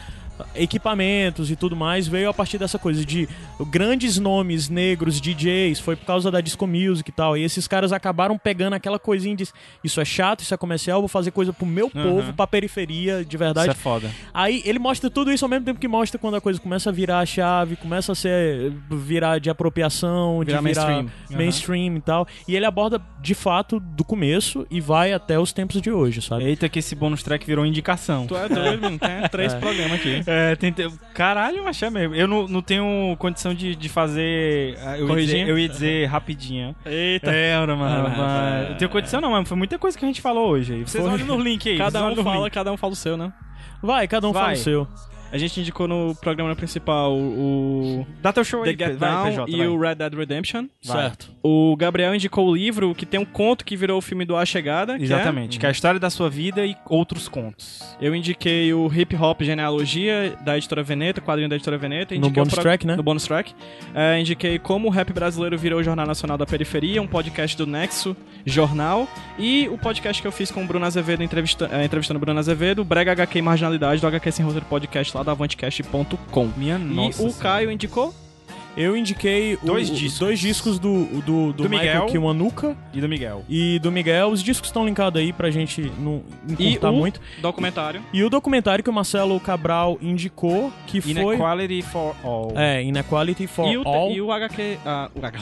equipamentos 0.55 1.49
e 1.51 1.55
tudo 1.55 1.75
mais 1.75 2.07
veio 2.07 2.29
a 2.29 2.33
partir 2.33 2.57
dessa 2.57 2.77
coisa 2.79 3.03
de 3.05 3.27
grandes 3.69 4.17
nomes 4.17 4.69
negros, 4.69 5.19
DJs, 5.19 5.79
foi 5.79 5.95
por 5.95 6.05
causa 6.05 6.29
da 6.31 6.41
disco 6.41 6.65
music 6.67 7.09
e 7.09 7.13
tal. 7.13 7.37
E 7.37 7.43
esses 7.43 7.67
caras 7.67 7.91
acabaram 7.91 8.37
pegando 8.37 8.73
aquela 8.73 8.99
coisinha 8.99 9.35
de 9.35 9.47
isso 9.83 9.99
é 10.01 10.05
chato, 10.05 10.41
isso 10.41 10.53
é 10.53 10.57
comercial, 10.57 10.99
vou 11.01 11.07
fazer 11.07 11.31
coisa 11.31 11.51
pro 11.53 11.65
meu 11.65 11.89
povo, 11.89 12.33
pra 12.33 12.45
periferia, 12.47 13.23
de 13.25 13.37
verdade. 13.37 13.69
Isso 13.71 13.77
é 13.79 13.81
foda. 13.81 14.09
Aí 14.33 14.61
ele 14.65 14.79
mostra 14.79 15.09
tudo 15.09 15.31
isso 15.31 15.45
ao 15.45 15.49
mesmo 15.49 15.65
tempo 15.65 15.79
que 15.79 15.87
mostra 15.87 16.19
quando 16.19 16.35
a 16.35 16.41
coisa 16.41 16.59
começa 16.59 16.89
a 16.89 16.93
virar 16.93 17.19
a 17.19 17.25
chave, 17.25 17.75
começa 17.75 18.11
a 18.11 18.15
ser 18.15 18.71
virar 18.89 19.39
de 19.39 19.49
apropriação, 19.49 20.39
Virar 20.43 20.59
de 20.61 20.67
virar 20.67 20.85
mainstream. 20.87 21.37
mainstream 21.37 21.95
e 21.97 22.01
tal. 22.01 22.27
E 22.47 22.55
ele 22.55 22.65
aborda 22.65 23.01
de 23.21 23.33
fato 23.33 23.79
do 23.79 24.03
começo 24.03 24.65
e 24.69 24.79
vai 24.81 25.13
até 25.13 25.39
os 25.39 25.51
tempos 25.53 25.81
de 25.81 25.91
hoje, 25.91 26.21
sabe? 26.21 26.43
Eita, 26.45 26.69
que 26.69 26.79
esse 26.79 26.95
bônus 26.95 27.23
track 27.23 27.45
virou 27.45 27.65
indicação. 27.65 28.27
Tu 28.27 28.35
é 28.35 28.47
doido, 28.49 28.81
mano. 28.81 28.99
Tem 28.99 29.27
três 29.29 29.53
É. 29.53 29.59
programas 29.59 29.99
aqui. 29.99 30.23
É, 30.31 30.55
tem, 30.55 30.71
tem- 30.71 30.91
caralho, 31.13 31.63
mas 31.63 31.81
é 31.81 31.89
mesmo. 31.89 32.13
Eu 32.13 32.27
não, 32.27 32.47
não 32.47 32.61
tenho 32.61 33.15
condição 33.17 33.53
de, 33.53 33.75
de 33.75 33.89
fazer. 33.89 34.77
ah, 34.81 34.97
Eu 34.97 35.09
ia, 35.09 35.25
dizer, 35.25 35.49
eu 35.49 35.57
ia 35.57 35.67
dizer 35.69 36.05
rapidinho. 36.07 36.75
Eita. 36.85 37.31
É, 37.31 37.57
ora, 37.57 37.75
mano. 37.75 37.95
Ah, 38.05 38.09
mas- 38.09 38.17
mas- 38.17 38.69
Não 38.69 38.77
tenho 38.77 38.91
condição 38.91 39.19
não, 39.21 39.31
mano. 39.31 39.45
Foi 39.45 39.57
muita 39.57 39.79
coisa 39.79 39.97
que 39.97 40.05
a 40.05 40.07
gente 40.07 40.21
falou 40.21 40.49
hoje. 40.49 40.83
Vocês 40.83 41.05
olham 41.05 41.25
no 41.25 41.39
link 41.41 41.67
aí. 41.69 41.77
Cada 41.77 42.05
um 42.05 42.15
fala, 42.23 42.43
link. 42.45 42.53
cada 42.53 42.71
um 42.71 42.77
fala 42.77 42.93
o 42.93 42.95
seu, 42.95 43.17
né? 43.17 43.33
Vai, 43.81 44.07
cada 44.07 44.27
um 44.27 44.33
fala 44.33 44.45
Vai. 44.47 44.53
o 44.55 44.57
seu. 44.57 44.87
A 45.31 45.37
gente 45.37 45.59
indicou 45.59 45.87
no 45.87 46.15
programa 46.15 46.55
principal 46.55 47.15
o 47.15 48.05
Dá 48.21 48.33
teu 48.33 48.43
show 48.43 48.63
The 48.63 48.69
aí, 48.71 48.75
Get 48.77 48.97
vai, 48.97 49.09
Down 49.09 49.25
PJ, 49.45 49.51
e 49.51 49.57
vai. 49.57 49.67
o 49.67 49.79
Red 49.79 49.95
Dead 49.95 50.13
Redemption. 50.13 50.65
Vai. 50.83 51.01
Certo. 51.03 51.31
O 51.43 51.75
Gabriel 51.77 52.15
indicou 52.15 52.47
o 52.47 52.55
livro 52.55 52.93
que 52.95 53.05
tem 53.05 53.19
um 53.19 53.25
conto 53.25 53.63
que 53.63 53.75
virou 53.77 53.97
o 53.97 54.01
filme 54.01 54.25
do 54.25 54.35
A 54.35 54.45
Chegada. 54.45 54.95
que 54.97 55.03
é- 55.03 55.05
Exatamente, 55.05 55.59
que 55.59 55.65
é 55.65 55.69
a 55.69 55.71
história 55.71 55.99
da 55.99 56.09
sua 56.09 56.29
vida 56.29 56.65
e 56.65 56.75
outros 56.87 57.27
contos. 57.27 57.95
Eu 58.01 58.15
indiquei 58.15 58.73
o 58.73 58.91
Hip 58.93 59.15
Hop 59.15 59.41
Genealogia 59.41 60.35
da 60.43 60.57
editora 60.57 60.81
Veneta, 60.83 61.21
quadrinho 61.21 61.49
da 61.49 61.55
editora 61.55 61.77
Veneta. 61.77 62.15
No 62.15 62.29
bonus 62.29 62.53
track, 62.53 62.87
né? 62.87 62.95
No 62.95 63.03
bonus 63.03 63.23
track. 63.25 63.53
É, 63.93 64.19
indiquei 64.19 64.57
como 64.59 64.87
o 64.87 64.91
rap 64.91 65.13
brasileiro 65.13 65.57
virou 65.57 65.79
o 65.79 65.83
Jornal 65.83 66.07
Nacional 66.07 66.37
da 66.37 66.45
Periferia, 66.45 67.01
um 67.01 67.07
podcast 67.07 67.55
do 67.55 67.67
Nexo 67.67 68.15
Jornal. 68.45 69.07
E 69.37 69.67
o 69.69 69.77
podcast 69.77 70.21
que 70.21 70.27
eu 70.27 70.31
fiz 70.31 70.49
com 70.51 70.63
o 70.63 70.67
Bruno 70.67 70.85
Azevedo, 70.85 71.21
entrevista, 71.23 71.69
é, 71.71 71.85
entrevistando 71.85 72.17
o 72.17 72.21
Bruno 72.21 72.39
Azevedo, 72.39 72.83
Brega 72.83 73.11
HQ 73.11 73.37
e 73.37 73.41
Marginalidade, 73.41 74.01
do 74.01 74.07
HQ 74.07 74.31
Sem 74.31 74.45
Roteiro 74.45 74.65
Podcast 74.65 75.15
lá 75.15 75.18
da 75.23 75.31
avantcast.com. 75.31 76.49
Minha 76.57 76.75
E 76.75 76.79
nossa. 76.79 77.23
o 77.23 77.33
Caio 77.33 77.71
indicou 77.71 78.13
Eu 78.77 78.95
indiquei 78.95 79.57
Dois 79.63 79.89
o- 79.89 79.93
discos. 79.95 80.19
dois 80.19 80.39
discos 80.39 80.79
do, 80.79 81.05
do, 81.05 81.21
do, 81.21 81.63
Do 81.63 81.69
Michael 81.69 82.03
Miguel. 82.03 82.05
Kiwanuka 82.05 82.77
E 82.93 83.01
do 83.01 83.09
Miguel. 83.09 83.43
e 83.49 83.79
do 83.79 83.91
Miguel. 83.91 84.29
Os 84.29 84.41
discos 84.43 84.69
estão 84.69 84.85
linkados 84.85 85.19
aí 85.19 85.33
pra 85.33 85.49
gente 85.51 85.91
não 85.99 86.21
e 86.57 86.67
encurtar 86.69 86.91
o 86.91 86.93
muito. 86.95 87.19
documentário. 87.41 88.01
E 88.13 88.23
o 88.23 88.29
documentário 88.29 88.83
que 88.83 88.89
o 88.89 88.93
Marcelo 88.93 89.37
Cabral 89.39 89.97
indicou, 90.01 90.71
que 90.87 91.01
foi... 91.01 91.11
Inequality 91.11 91.81
for 91.81 92.15
All. 92.23 92.53
É, 92.55 92.81
Inequality 92.83 93.47
for 93.47 93.67
E 93.67 93.77
o, 93.77 93.85
All. 93.87 94.11
e 94.11 94.21
o 94.21 94.31
HQ. 94.31 94.77
ah, 94.85 95.09
o 95.13 95.19
HQ. 95.19 95.39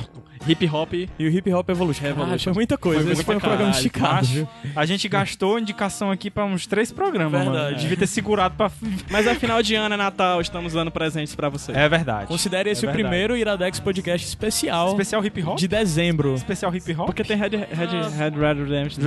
Hip 0.47 0.67
Hop. 0.69 0.93
E 0.93 1.07
o 1.19 1.27
Hip 1.29 1.53
Hop 1.53 1.69
Evolution. 1.69 2.03
Revolution. 2.03 2.43
Foi 2.45 2.53
muita 2.53 2.77
coisa. 2.77 3.01
Foi 3.03 3.11
Esse 3.11 3.17
muito 3.17 3.25
foi 3.25 3.35
um 3.35 3.39
programa 3.39 3.71
esticado? 3.71 4.47
A 4.75 4.85
gente 4.85 5.07
gastou 5.09 5.59
indicação 5.59 6.11
aqui 6.11 6.29
pra 6.29 6.45
uns 6.45 6.65
três 6.67 6.91
programas, 6.91 7.31
Verdade. 7.43 7.57
mano. 7.71 7.75
Devia 7.77 7.97
ter 7.97 8.07
segurado 8.07 8.55
pra... 8.55 8.71
Mas 9.09 9.27
é 9.27 9.35
final 9.35 9.61
de 9.61 9.75
ano, 9.75 9.93
é 9.95 9.97
Natal, 9.97 10.39
estamos 10.41 10.73
dando 10.73 10.91
presentes 10.91 11.35
pra 11.35 11.49
você. 11.49 11.71
É 11.71 11.87
verdade. 11.89 12.27
Considere 12.27 12.69
esse 12.69 12.85
É 12.85 12.89
o 12.89 12.91
verdade. 12.91 13.03
primeiro 13.09 13.37
Iradex 13.37 13.79
Podcast 13.79 14.27
especial 14.27 14.89
Especial 14.89 15.25
hip 15.25 15.43
hop? 15.43 15.57
de 15.57 15.67
dezembro. 15.67 16.33
Especial 16.35 16.73
hip 16.75 16.91
hop? 16.93 17.05
Porque 17.07 17.23
tem 17.23 17.37
Red, 17.37 17.49
Red, 17.49 17.65
Red, 18.17 18.29
Red 18.31 18.63
Redemption. 18.63 19.03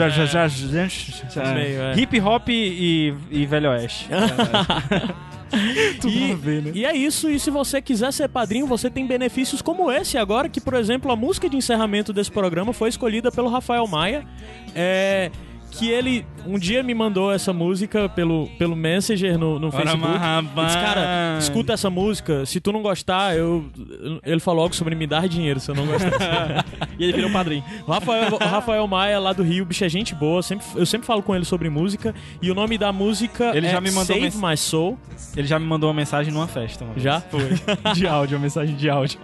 É. 1.37 1.93
É. 1.93 2.01
Hip 2.01 2.21
hop 2.21 2.49
e, 2.49 3.15
e 3.31 3.47
Velho 3.47 3.71
Oeste. 3.71 4.09
Tudo 6.01 6.13
E, 6.13 6.35
ver, 6.35 6.63
né? 6.63 6.73
e 6.75 6.85
é 6.85 6.97
isso, 6.97 7.29
e 7.29 7.39
se 7.39 7.51
você 7.51 7.81
quiser 7.81 8.13
ser 8.13 8.29
padrinho, 8.29 8.67
você 8.67 8.89
tem 8.89 9.07
benefícios 9.07 9.61
como 9.61 9.91
esse 9.91 10.17
agora, 10.17 10.49
que, 10.49 10.61
por 10.61 10.75
exemplo, 10.75 11.11
a 11.11 11.17
música 11.17 11.49
de 11.49 11.57
encerramento 11.57 12.13
desse 12.13 12.31
programa 12.31 12.73
foi 12.73 12.89
escolhida 12.89 13.31
pelo 13.31 13.49
Rafael 13.49 13.87
Maia. 13.87 14.25
É, 14.75 15.31
que 15.71 15.89
ele 15.89 16.27
um 16.47 16.59
dia 16.59 16.83
me 16.83 16.95
mandou 16.95 17.33
essa 17.33 17.53
música 17.53 18.09
pelo, 18.09 18.49
pelo 18.59 18.75
Messenger 18.75 19.39
no, 19.39 19.59
no 19.59 19.69
Ora, 19.69 19.77
Facebook. 19.77 20.19
disse, 20.67 20.79
cara, 20.79 21.39
escuta 21.39 21.73
essa 21.73 21.91
música. 21.91 22.47
Se 22.47 22.61
tu 22.61 22.73
não 22.73 22.83
gostar, 22.83 23.37
eu. 23.37 23.65
Ele 24.25 24.41
falou 24.41 24.63
algo 24.63 24.75
sobre 24.75 24.95
me 24.95 25.07
dar 25.07 25.29
dinheiro 25.29 25.61
se 25.61 25.71
eu 25.71 25.75
não 25.75 25.87
gostar. 25.87 26.65
E 26.99 27.05
ele 27.05 27.15
virou 27.15 27.31
padrinho. 27.31 27.65
Rafael, 27.89 28.37
Rafael 28.37 28.87
Maia, 28.87 29.19
lá 29.19 29.33
do 29.33 29.43
Rio, 29.43 29.65
bicho 29.65 29.83
é 29.83 29.89
gente 29.89 30.15
boa. 30.15 30.43
Sempre, 30.43 30.67
eu 30.75 30.85
sempre 30.85 31.07
falo 31.07 31.23
com 31.23 31.35
ele 31.35 31.47
sobre 31.47 31.71
música. 31.71 32.15
E 32.43 32.51
o 32.51 32.55
nome 32.55 32.77
da 32.77 32.93
música 32.93 33.57
Ele 33.57 33.67
é 33.67 33.71
já 33.71 33.81
me 33.81 33.91
mandou 33.91 34.21
Save 34.21 34.37
My 34.37 34.55
Soul. 34.55 34.99
Ele 35.35 35.47
já 35.47 35.59
me 35.59 35.65
mandou 35.65 35.89
uma 35.89 35.95
mensagem 35.95 36.31
numa 36.31 36.47
festa. 36.47 36.85
Já? 36.97 37.23
Foi. 37.23 37.41
De 37.95 38.07
áudio, 38.07 38.37
uma 38.37 38.43
mensagem 38.43 38.77
de 38.77 38.91
áudio. 38.91 39.19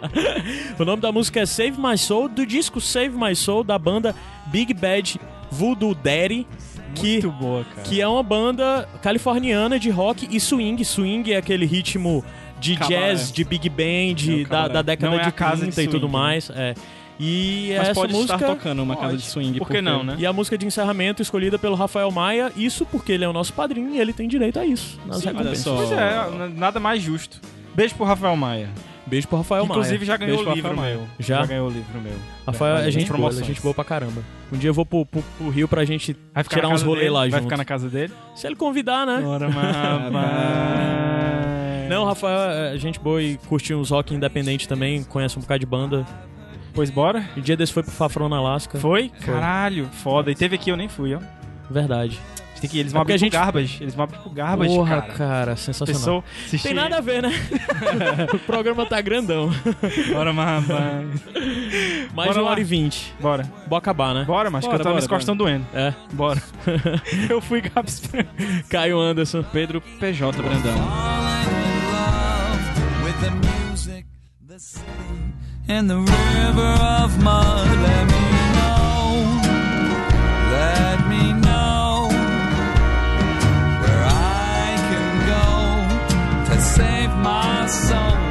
O 0.78 0.84
nome 0.86 1.02
da 1.02 1.12
música 1.12 1.40
é 1.40 1.46
Save 1.46 1.78
My 1.78 1.98
Soul, 1.98 2.30
do 2.30 2.46
disco 2.46 2.80
Save 2.80 3.14
My 3.14 3.36
Soul, 3.36 3.62
da 3.62 3.78
banda 3.78 4.14
Big 4.46 4.72
Bad 4.72 5.20
Voodoo 5.50 5.94
Daddy. 5.94 6.46
Que, 6.94 7.12
Muito 7.22 7.30
boa, 7.32 7.64
cara. 7.64 7.82
que 7.82 8.00
é 8.00 8.08
uma 8.08 8.22
banda 8.22 8.88
californiana 9.02 9.78
de 9.78 9.90
rock 9.90 10.26
e 10.30 10.40
swing. 10.40 10.82
Swing 10.84 11.30
é 11.32 11.36
aquele 11.36 11.66
ritmo 11.66 12.24
de 12.58 12.74
Cabaré. 12.74 13.10
jazz, 13.10 13.30
de 13.30 13.44
big 13.44 13.68
band, 13.68 14.40
É 14.42 14.44
da, 14.44 14.68
da 14.68 14.82
década 14.82 15.10
Não 15.12 15.18
é 15.20 15.22
de 15.24 15.28
a 15.28 15.32
casa 15.32 15.66
de 15.66 15.72
30 15.72 15.82
e 15.82 15.88
tudo 15.88 16.08
mais. 16.08 16.48
É. 16.54 16.74
E 17.20 17.68
Mas 17.76 17.88
essa 17.88 17.94
pode 18.00 18.12
música... 18.12 18.34
estar 18.34 18.46
tocando 18.46 18.82
uma 18.82 18.96
casa 18.96 19.16
de 19.16 19.22
swing. 19.24 19.58
Por 19.58 19.68
que 19.68 19.80
não, 19.82 20.02
né? 20.04 20.16
E 20.18 20.24
a 20.26 20.32
música 20.32 20.56
de 20.56 20.66
encerramento 20.66 21.20
escolhida 21.22 21.58
pelo 21.58 21.74
Rafael 21.74 22.10
Maia, 22.10 22.50
isso 22.56 22.86
porque 22.86 23.12
ele 23.12 23.24
é 23.24 23.28
o 23.28 23.32
nosso 23.32 23.52
padrinho 23.52 23.90
e 23.94 23.98
ele 24.00 24.12
tem 24.14 24.26
direito 24.28 24.58
a 24.58 24.64
isso. 24.66 24.98
Nas 25.06 25.18
Sim, 25.18 25.28
recompensas. 25.28 25.58
só. 25.58 25.76
Pois 25.76 25.92
é, 25.92 26.48
nada 26.54 26.78
mais 26.80 27.02
justo. 27.02 27.40
Beijo 27.74 27.94
pro 27.94 28.04
Rafael 28.06 28.36
Maia. 28.36 28.70
Beijo 29.06 29.28
pro 29.28 29.38
Rafael 29.38 29.64
Maia. 29.66 29.78
Inclusive 29.78 30.04
já 30.06 30.16
ganhou 30.16 30.36
Beijo 30.36 30.50
o 30.50 30.54
livro 30.54 30.76
meu. 30.80 31.06
Já? 31.18 31.44
ganhou 31.44 31.68
o 31.68 31.70
livro 31.70 32.00
meu. 32.00 32.14
Rafael 32.46 32.76
é 32.78 32.82
Nas 32.84 32.94
gente 32.94 33.04
boa, 33.04 33.04
é 33.04 33.06
promoções. 33.20 33.46
gente 33.46 33.60
boa 33.62 33.74
pra 33.74 33.84
caramba. 33.84 34.22
Um 34.52 34.56
dia 34.58 34.70
eu 34.70 34.74
vou 34.74 34.86
pro, 34.86 35.04
pro- 35.04 35.22
pro 35.38 35.48
Rio 35.50 35.66
pra 35.66 35.84
gente 35.84 36.16
Vai 36.32 36.44
tirar 36.44 36.68
uns 36.68 36.82
rolês 36.82 37.10
lá 37.10 37.20
Vai 37.20 37.30
junto. 37.30 37.42
ficar 37.42 37.56
na 37.56 37.64
casa 37.64 37.88
dele? 37.88 38.12
Se 38.34 38.46
ele 38.46 38.54
convidar, 38.56 39.04
né? 39.06 39.20
Bora. 39.20 39.48
Não, 41.88 42.04
Rafael 42.04 42.74
é 42.74 42.78
gente 42.78 42.98
boa 42.98 43.22
e 43.22 43.36
curtiu 43.48 43.78
uns 43.78 43.90
rock 43.90 44.14
independente 44.14 44.66
também, 44.68 45.04
conhece 45.04 45.38
um 45.38 45.42
bocado 45.42 45.60
de 45.60 45.66
banda. 45.66 46.04
Pois 46.74 46.90
bora? 46.90 47.24
O 47.36 47.40
dia 47.40 47.56
desse 47.56 47.72
foi 47.72 47.82
pro 47.82 47.92
Fafron 47.92 48.28
na 48.28 48.36
Alaska. 48.36 48.78
Foi? 48.78 49.08
Caralho, 49.24 49.86
foda. 49.86 50.30
E 50.30 50.34
teve 50.34 50.56
aqui, 50.56 50.70
eu 50.70 50.76
nem 50.76 50.88
fui, 50.88 51.14
ó. 51.14 51.20
Verdade. 51.70 52.18
Tem 52.60 52.70
que, 52.70 52.78
eles 52.78 52.92
É 52.92 52.94
vão 52.94 53.02
abrir 53.02 53.18
gente- 53.18 53.32
Garbage. 53.32 53.78
Eles 53.82 53.94
vão 53.94 54.04
abrir 54.04 54.18
pro 54.18 54.30
Garbage, 54.30 54.74
Porra, 54.74 55.02
cara. 55.02 55.12
cara, 55.14 55.56
sensacional. 55.56 56.24
Assistir- 56.46 56.68
Tem 56.68 56.74
nada 56.74 56.96
a 56.96 57.00
ver, 57.00 57.22
né? 57.22 57.30
o 58.32 58.38
programa 58.40 58.86
tá 58.86 59.00
grandão. 59.00 59.50
Bora, 60.12 60.32
rapaz. 60.32 61.06
Mais 62.14 62.28
Bora 62.28 62.38
uma 62.40 62.42
lá. 62.44 62.50
hora 62.52 62.60
e 62.60 62.64
vinte. 62.64 63.12
Bora. 63.20 63.44
Bora 63.66 63.78
acabar, 63.78 64.14
né? 64.14 64.24
Bora, 64.24 64.50
mas 64.50 64.66
que 64.66 64.74
eu 64.74 64.78
minhas 64.88 65.06
costas 65.06 65.26
tão 65.26 65.36
doendo. 65.36 65.66
É. 65.74 65.92
Bora. 66.12 66.42
eu 67.28 67.40
fui 67.40 67.60
Gabs. 67.60 68.02
Caio 68.70 68.98
Anderson. 68.98 69.42
Pedro 69.52 69.80
PJ 69.80 70.40
Brandão. 70.42 70.74
with 73.04 73.14
the 73.20 73.30
music, 73.70 74.06
the 74.46 74.58
city, 74.58 74.84
and 75.68 75.88
the 75.88 75.96
river 75.96 76.74
of 77.04 77.16
mud. 77.22 77.66
Let 77.82 78.06
me 78.06 78.25
my 87.26 87.66
song. 87.66 88.25